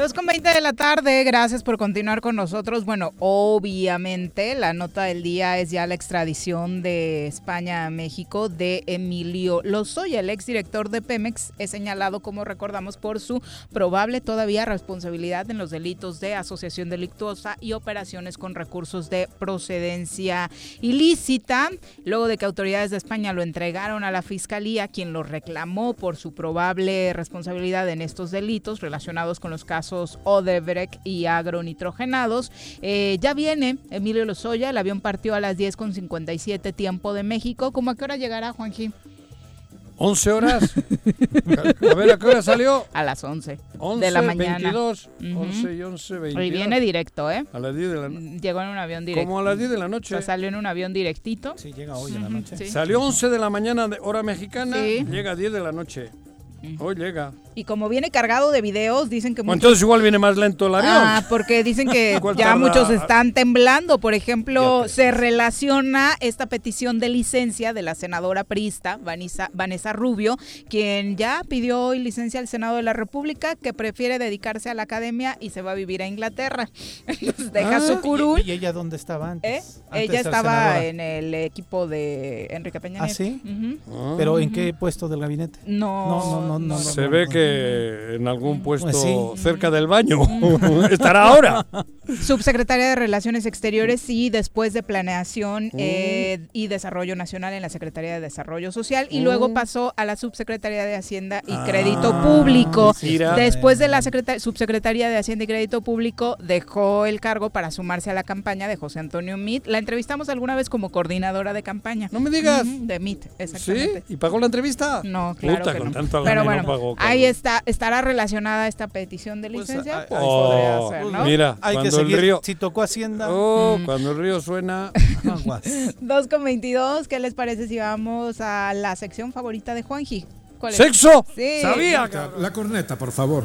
2 0.00 0.14
con 0.14 0.24
20 0.24 0.48
de 0.48 0.62
la 0.62 0.72
tarde, 0.72 1.24
gracias 1.24 1.62
por 1.62 1.76
continuar 1.76 2.22
con 2.22 2.34
nosotros. 2.34 2.86
Bueno, 2.86 3.12
obviamente 3.18 4.54
la 4.54 4.72
nota 4.72 5.02
del 5.02 5.22
día 5.22 5.58
es 5.58 5.70
ya 5.70 5.86
la 5.86 5.92
extradición 5.92 6.80
de 6.80 7.26
España 7.26 7.84
a 7.84 7.90
México 7.90 8.48
de 8.48 8.82
Emilio 8.86 9.60
Lozoya, 9.62 10.20
el 10.20 10.30
exdirector 10.30 10.88
de 10.88 11.02
Pemex, 11.02 11.52
es 11.58 11.68
señalado, 11.68 12.20
como 12.20 12.46
recordamos, 12.46 12.96
por 12.96 13.20
su 13.20 13.42
probable 13.74 14.22
todavía 14.22 14.64
responsabilidad 14.64 15.50
en 15.50 15.58
los 15.58 15.68
delitos 15.68 16.18
de 16.18 16.34
asociación 16.34 16.88
delictuosa 16.88 17.58
y 17.60 17.74
operaciones 17.74 18.38
con 18.38 18.54
recursos 18.54 19.10
de 19.10 19.28
procedencia 19.38 20.50
ilícita, 20.80 21.68
luego 22.06 22.26
de 22.26 22.38
que 22.38 22.46
autoridades 22.46 22.90
de 22.90 22.96
España 22.96 23.34
lo 23.34 23.42
entregaron 23.42 24.02
a 24.04 24.10
la 24.10 24.22
Fiscalía, 24.22 24.88
quien 24.88 25.12
lo 25.12 25.24
reclamó 25.24 25.92
por 25.92 26.16
su 26.16 26.32
probable 26.32 27.12
responsabilidad 27.12 27.86
en 27.90 28.00
estos 28.00 28.30
delitos 28.30 28.80
relacionados 28.80 29.40
con 29.40 29.50
los 29.50 29.66
casos 29.66 29.89
Odebrecht 29.92 31.00
y 31.04 31.26
agronitrogenados. 31.26 32.52
Eh, 32.82 33.18
ya 33.20 33.34
viene 33.34 33.78
Emilio 33.90 34.24
Lozoya, 34.24 34.70
el 34.70 34.78
avión 34.78 35.00
partió 35.00 35.34
a 35.34 35.40
las 35.40 35.56
10 35.56 35.76
con 35.76 35.92
57 35.92 36.72
tiempo 36.72 37.12
de 37.12 37.22
México. 37.22 37.72
¿Cómo 37.72 37.90
a 37.90 37.94
qué 37.96 38.04
hora 38.04 38.16
llegará, 38.16 38.52
Juanji? 38.52 38.92
11 40.02 40.32
horas. 40.32 40.74
a 41.90 41.94
ver, 41.94 42.10
¿a 42.10 42.16
qué 42.16 42.26
hora 42.26 42.40
salió? 42.40 42.86
A 42.94 43.04
las 43.04 43.22
11, 43.22 43.58
11 43.78 44.04
de 44.06 44.10
la 44.10 44.22
mañana. 44.22 44.72
22, 44.72 45.10
11 45.20 45.74
y 45.74 45.82
11, 45.82 46.18
22. 46.18 46.46
Y 46.46 46.50
viene 46.50 46.80
directo, 46.80 47.30
¿eh? 47.30 47.44
A 47.52 47.58
las 47.58 47.76
10 47.76 47.90
de 47.90 47.96
la 47.96 48.08
noche. 48.08 48.38
Llegó 48.40 48.62
en 48.62 48.68
un 48.68 48.78
avión 48.78 49.04
directo. 49.04 49.28
Como 49.28 49.40
a 49.40 49.42
las 49.42 49.58
10 49.58 49.68
de 49.68 49.76
la 49.76 49.88
noche. 49.88 50.14
O 50.14 50.18
sea, 50.18 50.26
salió 50.26 50.48
en 50.48 50.54
un 50.54 50.64
avión 50.64 50.94
directito. 50.94 51.52
Sí, 51.58 51.74
llega 51.74 51.98
hoy 51.98 52.14
en 52.14 52.22
la 52.22 52.30
noche. 52.30 52.56
Sí. 52.56 52.68
Salió 52.70 53.02
11 53.02 53.28
de 53.28 53.38
la 53.38 53.50
mañana 53.50 53.88
de 53.88 53.98
hora 54.00 54.22
mexicana, 54.22 54.76
sí. 54.76 55.04
llega 55.04 55.32
a 55.32 55.36
10 55.36 55.52
de 55.52 55.60
la 55.60 55.72
noche. 55.72 56.10
Hoy 56.78 56.94
llega. 56.94 57.32
Y 57.54 57.64
como 57.64 57.88
viene 57.88 58.10
cargado 58.10 58.52
de 58.52 58.60
videos, 58.60 59.10
dicen 59.10 59.34
que... 59.34 59.42
Muchos... 59.42 59.56
Entonces 59.56 59.82
igual 59.82 60.02
viene 60.02 60.18
más 60.18 60.36
lento 60.36 60.66
el 60.66 60.74
avión. 60.74 60.92
Ah, 60.94 61.26
porque 61.28 61.64
dicen 61.64 61.88
que 61.88 62.20
ya 62.36 62.54
muchos 62.56 62.90
están 62.90 63.32
temblando. 63.32 63.98
Por 63.98 64.14
ejemplo, 64.14 64.86
se 64.88 65.10
relaciona 65.10 66.12
esta 66.20 66.46
petición 66.46 66.98
de 67.00 67.08
licencia 67.08 67.72
de 67.72 67.82
la 67.82 67.94
senadora 67.94 68.44
prista, 68.44 68.98
Vanessa, 69.02 69.50
Vanessa 69.52 69.92
Rubio, 69.92 70.36
quien 70.68 71.16
ya 71.16 71.42
pidió 71.48 71.80
hoy 71.80 71.98
licencia 71.98 72.40
al 72.40 72.48
Senado 72.48 72.76
de 72.76 72.82
la 72.82 72.92
República, 72.92 73.56
que 73.56 73.72
prefiere 73.72 74.18
dedicarse 74.18 74.70
a 74.70 74.74
la 74.74 74.82
academia 74.82 75.36
y 75.40 75.50
se 75.50 75.62
va 75.62 75.72
a 75.72 75.74
vivir 75.74 76.02
a 76.02 76.06
Inglaterra. 76.06 76.68
Entonces 77.06 77.52
deja 77.52 77.76
ah, 77.76 77.80
su 77.80 78.00
curul. 78.00 78.40
¿Y, 78.44 78.52
ella 78.52 78.72
dónde 78.72 78.96
estaba 78.96 79.30
antes? 79.30 79.50
¿Eh? 79.50 79.82
antes 79.90 80.10
ella 80.10 80.20
estaba 80.20 80.84
en 80.84 81.00
el 81.00 81.34
equipo 81.34 81.86
de 81.86 82.46
Enrique 82.50 82.80
Peña 82.80 83.02
¿Ah, 83.02 83.08
sí? 83.08 83.40
Uh 83.44 83.48
-huh. 83.48 84.16
¿Pero 84.16 84.38
en 84.38 84.52
qué 84.52 84.72
puesto 84.72 85.08
del 85.08 85.20
gabinete? 85.20 85.58
No, 85.66 86.06
no, 86.06 86.40
no, 86.40 86.46
no. 86.46 86.49
No 86.58 86.78
se 86.78 87.06
ve 87.08 87.26
que 87.28 88.16
en 88.16 88.28
algún 88.28 88.62
puesto 88.62 88.90
pues 88.90 89.02
sí. 89.02 89.42
cerca 89.42 89.70
del 89.70 89.86
baño 89.86 90.20
estará 90.90 91.28
ahora. 91.28 91.66
Subsecretaria 92.22 92.88
de 92.88 92.94
Relaciones 92.96 93.46
Exteriores 93.46 94.08
y 94.10 94.30
después 94.30 94.72
de 94.72 94.82
Planeación 94.82 95.66
mm. 95.66 95.78
eh, 95.78 96.48
y 96.52 96.66
Desarrollo 96.66 97.14
Nacional 97.16 97.54
en 97.54 97.62
la 97.62 97.68
Secretaría 97.68 98.14
de 98.14 98.20
Desarrollo 98.20 98.72
Social 98.72 99.06
y 99.10 99.20
mm. 99.20 99.24
luego 99.24 99.54
pasó 99.54 99.94
a 99.96 100.04
la 100.04 100.16
Subsecretaría 100.16 100.84
de 100.84 100.96
Hacienda 100.96 101.42
y 101.46 101.52
ah, 101.52 101.64
Crédito 101.66 102.20
Público. 102.22 102.94
Mira. 103.02 103.34
Después 103.34 103.78
de 103.78 103.88
la 103.88 104.02
Subsecretaría 104.02 105.08
de 105.08 105.16
Hacienda 105.16 105.44
y 105.44 105.46
Crédito 105.46 105.82
Público 105.82 106.36
dejó 106.42 107.06
el 107.06 107.20
cargo 107.20 107.50
para 107.50 107.70
sumarse 107.70 108.10
a 108.10 108.14
la 108.14 108.22
campaña 108.22 108.68
de 108.68 108.76
José 108.76 108.98
Antonio 108.98 109.36
Mit. 109.36 109.66
La 109.66 109.78
entrevistamos 109.78 110.28
alguna 110.28 110.56
vez 110.56 110.68
como 110.68 110.90
coordinadora 110.90 111.52
de 111.52 111.62
campaña. 111.62 112.08
No 112.12 112.20
me 112.20 112.30
digas. 112.30 112.64
Mm, 112.64 112.86
de 112.86 112.98
Mit, 112.98 113.26
exactamente. 113.38 114.04
¿Sí? 114.06 114.14
¿Y 114.14 114.16
pagó 114.16 114.38
la 114.38 114.46
entrevista? 114.46 115.02
No, 115.04 115.34
claro 115.38 115.58
Puta, 115.58 115.72
que 115.72 115.78
con 115.78 115.88
no. 115.88 115.94
tanto 115.94 116.24
Pero 116.42 116.44
bueno, 116.44 116.62
no 116.62 116.68
pagó, 116.68 116.94
ahí 116.98 117.24
está, 117.24 117.62
estará 117.66 118.02
relacionada 118.02 118.68
esta 118.68 118.88
petición 118.88 119.42
de 119.42 119.50
licencia. 119.50 120.06
Pues, 120.08 120.20
oh, 120.22 120.48
podría 120.48 120.88
ser, 120.88 121.12
¿no? 121.12 121.24
Mira, 121.24 121.56
Hay 121.60 121.76
que 121.76 121.80
cuando 121.80 121.96
seguir. 121.96 122.14
el 122.16 122.20
río... 122.22 122.40
Si 122.42 122.54
tocó 122.54 122.82
Hacienda. 122.82 123.28
Oh, 123.30 123.78
cuando 123.84 124.12
el 124.12 124.18
río 124.18 124.40
suena... 124.40 124.92
aguas. 125.30 125.62
2 126.00 126.26
con 126.28 126.44
22, 126.44 127.08
¿qué 127.08 127.18
les 127.18 127.34
parece 127.34 127.68
si 127.68 127.78
vamos 127.78 128.40
a 128.40 128.72
la 128.74 128.96
sección 128.96 129.32
favorita 129.32 129.74
de 129.74 129.82
Juanji? 129.82 130.26
¿Cuál 130.58 130.72
es? 130.72 130.76
¿Sexo? 130.76 131.24
Sí. 131.34 131.60
Sabía. 131.62 132.08
La 132.38 132.52
corneta, 132.52 132.96
por 132.96 133.12
favor. 133.12 133.44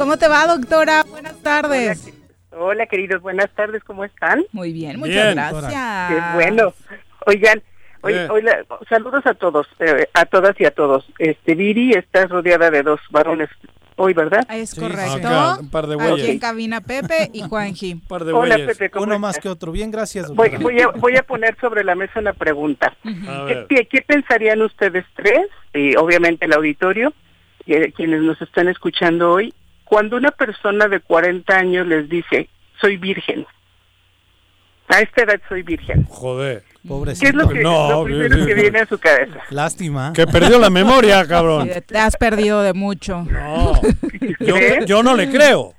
¿Cómo 0.00 0.16
te 0.16 0.28
va, 0.28 0.46
doctora? 0.46 1.04
Buenas 1.10 1.36
tardes. 1.42 2.10
Hola, 2.52 2.64
hola, 2.64 2.86
queridos, 2.86 3.20
buenas 3.20 3.50
tardes, 3.54 3.84
¿cómo 3.84 4.02
están? 4.02 4.42
Muy 4.50 4.72
bien, 4.72 4.98
muchas 4.98 5.14
Bien. 5.14 5.34
gracias. 5.34 6.08
Qué 6.10 6.20
bueno. 6.36 6.72
Oigan, 7.26 7.62
hoy, 8.00 8.14
hoy 8.30 8.40
la- 8.40 8.64
saludos 8.88 9.26
a 9.26 9.34
todos, 9.34 9.66
eh, 9.78 10.08
a 10.14 10.24
todas 10.24 10.58
y 10.58 10.64
a 10.64 10.70
todos. 10.70 11.04
Este, 11.18 11.54
Viri, 11.54 11.92
estás 11.92 12.30
rodeada 12.30 12.70
de 12.70 12.82
dos 12.82 12.98
varones 13.10 13.50
hoy, 13.96 14.14
¿verdad? 14.14 14.46
Es 14.50 14.70
Sí, 14.70 14.80
correcto. 14.80 15.28
Acá, 15.28 15.58
un 15.60 15.68
par 15.70 15.86
de 15.86 16.02
Aquí 16.02 16.30
en 16.30 16.38
cabina 16.38 16.80
Pepe 16.80 17.28
y 17.34 17.42
Juanji. 17.42 17.92
Un 17.92 18.00
par 18.00 18.24
de 18.24 18.32
Hola. 18.32 18.56
Pepe, 18.56 18.88
¿cómo 18.88 19.04
Uno 19.04 19.16
estás? 19.16 19.20
más 19.20 19.38
que 19.38 19.50
otro. 19.50 19.70
Bien, 19.70 19.90
gracias. 19.90 20.30
Voy, 20.30 20.48
voy, 20.56 20.80
a, 20.80 20.88
voy 20.88 21.16
a 21.18 21.22
poner 21.24 21.58
sobre 21.60 21.84
la 21.84 21.94
mesa 21.94 22.20
una 22.20 22.32
pregunta. 22.32 22.96
¿Qué, 23.02 23.66
qué- 23.68 23.86
qué 23.86 24.00
pensarían 24.00 24.62
ustedes 24.62 25.04
tres, 25.14 25.46
y 25.74 25.94
obviamente 25.96 26.46
el 26.46 26.54
auditorio, 26.54 27.12
y, 27.66 27.74
eh, 27.74 27.92
quienes 27.94 28.22
nos 28.22 28.40
están 28.40 28.68
escuchando 28.68 29.30
hoy, 29.32 29.52
cuando 29.90 30.16
una 30.16 30.30
persona 30.30 30.86
de 30.86 31.00
40 31.00 31.52
años 31.52 31.84
les 31.84 32.08
dice, 32.08 32.48
soy 32.80 32.96
virgen? 32.96 33.44
A 34.86 35.00
esta 35.00 35.24
edad 35.24 35.40
soy 35.48 35.62
virgen. 35.62 36.04
Joder. 36.04 36.62
¿Qué 37.20 37.26
es 37.26 37.34
lo, 37.34 37.48
que, 37.48 37.60
No, 37.60 37.90
lo 37.90 38.04
primero 38.04 38.46
que 38.46 38.54
viene 38.54 38.78
a 38.78 38.86
su 38.86 38.98
cabeza? 38.98 39.40
Lástima. 39.50 40.12
Que 40.12 40.28
perdió 40.28 40.60
la 40.60 40.70
memoria, 40.70 41.26
cabrón. 41.28 41.70
Sí, 41.74 41.80
te 41.80 41.98
has 41.98 42.16
perdido 42.16 42.62
de 42.62 42.72
mucho. 42.72 43.26
No, 43.28 43.80
yo, 44.38 44.56
yo 44.86 45.02
no 45.02 45.16
le 45.16 45.28
creo. 45.28 45.74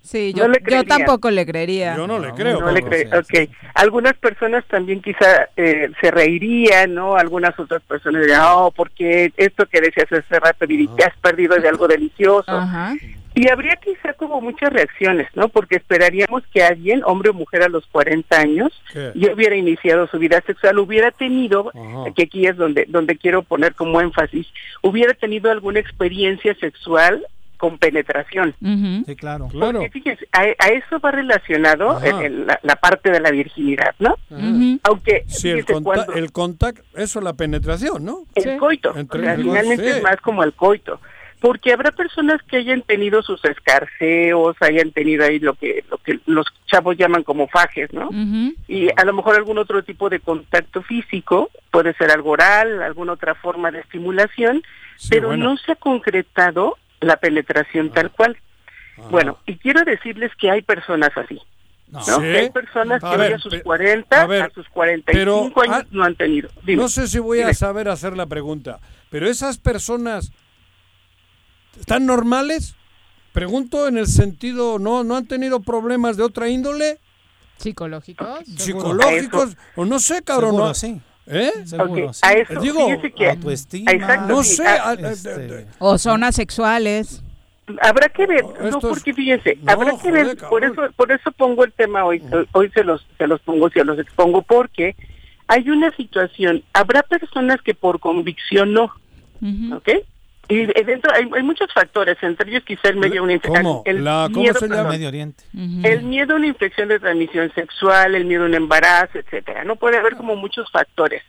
Sí, 0.00 0.32
No 0.34 0.44
yo, 0.44 0.48
le 0.48 0.62
yo 0.66 0.84
tampoco 0.84 1.30
le 1.30 1.44
creería. 1.44 1.94
Yo 1.94 2.06
no 2.06 2.18
le 2.18 2.32
creo. 2.32 2.60
No 2.60 2.72
le 2.72 2.80
cabrón. 2.80 3.02
creo. 3.10 3.20
Ok. 3.20 3.50
Algunas 3.74 4.14
personas 4.14 4.64
también 4.68 5.02
quizá 5.02 5.50
eh, 5.54 5.90
se 6.00 6.10
reirían, 6.10 6.94
¿no? 6.94 7.14
Algunas 7.14 7.58
otras 7.58 7.82
personas 7.82 8.22
dirían, 8.22 8.40
oh, 8.46 8.72
porque 8.74 9.34
esto 9.36 9.66
que 9.66 9.82
decías 9.82 10.10
hace 10.10 10.40
rato, 10.40 10.66
Viri, 10.66 10.88
te 10.96 11.04
has 11.04 11.16
perdido 11.18 11.56
de 11.56 11.68
algo 11.68 11.86
delicioso. 11.86 12.50
Ajá. 12.50 12.94
Y 13.40 13.48
habría 13.48 13.76
quizá 13.76 14.12
como 14.14 14.40
muchas 14.42 14.70
reacciones, 14.70 15.28
¿no? 15.34 15.48
Porque 15.48 15.76
esperaríamos 15.76 16.42
que 16.52 16.62
alguien, 16.62 17.00
hombre 17.04 17.30
o 17.30 17.34
mujer 17.34 17.62
a 17.62 17.68
los 17.68 17.86
40 17.86 18.38
años, 18.38 18.70
¿Qué? 18.92 19.12
ya 19.14 19.32
hubiera 19.32 19.56
iniciado 19.56 20.06
su 20.08 20.18
vida 20.18 20.42
sexual, 20.46 20.78
hubiera 20.78 21.10
tenido, 21.10 21.70
Ajá. 21.74 22.12
que 22.14 22.24
aquí 22.24 22.46
es 22.46 22.56
donde, 22.56 22.84
donde 22.88 23.16
quiero 23.16 23.42
poner 23.42 23.74
como 23.74 24.00
énfasis, 24.02 24.46
hubiera 24.82 25.14
tenido 25.14 25.50
alguna 25.50 25.78
experiencia 25.80 26.54
sexual 26.56 27.24
con 27.56 27.78
penetración. 27.78 28.54
Sí, 29.06 29.16
claro. 29.16 29.48
Claro. 29.48 29.80
Porque 29.80 29.90
fíjense, 29.90 30.26
a, 30.32 30.40
a 30.58 30.68
eso 30.68 30.98
va 30.98 31.10
relacionado 31.10 31.98
el- 32.02 32.24
el- 32.24 32.46
la, 32.46 32.58
la 32.62 32.76
parte 32.76 33.10
de 33.10 33.20
la 33.20 33.30
virginidad, 33.30 33.94
¿no? 33.98 34.16
Ujú. 34.30 34.80
Aunque 34.82 35.24
Sí, 35.28 35.48
el, 35.50 35.60
fíjense, 35.62 35.72
conta- 35.74 36.04
cuando- 36.04 36.12
el 36.14 36.32
contacto, 36.32 36.82
eso 36.94 37.18
es 37.20 37.24
la 37.24 37.32
penetración, 37.34 38.04
¿no? 38.04 38.24
el 38.34 38.42
Sí. 38.42 38.50
coito, 38.58 38.96
Entre 38.96 39.20
o 39.20 39.24
sea, 39.24 39.36
los- 39.36 39.44
finalmente 39.46 39.84
sí. 39.84 39.96
es 39.96 40.02
más 40.02 40.16
como 40.22 40.42
el 40.42 40.52
coito. 40.54 41.00
Porque 41.40 41.72
habrá 41.72 41.90
personas 41.90 42.42
que 42.42 42.58
hayan 42.58 42.82
tenido 42.82 43.22
sus 43.22 43.42
escarceos, 43.44 44.56
hayan 44.60 44.92
tenido 44.92 45.24
ahí 45.24 45.38
lo 45.38 45.54
que 45.54 45.84
lo 45.90 45.96
que 45.98 46.20
los 46.26 46.46
chavos 46.66 46.96
llaman 46.98 47.22
como 47.22 47.48
fajes, 47.48 47.92
¿no? 47.92 48.10
Y 48.68 48.88
a 48.94 49.04
lo 49.04 49.14
mejor 49.14 49.36
algún 49.36 49.58
otro 49.58 49.82
tipo 49.82 50.10
de 50.10 50.20
contacto 50.20 50.82
físico, 50.82 51.50
puede 51.70 51.94
ser 51.94 52.10
algo 52.10 52.30
oral, 52.30 52.82
alguna 52.82 53.14
otra 53.14 53.34
forma 53.34 53.70
de 53.70 53.80
estimulación, 53.80 54.62
pero 55.08 55.36
no 55.36 55.56
se 55.56 55.72
ha 55.72 55.76
concretado 55.76 56.76
la 57.00 57.16
penetración 57.16 57.90
tal 57.90 58.10
cual. 58.10 58.36
Bueno, 59.10 59.38
y 59.46 59.56
quiero 59.56 59.82
decirles 59.84 60.30
que 60.36 60.50
hay 60.50 60.60
personas 60.60 61.10
así. 61.16 61.40
No. 61.90 62.00
hay 62.20 62.50
personas 62.50 63.00
que 63.00 63.34
a, 63.34 63.38
sus 63.38 63.62
40, 63.62 64.22
a, 64.22 64.50
sus 64.50 64.68
45 64.68 65.62
años 65.62 65.86
no 65.90 66.04
han 66.04 66.14
tenido. 66.14 66.48
no 66.64 66.88
sé 66.88 67.08
si 67.08 67.18
voy 67.18 67.40
a 67.40 67.52
saber 67.52 67.88
hacer 67.88 68.16
la 68.16 68.26
pregunta, 68.26 68.78
pero 69.10 69.26
esas 69.26 69.58
personas 69.58 70.30
están 71.80 72.06
normales? 72.06 72.76
Pregunto 73.32 73.88
en 73.88 73.98
el 73.98 74.06
sentido, 74.06 74.78
¿no, 74.78 75.04
no 75.04 75.16
han 75.16 75.26
tenido 75.26 75.60
problemas 75.60 76.16
de 76.16 76.24
otra 76.24 76.48
índole? 76.48 76.98
¿Psicológicos? 77.58 78.40
¿Psicológicos? 78.56 79.56
O 79.76 79.84
no 79.84 79.98
sé, 79.98 80.22
cabrón. 80.22 80.52
Seguro, 80.52 80.74
sí. 80.74 81.00
¿Eh? 81.26 81.52
Seguro, 81.64 82.10
A 82.22 82.32
eso, 82.32 82.60
Digo, 82.60 82.88
que, 83.14 83.30
autoestima. 83.30 84.16
no 84.26 84.42
sé. 84.42 84.64
Este, 84.98 85.66
o 85.78 85.96
zonas 85.98 86.34
sexuales. 86.34 87.22
Habrá 87.82 88.08
que 88.08 88.26
ver, 88.26 88.44
no, 88.68 88.80
porque 88.80 89.14
fíjense, 89.14 89.56
habrá 89.64 89.96
que 89.96 90.10
ver, 90.10 90.36
por 90.36 90.64
eso, 90.64 90.82
por 90.96 91.12
eso 91.12 91.30
pongo 91.30 91.62
el 91.64 91.72
tema 91.72 92.04
hoy, 92.04 92.20
hoy 92.50 92.68
se 92.70 92.82
los, 92.82 93.06
se 93.16 93.28
los 93.28 93.40
pongo, 93.42 93.70
se 93.70 93.84
los 93.84 93.96
expongo, 94.00 94.42
porque 94.42 94.96
hay 95.46 95.70
una 95.70 95.94
situación, 95.94 96.64
habrá 96.72 97.04
personas 97.04 97.62
que 97.62 97.74
por 97.74 98.00
convicción 98.00 98.72
no, 98.72 98.90
¿ok? 99.76 99.88
Y 100.50 100.66
dentro 100.66 101.12
hay, 101.14 101.26
muchos 101.42 101.72
factores, 101.72 102.18
entre 102.22 102.50
ellos 102.50 102.64
quizá 102.64 102.88
el 102.88 102.96
medio 102.96 103.22
una 103.22 103.38
¿Cómo? 103.38 103.82
El 103.86 104.04
La, 104.04 104.28
miedo, 104.28 104.58
se 104.58 104.68
llama? 104.68 104.90
Medio 104.90 105.08
Oriente. 105.08 105.44
El 105.54 106.02
miedo 106.02 106.34
a 106.34 106.36
una 106.36 106.48
infección 106.48 106.88
de 106.88 106.98
transmisión 106.98 107.52
sexual, 107.54 108.14
el 108.16 108.24
miedo 108.24 108.42
a 108.42 108.46
un 108.46 108.54
embarazo, 108.54 109.18
etcétera. 109.18 109.62
No 109.64 109.76
puede 109.76 109.96
haber 109.98 110.16
como 110.16 110.34
muchos 110.34 110.70
factores. 110.70 111.22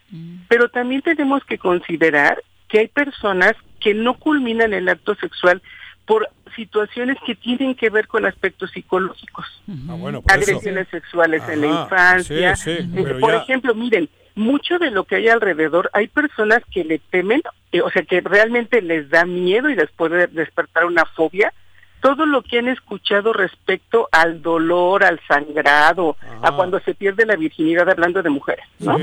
Pero 0.50 0.70
también 0.70 1.02
tenemos 1.04 1.46
que 1.46 1.58
considerar 1.60 2.42
que 2.68 2.80
hay 2.80 2.88
personas 2.88 3.54
que 3.80 3.94
no 3.94 4.16
culminan 4.16 4.74
el 4.74 4.90
acto 4.90 5.14
sexual 5.16 5.62
por 6.06 6.28
situaciones 6.56 7.18
que 7.26 7.36
tienen 7.36 7.76
que 7.76 7.90
ver 7.90 8.08
con 8.08 8.26
aspectos 8.26 8.72
psicológicos. 8.72 9.46
Ah, 9.88 9.96
bueno, 9.98 10.22
por 10.22 10.32
Agresiones 10.34 10.88
sexuales 10.90 11.44
en 11.48 11.62
la 11.62 11.68
infancia. 11.68 12.56
Sí, 12.56 12.78
sí, 12.78 12.88
por 13.20 13.32
ya- 13.34 13.38
ejemplo, 13.44 13.76
miren, 13.76 14.10
mucho 14.42 14.80
de 14.80 14.92
lo 14.92 15.06
que 15.06 15.16
hay 15.16 15.30
alrededor, 15.30 15.90
hay 15.94 16.08
personas 16.08 16.62
que 16.72 16.84
le 16.84 17.00
temen, 17.00 17.42
eh, 17.72 17.82
o 17.82 17.90
sea, 17.90 18.04
que 18.04 18.22
realmente 18.22 18.82
les 18.82 19.10
da 19.10 19.26
miedo 19.26 19.70
y 19.70 19.76
les 19.76 19.90
puede 19.92 20.28
despertar 20.28 20.86
una 20.86 21.06
fobia, 21.06 21.54
todo 22.02 22.26
lo 22.26 22.42
que 22.42 22.60
han 22.60 22.68
escuchado 22.68 23.32
respecto 23.32 24.10
al 24.12 24.42
dolor, 24.42 25.04
al 25.04 25.20
sangrado, 25.28 26.18
a 26.42 26.52
cuando 26.52 26.80
se 26.80 26.96
pierde 26.96 27.26
la 27.26 27.36
virginidad 27.36 27.88
hablando 27.90 28.24
de 28.24 28.30
mujeres, 28.30 28.66
¿no? 28.80 28.98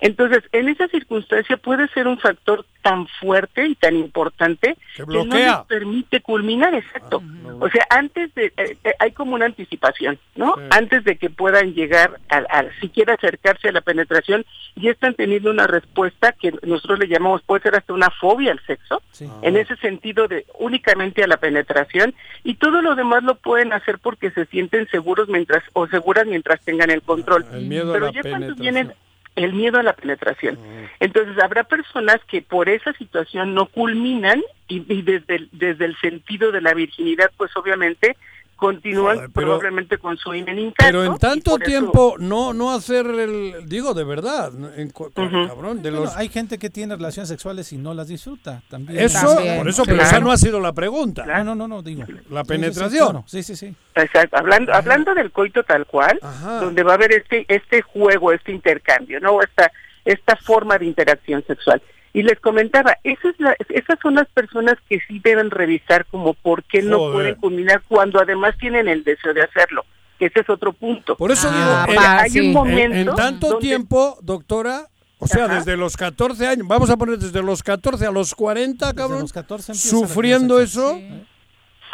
Entonces, 0.00 0.42
en 0.52 0.68
esa 0.68 0.88
circunstancia 0.88 1.56
puede 1.56 1.88
ser 1.88 2.06
un 2.06 2.18
factor 2.18 2.66
tan 2.82 3.06
fuerte 3.20 3.66
y 3.66 3.74
tan 3.74 3.96
importante 3.96 4.76
Que 4.94 5.02
no 5.04 5.12
les 5.12 5.24
bloquea. 5.24 5.64
permite 5.64 6.20
culminar, 6.20 6.74
exacto. 6.74 7.22
O 7.58 7.68
sea, 7.70 7.86
antes 7.90 8.32
de, 8.34 8.52
eh, 8.56 8.76
eh, 8.84 8.94
hay 8.98 9.12
como 9.12 9.34
una 9.34 9.46
anticipación, 9.46 10.18
¿no? 10.36 10.54
Antes 10.70 11.02
de 11.04 11.16
que 11.16 11.30
puedan 11.30 11.74
llegar 11.74 12.20
al, 12.28 12.46
al 12.50 12.70
siquiera 12.80 13.14
acercarse 13.14 13.68
a 13.68 13.72
la 13.72 13.80
penetración, 13.80 14.44
ya 14.76 14.90
están 14.90 15.14
teniendo 15.14 15.50
una 15.50 15.66
respuesta 15.66 16.32
que 16.32 16.52
nosotros 16.62 16.98
le 16.98 17.08
llamamos, 17.08 17.42
puede 17.42 17.62
ser 17.62 17.74
hasta 17.74 17.92
una 17.92 18.10
fobia 18.10 18.52
al 18.52 18.60
sexo, 18.66 19.02
en 19.42 19.56
ese 19.56 19.76
sentido 19.76 20.28
de 20.28 20.44
únicamente 20.58 21.24
a 21.24 21.26
la 21.26 21.38
penetración, 21.38 22.14
y 22.44 22.54
todo 22.54 22.82
lo 22.82 22.94
demás 22.94 23.22
lo 23.24 23.36
pueden 23.36 23.72
hacer 23.72 23.98
porque 23.98 24.30
se 24.30 24.44
sienten 24.46 24.86
seguros 24.88 25.28
mientras, 25.28 25.64
o 25.72 25.86
seguras 25.88 26.26
mientras 26.26 26.60
tengan 26.60 26.90
el 26.90 27.02
control. 27.02 27.46
El 27.52 27.66
miedo 27.66 27.90
a 27.90 27.94
Pero 27.94 28.06
la 28.06 28.12
ya 28.12 28.22
cuando 28.22 28.54
vienen 28.54 28.92
el 29.36 29.52
miedo 29.52 29.78
a 29.78 29.82
la 29.82 29.94
penetración. 29.94 30.58
Entonces 30.98 31.38
habrá 31.42 31.64
personas 31.64 32.18
que 32.26 32.42
por 32.42 32.68
esa 32.68 32.92
situación 32.94 33.54
no 33.54 33.66
culminan 33.66 34.42
y, 34.66 34.84
y 34.92 35.02
desde, 35.02 35.36
el, 35.36 35.48
desde 35.52 35.84
el 35.84 35.96
sentido 35.98 36.50
de 36.50 36.62
la 36.62 36.74
virginidad, 36.74 37.30
pues 37.36 37.54
obviamente 37.56 38.16
continúan 38.56 39.16
Joder, 39.16 39.30
pero- 39.32 39.46
probablemente 39.46 39.98
con 39.98 40.16
su 40.16 40.34
himen 40.34 40.58
intacto. 40.58 40.84
Pero 40.86 41.04
en 41.04 41.18
tanto 41.18 41.50
eso- 41.56 41.58
tiempo 41.58 42.14
no 42.18 42.52
no 42.54 42.72
hacer 42.74 43.06
el 43.06 43.66
digo 43.66 43.94
de 43.94 44.04
verdad, 44.04 44.50
en 44.76 44.90
cabrón, 44.90 45.82
de 45.82 45.90
Bueno, 45.90 46.06
los 46.06 46.16
hay 46.16 46.28
gente 46.28 46.58
que 46.58 46.70
tiene 46.70 46.96
relaciones 46.96 47.28
sexuales 47.28 47.72
y 47.72 47.76
no 47.78 47.94
las 47.94 48.08
disfruta 48.08 48.62
también. 48.68 48.98
Eso, 49.00 49.34
También, 49.34 49.58
por 49.58 49.68
eso, 49.68 49.84
pero 49.84 49.96
claro. 49.98 50.10
esa 50.10 50.20
no 50.20 50.32
ha 50.32 50.36
sido 50.36 50.58
la 50.60 50.72
pregunta. 50.72 51.24
No, 51.26 51.44
no, 51.44 51.54
no, 51.54 51.68
no, 51.68 51.82
digo. 51.82 52.02
La 52.02 52.06
Sí, 52.08 52.16
sí, 52.16 52.30
sí, 52.30 52.44
penetración. 52.48 53.08
claro. 53.10 53.24
Sí, 53.26 53.42
sí, 53.42 53.56
sí. 53.56 53.74
Exacto, 53.94 54.36
hablando, 54.36 54.72
hablando 54.74 55.14
del 55.14 55.30
coito 55.32 55.62
tal 55.62 55.86
cual, 55.86 56.18
Ajá. 56.22 56.60
donde 56.60 56.82
va 56.82 56.92
a 56.92 56.94
haber 56.94 57.12
este, 57.12 57.44
este 57.48 57.82
juego, 57.82 58.32
este 58.32 58.52
intercambio, 58.52 59.20
¿no? 59.20 59.40
Esta, 59.42 59.70
esta 60.04 60.36
forma 60.36 60.78
de 60.78 60.86
interacción 60.86 61.44
sexual. 61.46 61.82
Y 62.16 62.22
les 62.22 62.40
comentaba, 62.40 62.96
esa 63.04 63.28
es 63.28 63.34
la- 63.38 63.54
esas 63.68 63.98
son 64.00 64.14
las 64.14 64.26
personas 64.28 64.76
que 64.88 65.00
sí 65.06 65.18
deben 65.22 65.50
revisar 65.50 66.06
como 66.06 66.32
por 66.32 66.62
qué 66.64 66.80
no 66.80 67.12
pueden 67.12 67.34
culminar 67.34 67.82
cuando 67.86 68.18
además 68.18 68.54
tienen 68.58 68.88
el 68.88 69.04
deseo 69.04 69.34
de 69.34 69.42
hacerlo. 69.42 69.84
Que 70.18 70.26
ese 70.26 70.40
es 70.40 70.48
otro 70.48 70.72
punto. 70.72 71.14
Por 71.16 71.30
eso 71.30 71.50
Ah, 71.52 71.84
digo, 71.86 72.00
pa- 72.00 72.20
hay 72.22 72.30
sí. 72.30 72.40
un 72.40 72.46
en, 72.46 72.52
momento 72.54 73.10
en 73.10 73.16
tanto 73.16 73.48
donde- 73.48 73.66
tiempo, 73.66 74.16
doctora, 74.22 74.86
o 75.18 75.26
sea, 75.26 75.44
Ajá. 75.44 75.56
desde 75.56 75.76
los 75.76 75.94
14 75.94 76.46
años, 76.46 76.66
vamos 76.66 76.88
a 76.88 76.96
poner 76.96 77.18
desde 77.18 77.42
los 77.42 77.62
14 77.62 78.06
a 78.06 78.10
los 78.10 78.34
40, 78.34 78.86
Desde 78.86 78.96
cabrón, 78.98 79.20
los 79.20 79.32
14 79.34 79.72
empieza 79.72 79.96
la 80.00 80.06
sufriendo 80.08 80.58
eso. 80.60 80.98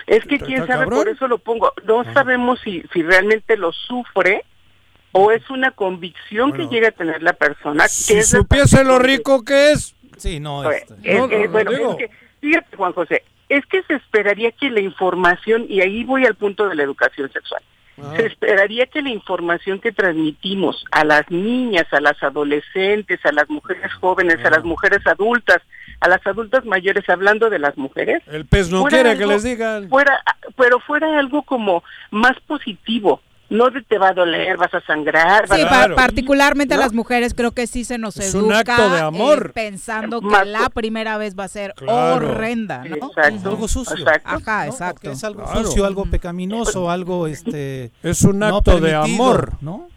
Es 0.07 0.25
que 0.25 0.39
quién 0.39 0.59
sabe, 0.67 0.85
cabrón. 0.85 0.99
por 1.01 1.09
eso 1.09 1.27
lo 1.27 1.39
pongo. 1.39 1.73
No 1.85 2.05
sabemos 2.15 2.61
si, 2.63 2.85
si 2.93 3.03
realmente 3.03 3.57
lo 3.57 3.73
sufre 3.73 4.45
o 5.13 5.33
es 5.33 5.49
una 5.51 5.73
convicción 5.73 6.51
Bueno. 6.51 6.69
que 6.69 6.75
llega 6.75 6.89
a 6.89 6.93
tener 6.93 7.23
la 7.25 7.33
persona. 7.33 7.85
que 7.85 7.89
Si 7.91 8.15
es 8.15 8.29
supiese 8.31 8.85
lo 8.85 8.99
rico 9.01 9.45
que 9.45 9.73
es, 9.73 9.95
Sí, 10.17 10.41
no, 10.41 10.71
este, 10.71 10.95
es 11.03 11.19
No, 11.19 11.29
bueno, 11.51 11.71
digo. 11.71 11.91
es 11.93 11.97
que, 11.97 12.11
fíjate, 12.41 12.77
Juan 12.77 12.93
José, 12.93 13.23
es 13.49 13.65
que 13.67 13.83
se 13.83 13.95
esperaría 13.95 14.51
que 14.53 14.71
la 14.71 14.81
información, 14.81 15.67
y 15.69 15.81
ahí 15.81 16.05
voy 16.05 16.25
al 16.27 16.35
punto 16.35 16.69
de 16.69 16.75
la 16.75 16.83
educación 16.83 17.31
sexual, 17.33 17.63
Ah. 18.03 18.15
se 18.17 18.27
esperaría 18.27 18.87
que 18.87 19.03
la 19.03 19.11
información 19.11 19.79
que 19.79 19.93
transmitimos 19.93 20.85
a 20.91 21.05
las 21.05 21.31
niñas, 21.31 21.87
a 21.93 22.01
las 22.01 22.21
adolescentes, 22.23 23.21
a 23.27 23.33
las 23.33 23.49
mujeres 23.51 23.93
jóvenes, 24.01 24.39
a 24.45 24.49
Ah. 24.49 24.53
las 24.53 24.65
mujeres 24.65 25.07
adultas, 25.07 25.59
a 26.01 26.09
las 26.09 26.27
adultas 26.27 26.65
mayores, 26.65 27.07
hablando 27.11 27.51
de 27.51 27.59
las 27.59 27.77
mujeres, 27.77 28.23
el 28.29 28.47
pez 28.47 28.71
no 28.71 28.85
quiere 28.85 29.17
que 29.19 29.27
les 29.27 29.43
digan. 29.43 29.89
fuera, 29.91 30.19
pero 30.57 30.81
fuera 30.81 31.19
algo 31.19 31.43
como 31.43 31.85
más 32.11 32.41
positivo, 32.47 33.21
no 33.53 33.71
te 33.87 33.99
va 33.99 34.09
a 34.09 34.13
doler, 34.15 34.57
vas 34.57 34.73
a 34.75 34.81
sangrar, 34.81 35.47
vas 35.47 35.59
Sí, 35.59 35.65
a- 35.69 35.95
particularmente 35.95 36.75
a 36.75 36.79
las 36.79 36.93
mujeres 36.93 37.35
creo 37.35 37.53
que 37.53 37.67
sí 37.67 37.85
se 37.85 37.99
nos 37.99 38.17
Es 38.17 38.35
un 38.35 38.47
educa 38.53 38.61
acto 38.77 38.91
de 38.91 39.01
amor. 39.01 39.47
eh, 39.49 39.53
pensando 39.55 40.21
que 40.21 40.45
la 40.47 40.69
primera 40.71 41.19
vez 41.19 41.39
va 41.39 41.45
a 41.45 41.49
ser 41.49 41.75
Claro. 41.75 42.17
horrenda, 42.27 42.83
¿no? 42.85 42.97
Exacto, 43.09 43.51
Algo 43.51 43.69
sucio. 43.69 43.97
exacto. 43.97 44.29
Ajá, 44.31 44.67
exacto. 44.67 45.11
Es 45.11 45.23
algo 45.25 45.45
Claro. 45.45 45.65
sucio, 45.65 45.85
algo 45.85 46.07
pecaminoso, 46.07 46.91
algo 46.91 47.27
este 47.27 47.93
Es 48.03 48.23
un 48.23 48.39
no 48.39 48.57
acto 48.59 48.81
de 48.81 48.95
amor. 48.95 49.53
¿no? 49.61 49.89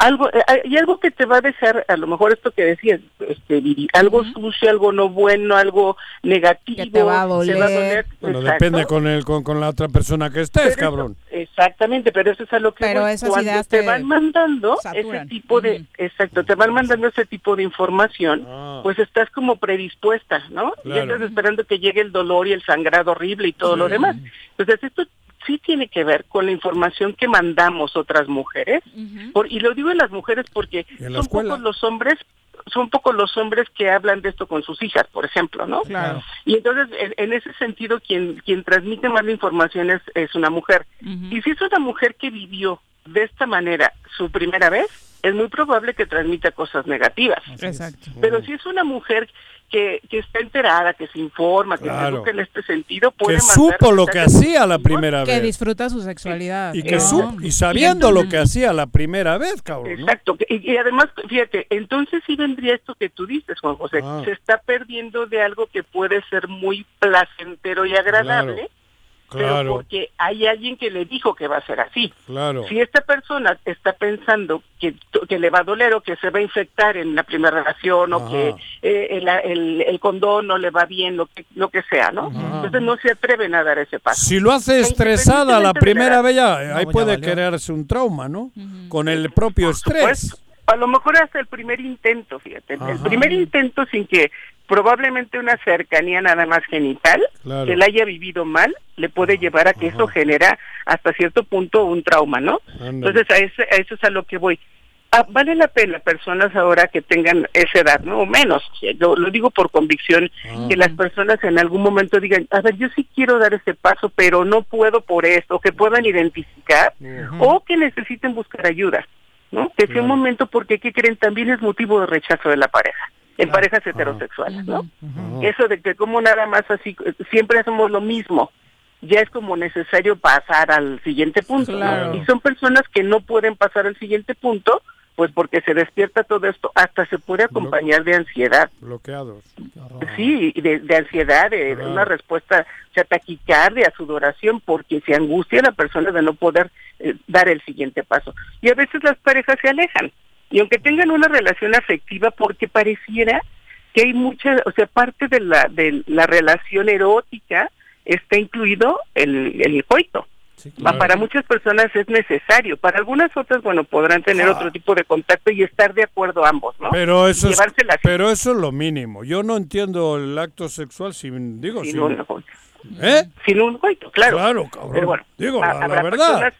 Algo 0.00 0.28
eh, 0.30 0.62
y 0.64 0.76
algo 0.76 0.98
que 1.00 1.10
te 1.10 1.24
va 1.26 1.36
a 1.38 1.40
dejar 1.40 1.84
a 1.88 1.96
lo 1.96 2.06
mejor 2.06 2.32
esto 2.32 2.50
que 2.50 2.64
decías 2.64 3.00
este 3.28 3.60
Viri, 3.60 3.88
algo 3.92 4.24
sucio 4.24 4.68
algo 4.70 4.92
no 4.92 5.08
bueno 5.08 5.56
algo 5.56 5.96
negativo 6.22 6.84
Que 6.84 6.90
te 6.90 7.02
va 7.02 7.22
a 7.22 7.26
doler. 7.26 8.06
Bueno, 8.20 8.40
exacto. 8.40 8.64
depende 8.64 8.86
con 8.86 9.06
el 9.06 9.24
con, 9.24 9.42
con 9.42 9.60
la 9.60 9.68
otra 9.68 9.88
persona 9.88 10.30
que 10.30 10.40
estés, 10.40 10.62
Pero 10.62 10.70
eso- 10.70 10.80
cabrón. 10.80 11.16
exactamente 11.30 12.12
pero 12.12 12.30
eso 12.30 12.42
es 12.44 12.52
a 12.52 12.58
lo 12.58 12.72
que 12.74 12.84
Pero 12.84 13.02
voy. 13.02 13.12
esas 13.12 13.28
cuando 13.30 13.50
ideas 13.50 13.68
te 13.68 13.80
te 13.80 13.86
van 13.86 14.04
mandando 14.06 14.76
saturan. 14.82 15.16
ese 15.16 15.26
tipo 15.26 15.60
de 15.60 15.84
exacto 15.98 16.44
te 16.44 16.54
van 16.54 16.72
mandando 16.72 17.08
ese 17.08 17.26
tipo 17.26 17.56
de 17.56 17.62
información 17.62 18.44
Ah. 18.48 18.80
pues 18.82 18.98
estás 18.98 19.28
como 19.30 19.56
predispuesta 19.56 20.42
no 20.50 20.72
y 20.84 20.90
Claro. 20.90 21.02
estás 21.14 21.20
esperando 21.28 21.64
que 21.64 21.78
llegue 21.78 22.00
el 22.00 22.12
dolor 22.12 22.46
y 22.48 22.52
el 22.52 22.62
sangrado 22.62 23.12
horrible 23.12 23.48
y 23.48 23.52
todo 23.52 23.76
lo 23.76 23.88
demás 23.88 24.16
entonces 24.56 24.82
esto 24.82 25.02
sí 25.50 25.58
tiene 25.58 25.88
que 25.88 26.04
ver 26.04 26.24
con 26.26 26.46
la 26.46 26.52
información 26.52 27.14
que 27.14 27.28
mandamos 27.28 27.96
otras 27.96 28.28
mujeres 28.28 28.82
por, 29.32 29.50
y 29.50 29.60
lo 29.60 29.74
digo 29.74 29.90
en 29.90 29.98
las 29.98 30.10
mujeres 30.10 30.46
porque 30.52 30.86
son 30.98 31.16
escuela. 31.16 31.50
pocos 31.50 31.60
los 31.60 31.84
hombres 31.84 32.14
son 32.66 32.90
pocos 32.90 33.14
los 33.14 33.36
hombres 33.36 33.66
que 33.74 33.90
hablan 33.90 34.20
de 34.20 34.28
esto 34.28 34.46
con 34.46 34.62
sus 34.62 34.82
hijas, 34.82 35.06
por 35.10 35.24
ejemplo, 35.24 35.66
¿no? 35.66 35.80
Claro. 35.82 36.22
Y 36.44 36.56
entonces, 36.56 36.88
en, 36.98 37.14
en 37.16 37.32
ese 37.32 37.52
sentido, 37.54 38.00
quien 38.00 38.36
quien 38.44 38.62
transmite 38.64 39.08
más 39.08 39.24
la 39.24 39.32
información 39.32 39.90
es, 39.90 40.02
es 40.14 40.34
una 40.34 40.50
mujer. 40.50 40.86
Y 41.00 41.40
si 41.42 41.50
es 41.50 41.60
una 41.62 41.78
mujer 41.78 42.16
que 42.16 42.30
vivió 42.30 42.80
de 43.06 43.24
esta 43.24 43.46
manera 43.46 43.92
su 44.16 44.30
primera 44.30 44.68
vez, 44.68 45.09
es 45.22 45.34
muy 45.34 45.48
probable 45.48 45.94
que 45.94 46.06
transmita 46.06 46.50
cosas 46.50 46.86
negativas. 46.86 47.42
Exacto. 47.60 48.10
Pero 48.20 48.42
si 48.42 48.52
es 48.52 48.64
una 48.66 48.84
mujer 48.84 49.28
que, 49.70 50.02
que 50.10 50.18
está 50.18 50.40
enterada, 50.40 50.94
que 50.94 51.06
se 51.06 51.18
informa, 51.18 51.78
que 51.78 51.84
se 51.84 52.08
educa 52.08 52.30
en 52.30 52.40
este 52.40 52.62
sentido, 52.62 53.12
puede 53.12 53.36
que 53.36 53.40
supo 53.40 53.92
lo 53.92 54.04
que 54.06 54.18
hacía 54.18 54.66
la 54.66 54.78
primera 54.78 55.24
vez. 55.24 55.28
Que 55.28 55.40
disfruta 55.40 55.88
su 55.88 56.02
sexualidad. 56.02 56.74
Y, 56.74 56.82
que 56.82 56.98
y 57.42 57.52
sabiendo 57.52 58.10
lo 58.10 58.28
que 58.28 58.38
hacía 58.38 58.72
la 58.72 58.86
primera 58.86 59.38
vez, 59.38 59.62
cabrón. 59.62 60.00
Exacto. 60.00 60.36
Y, 60.48 60.76
además, 60.76 61.08
fíjate, 61.28 61.66
entonces 61.70 62.22
sí 62.26 62.34
vendría 62.36 62.74
esto 62.74 62.94
que 62.96 63.08
tú 63.08 63.26
dices, 63.26 63.58
Juan 63.60 63.76
José. 63.76 64.00
Ah. 64.02 64.22
Se 64.24 64.32
está 64.32 64.58
perdiendo 64.58 65.26
de 65.26 65.40
algo 65.40 65.68
que 65.68 65.84
puede 65.84 66.22
ser 66.28 66.48
muy 66.48 66.84
placentero 66.98 67.86
y 67.86 67.94
agradable. 67.94 68.54
Claro. 68.54 68.79
Pero 69.32 69.74
porque 69.74 70.10
hay 70.18 70.46
alguien 70.46 70.76
que 70.76 70.90
le 70.90 71.04
dijo 71.04 71.34
que 71.34 71.48
va 71.48 71.58
a 71.58 71.66
ser 71.66 71.80
así. 71.80 72.12
Claro. 72.26 72.64
Si 72.68 72.80
esta 72.80 73.00
persona 73.00 73.58
está 73.64 73.92
pensando 73.92 74.62
que, 74.80 74.94
que 75.28 75.38
le 75.38 75.50
va 75.50 75.60
a 75.60 75.64
doler 75.64 75.94
o 75.94 76.00
que 76.00 76.16
se 76.16 76.30
va 76.30 76.38
a 76.38 76.42
infectar 76.42 76.96
en 76.96 77.14
la 77.14 77.22
primera 77.22 77.62
relación 77.62 78.12
o 78.12 78.28
que 78.30 78.54
eh, 78.82 79.08
el, 79.10 79.28
el, 79.28 79.80
el, 79.82 80.00
condón 80.00 80.46
no 80.46 80.58
le 80.58 80.70
va 80.70 80.84
bien, 80.84 81.16
lo 81.16 81.26
que, 81.26 81.44
lo 81.54 81.68
que 81.68 81.82
sea, 81.82 82.10
¿no? 82.10 82.28
Entonces 82.28 82.82
no 82.82 82.96
se 82.96 83.12
atreven 83.12 83.54
a 83.54 83.62
dar 83.62 83.78
ese 83.78 83.98
paso. 83.98 84.24
Si 84.24 84.40
lo 84.40 84.52
hace 84.52 84.80
estresada 84.80 85.60
la 85.60 85.72
primera 85.72 86.22
vez, 86.22 86.36
ya, 86.36 86.76
ahí 86.76 86.86
puede 86.86 87.20
crearse 87.20 87.72
un 87.72 87.86
trauma, 87.86 88.28
¿no? 88.28 88.50
Con 88.88 89.08
el 89.08 89.30
propio 89.30 89.70
estrés. 89.70 90.36
a 90.66 90.76
lo 90.76 90.86
mejor 90.86 91.16
hasta 91.18 91.40
el 91.40 91.46
primer 91.46 91.80
intento, 91.80 92.38
fíjate. 92.38 92.74
El 92.74 92.98
primer 92.98 93.32
intento 93.32 93.84
sin 93.86 94.06
que 94.06 94.30
probablemente 94.70 95.36
una 95.38 95.56
cercanía 95.64 96.22
nada 96.22 96.46
más 96.46 96.64
genital, 96.66 97.20
Claro. 97.42 97.66
que 97.66 97.76
la 97.76 97.86
haya 97.86 98.04
vivido 98.04 98.44
mal, 98.44 98.72
le 98.96 99.08
puede 99.08 99.36
llevar 99.36 99.66
a 99.66 99.72
que 99.74 99.88
eso 99.88 100.06
genera 100.06 100.56
hasta 100.86 101.12
cierto 101.12 101.42
punto 101.42 101.84
un 101.84 102.04
trauma, 102.04 102.38
¿no? 102.40 102.60
Ándale. 102.80 102.88
Entonces 102.90 103.26
a 103.30 103.38
eso, 103.38 103.62
a 103.62 103.76
eso 103.76 103.94
es 103.96 104.04
a 104.04 104.10
lo 104.10 104.22
que 104.22 104.38
voy. 104.38 104.60
Ah, 105.10 105.26
vale 105.28 105.56
la 105.56 105.66
pena 105.66 105.98
personas 105.98 106.54
ahora 106.54 106.86
que 106.86 107.02
tengan 107.02 107.48
esa 107.52 107.80
edad, 107.80 108.00
¿no? 108.02 108.20
O 108.20 108.26
menos. 108.26 108.62
Lo, 109.00 109.16
lo 109.16 109.30
digo 109.32 109.50
por 109.50 109.72
convicción, 109.72 110.30
Ah. 110.48 110.66
que 110.68 110.76
las 110.76 110.90
personas 110.90 111.42
en 111.42 111.58
algún 111.58 111.82
momento 111.82 112.20
digan, 112.20 112.46
a 112.52 112.60
ver, 112.60 112.76
yo 112.76 112.86
sí 112.94 113.08
quiero 113.12 113.40
dar 113.40 113.52
ese 113.54 113.74
paso, 113.74 114.08
pero 114.14 114.44
no 114.44 114.62
puedo 114.62 115.00
por 115.00 115.26
esto, 115.26 115.58
que 115.58 115.72
puedan 115.72 116.06
identificar 116.06 116.94
o 117.40 117.64
que 117.64 117.76
necesiten 117.76 118.34
buscar 118.36 118.64
ayuda, 118.68 119.04
¿no? 119.50 119.72
Que 119.76 119.88
sea 119.88 120.00
un 120.00 120.06
momento 120.06 120.46
porque, 120.46 120.78
¿qué 120.78 120.92
creen? 120.92 121.16
También 121.16 121.50
es 121.50 121.60
motivo 121.60 121.98
de 122.00 122.06
rechazo 122.06 122.48
de 122.48 122.56
la 122.56 122.68
pareja, 122.68 123.10
en 123.38 123.50
parejas 123.50 123.86
heterosexuales, 123.86 124.64
¿no? 124.66 124.86
Eso 125.42 125.68
de 125.68 125.80
que 125.80 125.94
como 125.94 126.20
nada 126.20 126.46
más 126.46 126.70
así, 126.70 126.96
siempre 127.30 127.58
hacemos 127.58 127.90
lo 127.90 128.00
mismo, 128.00 128.50
ya 129.02 129.20
es 129.20 129.30
como 129.30 129.56
necesario 129.56 130.16
pasar 130.16 130.70
al 130.70 131.00
siguiente 131.02 131.42
punto. 131.42 131.72
Y 132.14 132.24
son 132.26 132.40
personas 132.40 132.82
que 132.92 133.02
no 133.02 133.20
pueden 133.20 133.56
pasar 133.56 133.86
al 133.86 133.96
siguiente 133.98 134.34
punto, 134.34 134.82
pues 135.16 135.32
porque 135.32 135.60
se 135.62 135.74
despierta 135.74 136.24
todo 136.24 136.46
esto, 136.46 136.70
hasta 136.74 137.04
se 137.06 137.18
puede 137.18 137.44
acompañar 137.44 138.04
de 138.04 138.14
ansiedad. 138.14 138.70
Bloqueados. 138.80 139.42
Sí, 140.16 140.52
de, 140.56 140.80
de 140.80 140.96
ansiedad, 140.96 141.50
de, 141.50 141.76
de 141.76 141.86
una 141.86 142.04
respuesta, 142.04 142.66
o 142.90 142.94
sea, 142.94 143.04
taquicardia, 143.04 143.92
sudoración, 143.96 144.60
porque 144.60 145.00
se 145.00 145.14
angustia 145.14 145.62
la 145.62 145.72
persona 145.72 146.10
de 146.10 146.22
no 146.22 146.34
poder 146.34 146.70
eh, 146.98 147.14
dar 147.26 147.48
el 147.48 147.60
siguiente 147.62 148.02
paso. 148.02 148.34
Y 148.60 148.70
a 148.70 148.74
veces 148.74 149.02
las 149.02 149.16
parejas 149.18 149.56
se 149.60 149.68
alejan. 149.68 150.10
Y 150.50 150.58
aunque 150.60 150.78
tengan 150.78 151.10
una 151.10 151.28
relación 151.28 151.74
afectiva, 151.74 152.30
porque 152.30 152.68
pareciera 152.68 153.40
que 153.94 154.02
hay 154.02 154.12
mucha, 154.14 154.56
o 154.66 154.72
sea, 154.72 154.86
parte 154.86 155.28
de 155.28 155.40
la, 155.40 155.66
de 155.70 156.02
la 156.06 156.26
relación 156.26 156.88
erótica 156.88 157.70
está 158.04 158.38
incluido 158.38 158.98
el, 159.14 159.60
el 159.64 159.84
coito. 159.84 160.26
claro. 160.76 160.98
Para 160.98 161.16
muchas 161.16 161.44
personas 161.44 161.86
es 161.94 162.08
necesario, 162.08 162.76
para 162.76 162.98
algunas 162.98 163.34
otras, 163.36 163.62
bueno, 163.62 163.84
podrán 163.84 164.22
tener 164.22 164.48
otro 164.48 164.70
tipo 164.72 164.94
de 164.94 165.04
contacto 165.04 165.50
y 165.50 165.62
estar 165.62 165.94
de 165.94 166.04
acuerdo 166.04 166.44
ambos, 166.44 166.78
¿no? 166.80 166.90
Pero 166.90 167.28
eso, 167.28 167.48
es, 167.48 167.60
pero 168.02 168.30
eso 168.30 168.52
es 168.52 168.56
lo 168.58 168.72
mínimo. 168.72 169.24
Yo 169.24 169.42
no 169.42 169.56
entiendo 169.56 170.16
el 170.18 170.38
acto 170.38 170.68
sexual 170.68 171.14
sin, 171.14 171.60
digo, 171.60 171.82
Sin 171.82 171.92
sin, 171.92 172.00
un 172.00 172.16
coito. 172.24 172.48
¿eh? 173.00 173.24
Sin 173.46 173.60
un 173.60 173.78
coito, 173.78 174.10
claro. 174.10 174.36
Claro, 174.36 174.68
cabrón. 174.72 174.92
Pero 174.92 175.06
bueno, 175.06 175.24
digo, 175.38 175.60
la, 175.60 175.86
verdad. 175.88 176.10
personas- 176.10 176.54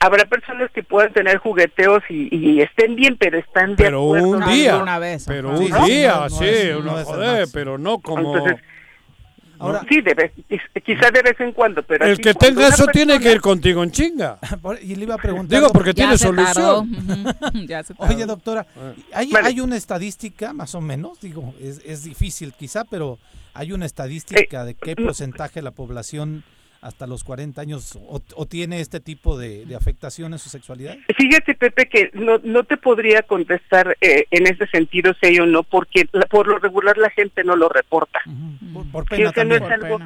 habrá 0.00 0.24
personas 0.26 0.70
que 0.70 0.82
puedan 0.82 1.12
tener 1.12 1.38
jugueteos 1.38 2.02
y, 2.08 2.28
y 2.34 2.60
estén 2.60 2.96
bien, 2.96 3.16
pero 3.18 3.38
están 3.38 3.76
de 3.76 3.84
Pero 3.84 4.04
acuerdo. 4.04 4.28
un 4.28 4.48
día, 4.52 4.76
una 4.76 4.98
vez, 4.98 5.24
pero 5.26 5.50
un 5.50 5.64
día, 5.86 6.28
sí, 6.28 6.44
no 6.84 6.98
el 6.98 7.04
joder, 7.04 7.48
pero 7.52 7.78
no 7.78 7.98
como... 7.98 8.36
Entonces, 8.36 8.60
sí, 9.88 10.00
de 10.00 10.14
vez, 10.14 10.32
quizá 10.84 11.10
de 11.10 11.22
vez 11.22 11.40
en 11.40 11.52
cuando, 11.52 11.82
pero 11.82 12.04
el 12.04 12.12
así 12.12 12.22
que 12.22 12.34
tenga 12.34 12.60
una 12.60 12.68
eso 12.68 12.86
tiene 12.86 13.18
que 13.18 13.32
ir 13.32 13.40
contigo 13.40 13.82
en 13.82 13.90
chinga. 13.90 14.38
Y 14.82 14.94
le 14.94 15.02
iba 15.04 15.16
a 15.16 15.18
preguntar. 15.18 15.58
Digo, 15.58 15.72
porque 15.72 15.90
Ya 15.90 15.94
tiene 15.94 16.18
se 16.18 16.26
solución. 16.26 16.88
ya 17.66 17.82
se. 17.82 17.94
Oye, 17.98 18.24
doctora, 18.24 18.66
¿hay, 19.12 19.30
Vale. 19.32 19.48
hay 19.48 19.60
una 19.60 19.76
estadística, 19.76 20.52
más 20.52 20.74
o 20.76 20.80
menos, 20.80 21.20
digo, 21.20 21.54
es, 21.60 21.80
es 21.84 22.04
difícil 22.04 22.52
quizá, 22.52 22.84
pero 22.84 23.18
hay 23.54 23.72
una 23.72 23.86
estadística 23.86 24.64
de 24.64 24.74
qué 24.74 24.94
porcentaje 24.94 25.54
de 25.56 25.62
la 25.62 25.72
población 25.72 26.44
hasta 26.80 27.06
los 27.06 27.24
40 27.24 27.60
años 27.60 27.96
o, 27.96 28.20
o 28.36 28.46
tiene 28.46 28.80
este 28.80 29.00
tipo 29.00 29.36
de, 29.38 29.66
de 29.66 29.74
afectación 29.76 30.32
en 30.32 30.38
su 30.38 30.48
sexualidad? 30.48 30.96
Fíjate, 31.16 31.54
Pepe, 31.54 31.88
que 31.88 32.10
no, 32.12 32.38
no 32.44 32.64
te 32.64 32.76
podría 32.76 33.22
contestar 33.22 33.96
eh, 34.00 34.26
en 34.30 34.46
ese 34.46 34.66
sentido, 34.68 35.12
sí 35.22 35.38
o 35.40 35.46
no, 35.46 35.62
porque 35.64 36.08
la- 36.12 36.26
por 36.26 36.46
lo 36.46 36.58
regular 36.58 36.96
la 36.98 37.10
gente 37.10 37.42
no 37.44 37.56
lo 37.56 37.68
reporta. 37.68 38.20
Por, 38.72 38.90
por 38.92 39.04
pena 39.06 39.32
no 39.44 39.54
es 39.56 39.62
algo- 39.72 39.98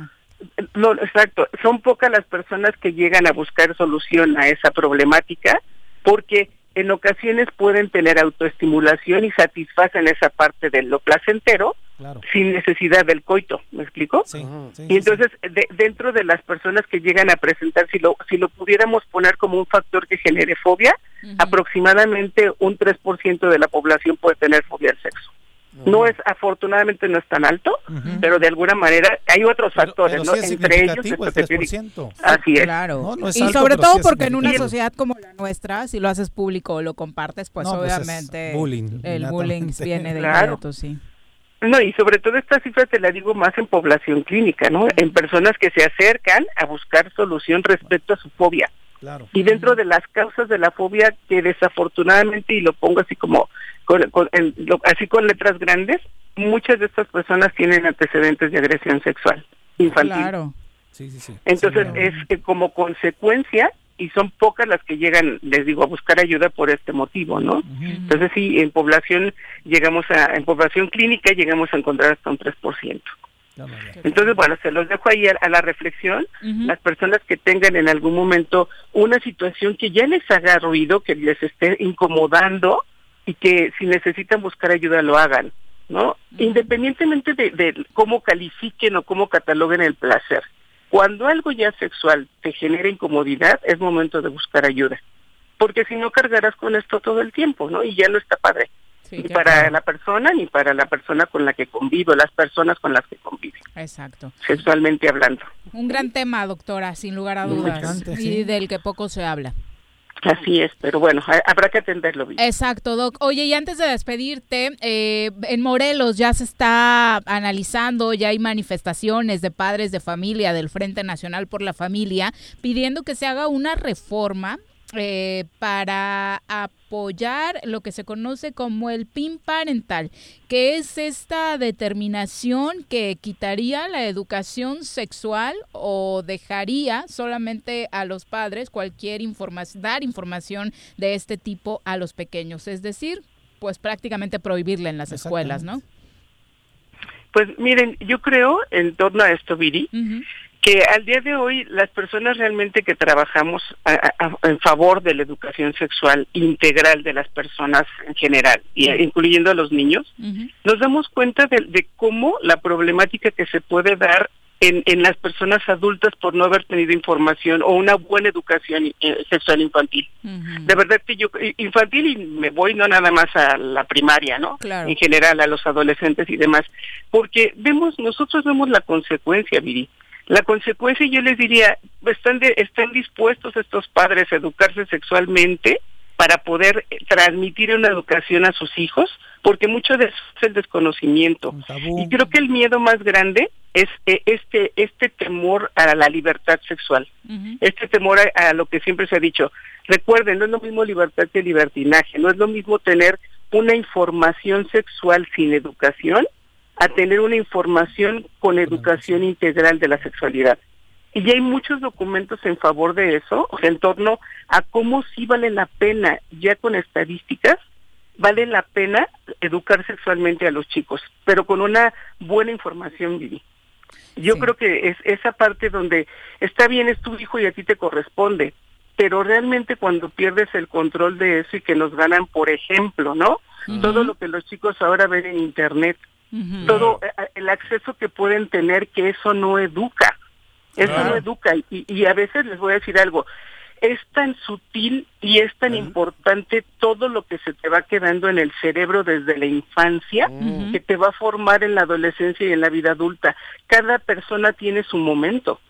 No, 0.74 0.93
exacto. 0.94 1.47
Son 1.62 1.81
pocas 1.81 2.11
las 2.11 2.24
personas 2.24 2.73
que 2.81 2.93
llegan 2.93 3.27
a 3.27 3.32
buscar 3.32 3.77
solución 3.77 4.36
a 4.39 4.49
esa 4.49 4.70
problemática 4.70 5.61
porque 6.03 6.51
en 6.74 6.90
ocasiones 6.90 7.49
pueden 7.57 7.90
tener 7.90 8.19
autoestimulación 8.19 9.24
y 9.24 9.31
satisfacen 9.32 10.09
esa 10.09 10.31
parte 10.31 10.70
de 10.70 10.82
lo 10.82 10.99
placentero 11.01 11.77
Claro. 12.03 12.20
sin 12.33 12.53
necesidad 12.53 13.05
del 13.07 13.23
coito, 13.23 13.61
¿me 13.70 13.83
explico? 13.83 14.23
Sí, 14.27 14.45
sí, 14.74 14.87
Y 14.89 14.97
entonces, 14.97 15.29
de- 15.43 15.69
dentro 15.77 16.12
de 16.12 16.24
las 16.24 16.43
personas 16.43 16.87
que 16.87 17.01
llegan 17.01 17.31
a 17.31 17.37
presentar, 17.37 17.87
si 17.91 17.99
lo, 17.99 18.16
si 18.29 18.37
lo 18.37 18.49
pudiéramos 18.49 19.05
poner 19.11 19.37
como 19.37 19.59
un 19.59 19.66
factor 19.66 20.07
que 20.07 20.19
genere 20.19 20.55
fobia, 20.57 20.95
aproximadamente 21.39 22.51
un 22.59 22.77
3% 22.77 23.49
de 23.49 23.59
la 23.59 23.69
población 23.69 24.16
puede 24.16 24.37
tener 24.37 24.65
fobia 24.65 24.91
al 24.91 24.99
sexo. 25.03 25.31
No 25.87 26.07
es, 26.07 26.15
afortunadamente 26.27 27.09
no 27.09 27.19
es 27.19 27.27
tan 27.29 27.47
alto, 27.47 27.79
pero 28.20 28.39
de 28.39 28.47
alguna 28.47 28.74
manera 28.74 29.19
hay 29.27 29.43
otros 29.43 29.73
factores, 29.73 30.20
pero 30.20 30.24
¿no? 30.24 30.33
sí 30.35 30.41
es 30.45 30.51
Entre 30.51 30.85
ellos, 30.85 30.99
el 30.99 31.12
esto 31.12 31.24
que 31.24 31.33
te 31.33 31.47
digo. 31.47 31.62
3%. 31.62 32.12
Así 32.23 32.55
es. 32.55 32.62
Claro. 32.65 33.01
No, 33.03 33.16
no 33.16 33.29
es 33.29 33.37
y 33.39 33.43
alto, 33.45 33.59
sobre 33.59 33.77
todo 33.77 33.99
porque 34.03 34.24
en 34.27 34.35
una 34.35 34.53
sociedad 34.53 34.93
como 34.95 35.15
la 35.19 35.33
nuestra, 35.33 35.89
si 35.89 35.99
lo 35.99 36.11
haces 36.11 36.29
público 36.29 36.74
o 36.74 36.83
lo 36.83 36.93
compartes, 36.93 37.49
pues 37.49 37.66
No, 37.66 37.79
pues 37.79 37.91
es 37.91 37.97
obviamente 37.99 38.53
bullying, 38.55 39.01
el 39.03 39.24
bullying 39.27 39.70
viene 39.83 40.12
de 40.12 40.20
Claro. 40.20 40.39
inmediato, 40.45 40.73
sí. 40.74 40.99
No, 41.63 41.81
y 41.81 41.93
sobre 41.95 42.19
todo 42.19 42.37
esta 42.39 42.61
cifra 42.61 42.87
te 42.87 43.01
la 43.01 43.11
digo 43.11 43.35
más 43.35 43.57
en 43.57 43.67
población 43.67 44.23
clínica, 44.23 44.69
¿no? 44.71 44.89
En 44.97 45.13
personas 45.13 45.53
que 45.59 45.71
se 45.71 45.85
acercan 45.85 46.45
a 46.57 46.67
buscar 46.67 47.13
solución 47.15 47.63
respecto 47.63 48.15
a 48.15 48.17
su 48.17 48.29
fobia. 48.31 48.71
Claro. 49.01 49.29
Y 49.33 49.43
dentro 49.43 49.75
de 49.75 49.85
las 49.85 50.07
causas 50.13 50.49
de 50.49 50.59
la 50.59 50.71
fobia, 50.71 51.15
que 51.29 51.43
desafortunadamente, 51.43 52.55
y 52.55 52.61
lo 52.61 52.73
pongo 52.73 53.01
así 53.01 53.17
como, 53.17 53.49
con, 53.85 54.03
con- 54.11 54.29
en- 54.33 54.55
lo- 54.59 54.81
así 54.85 55.07
con 55.09 55.27
letras 55.27 55.59
grandes, 55.59 56.01
muchas 56.37 56.79
de 56.79 56.87
estas 56.87 57.09
personas 57.09 57.53
tienen 57.55 57.85
antecedentes 57.87 58.53
de 58.53 58.59
agresión 58.59 59.03
sexual 59.03 59.45
infantil. 59.79 60.13
Claro. 60.23 60.55
Sí, 60.93 61.11
sí, 61.11 61.19
sí. 61.21 61.37
Entonces 61.45 61.87
Sí, 61.95 61.99
es 62.01 62.15
que 62.29 62.41
como 62.43 62.73
consecuencia, 62.75 63.71
y 64.03 64.09
son 64.11 64.33
pocas 64.33 64.66
las 64.66 64.83
que 64.83 64.99
llegan, 64.99 65.39
les 65.43 65.65
digo, 65.65 65.85
a 65.85 65.87
buscar 65.87 66.19
ayuda 66.19 66.49
por 66.49 66.70
este 66.70 66.93
motivo, 66.93 67.39
¿no? 67.39 67.62
Entonces 67.81 68.33
sí, 68.35 68.59
en 68.59 68.73
población 68.73 69.33
llegamos 69.65 70.05
a, 70.11 70.35
en 70.35 70.45
población 70.45 70.89
clínica 70.89 71.33
llegamos 71.33 71.73
a 71.73 71.77
encontrar 71.77 72.15
hasta 72.15 72.31
un 72.31 72.39
3%. 72.39 73.01
Entonces, 74.03 74.35
bueno, 74.35 74.57
se 74.61 74.73
los 74.73 74.89
dejo 74.89 75.09
ahí 75.09 75.29
a, 75.29 75.37
a 75.41 75.49
la 75.49 75.61
reflexión. 75.61 76.27
Las 76.41 76.81
personas 76.81 77.20
que 77.29 77.37
tengan 77.37 77.77
en 77.77 77.89
algún 77.89 78.15
momento 78.15 78.69
una 78.93 79.20
situación 79.20 79.77
que 79.77 79.93
ya 79.93 80.05
les 80.09 80.29
haga 80.31 80.59
ruido, 80.59 81.01
que 81.01 81.15
les 81.15 81.41
esté 81.41 81.77
incomodando 81.79 82.85
y 83.24 83.35
que 83.35 83.73
si 83.79 83.87
necesitan 83.87 84.43
buscar 84.43 84.73
ayuda 84.73 85.01
lo 85.01 85.16
hagan, 85.16 85.53
¿no? 85.89 86.16
Independientemente 86.39 87.35
de, 87.35 87.51
de 87.51 87.87
cómo 87.93 88.20
califiquen 88.20 88.97
o 88.97 89.03
cómo 89.03 89.29
cataloguen 89.29 89.81
el 89.81 89.95
placer. 89.95 90.43
Cuando 90.93 91.27
algo 91.27 91.52
ya 91.52 91.73
sexual 91.78 92.28
te 92.43 92.52
genera 92.52 92.86
incomodidad, 92.86 93.59
es 93.64 93.81
momento 93.81 94.20
de 94.20 94.28
buscar 94.28 94.66
ayuda. 94.66 95.01
Porque 95.56 95.86
si 95.86 95.97
no 95.97 96.10
cargarás 96.10 96.55
con 96.55 96.77
esto 96.77 97.01
todo 97.01 97.23
el 97.23 97.32
tiempo, 97.32 97.70
¿no? 97.70 97.82
Y 97.82 97.94
ya 97.94 98.09
no 98.09 98.19
está 98.19 98.36
padre. 98.36 98.69
ni 99.10 99.23
qué 99.23 99.31
para 99.31 99.70
la 99.70 99.81
persona 99.81 100.32
ni 100.35 100.44
para 100.44 100.74
la 100.74 100.85
persona 100.85 101.24
con 101.24 101.47
la 101.47 101.55
que 101.55 101.66
convivo, 101.66 102.14
las 102.14 102.31
personas 102.32 102.78
con 102.78 102.93
las 102.93 103.06
que 103.06 103.16
convive, 103.16 103.59
Exacto. 103.74 104.32
sexualmente 104.47 105.09
hablando. 105.09 105.40
Un 105.73 105.89
gran 105.89 106.12
tema, 106.12 106.47
doctora, 106.47 106.94
sin 106.94 107.14
lugar 107.14 107.39
a 107.39 107.47
dudas. 107.47 108.02
Y 108.06 108.16
sí. 108.16 108.44
del 108.44 108.69
que 108.69 108.78
poco 108.78 109.09
se 109.09 109.24
habla. 109.24 109.55
Así 110.23 110.61
es, 110.61 110.70
pero 110.81 111.01
bueno, 111.01 111.20
ha- 111.27 111.43
habrá 111.51 111.69
que 111.69 111.78
atenderlo 111.78 112.27
bien. 112.27 112.39
Exacto, 112.40 112.94
Doc. 112.97 113.16
Oye, 113.20 113.44
y 113.44 113.55
antes 113.55 113.77
de 113.78 113.86
despedirte, 113.86 114.70
eh, 114.81 115.31
en 115.49 115.61
Morelos 115.62 116.16
ya 116.16 116.32
se 116.32 116.44
está 116.44 117.16
analizando, 117.27 118.15
ya 118.15 118.28
hay 118.28 118.39
manifestaciones 118.39 119.40
de 119.40 119.51
padres 119.51 119.90
de 119.90 119.99
familia 120.01 120.53
del 120.53 120.70
Frente 120.70 121.03
Nacional 121.03 121.49
por 121.49 121.61
la 121.61 121.73
Familia 121.73 122.32
pidiendo 122.61 123.03
que 123.03 123.16
se 123.16 123.27
haga 123.27 123.49
una 123.49 123.74
reforma 123.74 124.59
eh, 124.94 125.44
para 125.59 126.43
apoyar 126.48 127.60
lo 127.64 127.81
que 127.81 127.93
se 127.93 128.05
conoce 128.05 128.52
como 128.52 128.90
el 128.90 129.06
PIN 129.06 129.39
parental, 129.39 130.10
que 130.48 130.77
es 130.77 130.98
esta 130.98 131.56
determinación 131.56 132.85
que 132.89 133.16
quitaría 133.19 133.89
la 133.89 134.06
educación 134.06 134.85
sexual 134.85 135.55
o 135.73 136.23
dejaría 136.23 137.06
solamente 137.09 137.89
a 137.90 138.05
los 138.05 138.27
padres 138.27 138.69
cualquier 138.69 139.23
información, 139.23 139.82
dar 139.82 140.05
información 140.05 140.74
de 140.98 141.14
este 141.14 141.39
tipo 141.39 141.81
a 141.85 141.97
los 141.97 142.12
pequeños, 142.12 142.69
es 142.69 142.82
decir, 142.82 143.23
pues 143.60 143.78
prácticamente 143.78 144.40
prohibirla 144.40 144.90
en 144.90 144.98
las 144.98 145.12
escuelas, 145.12 145.62
¿no? 145.62 145.81
Pues 147.32 147.48
miren, 147.59 147.97
yo 148.01 148.20
creo 148.20 148.59
en 148.70 148.94
torno 148.94 149.23
a 149.23 149.32
esto, 149.32 149.56
Viri, 149.56 149.89
que 150.63 150.81
al 150.85 151.05
día 151.05 151.21
de 151.21 151.35
hoy 151.35 151.65
las 151.65 151.91
personas 151.91 152.39
realmente 152.39 152.83
que 152.83 152.95
trabajamos 152.95 153.63
en 154.45 154.59
favor 154.61 155.03
de 155.03 155.13
la 155.13 155.25
educación 155.25 155.75
sexual 155.75 156.29
integral 156.33 157.03
de 157.03 157.13
las 157.13 157.29
personas 157.29 157.83
en 158.07 158.15
general, 158.15 158.63
y, 158.73 158.89
incluyendo 158.89 159.51
a 159.51 159.55
los 159.55 159.73
niños, 159.73 160.15
nos 160.63 160.79
damos 160.79 161.09
cuenta 161.09 161.49
de, 161.49 161.89
cómo 161.97 162.37
la 162.43 162.59
problemática 162.59 163.33
que 163.33 163.45
se 163.47 163.61
puede 163.61 163.97
dar 163.97 164.31
en, 164.61 165.03
las 165.03 165.17
personas 165.17 165.69
adultas 165.69 166.15
por 166.21 166.35
no 166.35 166.45
haber 166.45 166.65
tenido 166.65 166.93
información 166.93 167.63
o 167.63 167.71
una 167.71 167.97
buena 167.97 168.29
educación 168.29 168.93
eh, 169.01 169.25
sexual 169.29 169.61
infantil. 169.63 170.09
De 170.23 170.75
verdad 170.77 171.03
que 171.05 171.17
yo, 171.17 171.29
infantil 171.57 172.07
y 172.07 172.17
me 172.25 172.51
voy 172.51 172.75
no 172.75 172.87
nada 172.87 173.11
más 173.11 173.35
a 173.35 173.57
la 173.57 173.83
primaria, 173.83 174.39
¿no? 174.39 174.59
En 174.63 174.95
general 174.95 175.41
a 175.41 175.49
los 175.49 175.67
adolescentes 175.67 176.31
y 176.31 176.37
demás, 176.37 176.63
porque 177.11 177.53
vemos, 177.57 177.99
nosotros 177.99 178.45
vemos 178.45 178.69
la 178.69 178.81
consecuencia, 178.81 179.59
Viri. 179.59 179.89
La 180.33 180.41
consecuencia, 180.41 181.07
yo 181.07 181.21
les 181.21 181.37
diría, 181.37 181.77
están, 182.07 182.41
están 182.57 182.91
dispuestos 182.91 183.55
estos 183.55 183.87
padres 183.89 184.33
a 184.33 184.37
educarse 184.37 184.87
sexualmente 184.87 185.83
para 186.17 186.39
poder 186.39 186.87
transmitir 187.07 187.75
una 187.75 187.89
educación 187.89 188.47
a 188.47 188.53
sus 188.53 188.79
hijos, 188.79 189.11
porque 189.43 189.69
mucho 189.69 189.99
de 189.99 190.07
eso 190.07 190.17
es 190.37 190.43
el 190.45 190.55
desconocimiento. 190.55 191.55
Y 191.99 192.09
creo 192.09 192.31
que 192.31 192.39
el 192.39 192.49
miedo 192.49 192.81
más 192.81 193.03
grande 193.03 193.51
es 193.75 193.91
este 194.25 194.73
este 194.77 195.11
temor 195.11 195.71
a 195.75 195.95
la 195.95 196.09
libertad 196.09 196.59
sexual, 196.67 197.07
este 197.61 197.87
temor 197.89 198.19
a, 198.35 198.55
lo 198.55 198.65
que 198.65 198.81
siempre 198.81 199.07
se 199.09 199.17
ha 199.17 199.21
dicho. 199.21 199.53
Recuerden, 199.87 200.39
no 200.39 200.47
es 200.47 200.51
lo 200.51 200.61
mismo 200.61 200.83
libertad 200.83 201.29
que 201.31 201.43
libertinaje, 201.43 202.19
no 202.19 202.31
es 202.31 202.39
lo 202.39 202.49
mismo 202.49 202.79
tener 202.79 203.21
una 203.51 203.75
información 203.75 204.67
sexual 204.71 205.29
sin 205.37 205.53
educación 205.53 206.27
a 206.77 206.89
tener 206.89 207.20
una 207.20 207.36
información 207.36 208.27
con 208.39 208.59
educación 208.59 209.23
integral 209.23 209.78
de 209.78 209.89
la 209.89 210.03
sexualidad. 210.03 210.59
Y 211.15 211.23
ya 211.23 211.35
hay 211.35 211.40
muchos 211.40 211.81
documentos 211.81 212.40
en 212.44 212.57
favor 212.57 212.94
de 212.94 213.16
eso, 213.16 213.47
o 213.51 213.59
sea, 213.59 213.69
en 213.69 213.78
torno 213.78 214.19
a 214.49 214.62
cómo 214.62 215.03
sí 215.15 215.27
vale 215.27 215.51
la 215.51 215.66
pena, 215.66 216.19
ya 216.31 216.57
con 216.57 216.74
estadísticas, 216.74 217.59
vale 218.16 218.47
la 218.47 218.62
pena 218.62 219.09
educar 219.40 219.85
sexualmente 219.86 220.47
a 220.47 220.51
los 220.51 220.66
chicos, 220.69 221.03
pero 221.24 221.44
con 221.44 221.61
una 221.61 221.93
buena 222.19 222.51
información, 222.51 223.19
Vivi. 223.19 223.43
Yo 224.16 224.39
creo 224.39 224.57
que 224.57 224.89
es 224.89 224.97
esa 225.05 225.32
parte 225.32 225.70
donde 225.70 226.07
está 226.40 226.69
bien, 226.69 226.89
es 226.89 227.01
tu 227.01 227.15
hijo 227.19 227.39
y 227.39 227.47
a 227.47 227.53
ti 227.53 227.62
te 227.62 227.77
corresponde, 227.77 228.55
pero 228.97 229.23
realmente 229.23 229.77
cuando 229.77 230.09
pierdes 230.11 230.49
el 230.55 230.69
control 230.69 231.19
de 231.19 231.40
eso 231.40 231.57
y 231.57 231.61
que 231.61 231.74
nos 231.74 231.94
ganan, 231.94 232.27
por 232.27 232.51
ejemplo, 232.51 233.15
¿no? 233.15 233.40
Todo 233.81 234.03
lo 234.05 234.15
que 234.15 234.28
los 234.28 234.44
chicos 234.44 234.77
ahora 234.81 235.07
ven 235.07 235.24
en 235.24 235.39
Internet, 235.39 235.97
todo 236.67 237.01
eh, 237.03 237.13
eh, 237.19 237.29
el 237.35 237.49
acceso 237.49 237.95
que 237.95 238.09
pueden 238.09 238.49
tener, 238.49 238.89
que 238.89 239.11
eso 239.11 239.35
no 239.35 239.59
educa, 239.59 240.19
eso 240.77 241.05
no 241.05 241.17
educa. 241.17 241.55
Y, 241.55 241.85
y 241.87 242.07
a 242.07 242.15
veces 242.15 242.47
les 242.47 242.59
voy 242.59 242.73
a 242.73 242.79
decir 242.79 242.99
algo, 242.99 243.27
es 243.83 243.99
tan 244.13 244.37
sutil 244.47 245.09
y 245.21 245.41
es 245.41 245.53
tan 245.57 245.75
importante 245.75 246.65
todo 246.79 247.09
lo 247.09 247.23
que 247.23 247.39
se 247.39 247.53
te 247.53 247.69
va 247.69 247.83
quedando 247.83 248.29
en 248.29 248.39
el 248.39 248.53
cerebro 248.61 249.03
desde 249.03 249.37
la 249.37 249.47
infancia 249.47 250.31
que 250.71 250.79
te 250.79 250.97
va 250.97 251.09
a 251.09 251.13
formar 251.13 251.65
en 251.65 251.75
la 251.75 251.83
adolescencia 251.83 252.47
y 252.47 252.53
en 252.53 252.61
la 252.61 252.69
vida 252.69 252.93
adulta. 252.93 253.37
Cada 253.67 253.99
persona 253.99 254.53
tiene 254.53 254.85
su 254.85 254.99
momento. 254.99 255.61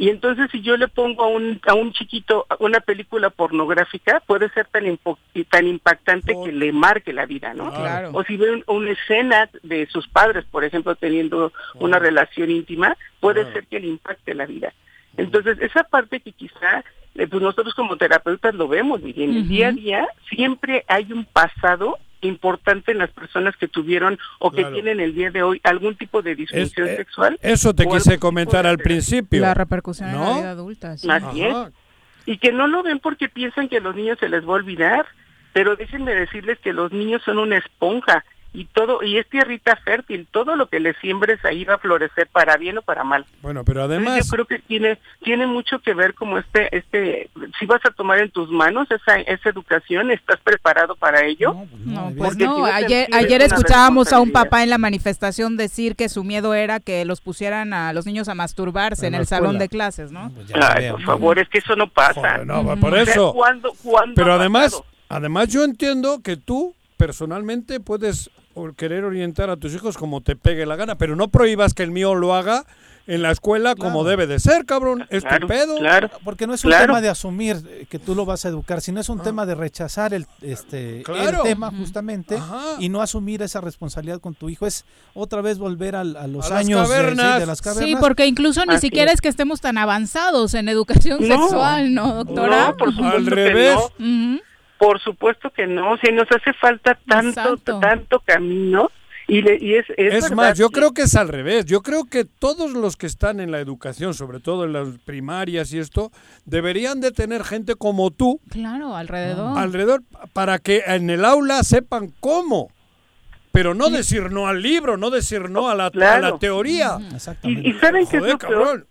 Y 0.00 0.08
entonces 0.08 0.48
si 0.50 0.62
yo 0.62 0.78
le 0.78 0.88
pongo 0.88 1.24
a 1.24 1.26
un, 1.26 1.60
a 1.66 1.74
un 1.74 1.92
chiquito 1.92 2.46
una 2.58 2.80
película 2.80 3.28
pornográfica, 3.28 4.20
puede 4.20 4.48
ser 4.48 4.66
tan, 4.68 4.84
tan 5.50 5.66
impactante 5.66 6.34
que 6.42 6.52
le 6.52 6.72
marque 6.72 7.12
la 7.12 7.26
vida, 7.26 7.52
¿no? 7.52 7.70
O 8.14 8.24
si 8.24 8.38
ve 8.38 8.64
una 8.66 8.92
escena 8.92 9.50
de 9.62 9.86
sus 9.88 10.08
padres, 10.08 10.46
por 10.50 10.64
ejemplo, 10.64 10.94
teniendo 10.94 11.52
una 11.74 11.98
relación 11.98 12.50
íntima, 12.50 12.96
puede 13.20 13.52
ser 13.52 13.66
que 13.66 13.78
le 13.78 13.88
impacte 13.88 14.32
la 14.32 14.46
vida. 14.46 14.72
Entonces, 15.18 15.58
esa 15.60 15.84
parte 15.84 16.20
que 16.20 16.32
quizá 16.32 16.82
eh, 17.16 17.26
pues 17.26 17.42
nosotros 17.42 17.74
como 17.74 17.98
terapeutas 17.98 18.54
lo 18.54 18.68
vemos, 18.68 19.02
y 19.04 19.22
en 19.22 19.36
el 19.36 19.48
día 19.48 19.68
a 19.68 19.72
día 19.72 20.08
siempre 20.30 20.82
hay 20.88 21.12
un 21.12 21.26
pasado 21.26 21.98
importante 22.20 22.92
en 22.92 22.98
las 22.98 23.10
personas 23.10 23.56
que 23.56 23.68
tuvieron 23.68 24.18
o 24.38 24.50
que 24.50 24.64
tienen 24.64 25.00
el 25.00 25.14
día 25.14 25.30
de 25.30 25.42
hoy 25.42 25.60
algún 25.64 25.96
tipo 25.96 26.22
de 26.22 26.34
disfunción 26.34 26.88
eh, 26.88 26.96
sexual. 26.96 27.38
Eso 27.42 27.74
te 27.74 27.86
quise 27.86 28.18
comentar 28.18 28.66
al 28.66 28.78
principio. 28.78 29.40
La 29.40 29.54
repercusión 29.54 30.10
en 30.10 30.20
la 30.20 30.34
vida 30.34 30.50
adulta. 30.50 30.92
Así 30.92 31.42
es. 31.42 31.56
Y 32.26 32.38
que 32.38 32.52
no 32.52 32.66
lo 32.66 32.82
ven 32.82 33.00
porque 33.00 33.28
piensan 33.28 33.68
que 33.68 33.78
a 33.78 33.80
los 33.80 33.96
niños 33.96 34.18
se 34.18 34.28
les 34.28 34.44
va 34.44 34.48
a 34.48 34.56
olvidar, 34.56 35.06
pero 35.52 35.76
déjenme 35.76 36.14
decirles 36.14 36.58
que 36.58 36.72
los 36.72 36.92
niños 36.92 37.22
son 37.24 37.38
una 37.38 37.56
esponja 37.56 38.24
y 38.52 38.64
todo 38.64 39.02
y 39.02 39.18
es 39.18 39.28
tierrita 39.28 39.76
fértil 39.76 40.26
todo 40.30 40.56
lo 40.56 40.68
que 40.68 40.80
le 40.80 40.94
siembres 40.94 41.44
ahí 41.44 41.64
va 41.64 41.74
a 41.74 41.78
florecer 41.78 42.28
para 42.28 42.56
bien 42.56 42.78
o 42.78 42.82
para 42.82 43.04
mal. 43.04 43.24
Bueno 43.42 43.64
pero 43.64 43.84
además 43.84 44.24
yo 44.24 44.30
creo 44.30 44.44
que 44.46 44.58
tiene 44.58 44.98
tiene 45.22 45.46
mucho 45.46 45.78
que 45.78 45.94
ver 45.94 46.14
como 46.14 46.38
este 46.38 46.76
este 46.76 47.30
si 47.58 47.66
vas 47.66 47.80
a 47.84 47.90
tomar 47.90 48.18
en 48.18 48.30
tus 48.30 48.50
manos 48.50 48.88
esa 48.90 49.20
esa 49.20 49.48
educación 49.48 50.10
estás 50.10 50.40
preparado 50.40 50.96
para 50.96 51.24
ello 51.24 51.54
no 51.84 52.12
pues 52.16 52.36
no 52.36 52.58
pues 52.58 52.74
ayer 52.74 53.08
ayer 53.12 53.42
escuchábamos 53.42 54.12
a 54.12 54.20
un 54.20 54.32
papá 54.32 54.62
en 54.62 54.70
la 54.70 54.78
manifestación 54.78 55.56
decir 55.56 55.94
que 55.94 56.08
su 56.08 56.24
miedo 56.24 56.54
era 56.54 56.80
que 56.80 57.04
los 57.04 57.20
pusieran 57.20 57.72
a 57.72 57.92
los 57.92 58.06
niños 58.06 58.28
a 58.28 58.34
masturbarse 58.34 59.06
en, 59.06 59.14
el 59.14 59.26
salón 59.26 59.58
de 59.58 59.68
clases 59.68 60.10
no 60.10 60.32
pues 60.32 60.50
por 60.90 61.02
favor 61.02 61.38
es 61.38 61.48
que 61.48 61.58
eso 61.58 61.76
no 61.76 61.88
pasa. 61.88 62.44
No, 62.44 62.76
por 62.76 62.96
eso. 62.96 63.34
pero 64.14 64.34
además 64.34 64.82
además 65.08 65.48
yo 65.48 65.64
entiendo 65.64 66.20
que 66.22 66.36
tú 66.36 66.74
personalmente 66.96 67.80
puedes 67.80 68.30
querer 68.76 69.04
orientar 69.04 69.50
a 69.50 69.56
tus 69.56 69.74
hijos 69.74 69.96
como 69.96 70.20
te 70.20 70.36
pegue 70.36 70.66
la 70.66 70.76
gana, 70.76 70.96
pero 70.96 71.16
no 71.16 71.28
prohíbas 71.28 71.74
que 71.74 71.82
el 71.82 71.90
mío 71.90 72.14
lo 72.14 72.34
haga 72.34 72.64
en 73.06 73.22
la 73.22 73.30
escuela 73.30 73.74
como 73.74 74.04
debe 74.04 74.26
de 74.26 74.38
ser, 74.38 74.64
cabrón. 74.64 75.06
Es 75.10 75.24
Claro. 75.78 76.10
Porque 76.22 76.46
no 76.46 76.54
es 76.54 76.64
un 76.64 76.70
tema 76.70 77.00
de 77.00 77.08
asumir 77.08 77.86
que 77.88 77.98
tú 77.98 78.14
lo 78.14 78.24
vas 78.24 78.44
a 78.44 78.48
educar, 78.48 78.80
sino 78.80 79.00
es 79.00 79.08
un 79.08 79.20
ah. 79.20 79.24
tema 79.24 79.46
de 79.46 79.54
rechazar 79.54 80.14
el, 80.14 80.26
este, 80.42 80.98
el 81.00 81.42
tema 81.42 81.72
justamente 81.76 82.38
y 82.78 82.88
no 82.88 83.02
asumir 83.02 83.42
esa 83.42 83.60
responsabilidad 83.60 84.20
con 84.20 84.34
tu 84.34 84.48
hijo. 84.48 84.66
Es 84.66 84.84
otra 85.14 85.40
vez 85.40 85.58
volver 85.58 85.96
a, 85.96 86.04
los 86.04 86.50
años 86.50 86.88
de, 86.88 87.46
las 87.46 87.62
cavernas. 87.62 87.84
Sí, 87.84 87.96
porque 87.98 88.26
incluso 88.26 88.64
ni 88.64 88.78
siquiera 88.78 89.12
es. 89.12 89.20
que 89.20 89.28
estemos 89.28 89.60
tan 89.60 89.76
avanzados 89.76 90.54
en 90.54 90.68
educación 90.68 91.18
sexual, 91.20 91.92
¿no, 91.92 92.24
doctora? 92.24 92.74
Al 93.02 93.26
revés. 93.26 93.78
Por 94.80 94.98
supuesto 94.98 95.50
que 95.50 95.66
no, 95.66 95.98
si 95.98 96.10
nos 96.10 96.26
hace 96.32 96.54
falta 96.54 96.98
tanto, 97.06 97.58
tanto 97.58 98.18
camino. 98.20 98.90
Y, 99.28 99.40
y 99.62 99.74
es, 99.74 99.84
es, 99.98 100.32
más, 100.32 100.56
yo 100.56 100.70
creo 100.70 100.94
que 100.94 101.02
es 101.02 101.14
al 101.16 101.28
revés. 101.28 101.66
Yo 101.66 101.82
creo 101.82 102.06
que 102.06 102.24
todos 102.24 102.72
los 102.72 102.96
que 102.96 103.06
están 103.06 103.40
en 103.40 103.50
la 103.50 103.60
educación, 103.60 104.14
sobre 104.14 104.40
todo 104.40 104.64
en 104.64 104.72
las 104.72 104.88
primarias 105.04 105.70
y 105.74 105.78
esto, 105.78 106.10
deberían 106.46 107.02
de 107.02 107.12
tener 107.12 107.44
gente 107.44 107.74
como 107.74 108.10
tú. 108.10 108.40
Claro, 108.48 108.96
alrededor. 108.96 109.58
Alrededor, 109.58 110.02
para 110.32 110.58
que 110.58 110.82
en 110.86 111.10
el 111.10 111.26
aula 111.26 111.62
sepan 111.62 112.14
cómo. 112.18 112.70
Pero 113.52 113.74
no 113.74 113.90
decir 113.90 114.32
no 114.32 114.46
al 114.46 114.62
libro, 114.62 114.96
no 114.96 115.10
decir 115.10 115.50
no 115.50 115.68
a 115.68 115.74
la, 115.74 115.90
la 115.92 116.38
teoría. 116.38 116.96
Y, 117.42 117.68
y, 117.68 117.72
saben 117.74 118.06
que 118.06 118.16
es 118.16 118.22
lo 118.22 118.38
peor, 118.38 118.86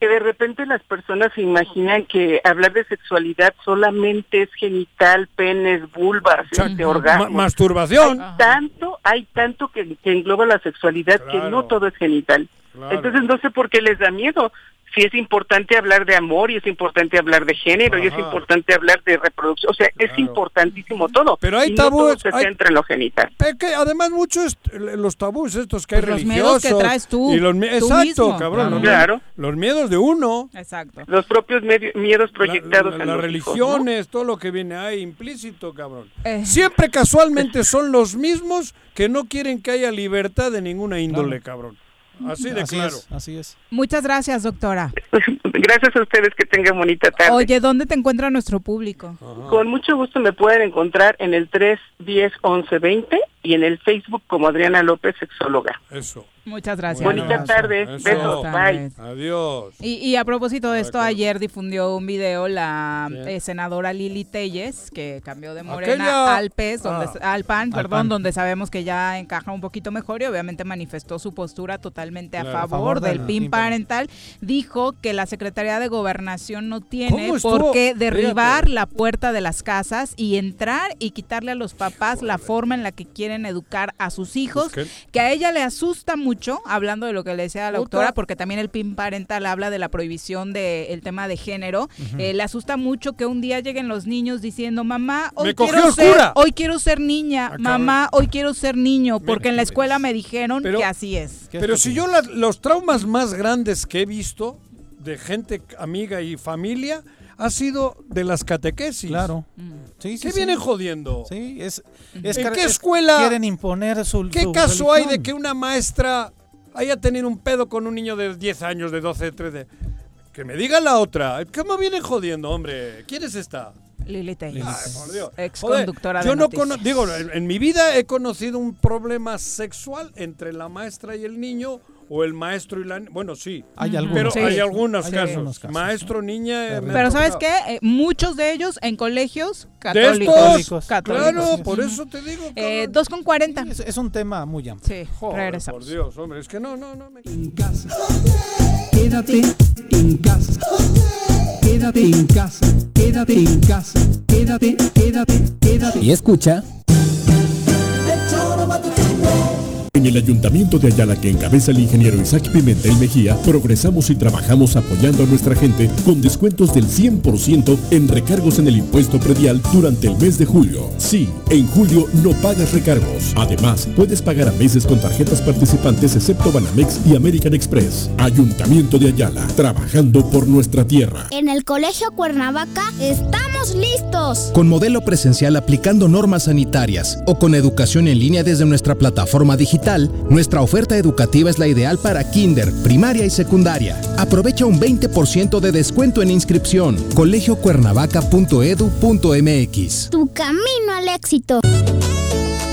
que 0.00 0.08
de 0.08 0.18
repente 0.18 0.64
las 0.64 0.82
personas 0.82 1.30
se 1.34 1.42
imaginan 1.42 2.06
que 2.06 2.40
hablar 2.42 2.72
de 2.72 2.84
sexualidad 2.84 3.54
solamente 3.62 4.42
es 4.42 4.54
genital, 4.54 5.28
penes, 5.36 5.92
vulvas, 5.92 6.46
este, 6.50 6.84
orgasmos. 6.86 7.30
masturbación. 7.30 8.18
Hay 8.18 8.36
tanto, 8.38 8.98
hay 9.02 9.24
tanto 9.34 9.68
que, 9.68 9.98
engloba 10.04 10.46
la 10.46 10.58
sexualidad 10.60 11.20
que 11.30 11.38
no 11.38 11.66
todo 11.66 11.86
es 11.86 11.94
genital. 11.96 12.48
Entonces 12.90 13.24
no 13.24 13.36
sé 13.38 13.50
por 13.50 13.68
qué 13.68 13.82
les 13.82 13.98
da 13.98 14.10
miedo 14.10 14.52
si 14.94 15.02
es 15.02 15.14
importante 15.14 15.76
hablar 15.76 16.04
de 16.04 16.16
amor 16.16 16.50
y 16.50 16.56
es 16.56 16.66
importante 16.66 17.18
hablar 17.18 17.44
de 17.44 17.54
género 17.54 17.98
y 17.98 18.06
es 18.06 18.18
importante 18.18 18.74
hablar 18.74 19.02
de 19.04 19.16
reproducción. 19.18 19.70
O 19.70 19.74
sea, 19.74 19.88
es 19.98 20.10
importantísimo 20.18 21.08
todo. 21.08 21.36
Pero 21.40 21.58
hay 21.58 21.74
tabúes. 21.74 22.20
se 22.20 22.32
centra 22.32 22.68
en 22.68 22.74
lo 22.74 22.82
genital. 22.82 23.30
Que 23.58 23.74
además, 23.74 24.10
muchos 24.10 24.58
los 24.72 25.16
tabús 25.16 25.54
estos 25.54 25.86
que 25.86 25.96
hay 25.96 26.02
pues 26.02 26.14
religiosos. 26.14 26.44
Los 26.44 26.62
miedos 26.62 26.80
que 26.80 26.86
traes 26.86 27.06
tú. 27.06 27.32
Y 27.32 27.38
los, 27.38 27.54
exacto, 27.56 28.36
cabrón. 28.38 28.80
Claro. 28.80 29.20
Los, 29.36 29.56
miedos 29.56 29.90
de 29.90 29.98
uno. 29.98 30.50
Exacto. 30.54 31.02
Los 31.06 31.26
propios 31.26 31.62
miedos 31.94 32.30
proyectados 32.32 33.00
en 33.00 33.06
las 33.06 33.20
religiones, 33.20 34.08
todo 34.08 34.24
lo 34.24 34.38
que 34.38 34.50
viene 34.50 34.76
ahí 34.76 35.00
implícito, 35.00 35.72
cabrón. 35.74 36.10
Eh. 36.24 36.44
Siempre 36.44 36.90
casualmente 36.90 37.64
son 37.64 37.92
los 37.92 38.16
mismos 38.16 38.74
que 38.94 39.08
no 39.08 39.24
quieren 39.26 39.62
que 39.62 39.70
haya 39.70 39.90
libertad 39.90 40.50
de 40.50 40.62
ninguna 40.62 41.00
índole, 41.00 41.40
cabrón. 41.40 41.76
Así 42.26 42.50
de 42.50 42.64
claro. 42.64 42.96
así 43.10 43.36
es. 43.36 43.56
Muchas 43.70 44.02
gracias, 44.02 44.42
doctora. 44.42 44.92
Gracias 45.44 45.94
a 45.94 46.02
ustedes, 46.02 46.30
que 46.36 46.46
tengan 46.46 46.78
bonita 46.78 47.10
tarde. 47.10 47.32
Oye, 47.32 47.60
¿dónde 47.60 47.86
te 47.86 47.94
encuentra 47.94 48.30
nuestro 48.30 48.60
público? 48.60 49.16
Con 49.48 49.68
mucho 49.68 49.96
gusto 49.96 50.20
me 50.20 50.32
pueden 50.32 50.62
encontrar 50.62 51.16
en 51.18 51.34
el 51.34 51.48
310 51.48 52.32
1120 52.42 53.20
y 53.42 53.54
en 53.54 53.64
el 53.64 53.78
Facebook 53.78 54.22
como 54.26 54.48
Adriana 54.48 54.82
López, 54.82 55.16
sexóloga. 55.18 55.80
Eso. 55.90 56.26
Muchas 56.44 56.78
gracias. 56.78 57.04
Bonita 57.04 57.44
tarde. 57.44 57.84
Besos. 57.84 58.42
Bye. 58.42 58.90
Adiós. 58.98 59.74
Y, 59.80 60.16
a 60.16 60.24
propósito 60.24 60.72
de 60.72 60.80
esto, 60.80 60.98
ayer 60.98 61.38
difundió 61.38 61.94
un 61.96 62.06
video 62.06 62.48
la 62.48 63.08
eh, 63.26 63.40
senadora 63.40 63.92
Lili 63.92 64.24
Telles, 64.24 64.90
que 64.90 65.20
cambió 65.24 65.54
de 65.54 65.62
Morena 65.62 66.36
al 66.36 66.50
PES, 66.50 66.82
donde, 66.82 67.06
ah. 67.20 67.32
al 67.34 67.44
PAN, 67.44 67.70
perdón, 67.70 68.08
donde 68.08 68.32
sabemos 68.32 68.70
que 68.70 68.84
ya 68.84 69.18
encaja 69.18 69.52
un 69.52 69.60
poquito 69.60 69.92
mejor 69.92 70.22
y 70.22 70.26
obviamente 70.26 70.64
manifestó 70.64 71.18
su 71.18 71.34
postura 71.34 71.78
totalmente 71.78 72.38
a, 72.38 72.44
favor, 72.44 73.00
del 73.00 73.20
PIN 73.20 73.50
parental. 73.50 74.08
Dijo 74.40 74.94
que 75.00 75.12
la 75.12 75.26
Secretaría 75.26 75.78
de 75.78 75.88
Gobernación 75.88 76.68
no 76.68 76.80
tiene 76.80 77.32
por 77.40 77.72
qué 77.72 77.94
derribar 77.94 78.68
la 78.68 78.86
puerta 78.86 79.32
de 79.32 79.40
las 79.40 79.62
casas 79.62 80.14
y 80.16 80.36
entrar 80.36 80.96
y 80.98 81.10
quitarle 81.10 81.52
a 81.52 81.54
los 81.54 81.74
papás 81.74 82.22
la 82.22 82.38
forma 82.38 82.74
en 82.74 82.82
la 82.82 82.92
que 82.92 83.06
quieren 83.06 83.29
educar 83.46 83.94
a 83.98 84.10
sus 84.10 84.36
hijos, 84.36 84.72
que 85.12 85.20
a 85.20 85.30
ella 85.32 85.52
le 85.52 85.62
asusta 85.62 86.16
mucho 86.16 86.60
hablando 86.66 87.06
de 87.06 87.12
lo 87.12 87.24
que 87.24 87.34
le 87.34 87.44
decía 87.44 87.70
la 87.70 87.78
doctora, 87.78 88.12
porque 88.12 88.36
también 88.36 88.60
el 88.60 88.68
PIN 88.68 88.94
parental 88.94 89.46
habla 89.46 89.70
de 89.70 89.78
la 89.78 89.88
prohibición 89.88 90.52
del 90.52 91.00
tema 91.02 91.28
de 91.28 91.36
género. 91.36 91.88
Eh, 92.18 92.34
le 92.34 92.42
asusta 92.42 92.76
mucho 92.76 93.14
que 93.14 93.26
un 93.26 93.40
día 93.40 93.60
lleguen 93.60 93.88
los 93.88 94.06
niños 94.06 94.40
diciendo, 94.42 94.84
mamá, 94.84 95.32
hoy, 95.34 95.54
quiero 95.54 95.92
ser, 95.92 96.16
hoy 96.34 96.52
quiero 96.52 96.78
ser 96.78 97.00
niña, 97.00 97.52
mamá, 97.58 98.08
hoy 98.12 98.28
quiero 98.28 98.54
ser 98.54 98.76
niño, 98.76 99.20
porque 99.20 99.48
en 99.48 99.56
la 99.56 99.62
escuela 99.62 99.98
me 99.98 100.12
dijeron 100.12 100.62
que 100.62 100.84
así 100.84 101.16
es. 101.16 101.48
Pero 101.50 101.76
si 101.76 101.94
yo 101.94 102.06
los 102.34 102.60
traumas 102.60 103.06
más 103.06 103.34
grandes 103.34 103.86
que 103.86 104.02
he 104.02 104.06
visto 104.06 104.58
de 104.98 105.18
gente 105.18 105.62
amiga 105.78 106.20
y 106.20 106.36
familia 106.36 107.02
ha 107.40 107.50
sido 107.50 107.96
de 108.08 108.24
las 108.24 108.44
catequesis. 108.44 109.08
Claro. 109.08 109.46
Mm. 109.56 109.70
Sí, 110.00 110.18
¿Qué 110.18 110.32
vienen 110.32 110.58
jodiendo? 110.58 111.24
Sí, 111.28 111.58
es, 111.60 111.82
¿En 112.14 112.52
qué 112.52 112.64
escuela 112.64 113.18
quieren 113.18 113.44
imponer 113.44 114.04
su 114.04 114.28
¿Qué 114.30 114.50
caso 114.52 114.92
hay 114.92 115.06
de 115.06 115.22
que 115.22 115.32
una 115.32 115.54
maestra 115.54 116.32
haya 116.74 116.96
tenido 116.96 117.28
un 117.28 117.38
pedo 117.38 117.68
con 117.68 117.86
un 117.86 117.94
niño 117.94 118.16
de 118.16 118.34
10 118.34 118.62
años, 118.62 118.92
de 118.92 119.00
12, 119.00 119.32
13? 119.32 119.66
Que 120.32 120.44
me 120.44 120.56
diga 120.56 120.80
la 120.80 120.98
otra. 120.98 121.44
¿Cómo 121.54 121.76
vienen 121.76 122.02
jodiendo, 122.02 122.50
hombre? 122.50 123.04
¿Quién 123.06 123.24
es 123.24 123.34
esta? 123.34 123.74
Lili 124.06 124.36
Ay, 124.40 124.62
por 124.94 125.12
Dios. 125.12 125.30
Ex 125.36 125.60
conductora 125.60 126.22
Yo 126.22 126.34
no 126.36 126.48
digo, 126.82 127.06
en, 127.14 127.46
mi 127.46 127.58
vida 127.58 127.96
he 127.96 128.04
conocido 128.04 128.58
un 128.58 128.74
problema 128.74 129.38
sexual 129.38 130.12
entre 130.16 130.52
la 130.52 130.68
maestra 130.68 131.16
y 131.16 131.24
el 131.24 131.40
niño 131.40 131.80
o 132.12 132.24
el 132.24 132.34
maestro 132.34 132.80
y 132.80 132.84
la 132.84 133.00
bueno 133.10 133.36
sí. 133.36 133.64
Hay 133.76 133.96
algunos. 133.96 134.34
Pero 134.34 134.46
hay, 134.46 134.58
algunos, 134.58 135.08
casos. 135.08 135.70
maestro 135.70 136.20
niña 136.20 136.78
eh, 136.78 136.82
pero 136.82 137.10
sabes 137.12 137.36
qué 137.36 137.52
eh, 137.68 137.78
muchos 137.82 138.36
de 138.36 138.52
ellos 138.52 138.80
en 138.82 138.96
colegios 138.96 139.68
católicos, 139.78 140.68
claro 141.04 141.58
por 141.62 141.78
eso 141.78 142.06
te 142.06 142.20
digo 142.20 142.42
eh, 142.56 142.88
dos 142.90 143.08
con 143.08 143.22
cuarenta. 143.22 143.64
Es, 143.86 143.96
un 143.96 144.10
tema 144.10 144.44
muy 144.44 144.68
amplio. 144.68 145.04
Sí 145.04 145.08
regresamos. 145.32 145.84
por 145.84 145.88
Dios 145.88 146.18
hombre 146.18 146.40
es 146.40 146.48
que 146.48 146.58
no 146.58 146.76
no 146.76 146.96
no 146.96 147.10
me... 147.10 147.20
en 147.24 147.52
casa. 147.52 147.88
Quédate 148.90 149.42
en 149.90 150.16
casa. 150.18 150.60
Quédate 151.62 152.04
en 152.04 152.26
casa. 152.26 152.66
Quédate 152.92 153.34
en 153.34 153.60
casa. 153.60 154.00
Quédate 154.26 154.76
quédate 154.94 155.42
quédate. 155.60 156.00
Y 156.00 156.10
escucha 156.10 156.64
En 160.00 160.06
el 160.06 160.16
Ayuntamiento 160.16 160.78
de 160.78 160.88
Ayala 160.88 161.14
que 161.14 161.28
encabeza 161.28 161.72
el 161.72 161.80
ingeniero 161.80 162.18
Isaac 162.18 162.48
Pimentel 162.50 162.96
Mejía, 162.96 163.36
progresamos 163.42 164.08
y 164.08 164.14
trabajamos 164.14 164.74
apoyando 164.74 165.24
a 165.24 165.26
nuestra 165.26 165.54
gente 165.54 165.90
con 166.06 166.22
descuentos 166.22 166.72
del 166.72 166.86
100% 166.86 167.76
en 167.90 168.08
recargos 168.08 168.58
en 168.58 168.68
el 168.68 168.78
impuesto 168.78 169.20
predial 169.20 169.60
durante 169.74 170.06
el 170.06 170.16
mes 170.16 170.38
de 170.38 170.46
julio. 170.46 170.88
Sí, 170.96 171.28
en 171.50 171.66
julio 171.66 172.06
no 172.24 172.30
pagas 172.40 172.72
recargos. 172.72 173.34
Además, 173.36 173.86
puedes 173.94 174.22
pagar 174.22 174.48
a 174.48 174.52
meses 174.52 174.86
con 174.86 174.98
tarjetas 174.98 175.42
participantes 175.42 176.16
excepto 176.16 176.50
Banamex 176.50 177.00
y 177.04 177.14
American 177.14 177.52
Express. 177.52 178.08
Ayuntamiento 178.16 178.98
de 178.98 179.08
Ayala, 179.08 179.46
trabajando 179.48 180.24
por 180.30 180.48
nuestra 180.48 180.86
tierra. 180.86 181.26
En 181.30 181.50
el 181.50 181.64
Colegio 181.64 182.10
Cuernavaca 182.12 182.90
estamos 183.02 183.76
listos. 183.76 184.50
Con 184.54 184.66
modelo 184.66 185.02
presencial 185.02 185.56
aplicando 185.56 186.08
normas 186.08 186.44
sanitarias 186.44 187.18
o 187.26 187.38
con 187.38 187.54
educación 187.54 188.08
en 188.08 188.18
línea 188.18 188.42
desde 188.42 188.64
nuestra 188.64 188.94
plataforma 188.94 189.58
digital 189.58 189.89
nuestra 189.98 190.62
oferta 190.62 190.96
educativa 190.96 191.50
es 191.50 191.58
la 191.58 191.66
ideal 191.66 191.98
para 191.98 192.30
kinder, 192.30 192.72
primaria 192.82 193.24
y 193.24 193.30
secundaria. 193.30 194.00
Aprovecha 194.18 194.66
un 194.66 194.78
20% 194.78 195.58
de 195.58 195.72
descuento 195.72 196.22
en 196.22 196.30
inscripción. 196.30 196.96
colegiocuernavaca.edu.mx. 197.14 200.10
Tu 200.10 200.32
camino 200.32 200.92
al 200.96 201.08
éxito. 201.08 201.60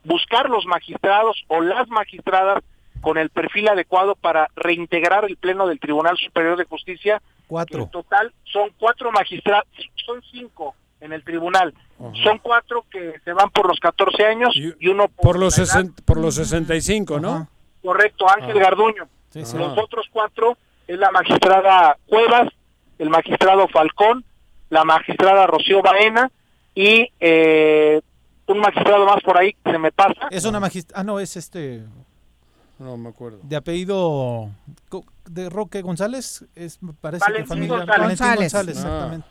buscar 0.05 0.49
los 0.49 0.65
magistrados 0.65 1.45
o 1.49 1.61
las 1.61 1.89
magistradas 1.89 2.65
con 3.03 3.19
el 3.19 3.31
perfil 3.31 3.69
adecuado 3.69 4.15
para 4.15 4.49
reintegrar 4.57 5.25
el 5.25 5.37
pleno 5.37 5.67
del 5.67 5.81
Tribunal 5.81 6.17
Superior 6.17 6.57
de 6.57 6.65
Justicia. 6.65 7.21
Cuatro. 7.53 7.83
En 7.83 7.91
total 7.91 8.33
son 8.51 8.71
cuatro 8.79 9.13
magistrados, 9.13 9.69
son 10.07 10.23
cinco 10.31 10.75
en 11.03 11.13
el 11.13 11.23
tribunal. 11.23 11.75
Son 12.25 12.39
cuatro 12.39 12.87
que 12.91 13.21
se 13.23 13.33
van 13.35 13.51
por 13.51 13.69
los 13.69 13.79
14 13.79 14.25
años 14.25 14.57
y, 14.57 14.89
uno 14.89 15.09
por, 15.09 15.39
los 15.39 15.61
por 16.07 16.17
los 16.17 16.37
65, 16.37 17.21
¿no? 17.21 17.51
Correcto, 17.83 18.27
Ángel 18.27 18.59
Garduño. 18.59 19.07
Los 19.35 19.77
otros 19.77 20.07
cuatro 20.11 20.57
es 20.87 20.99
la 20.99 21.11
magistrada 21.11 21.99
Cuevas, 22.07 22.49
el 22.99 23.11
magistrado 23.11 23.69
Falcón, 23.69 24.25
la 24.71 24.85
magistrada 24.85 25.47
Rocío 25.47 25.83
Baena 25.83 26.31
y 26.75 27.07
eh, 27.21 28.01
un 28.47 28.61
magistrado 28.61 29.05
más 29.05 29.23
por 29.23 29.37
ahí 29.37 29.53
que 29.63 29.73
se 29.73 29.79
me 29.79 29.93
pasa. 29.93 30.29
Es 30.31 30.47
una 30.47 30.59
magistrada, 30.59 31.03
ah 31.03 31.05
no, 31.05 31.21
es 31.21 31.37
este 31.37 31.83
no 32.83 32.97
me 32.97 33.09
acuerdo. 33.09 33.39
De 33.43 33.57
apellido 33.57 34.51
de 35.27 35.49
Roque 35.49 35.83
González, 35.83 36.45
es 36.55 36.79
parece 37.01 37.25
Valentín 37.25 37.45
que 37.45 37.49
familia 37.49 37.77
González. 37.79 38.21
Valentín 38.21 38.37
González, 38.37 38.55
ah, 38.55 38.81
exactamente. 38.81 39.27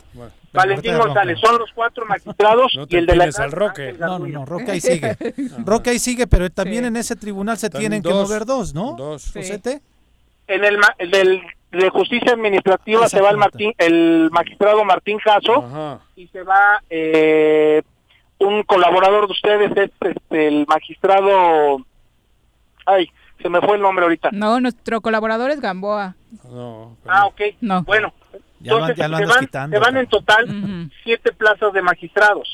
Valentín 0.52 0.98
González, 0.98 1.38
son 1.40 1.58
los 1.58 1.70
cuatro 1.72 2.06
magistrados 2.06 2.72
y 2.88 2.96
el 2.96 3.06
de 3.06 3.16
la 3.16 3.24
al 3.24 3.52
Roque. 3.52 3.94
No, 3.98 4.18
no, 4.18 4.26
no, 4.26 4.44
Roque 4.44 4.70
ahí 4.72 4.80
sigue. 4.80 5.16
Roque 5.64 5.90
ahí 5.90 5.98
sigue, 5.98 6.26
pero 6.26 6.50
también 6.50 6.84
en 6.84 6.96
ese 6.96 7.16
tribunal 7.16 7.58
se 7.58 7.70
tienen 7.70 8.02
que 8.02 8.10
mover 8.10 8.44
dos, 8.44 8.74
¿no? 8.74 8.94
Dos. 8.96 9.34
En 9.34 10.64
el, 10.64 10.78
el 10.98 11.10
del 11.10 11.42
de 11.70 11.88
justicia 11.88 12.32
administrativa 12.32 13.08
se 13.08 13.20
va 13.20 13.30
el 13.30 13.38
Martín, 13.38 13.72
el 13.78 14.28
magistrado 14.30 14.84
Martín 14.84 15.18
Jasso 15.18 16.00
y 16.16 16.26
se 16.28 16.42
va 16.42 16.82
eh, 16.90 17.82
un 18.38 18.62
colaborador 18.64 19.26
de 19.26 19.32
ustedes, 19.32 19.70
es 19.76 19.90
este, 20.00 20.48
el 20.48 20.66
magistrado, 20.66 21.78
ay, 22.84 23.10
se 23.40 23.48
me 23.48 23.60
fue 23.60 23.76
el 23.76 23.82
nombre 23.82 24.04
ahorita. 24.04 24.30
No, 24.32 24.60
nuestro 24.60 25.00
colaborador 25.00 25.50
es 25.50 25.60
Gamboa. 25.60 26.14
No, 26.50 26.96
Ah, 27.06 27.26
ok. 27.26 27.40
No. 27.60 27.82
Bueno, 27.82 28.12
entonces 28.62 28.96
se, 28.96 29.08
van, 29.08 29.70
se, 29.70 29.78
van, 29.78 29.96
en 29.96 30.06
total 30.06 30.90
siete 31.02 31.32
plazas 31.32 31.72
de 31.72 31.82
magistrados 31.82 32.52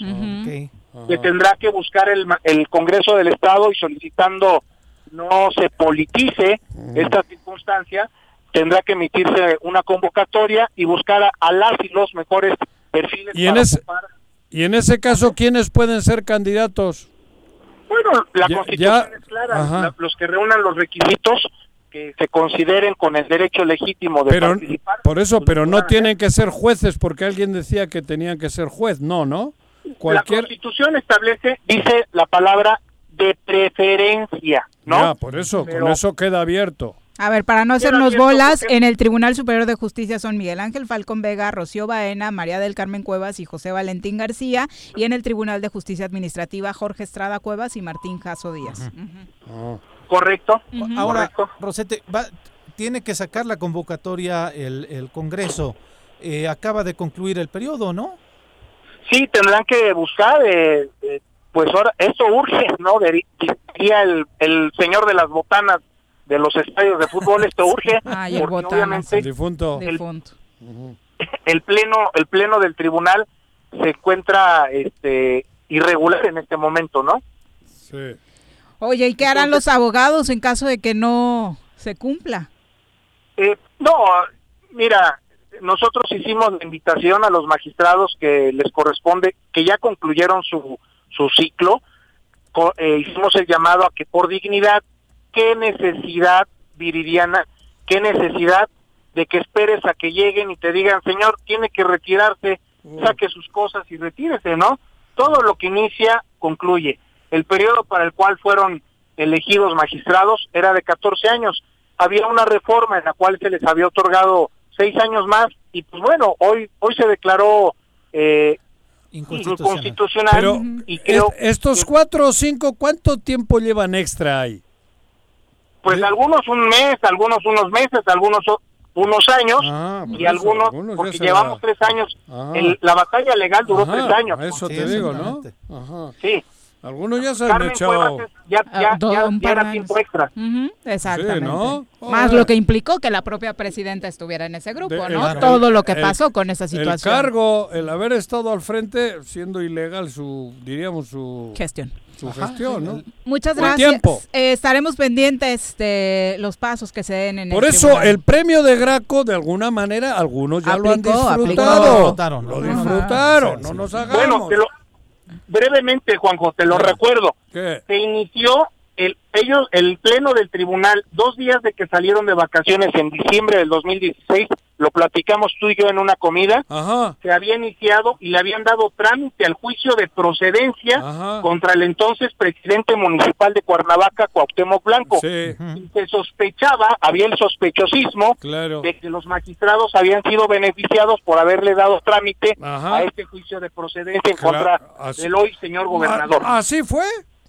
que 1.06 1.18
tendrá 1.18 1.56
que 1.58 1.68
buscar 1.68 2.08
el, 2.08 2.26
el 2.44 2.68
Congreso 2.68 3.16
del 3.16 3.28
Estado 3.28 3.70
y 3.70 3.74
solicitando 3.74 4.64
no 5.12 5.48
se 5.56 5.70
politice 5.70 6.60
esta 6.94 7.22
circunstancia, 7.22 8.10
tendrá 8.52 8.82
que 8.82 8.92
emitirse 8.92 9.58
una 9.62 9.82
convocatoria 9.82 10.70
y 10.74 10.84
buscar 10.84 11.30
a, 11.38 11.52
las 11.52 11.72
y 11.82 11.88
los 11.88 12.14
mejores 12.14 12.54
perfiles. 12.90 13.34
Y, 13.34 13.46
en 13.46 13.56
ese, 13.56 13.82
y 14.50 14.64
en 14.64 14.74
ese 14.74 15.00
caso, 15.00 15.34
¿quiénes 15.34 15.70
pueden 15.70 16.02
ser 16.02 16.24
candidatos? 16.24 17.08
Bueno, 18.02 18.26
la 18.34 18.46
constitución 18.48 19.10
es 19.18 19.24
clara, 19.26 19.94
los 19.98 20.16
que 20.16 20.26
reúnan 20.26 20.62
los 20.62 20.76
requisitos 20.76 21.42
que 21.90 22.14
se 22.18 22.28
consideren 22.28 22.94
con 22.94 23.16
el 23.16 23.26
derecho 23.28 23.64
legítimo 23.64 24.22
de 24.24 24.38
participar. 24.38 25.00
Por 25.02 25.18
eso, 25.18 25.40
pero 25.40 25.66
no 25.66 25.86
tienen 25.86 26.18
que 26.18 26.30
ser 26.30 26.50
jueces 26.50 26.98
porque 26.98 27.24
alguien 27.24 27.52
decía 27.52 27.86
que 27.86 28.02
tenían 28.02 28.38
que 28.38 28.50
ser 28.50 28.68
juez, 28.68 29.00
no, 29.00 29.24
¿no? 29.24 29.54
Cualquier... 29.98 30.42
La 30.42 30.48
constitución 30.48 30.96
establece, 30.96 31.58
dice 31.66 32.06
la 32.12 32.26
palabra 32.26 32.80
de 33.10 33.36
preferencia, 33.44 34.68
¿no? 34.84 35.00
Ya, 35.00 35.14
por 35.14 35.38
eso, 35.38 35.64
con 35.64 35.88
eso 35.88 36.14
queda 36.14 36.42
abierto. 36.42 36.94
A 37.20 37.30
ver, 37.30 37.44
para 37.44 37.64
no 37.64 37.74
hacernos 37.74 38.16
bolas, 38.16 38.64
en 38.68 38.84
el 38.84 38.96
Tribunal 38.96 39.34
Superior 39.34 39.66
de 39.66 39.74
Justicia 39.74 40.20
son 40.20 40.38
Miguel 40.38 40.60
Ángel 40.60 40.86
Falcón 40.86 41.20
Vega, 41.20 41.50
Rocío 41.50 41.88
Baena, 41.88 42.30
María 42.30 42.60
del 42.60 42.76
Carmen 42.76 43.02
Cuevas 43.02 43.40
y 43.40 43.44
José 43.44 43.72
Valentín 43.72 44.18
García. 44.18 44.68
Y 44.94 45.02
en 45.02 45.12
el 45.12 45.24
Tribunal 45.24 45.60
de 45.60 45.66
Justicia 45.68 46.06
Administrativa, 46.06 46.72
Jorge 46.72 47.02
Estrada 47.02 47.40
Cuevas 47.40 47.76
y 47.76 47.82
Martín 47.82 48.20
Jaso 48.20 48.52
Díaz. 48.52 48.92
Correcto. 50.06 50.62
Ahora, 50.96 51.32
Rosete, 51.58 52.04
va, 52.14 52.24
tiene 52.76 53.02
que 53.02 53.16
sacar 53.16 53.46
la 53.46 53.56
convocatoria 53.56 54.50
el, 54.50 55.10
Congreso. 55.12 55.74
Eh, 56.20 56.46
acaba 56.46 56.84
de 56.84 56.94
concluir 56.94 57.40
el 57.40 57.48
periodo, 57.48 57.92
¿no? 57.92 58.16
Sí, 59.10 59.28
tendrán 59.32 59.64
que 59.64 59.92
buscar, 59.92 60.40
eh, 60.46 60.88
eh, 61.02 61.20
pues 61.50 61.68
ahora, 61.74 61.92
esto 61.98 62.26
urge, 62.26 62.64
¿no? 62.78 63.00
Diría 63.00 64.02
el, 64.02 64.24
el 64.38 64.70
señor 64.78 65.06
de 65.06 65.14
las 65.14 65.28
botanas 65.28 65.78
de 66.28 66.38
los 66.38 66.54
estadios 66.56 66.98
de 66.98 67.08
fútbol 67.08 67.44
esto 67.44 67.66
urge 67.66 68.00
porque 68.02 68.66
obviamente 68.66 69.18
el 69.18 69.24
difunto. 69.24 69.80
El, 69.80 71.62
pleno 71.62 72.10
el 72.14 72.26
pleno 72.26 72.60
del 72.60 72.74
tribunal 72.76 73.26
se 73.70 73.90
encuentra 73.90 74.70
este 74.70 75.46
irregular 75.68 76.26
en 76.26 76.38
este 76.38 76.56
momento 76.56 77.02
no 77.02 77.22
sí. 77.66 78.16
Oye 78.78 79.08
y 79.08 79.14
qué 79.14 79.26
harán 79.26 79.50
los 79.50 79.66
abogados 79.66 80.28
en 80.28 80.40
caso 80.40 80.66
de 80.66 80.78
que 80.78 80.94
no 80.94 81.56
se 81.76 81.96
cumpla 81.96 82.50
eh, 83.36 83.56
no 83.78 83.92
mira 84.70 85.20
nosotros 85.60 86.04
hicimos 86.12 86.52
la 86.52 86.64
invitación 86.64 87.24
a 87.24 87.30
los 87.30 87.46
magistrados 87.46 88.16
que 88.20 88.52
les 88.52 88.70
corresponde 88.70 89.34
que 89.52 89.64
ya 89.64 89.78
concluyeron 89.78 90.42
su 90.42 90.78
su 91.18 91.28
ciclo. 91.30 91.82
Eh, 92.76 92.98
hicimos 92.98 93.34
el 93.36 93.46
llamado 93.46 93.84
a 93.84 93.90
que 93.94 94.04
por 94.04 94.28
dignidad 94.28 94.82
qué 95.32 95.54
necesidad, 95.56 96.46
Viridiana, 96.76 97.44
qué 97.86 98.00
necesidad 98.00 98.68
de 99.14 99.26
que 99.26 99.38
esperes 99.38 99.84
a 99.84 99.94
que 99.94 100.12
lleguen 100.12 100.50
y 100.50 100.56
te 100.56 100.72
digan, 100.72 101.02
señor, 101.02 101.36
tiene 101.44 101.70
que 101.70 101.84
retirarse, 101.84 102.60
mm. 102.84 103.04
saque 103.04 103.28
sus 103.28 103.48
cosas 103.48 103.84
y 103.90 103.96
retírese, 103.96 104.56
¿no? 104.56 104.78
Todo 105.14 105.42
lo 105.42 105.56
que 105.56 105.66
inicia 105.66 106.22
concluye. 106.38 106.98
El 107.30 107.44
periodo 107.44 107.84
para 107.84 108.04
el 108.04 108.12
cual 108.12 108.38
fueron 108.38 108.82
elegidos 109.16 109.74
magistrados 109.74 110.48
era 110.52 110.72
de 110.72 110.82
14 110.82 111.28
años. 111.28 111.62
había 111.96 112.28
una 112.28 112.44
reforma 112.44 112.98
en 112.98 113.04
la 113.04 113.12
cual 113.12 113.38
se 113.40 113.50
les 113.50 113.64
había 113.64 113.88
otorgado 113.88 114.50
seis 114.76 114.96
años 114.98 115.26
más 115.26 115.48
y 115.72 115.82
pues 115.82 116.00
bueno, 116.00 116.36
hoy 116.38 116.70
hoy 116.78 116.94
se 116.94 117.08
declaró 117.08 117.74
eh, 118.12 118.58
inconstitucional. 119.10 120.84
y 120.86 120.98
creo 121.00 121.32
estos 121.36 121.84
cuatro 121.84 122.28
o 122.28 122.32
cinco, 122.32 122.74
¿cuánto 122.74 123.18
tiempo 123.18 123.58
llevan 123.58 123.96
extra 123.96 124.40
ahí? 124.40 124.62
Pues 125.88 126.02
algunos 126.02 126.46
un 126.48 126.68
mes, 126.68 126.96
algunos 127.00 127.38
unos 127.46 127.70
meses, 127.70 128.00
algunos 128.04 128.44
unos 128.92 129.28
años 129.28 129.60
ah, 129.64 130.04
y 130.06 130.26
algunos, 130.26 130.68
porque 130.94 131.18
llevamos 131.18 131.58
tres 131.62 131.78
años, 131.80 132.18
ah. 132.28 132.52
la 132.80 132.94
batalla 132.94 133.34
legal 133.36 133.64
duró 133.66 133.86
tres 133.86 134.04
años. 134.10 134.38
Eso 134.42 134.68
te 134.68 134.86
digo, 134.86 135.14
¿no? 135.14 135.40
Ajá. 135.74 136.12
Sí. 136.20 136.44
Algunos 136.82 137.22
ya 137.22 137.34
se 137.34 137.50
han 137.50 137.62
echado. 137.62 138.18
Ya, 138.48 138.62
ya, 138.72 138.98
ya, 139.00 139.28
ya 139.40 139.50
era 139.50 139.72
tiempo 139.72 139.98
extra. 139.98 140.30
exactamente. 140.84 141.40
¿no? 141.40 141.86
Más 142.02 142.32
lo 142.34 142.44
que 142.44 142.54
implicó 142.54 142.98
que 142.98 143.10
la 143.10 143.22
propia 143.22 143.54
presidenta 143.54 144.08
estuviera 144.08 144.44
en 144.44 144.56
ese 144.56 144.74
grupo, 144.74 145.08
¿no? 145.08 145.38
Todo 145.38 145.70
lo 145.70 145.84
que 145.84 145.96
pasó 145.96 146.30
con 146.32 146.50
esa 146.50 146.68
situación. 146.68 147.14
El 147.14 147.22
cargo, 147.22 147.70
el 147.72 147.88
haber 147.88 148.12
estado 148.12 148.52
al 148.52 148.60
frente, 148.60 149.22
siendo 149.24 149.62
ilegal 149.62 150.10
su, 150.10 150.54
diríamos, 150.64 151.08
su 151.08 151.54
gestión. 151.56 151.90
Su 152.18 152.32
gestión, 152.32 152.84
¿no? 152.84 153.02
Muchas 153.24 153.56
gracias. 153.56 154.00
Eh, 154.32 154.52
estaremos 154.52 154.96
pendientes 154.96 155.76
de 155.78 156.36
los 156.40 156.56
pasos 156.56 156.90
que 156.90 157.02
se 157.02 157.14
den 157.14 157.38
en 157.38 157.50
Por 157.50 157.64
eso 157.64 158.00
el 158.02 158.20
premio 158.20 158.62
de 158.62 158.76
Graco, 158.76 159.24
de 159.24 159.34
alguna 159.34 159.70
manera, 159.70 160.18
algunos 160.18 160.64
ya 160.64 160.76
lo 160.76 160.90
han 160.90 161.02
disfrutado. 161.02 162.14
Lo 162.42 162.60
disfrutaron, 162.60 163.62
no 163.62 163.74
nos 163.74 163.94
hagamos. 163.94 164.46
Bueno, 164.46 164.66
brevemente, 165.46 166.16
Juanjo, 166.16 166.52
te 166.52 166.66
lo 166.66 166.78
recuerdo. 166.78 167.36
Se 167.52 167.96
inició 167.96 168.68
el, 168.98 169.16
ellos, 169.32 169.68
el 169.70 169.96
pleno 169.98 170.34
del 170.34 170.50
tribunal, 170.50 171.04
dos 171.12 171.36
días 171.36 171.62
de 171.62 171.72
que 171.72 171.86
salieron 171.86 172.26
de 172.26 172.34
vacaciones 172.34 172.92
en 172.94 173.10
diciembre 173.10 173.58
del 173.58 173.68
2016, 173.68 174.48
lo 174.76 174.90
platicamos 174.90 175.52
tú 175.60 175.70
y 175.70 175.76
yo 175.76 175.88
en 175.88 175.98
una 175.98 176.16
comida, 176.16 176.64
se 177.22 177.32
había 177.32 177.56
iniciado 177.56 178.16
y 178.18 178.30
le 178.30 178.38
habían 178.38 178.64
dado 178.64 178.92
trámite 178.94 179.44
al 179.44 179.54
juicio 179.54 179.94
de 179.94 180.08
procedencia 180.08 181.40
contra 181.42 181.74
el 181.74 181.82
entonces 181.82 182.32
presidente 182.36 182.96
municipal 182.96 183.54
de 183.54 183.62
Cuernavaca, 183.62 184.26
Cuauhtémoc 184.28 184.84
Blanco. 184.84 185.18
Y 185.22 185.88
se 185.92 186.06
sospechaba, 186.08 186.96
había 187.00 187.26
el 187.26 187.36
sospechosismo 187.36 188.36
de 188.40 188.98
que 189.00 189.10
los 189.10 189.26
magistrados 189.26 189.94
habían 189.94 190.22
sido 190.24 190.48
beneficiados 190.48 191.20
por 191.20 191.38
haberle 191.38 191.74
dado 191.74 192.00
trámite 192.00 192.56
a 192.60 193.02
este 193.04 193.24
juicio 193.24 193.60
de 193.60 193.70
procedencia 193.70 194.30
en 194.30 194.36
contra 194.36 194.80
del 195.16 195.34
hoy 195.34 195.54
señor 195.60 195.86
gobernador. 195.86 196.42
Así 196.44 196.82
fue. 196.82 197.04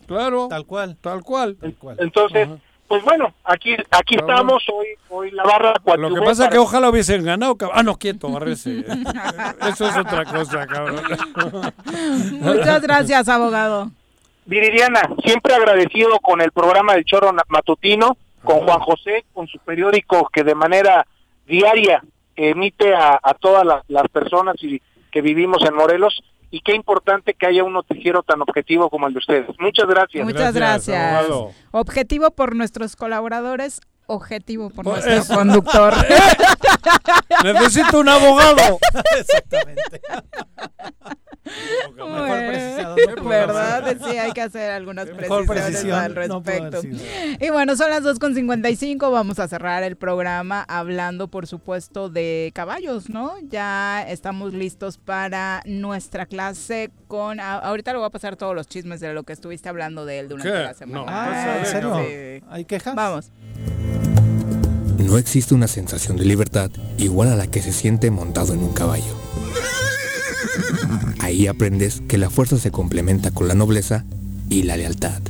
Claro. 0.10 0.48
Tal 0.50 0.66
cual. 0.66 0.98
Tal 1.00 1.24
cual. 1.24 1.56
Entonces, 2.00 2.50
pues 2.88 3.04
bueno, 3.04 3.32
aquí 3.44 3.76
aquí 3.92 4.16
estamos, 4.16 4.64
hoy 4.74 4.88
hoy 5.10 5.30
la 5.30 5.44
barra 5.44 5.76
Lo 5.98 6.16
que 6.16 6.22
pasa 6.22 6.46
es 6.46 6.50
que 6.50 6.58
ojalá 6.58 6.90
hubiesen 6.90 7.24
ganado. 7.24 7.56
Ah, 7.72 7.84
no, 7.84 7.96
quieto, 7.98 8.28
barrese. 8.32 8.80
Eso 9.70 9.88
es 9.88 9.96
otra 9.96 10.26
cosa, 10.26 10.66
cabrón. 10.66 11.04
Muchas 12.42 12.82
gracias, 12.82 13.30
abogado. 13.30 13.92
Viridiana, 14.48 15.02
siempre 15.24 15.54
agradecido 15.54 16.18
con 16.20 16.42
el 16.42 16.52
programa 16.52 16.96
del 16.96 17.06
Choro 17.06 17.32
Matutino, 17.48 18.18
con 18.44 18.62
Juan 18.62 18.80
José, 18.80 19.26
con 19.32 19.46
su 19.46 19.60
periódico 19.60 20.28
que 20.34 20.44
de 20.44 20.56
manera 20.56 21.06
diaria 21.46 22.02
emite 22.36 22.96
a, 22.96 23.20
todas 23.40 23.64
las, 23.64 23.84
las 23.88 24.08
personas 24.08 24.56
y, 24.64 24.82
que 25.12 25.22
vivimos 25.22 25.64
en 25.64 25.76
Morelos 25.76 26.24
y 26.52 26.62
qué 26.62 26.76
importante 26.76 27.34
que 27.34 27.46
haya 27.46 27.64
un 27.64 27.74
noticiero 27.74 28.24
tan 28.24 28.42
objetivo 28.42 28.90
como 28.90 29.08
el 29.08 29.14
de 29.14 29.20
ustedes. 29.20 29.50
Muchas 29.60 29.88
gracias. 29.88 30.26
Muchas 30.26 30.54
gracias. 30.54 31.26
Objetivo 31.72 32.32
por 32.32 32.56
nuestros 32.56 32.96
colaboradores, 32.96 33.82
objetivo 34.08 34.70
por 34.70 34.86
pues 34.86 35.06
nuestro 35.06 35.36
conductor. 35.36 35.94
Necesito 37.44 38.00
un 38.00 38.10
abogado. 38.10 38.80
Exactamente. 39.20 40.02
¿Verdad? 43.24 43.98
Sí, 44.04 44.18
hay 44.18 44.32
que 44.32 44.42
hacer 44.42 44.72
algunas 44.72 45.08
precisiones 45.48 45.94
al 45.94 46.16
respecto. 46.16 46.82
y 47.40 47.50
bueno, 47.50 47.76
son 47.76 47.90
las 47.90 48.04
2.55, 48.04 49.12
vamos 49.12 49.40
a 49.40 49.48
cerrar 49.48 49.84
el 49.84 49.96
programa 49.96 50.66
hablando, 50.68 51.28
por 51.28 51.48
supuesto, 51.48 52.10
de 52.10 52.52
caballos, 52.54 53.10
¿no? 53.10 53.34
Ya 53.50 54.06
estamos 54.08 54.54
listos 54.54 54.98
para 54.98 55.62
nuestra 55.66 56.26
clase 56.26 56.92
con... 57.08 57.40
ahorita 57.40 57.92
le 57.92 58.00
voy 58.00 58.08
a 58.08 58.12
pasar 58.12 58.36
todos 58.36 58.56
los 58.56 58.68
chismes 58.68 59.00
de 59.00 59.14
lo 59.14 59.24
que 59.24 59.34
estuviste 59.34 59.70
hablando 59.70 60.06
de 60.06 60.20
él 60.20 60.30
durante 60.30 60.52
la 60.52 60.74
semana. 60.74 61.06
Ah, 61.08 61.58
¿en 61.60 61.66
serio? 61.66 61.96
¿Hay 62.50 62.66
quejas? 62.66 62.96
Vamos. 62.96 63.32
No 65.00 65.18
existe 65.18 65.56
una 65.56 65.68
sensación 65.68 66.18
de 66.18 66.26
libertad 66.26 66.70
igual 66.98 67.30
a 67.30 67.36
la 67.36 67.48
que 67.48 67.62
se 67.62 67.72
siente 67.72 68.12
montado 68.12 68.54
en 68.54 68.60
un 68.60 68.74
caballo. 68.74 69.16
Ahí 71.20 71.48
aprendes 71.48 72.02
que 72.08 72.18
la 72.18 72.30
fuerza 72.30 72.58
se 72.58 72.72
complementa 72.72 73.32
con 73.32 73.48
la 73.48 73.56
nobleza 73.56 74.06
y 74.50 74.64
la 74.64 74.78
lealtad. 74.78 75.22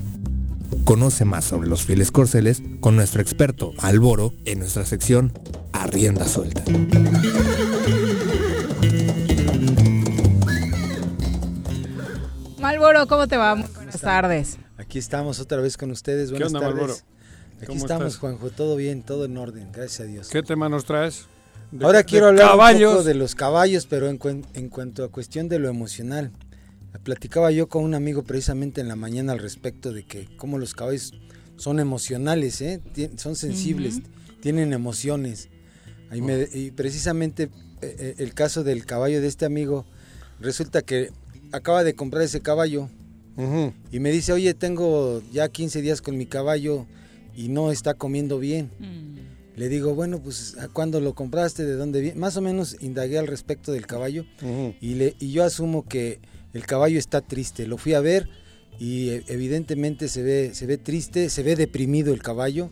Conoce 0.86 1.26
más 1.26 1.46
sobre 1.46 1.68
los 1.68 1.84
fieles 1.84 2.12
corceles 2.12 2.62
con 2.80 2.96
nuestro 2.96 3.22
experto 3.22 3.74
Alboro 3.80 4.34
en 4.46 4.60
nuestra 4.60 4.86
sección 4.86 5.34
Arrienda 5.74 6.28
Suelta. 6.28 6.64
Malboro, 12.60 13.08
¿cómo 13.08 13.28
te 13.28 13.38
va? 13.38 13.56
buenas 13.56 14.02
tardes. 14.02 14.58
Aquí 14.78 15.00
estamos 15.00 15.40
otra 15.40 15.60
vez 15.62 15.78
con 15.78 15.92
ustedes. 15.92 16.32
Buenas 16.32 16.54
tardes. 16.54 17.06
Aquí 17.62 17.76
estamos, 17.76 18.18
Juanjo. 18.18 18.50
Todo 18.50 18.76
bien, 18.76 19.04
todo 19.04 19.26
en 19.26 19.38
orden. 19.38 19.72
Gracias 19.72 20.00
a 20.02 20.04
Dios. 20.04 20.30
¿Qué 20.30 20.44
tema 20.44 20.70
nos 20.70 20.86
traes? 20.86 21.28
Ahora 21.82 22.04
quiero 22.04 22.28
hablar 22.28 22.56
un 22.56 22.82
poco 22.82 23.04
de 23.04 23.14
los 23.14 23.36
caballos, 23.36 23.86
pero 23.86 24.08
en, 24.10 24.70
cuanto 24.70 25.04
a 25.04 25.10
cuestión 25.10 25.50
de 25.50 25.60
lo 25.60 25.70
emocional. 25.70 26.32
Platicaba 27.04 27.52
yo 27.52 27.70
con 27.70 27.84
un 27.84 27.94
amigo 27.94 28.24
precisamente 28.24 28.82
en 28.82 28.88
la 28.88 28.96
mañana 28.96 29.34
al 29.34 29.40
respecto 29.40 29.94
de 29.94 30.04
que 30.04 30.28
cómo 30.38 30.58
los 30.58 30.74
caballos 30.74 31.14
son 31.56 31.80
emocionales, 31.80 32.62
¿eh? 32.62 32.82
son 33.18 33.36
sensibles, 33.36 34.02
tienen 34.42 34.74
emociones. 34.74 35.50
y 36.12 36.72
precisamente 36.72 37.50
eh, 37.82 37.96
eh, 37.98 38.16
el 38.18 38.34
caso 38.34 38.64
del 38.64 38.86
caballo 38.86 39.22
de 39.22 39.28
este 39.28 39.46
amigo, 39.46 39.86
resulta 40.42 40.82
que 40.82 41.12
acaba 41.52 41.84
de 41.84 41.96
comprar 41.96 42.24
ese 42.24 42.42
caballo 42.42 42.90
y 43.92 44.00
me 44.02 44.12
dice, 44.12 44.34
oye, 44.34 44.54
tengo 44.54 45.22
ya 45.32 45.48
15 45.48 45.82
días 45.82 46.02
con 46.02 46.18
mi 46.18 46.26
caballo 46.26 46.86
y 47.36 47.48
no 47.48 47.72
está 47.72 47.94
comiendo 47.94 48.38
bien. 48.38 48.70
Mm. 48.80 49.29
Le 49.60 49.68
digo, 49.68 49.94
bueno, 49.94 50.22
pues 50.22 50.58
¿a 50.58 50.70
cuándo 50.70 51.02
lo 51.02 51.14
compraste? 51.14 51.66
¿De 51.66 51.76
dónde 51.76 52.00
viene? 52.00 52.18
Más 52.18 52.38
o 52.38 52.42
menos 52.42 52.78
indagué 52.80 53.20
al 53.20 53.28
respecto 53.28 53.74
del 53.74 53.86
caballo 53.88 54.24
y, 54.80 54.94
le, 54.94 55.18
y 55.20 55.34
yo 55.34 55.44
asumo 55.44 55.86
que 55.86 56.22
el 56.54 56.66
caballo 56.66 56.98
está 56.98 57.20
triste. 57.20 57.68
Lo 57.68 57.78
fui 57.78 57.94
a 57.94 58.00
ver 58.00 58.30
y 58.80 59.10
e, 59.10 59.24
evidentemente 59.28 60.08
se 60.08 60.24
ve, 60.24 60.52
se 60.54 60.66
ve 60.66 60.78
triste, 60.78 61.30
se 61.30 61.44
ve 61.44 61.58
deprimido 61.58 62.14
el 62.14 62.24
caballo, 62.24 62.70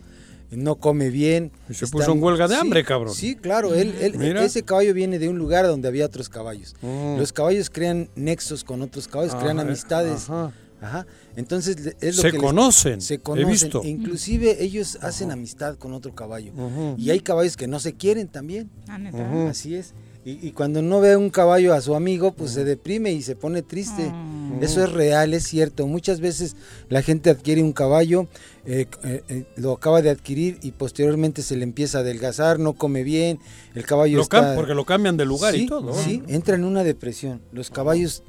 no 0.50 0.76
come 0.76 1.10
bien. 1.10 1.52
se 1.74 1.88
puso 1.88 2.14
en 2.14 2.24
huelga 2.24 2.48
de 2.48 2.56
hambre, 2.56 2.86
cabrón. 2.86 3.14
Sí, 3.14 3.36
claro, 3.36 3.76
él, 3.76 3.94
ese 4.38 4.64
caballo 4.64 4.94
viene 4.94 5.20
de 5.20 5.28
un 5.28 5.38
lugar 5.38 5.68
donde 5.68 5.90
había 5.90 6.06
otros 6.06 6.30
caballos. 6.30 6.74
Los 6.82 7.34
caballos 7.34 7.70
crean 7.70 8.08
nexos 8.16 8.64
con 8.64 8.82
otros 8.82 9.10
caballos, 9.10 9.36
crean 9.36 9.60
amistades. 9.60 10.30
Ajá. 10.30 10.54
Entonces 11.36 11.96
es 12.00 12.18
lo 12.18 12.22
se 12.22 12.32
que 12.32 12.38
conocen. 12.38 13.02
se 13.02 13.20
conocen. 13.20 13.48
He 13.48 13.52
visto. 13.52 13.82
Inclusive 13.84 14.64
ellos 14.64 14.98
hacen 15.02 15.32
amistad 15.32 15.76
con 15.76 15.94
otro 15.94 16.14
caballo. 16.14 16.54
Y 16.98 17.10
hay 17.10 17.20
caballos 17.20 17.58
que 17.58 17.68
no 17.68 17.80
se 17.80 17.94
quieren 17.94 18.28
también. 18.28 18.70
Ah, 18.88 19.00
Así 19.50 19.76
es. 19.76 19.94
Y, 20.30 20.52
cuando 20.52 20.82
no 20.82 21.00
ve 21.00 21.16
un 21.16 21.30
caballo 21.30 21.74
a 21.74 21.80
su 21.80 21.96
amigo, 21.96 22.34
pues 22.34 22.52
se 22.52 22.66
deprime 22.66 23.14
y 23.14 23.22
se 23.22 23.38
pone 23.38 23.62
triste. 23.62 24.12
Ah. 24.12 24.58
Eso 24.60 24.84
es 24.84 24.92
real, 24.92 25.34
es 25.34 25.48
cierto. 25.48 25.88
Muchas 25.88 26.20
veces 26.20 26.58
la 26.90 27.02
gente 27.02 27.30
adquiere 27.30 27.64
un 27.64 27.72
caballo, 27.72 28.28
eh, 28.66 28.88
eh, 29.06 29.24
eh, 29.30 29.46
lo 29.56 29.72
acaba 29.72 30.02
de 30.02 30.10
adquirir 30.10 30.60
y 30.62 30.72
posteriormente 30.72 31.42
se 31.44 31.56
le 31.56 31.64
empieza 31.64 32.00
a 32.00 32.02
adelgazar, 32.02 32.60
no 32.60 32.74
come 32.74 33.04
bien, 33.04 33.40
el 33.74 33.86
caballo 33.86 34.20
está... 34.20 34.54
Porque 34.56 34.74
lo 34.74 34.84
cambian 34.84 35.16
de 35.16 35.24
lugar 35.24 35.56
y 35.56 35.66
todo. 35.66 35.94
Sí, 35.94 36.22
entra 36.28 36.56
en 36.56 36.66
una 36.66 36.84
depresión. 36.84 37.42
Los 37.54 37.70
caballos 37.70 38.24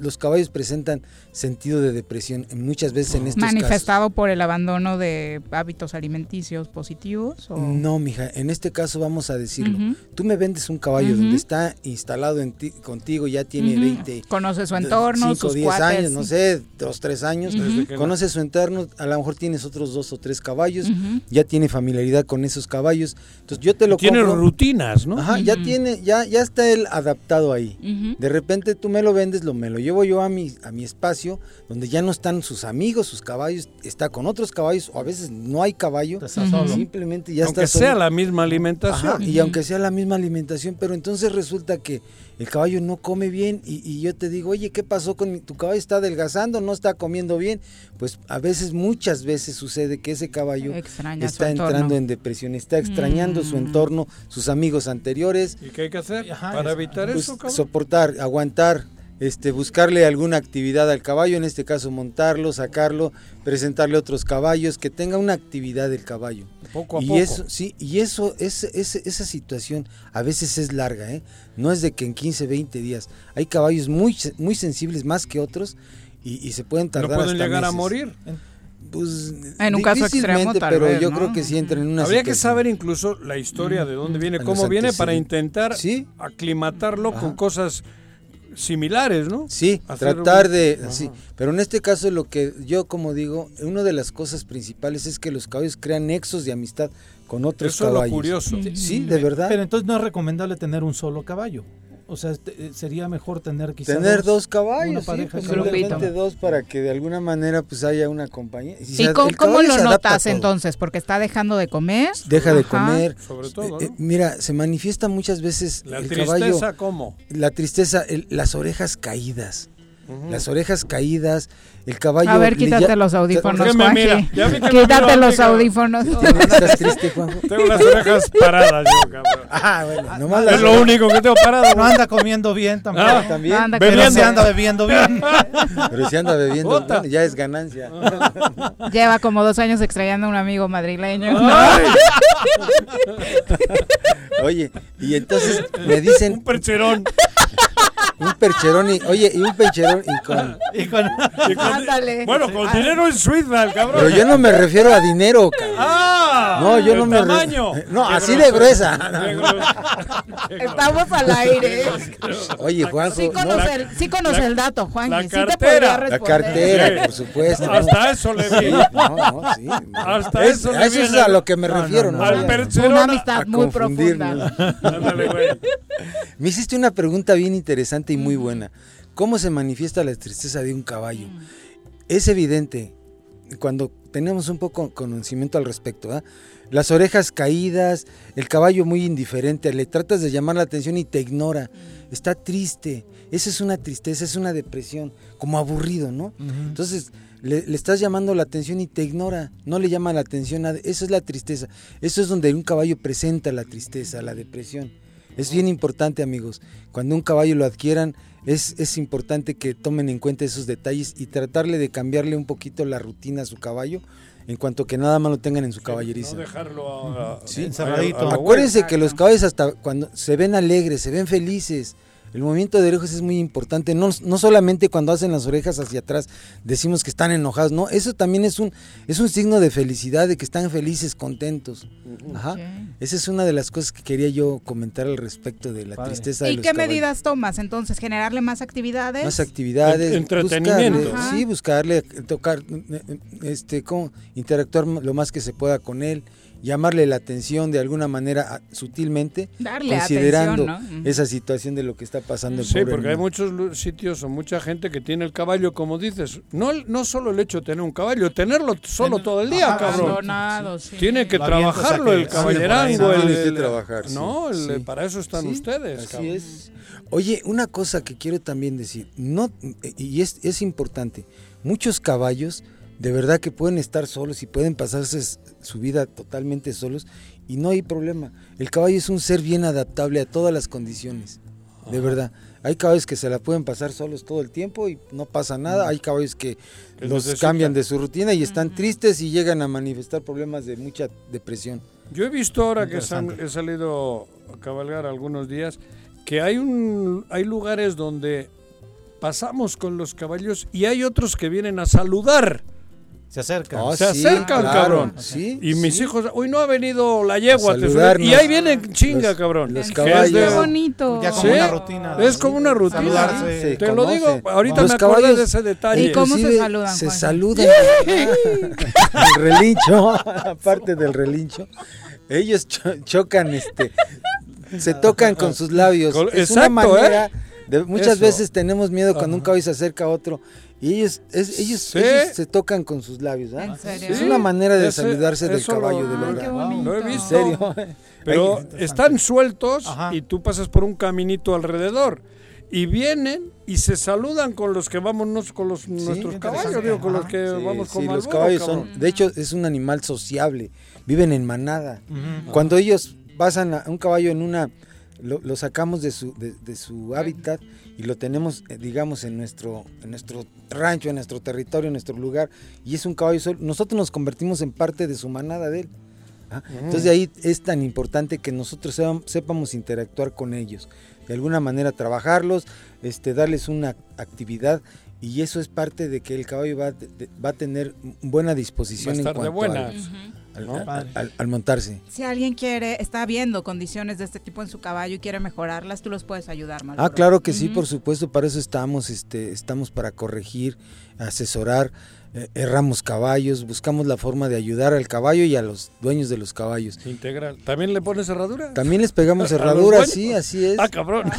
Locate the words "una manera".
326.50-327.26, 334.22-334.76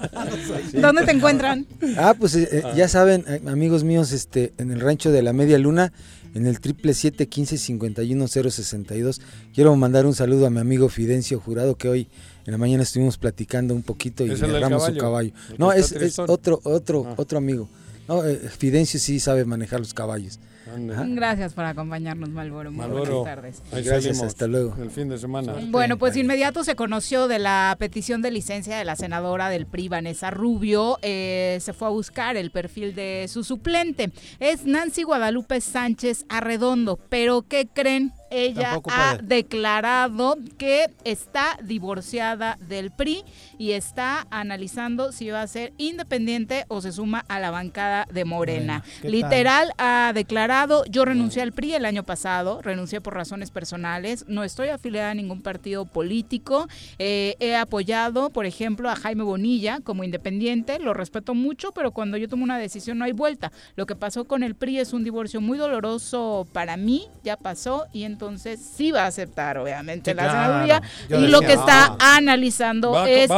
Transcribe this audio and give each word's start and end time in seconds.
¿Dónde 0.72 1.04
te 1.04 1.12
encuentran? 1.12 1.66
Ah, 1.98 2.14
pues 2.18 2.34
eh, 2.36 2.48
eh, 2.50 2.62
ah. 2.64 2.72
ya 2.74 2.88
saben, 2.88 3.24
amigos 3.46 3.84
míos, 3.84 4.12
este, 4.12 4.54
en 4.56 4.70
el 4.70 4.80
rancho 4.80 5.12
de 5.12 5.22
la 5.22 5.34
Media 5.34 5.58
Luna, 5.58 5.92
en 6.34 6.46
el 6.46 6.60
triple 6.60 6.92
siete 6.94 7.28
quince 7.28 7.56
cincuenta 7.56 8.02
y 8.02 8.12
uno 8.12 8.28
cero 8.28 8.50
sesenta 8.50 8.94
y 8.94 9.00
dos. 9.00 9.20
Quiero 9.54 9.74
mandar 9.76 10.04
un 10.04 10.14
saludo 10.14 10.46
a 10.46 10.50
mi 10.50 10.58
amigo 10.58 10.88
Fidencio 10.88 11.40
Jurado 11.40 11.76
que 11.76 11.88
hoy 11.88 12.08
en 12.44 12.52
la 12.52 12.58
mañana 12.58 12.82
estuvimos 12.82 13.16
platicando 13.16 13.74
un 13.74 13.82
poquito 13.82 14.26
y 14.26 14.30
agarramos 14.30 14.84
su 14.84 14.96
caballo. 14.96 15.32
No, 15.56 15.72
es, 15.72 15.92
es, 15.92 16.18
otro, 16.18 16.60
otro, 16.64 17.04
ah. 17.06 17.14
otro 17.16 17.38
amigo. 17.38 17.68
No, 18.06 18.24
eh, 18.24 18.36
Fidencio 18.36 19.00
sí 19.00 19.20
sabe 19.20 19.44
manejar 19.44 19.80
los 19.80 19.94
caballos. 19.94 20.38
Gracias 20.76 21.54
por 21.54 21.64
acompañarnos, 21.64 22.28
Malboro. 22.30 22.70
Muy 22.70 22.86
buenas 22.86 23.24
tardes. 23.24 23.62
Gracias, 23.70 24.22
hasta 24.22 24.46
luego. 24.46 24.74
El 24.80 24.90
fin 24.90 25.08
de 25.08 25.18
semana. 25.18 25.54
Bueno, 25.68 25.98
pues 25.98 26.16
inmediato 26.16 26.64
se 26.64 26.76
conoció 26.76 27.28
de 27.28 27.38
la 27.38 27.76
petición 27.78 28.22
de 28.22 28.30
licencia 28.30 28.76
de 28.76 28.84
la 28.84 28.96
senadora 28.96 29.48
del 29.48 29.66
PRI, 29.66 29.88
Vanessa 29.88 30.30
Rubio. 30.30 30.98
Eh, 31.02 31.58
se 31.60 31.72
fue 31.72 31.88
a 31.88 31.90
buscar 31.90 32.36
el 32.36 32.50
perfil 32.50 32.94
de 32.94 33.26
su 33.28 33.44
suplente. 33.44 34.12
Es 34.40 34.64
Nancy 34.64 35.02
Guadalupe 35.02 35.60
Sánchez 35.60 36.24
Arredondo. 36.28 36.98
Pero, 37.08 37.42
¿qué 37.42 37.68
creen? 37.72 38.12
Ella 38.34 38.80
ha 38.88 39.18
declarado 39.22 40.36
que 40.58 40.86
está 41.04 41.56
divorciada 41.62 42.58
del 42.68 42.90
PRI 42.90 43.22
y 43.58 43.72
está 43.72 44.26
analizando 44.30 45.12
si 45.12 45.30
va 45.30 45.42
a 45.42 45.46
ser 45.46 45.72
independiente 45.78 46.64
o 46.68 46.80
se 46.80 46.92
suma 46.92 47.24
a 47.28 47.38
la 47.38 47.50
bancada 47.50 48.06
de 48.10 48.24
Morena. 48.24 48.82
Literal 49.02 49.72
ha 49.78 50.12
declarado, 50.14 50.84
yo 50.86 51.04
renuncié 51.04 51.42
al 51.42 51.52
PRI 51.52 51.74
el 51.74 51.84
año 51.84 52.02
pasado, 52.02 52.60
renuncié 52.62 53.00
por 53.00 53.14
razones 53.14 53.50
personales, 53.50 54.24
no 54.26 54.42
estoy 54.42 54.68
afiliada 54.68 55.10
a 55.10 55.14
ningún 55.14 55.42
partido 55.42 55.84
político, 55.84 56.66
eh, 56.98 57.36
he 57.38 57.54
apoyado, 57.54 58.30
por 58.30 58.46
ejemplo, 58.46 58.90
a 58.90 58.96
Jaime 58.96 59.22
Bonilla 59.22 59.80
como 59.80 60.02
independiente, 60.02 60.78
lo 60.80 60.92
respeto 60.92 61.34
mucho, 61.34 61.72
pero 61.72 61.92
cuando 61.92 62.16
yo 62.16 62.28
tomo 62.28 62.44
una 62.44 62.58
decisión 62.58 62.98
no 62.98 63.04
hay 63.04 63.12
vuelta. 63.12 63.52
Lo 63.76 63.86
que 63.86 63.94
pasó 63.94 64.24
con 64.24 64.42
el 64.42 64.54
PRI 64.54 64.80
es 64.80 64.92
un 64.92 65.04
divorcio 65.04 65.40
muy 65.40 65.58
doloroso 65.58 66.46
para 66.52 66.76
mí, 66.76 67.06
ya 67.22 67.36
pasó 67.36 67.86
y 67.92 68.02
entonces 68.02 68.23
entonces 68.28 68.60
sí 68.76 68.90
va 68.90 69.04
a 69.04 69.06
aceptar, 69.06 69.58
obviamente, 69.58 70.14
la 70.14 70.30
senaduría. 70.30 70.82
Y 71.08 71.28
lo 71.28 71.40
que 71.40 71.52
está 71.52 71.96
ah, 71.98 72.16
analizando 72.16 73.06
es 73.06 73.30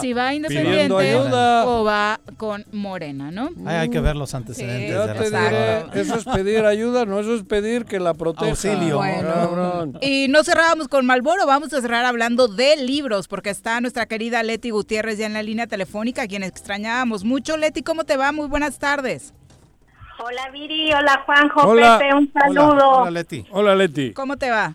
si 0.00 0.12
va 0.12 0.34
independiente 0.34 1.16
o 1.16 1.84
va 1.84 2.20
con 2.36 2.64
Morena, 2.72 3.30
¿no? 3.30 3.50
hay 3.66 3.88
que 3.90 4.00
ver 4.00 4.16
los 4.16 4.34
antecedentes. 4.34 4.96
eso 5.94 6.14
es 6.16 6.24
pedir 6.24 6.64
ayuda, 6.64 7.04
no 7.04 7.20
eso 7.20 7.34
es 7.34 7.42
pedir 7.42 7.84
que 7.84 8.00
la 8.00 8.14
proteja. 8.14 8.50
Auxilio. 8.50 9.00
y 10.00 10.28
no 10.28 10.44
cerrábamos 10.44 10.88
con 10.88 11.06
Malboro, 11.06 11.46
vamos 11.46 11.72
a 11.72 11.80
cerrar 11.80 12.04
hablando 12.04 12.48
de 12.48 12.76
libros, 12.76 13.28
porque 13.28 13.50
está 13.50 13.80
nuestra 13.80 14.06
querida 14.06 14.42
Leti 14.42 14.70
Gutiérrez 14.70 15.18
ya 15.18 15.26
en 15.26 15.34
la 15.34 15.42
línea 15.42 15.66
telefónica, 15.66 16.22
a 16.22 16.26
quien 16.26 16.42
extrañábamos 16.42 17.24
mucho. 17.24 17.56
Leti, 17.56 17.82
¿cómo 17.82 18.04
te 18.04 18.16
va? 18.16 18.32
Muy 18.32 18.46
buenas 18.46 18.78
tardes. 18.78 19.34
Hola 20.22 20.50
Viri, 20.50 20.92
hola 20.92 21.22
Juanjo, 21.24 21.74
Pepe, 21.74 22.14
un 22.14 22.30
saludo. 22.30 22.90
Hola, 22.90 23.10
Leti. 23.10 23.46
Hola 23.50 23.74
Leti. 23.74 24.12
¿Cómo 24.12 24.36
te 24.36 24.50
va? 24.50 24.74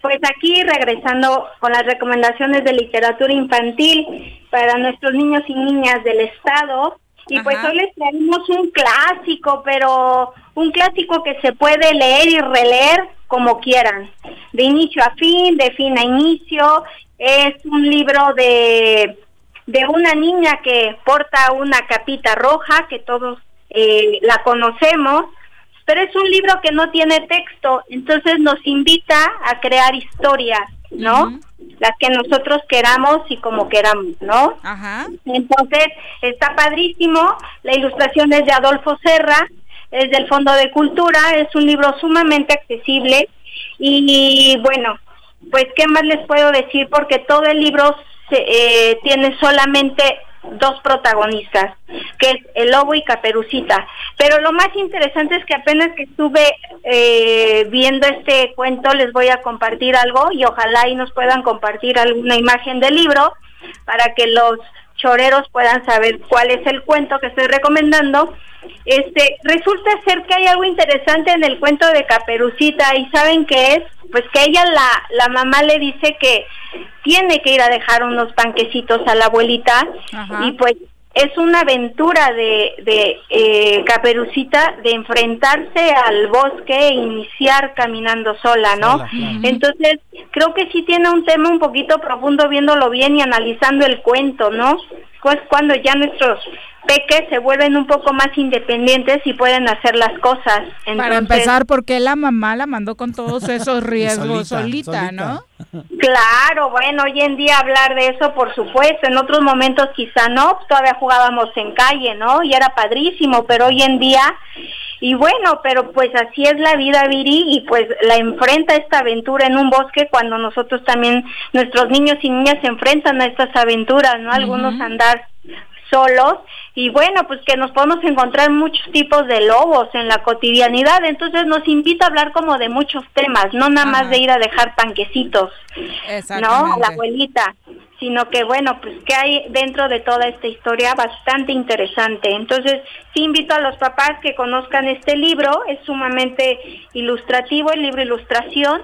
Pues 0.00 0.18
aquí 0.22 0.62
regresando 0.62 1.46
con 1.60 1.72
las 1.72 1.84
recomendaciones 1.84 2.64
de 2.64 2.72
literatura 2.72 3.34
infantil 3.34 4.06
para 4.50 4.78
nuestros 4.78 5.12
niños 5.12 5.42
y 5.46 5.54
niñas 5.54 6.02
del 6.04 6.20
estado. 6.20 6.98
Y 7.28 7.38
pues 7.40 7.58
hoy 7.62 7.76
les 7.76 7.94
traemos 7.94 8.48
un 8.48 8.70
clásico, 8.70 9.62
pero 9.62 10.32
un 10.54 10.72
clásico 10.72 11.22
que 11.22 11.38
se 11.42 11.52
puede 11.52 11.92
leer 11.92 12.28
y 12.28 12.38
releer 12.38 13.08
como 13.28 13.60
quieran, 13.60 14.10
de 14.54 14.62
inicio 14.62 15.02
a 15.02 15.14
fin, 15.16 15.54
de 15.58 15.70
fin 15.72 15.98
a 15.98 16.02
inicio. 16.02 16.84
Es 17.18 17.62
un 17.66 17.90
libro 17.90 18.32
de, 18.34 19.18
de 19.66 19.86
una 19.86 20.14
niña 20.14 20.60
que 20.64 20.96
porta 21.04 21.52
una 21.52 21.86
capita 21.86 22.34
roja, 22.34 22.86
que 22.88 23.00
todos 23.00 23.38
eh, 23.74 24.18
la 24.22 24.42
conocemos, 24.42 25.26
pero 25.84 26.00
es 26.02 26.14
un 26.14 26.28
libro 26.30 26.60
que 26.62 26.72
no 26.72 26.90
tiene 26.90 27.20
texto, 27.22 27.82
entonces 27.88 28.38
nos 28.38 28.58
invita 28.64 29.32
a 29.44 29.60
crear 29.60 29.94
historias, 29.94 30.60
¿no? 30.90 31.38
Las 31.78 31.92
que 31.98 32.10
nosotros 32.10 32.60
queramos 32.68 33.28
y 33.28 33.38
como 33.38 33.68
queramos, 33.68 34.20
¿no? 34.20 34.56
Ajá. 34.62 35.06
Entonces, 35.24 35.86
está 36.20 36.54
padrísimo, 36.54 37.36
la 37.62 37.74
ilustración 37.74 38.32
es 38.32 38.44
de 38.46 38.52
Adolfo 38.52 38.98
Serra, 39.02 39.48
es 39.90 40.10
del 40.10 40.28
Fondo 40.28 40.52
de 40.52 40.70
Cultura, 40.70 41.32
es 41.36 41.54
un 41.54 41.66
libro 41.66 41.94
sumamente 42.00 42.54
accesible 42.54 43.28
y 43.78 44.56
bueno, 44.62 44.98
pues 45.50 45.66
qué 45.76 45.86
más 45.88 46.04
les 46.04 46.24
puedo 46.26 46.50
decir 46.52 46.88
porque 46.90 47.18
todo 47.20 47.44
el 47.44 47.60
libro 47.60 47.96
se, 48.28 48.36
eh, 48.36 48.98
tiene 49.02 49.36
solamente 49.38 50.02
dos 50.42 50.80
protagonistas, 50.82 51.76
que 52.18 52.30
es 52.30 52.36
el 52.54 52.70
lobo 52.70 52.94
y 52.94 53.04
Caperucita. 53.04 53.86
Pero 54.18 54.40
lo 54.40 54.52
más 54.52 54.68
interesante 54.74 55.36
es 55.36 55.44
que 55.44 55.54
apenas 55.54 55.90
que 55.96 56.04
estuve 56.04 56.56
eh, 56.84 57.66
viendo 57.70 58.06
este 58.06 58.52
cuento 58.54 58.92
les 58.94 59.12
voy 59.12 59.28
a 59.28 59.40
compartir 59.42 59.96
algo 59.96 60.30
y 60.32 60.44
ojalá 60.44 60.88
y 60.88 60.94
nos 60.94 61.12
puedan 61.12 61.42
compartir 61.42 61.98
alguna 61.98 62.36
imagen 62.36 62.80
del 62.80 62.96
libro 62.96 63.32
para 63.84 64.14
que 64.14 64.26
los 64.26 64.58
choreros 65.02 65.48
puedan 65.50 65.84
saber 65.84 66.20
cuál 66.28 66.50
es 66.50 66.66
el 66.66 66.82
cuento 66.82 67.18
que 67.18 67.26
estoy 67.26 67.46
recomendando. 67.46 68.34
Este, 68.84 69.36
resulta 69.42 69.90
ser 70.06 70.22
que 70.22 70.34
hay 70.34 70.46
algo 70.46 70.64
interesante 70.64 71.32
en 71.32 71.44
el 71.44 71.58
cuento 71.58 71.86
de 71.88 72.06
Caperucita 72.06 72.96
y 72.96 73.06
saben 73.10 73.44
qué 73.44 73.74
es, 73.74 73.82
pues 74.10 74.24
que 74.32 74.44
ella 74.44 74.64
la 74.66 74.88
la 75.10 75.28
mamá 75.28 75.62
le 75.62 75.78
dice 75.78 76.16
que 76.20 76.46
tiene 77.02 77.42
que 77.42 77.54
ir 77.54 77.60
a 77.60 77.68
dejar 77.68 78.04
unos 78.04 78.32
panquecitos 78.34 79.00
a 79.06 79.14
la 79.14 79.26
abuelita 79.26 79.86
y 80.42 80.52
pues 80.52 80.74
es 81.14 81.36
una 81.36 81.60
aventura 81.60 82.32
de, 82.32 82.74
de 82.84 83.20
eh, 83.28 83.84
Caperucita 83.84 84.76
de 84.82 84.92
enfrentarse 84.92 85.90
al 86.06 86.28
bosque 86.28 86.74
e 86.74 86.94
iniciar 86.94 87.74
caminando 87.74 88.34
sola, 88.36 88.76
¿no? 88.76 89.04
Entonces, 89.42 90.00
creo 90.30 90.54
que 90.54 90.70
sí 90.70 90.82
tiene 90.82 91.10
un 91.10 91.24
tema 91.24 91.50
un 91.50 91.58
poquito 91.58 91.98
profundo 91.98 92.48
viéndolo 92.48 92.88
bien 92.88 93.16
y 93.16 93.22
analizando 93.22 93.84
el 93.84 94.00
cuento, 94.00 94.50
¿no? 94.50 94.78
Pues 95.22 95.38
cuando 95.48 95.74
ya 95.74 95.94
nuestros 95.94 96.40
peques 96.86 97.28
se 97.30 97.38
vuelven 97.38 97.76
un 97.76 97.86
poco 97.86 98.12
más 98.12 98.28
independientes 98.36 99.20
y 99.24 99.34
pueden 99.34 99.68
hacer 99.68 99.96
las 99.96 100.18
cosas. 100.20 100.62
Para 100.96 101.16
empezar, 101.16 101.66
porque 101.66 102.00
la 102.00 102.16
mamá 102.16 102.56
la 102.56 102.66
mandó 102.66 102.96
con 102.96 103.12
todos 103.12 103.48
esos 103.48 103.82
riesgos 103.84 104.48
solita, 104.48 105.12
¿no? 105.12 105.44
Claro, 105.98 106.70
bueno, 106.70 107.04
hoy 107.04 107.20
en 107.20 107.36
día 107.36 107.58
hablar 107.58 107.94
de 107.94 108.08
eso, 108.08 108.34
por 108.34 108.54
supuesto, 108.54 109.06
en 109.06 109.16
otros 109.16 109.40
momentos 109.42 109.88
quizá 109.94 110.28
no, 110.28 110.58
todavía 110.68 110.96
jugábamos 110.98 111.48
en 111.56 111.72
calle, 111.72 112.14
¿no? 112.16 112.42
Y 112.42 112.52
era 112.52 112.74
padrísimo, 112.74 113.44
pero 113.44 113.66
hoy 113.66 113.82
en 113.82 113.98
día, 113.98 114.22
y 115.00 115.14
bueno, 115.14 115.60
pero 115.62 115.92
pues 115.92 116.10
así 116.14 116.44
es 116.44 116.58
la 116.58 116.76
vida, 116.76 117.06
Viri, 117.08 117.44
y 117.46 117.60
pues 117.62 117.86
la 118.02 118.16
enfrenta 118.16 118.74
esta 118.74 118.98
aventura 118.98 119.46
en 119.46 119.56
un 119.56 119.70
bosque 119.70 120.08
cuando 120.10 120.36
nosotros 120.36 120.84
también, 120.84 121.24
nuestros 121.52 121.88
niños 121.90 122.18
y 122.22 122.28
niñas 122.28 122.58
se 122.60 122.68
enfrentan 122.68 123.20
a 123.22 123.26
estas 123.26 123.54
aventuras, 123.56 124.18
¿no? 124.20 124.32
Algunos 124.32 124.78
andar 124.80 125.31
solos 125.92 126.38
y 126.74 126.88
bueno, 126.88 127.26
pues 127.26 127.40
que 127.44 127.56
nos 127.56 127.70
podemos 127.72 128.02
encontrar 128.02 128.50
muchos 128.50 128.90
tipos 128.92 129.26
de 129.26 129.42
lobos 129.42 129.88
en 129.92 130.08
la 130.08 130.22
cotidianidad, 130.22 131.04
entonces 131.04 131.46
nos 131.46 131.66
invita 131.68 132.06
a 132.06 132.08
hablar 132.08 132.32
como 132.32 132.56
de 132.56 132.70
muchos 132.70 133.04
temas, 133.12 133.52
no 133.52 133.68
nada 133.68 133.86
más 133.86 134.10
de 134.10 134.18
ir 134.18 134.30
a 134.30 134.38
dejar 134.38 134.74
panquecitos, 134.74 135.52
¿no? 136.40 136.72
A 136.72 136.78
la 136.78 136.88
abuelita, 136.88 137.54
sino 138.00 138.28
que 138.30 138.42
bueno, 138.44 138.80
pues 138.80 139.04
que 139.04 139.14
hay 139.14 139.46
dentro 139.50 139.88
de 139.88 140.00
toda 140.00 140.26
esta 140.26 140.46
historia 140.46 140.94
bastante 140.94 141.52
interesante. 141.52 142.30
Entonces, 142.30 142.80
sí 143.14 143.22
invito 143.22 143.54
a 143.54 143.60
los 143.60 143.76
papás 143.76 144.12
que 144.22 144.34
conozcan 144.34 144.88
este 144.88 145.14
libro, 145.16 145.64
es 145.68 145.78
sumamente 145.84 146.58
ilustrativo, 146.94 147.70
el 147.70 147.82
libro 147.82 148.02
Ilustración, 148.02 148.82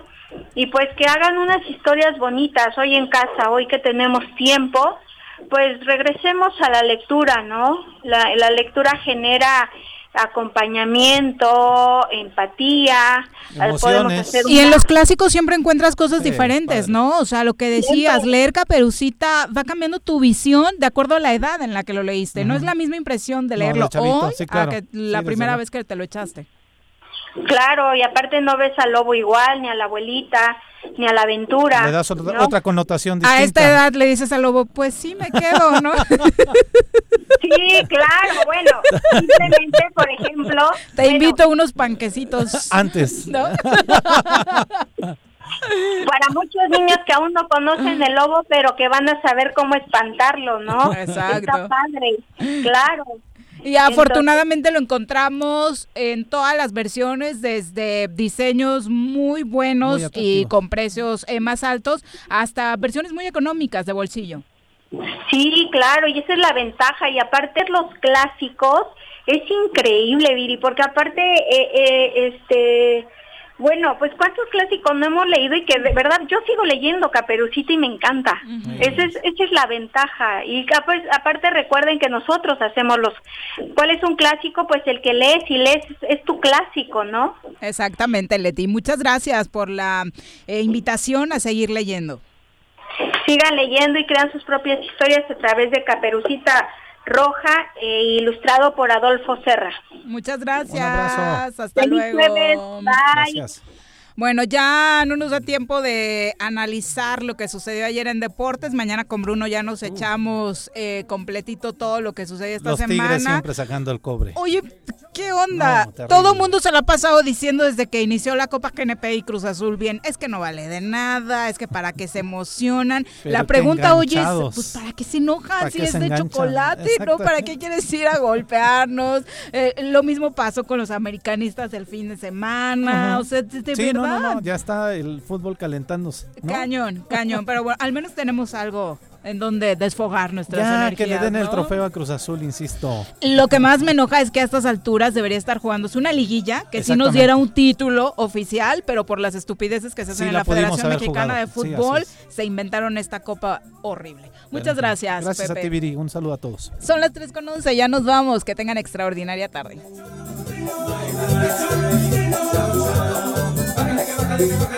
y 0.55 0.67
pues 0.67 0.89
que 0.97 1.07
hagan 1.07 1.39
unas 1.39 1.69
historias 1.69 2.19
bonitas 2.19 2.77
hoy 2.77 2.95
en 2.95 3.07
casa, 3.07 3.51
hoy 3.51 3.67
que 3.67 3.79
tenemos 3.79 4.23
tiempo, 4.37 4.99
pues 5.51 5.85
regresemos 5.85 6.53
a 6.61 6.71
la 6.71 6.83
lectura, 6.83 7.43
¿no? 7.43 7.85
La, 8.03 8.35
la 8.37 8.51
lectura 8.51 8.97
genera 9.05 9.71
acompañamiento, 10.15 12.07
empatía. 12.11 13.29
Y 14.49 14.59
en 14.59 14.71
los 14.71 14.85
clásicos 14.85 15.33
siempre 15.33 15.57
encuentras 15.57 15.97
cosas 15.97 16.23
diferentes, 16.23 16.89
¿no? 16.89 17.19
O 17.19 17.25
sea, 17.25 17.45
lo 17.45 17.55
que 17.55 17.71
decías, 17.71 18.25
leer 18.25 18.53
Caperucita 18.53 19.49
va 19.57 19.65
cambiando 19.65 20.01
tu 20.01 20.21
visión 20.21 20.67
de 20.79 20.87
acuerdo 20.87 21.17
a 21.17 21.21
la 21.21 21.35
edad 21.35 21.61
en 21.63 21.75
la 21.75 21.83
que 21.83 21.93
lo 21.93 22.03
leíste. 22.03 22.45
No 22.45 22.55
es 22.55 22.63
la 22.63 22.75
misma 22.75 22.97
impresión 22.97 23.49
de 23.49 23.57
leerlo 23.57 23.89
hoy 23.99 24.33
a 24.51 24.69
que 24.69 24.85
la 24.93 25.23
primera 25.23 25.57
vez 25.57 25.71
que 25.71 25.85
te 25.85 25.97
lo 25.97 26.05
echaste. 26.05 26.47
Claro, 27.47 27.95
y 27.95 28.03
aparte 28.03 28.41
no 28.41 28.57
ves 28.57 28.73
al 28.79 28.93
lobo 28.93 29.15
igual, 29.15 29.63
ni 29.63 29.69
a 29.69 29.75
la 29.75 29.85
abuelita, 29.85 30.57
ni 30.97 31.07
a 31.07 31.13
la 31.13 31.23
aventura. 31.23 31.87
Le 31.87 31.93
das 31.93 32.11
otra, 32.11 32.61
connotación 32.61 33.19
distinta. 33.19 33.41
A 33.41 33.43
esta 33.43 33.69
edad 33.69 33.93
le 33.93 34.07
dices 34.07 34.33
al 34.33 34.43
lobo, 34.43 34.65
pues 34.67 34.95
sí 34.95 35.15
me 35.15 35.31
quedo, 35.31 35.81
¿no? 35.81 35.93
sí, 37.41 37.83
claro, 37.89 38.41
bueno, 38.47 38.71
simplemente, 39.13 39.79
por 39.95 40.11
ejemplo... 40.11 40.71
Te 40.97 41.09
invito 41.09 41.43
a 41.43 41.47
unos 41.47 41.73
panquecitos. 41.73 42.73
Antes. 42.73 43.27
¿no? 43.29 43.45
Para 46.07 46.29
muchos 46.35 46.63
niños 46.71 46.99
que 47.07 47.13
aún 47.13 47.33
no 47.33 47.49
conocen 47.49 48.03
el 48.03 48.15
lobo, 48.15 48.45
pero 48.49 48.77
que 48.77 48.89
van 48.89 49.09
a 49.09 49.21
saber 49.23 49.53
cómo 49.55 49.75
espantarlo, 49.75 50.61
¿no? 50.61 50.93
Exacto. 50.93 51.39
Está 51.39 51.69
padre, 51.69 52.19
claro. 52.63 53.05
Y 53.65 53.77
afortunadamente 53.77 54.71
lo 54.71 54.79
encontramos 54.79 55.89
en 55.95 56.25
todas 56.25 56.57
las 56.57 56.73
versiones, 56.73 57.43
desde 57.43 58.09
diseños 58.09 58.89
muy 58.89 59.43
buenos 59.43 60.11
y 60.15 60.47
con 60.47 60.69
precios 60.69 61.25
eh, 61.29 61.41
más 61.41 61.65
altos 61.65 62.05
hasta 62.29 62.77
versiones 62.77 63.13
muy 63.13 63.27
económicas 63.27 63.87
de 63.87 63.93
bolsillo. 63.93 64.43
Sí, 65.31 65.69
claro, 65.71 66.09
y 66.09 66.19
esa 66.19 66.33
es 66.33 66.39
la 66.39 66.53
ventaja. 66.53 67.11
Y 67.11 67.19
aparte 67.19 67.65
los 67.69 67.93
clásicos, 68.01 68.87
es 69.27 69.43
increíble, 69.67 70.35
Viri, 70.35 70.57
porque 70.57 70.83
aparte, 70.83 71.21
eh, 71.21 71.71
eh, 71.75 72.33
este 72.33 73.07
bueno, 73.59 73.97
pues 73.99 74.13
cuántos 74.17 74.47
clásicos 74.51 74.97
no 74.97 75.07
hemos 75.07 75.27
leído 75.27 75.57
y 75.57 75.65
que 75.65 75.81
de 75.81 75.93
verdad 75.93 76.21
yo 76.29 76.39
sigo 76.47 76.65
leyendo 76.65 77.11
Caperucita 77.11 77.73
y 77.73 77.77
me 77.77 77.89
encanta. 77.89 78.41
esa, 78.81 79.05
es, 79.05 79.17
esa 79.17 79.45
es 79.45 79.51
la 79.51 79.67
ventaja. 79.67 80.45
Y 80.45 80.65
pues, 80.87 81.03
aparte 81.13 81.51
recuerden 81.51 81.99
que 81.99 82.09
nosotros 82.09 82.57
hacemos 82.61 82.99
los... 82.99 83.13
¿Cuál 83.75 83.91
es 83.91 84.03
un 84.05 84.15
clásico? 84.15 84.67
Pues 84.69 84.83
el 84.87 85.03
que 85.03 85.13
lees 85.13 85.43
y 85.49 85.59
lees 85.59 85.85
es 86.09 86.23
tu 86.25 86.39
clásico, 86.39 87.05
¿no? 87.05 87.35
Exactamente, 87.61 88.39
Leti. 88.39 88.69
Muchas 88.69 89.01
gracias 89.01 89.49
por 89.49 89.69
la 89.69 90.05
eh, 90.47 90.61
invitación 90.63 91.33
a 91.33 91.41
seguir 91.41 91.71
leyendo. 91.71 92.21
Sigan 93.27 93.57
leyendo 93.57 93.99
y 93.99 94.07
crean 94.07 94.31
sus 94.33 94.45
propias 94.45 94.81
historias 94.85 95.29
a 95.31 95.35
través 95.35 95.71
de 95.71 95.85
Caperucita 95.85 96.69
Roja, 97.09 97.67
e 97.81 98.19
ilustrado 98.19 98.75
por 98.75 98.91
Adolfo 98.91 99.37
Serra. 99.43 99.73
Muchas 100.05 100.41
gracias. 100.41 101.59
Hasta 101.59 101.87
luego. 101.87 102.81
Gracias. 102.83 103.63
Bueno, 104.19 104.43
ya 104.43 105.05
no 105.07 105.15
nos 105.15 105.31
da 105.31 105.41
tiempo 105.41 105.81
de 105.81 106.35
analizar 106.41 107.23
lo 107.23 107.37
que 107.37 107.47
sucedió 107.47 107.87
ayer 107.87 108.09
en 108.09 108.19
deportes. 108.19 108.75
Mañana 108.75 109.05
con 109.05 109.23
Bruno 109.23 109.47
ya 109.47 109.63
nos 109.63 109.85
echamos 109.85 110.73
eh, 110.75 111.05
completito 111.07 111.73
todo 111.73 112.01
lo 112.01 112.15
que 112.15 112.27
sucedió 112.27 112.57
esta 112.57 112.71
Los 112.71 112.81
semana. 112.81 113.03
Tigres 113.05 113.23
siempre 113.23 113.55
sacando 113.55 113.93
el 113.93 114.01
cobre. 114.01 114.33
Oye, 114.35 114.61
¿qué 115.15 115.33
onda? 115.33 115.89
todo 116.09 116.33
el 116.33 116.39
mundo 116.39 116.59
se 116.59 116.73
lo 116.73 116.79
ha 116.79 116.83
pasado 116.83 117.23
diciendo 117.23 117.63
desde 117.63 117.87
que 117.87 118.03
inició 118.03 118.35
la 118.35 118.49
Copa 118.49 118.73
GNP 118.75 119.15
y 119.15 119.23
Cruz 119.23 119.45
Azul 119.45 119.77
bien, 119.77 120.01
es 120.03 120.19
que 120.19 120.27
no 120.27 120.41
vale 120.41 120.67
de 120.67 120.81
nada, 120.81 121.49
es 121.49 121.57
que 121.57 121.69
para 121.69 121.93
que 121.93 122.09
se 122.09 122.19
emocionan. 122.19 123.07
la 123.23 123.45
pregunta 123.45 123.95
hoy 123.95 124.09
es, 124.15 124.27
pues 124.53 124.73
para 124.73 124.93
qué 124.95 125.05
se 125.05 125.19
enojan 125.19 125.71
si 125.71 125.83
es 125.83 125.93
de 125.93 126.11
chocolate, 126.17 126.91
¿no? 127.07 127.19
¿Para 127.19 127.43
qué 127.43 127.57
quieres 127.57 127.93
ir 127.93 128.09
a 128.09 128.19
golpearnos? 128.19 129.23
Eh, 129.53 129.75
lo 129.81 130.03
mismo 130.03 130.33
pasó 130.33 130.65
con 130.65 130.79
los 130.79 130.91
americanistas 130.91 131.73
el 131.73 131.87
fin 131.87 132.09
de 132.09 132.17
semana, 132.17 133.21
o 133.21 133.25
sea, 133.25 133.43
de, 133.43 133.75
verdad 133.77 134.08
no, 134.09 134.41
ya 134.41 134.55
está 134.55 134.95
el 134.95 135.21
fútbol 135.21 135.57
calentándose. 135.57 136.27
Cañón, 136.47 137.05
cañón, 137.09 137.45
pero 137.45 137.63
bueno, 137.63 137.77
al 137.81 137.93
menos 137.93 138.15
tenemos 138.15 138.55
algo 138.55 138.99
en 139.25 139.39
donde 139.39 139.77
desfogar 139.77 140.33
nuestras 140.33 140.91
ya, 140.91 140.97
que 140.97 141.07
le 141.07 141.19
den 141.19 141.37
el 141.37 141.51
trofeo 141.51 141.85
a 141.85 141.91
Cruz 141.91 142.11
Azul, 142.11 142.43
insisto. 142.43 143.07
Lo 143.21 143.49
que 143.49 143.59
más 143.59 143.81
me 143.83 143.91
enoja 143.91 144.21
es 144.21 144.31
que 144.31 144.41
a 144.41 144.45
estas 144.45 144.65
alturas 144.65 145.13
debería 145.13 145.37
estar 145.37 145.59
jugándose 145.59 145.99
una 145.99 146.13
liguilla 146.13 146.65
que 146.71 146.83
sí 146.83 146.97
nos 146.97 147.13
diera 147.13 147.37
un 147.37 147.51
título 147.51 148.15
oficial, 148.17 148.85
pero 148.87 149.05
por 149.05 149.21
las 149.21 149.35
estupideces 149.35 149.95
que 149.95 150.05
se 150.05 150.13
hacen 150.13 150.29
en 150.29 150.35
la, 150.35 150.45
Federación 150.45 150.89
Mexicana 150.89 151.39
de 151.39 151.47
Fútbol, 151.47 152.07
se 152.29 152.45
inventaron 152.45 152.97
esta 152.97 153.21
copa 153.21 153.61
horrible. 153.83 154.31
Muchas 154.51 154.77
gracias. 154.77 155.25
Gracias 155.25 155.51
a 155.51 155.55
ti, 155.55 155.69
Viri. 155.69 155.95
Un 155.95 156.09
saludo 156.09 156.33
a 156.33 156.39
todos. 156.39 156.73
Son 156.81 157.01
las 157.01 157.13
3 157.13 157.33
con 157.33 157.47
11, 157.49 157.77
ya 157.77 157.89
nos 157.89 158.05
vamos. 158.05 158.45
Que 158.45 158.55
tengan 158.55 158.79
extraordinaria 158.79 159.49
tarde. 159.49 159.79
Hey! 164.39 164.69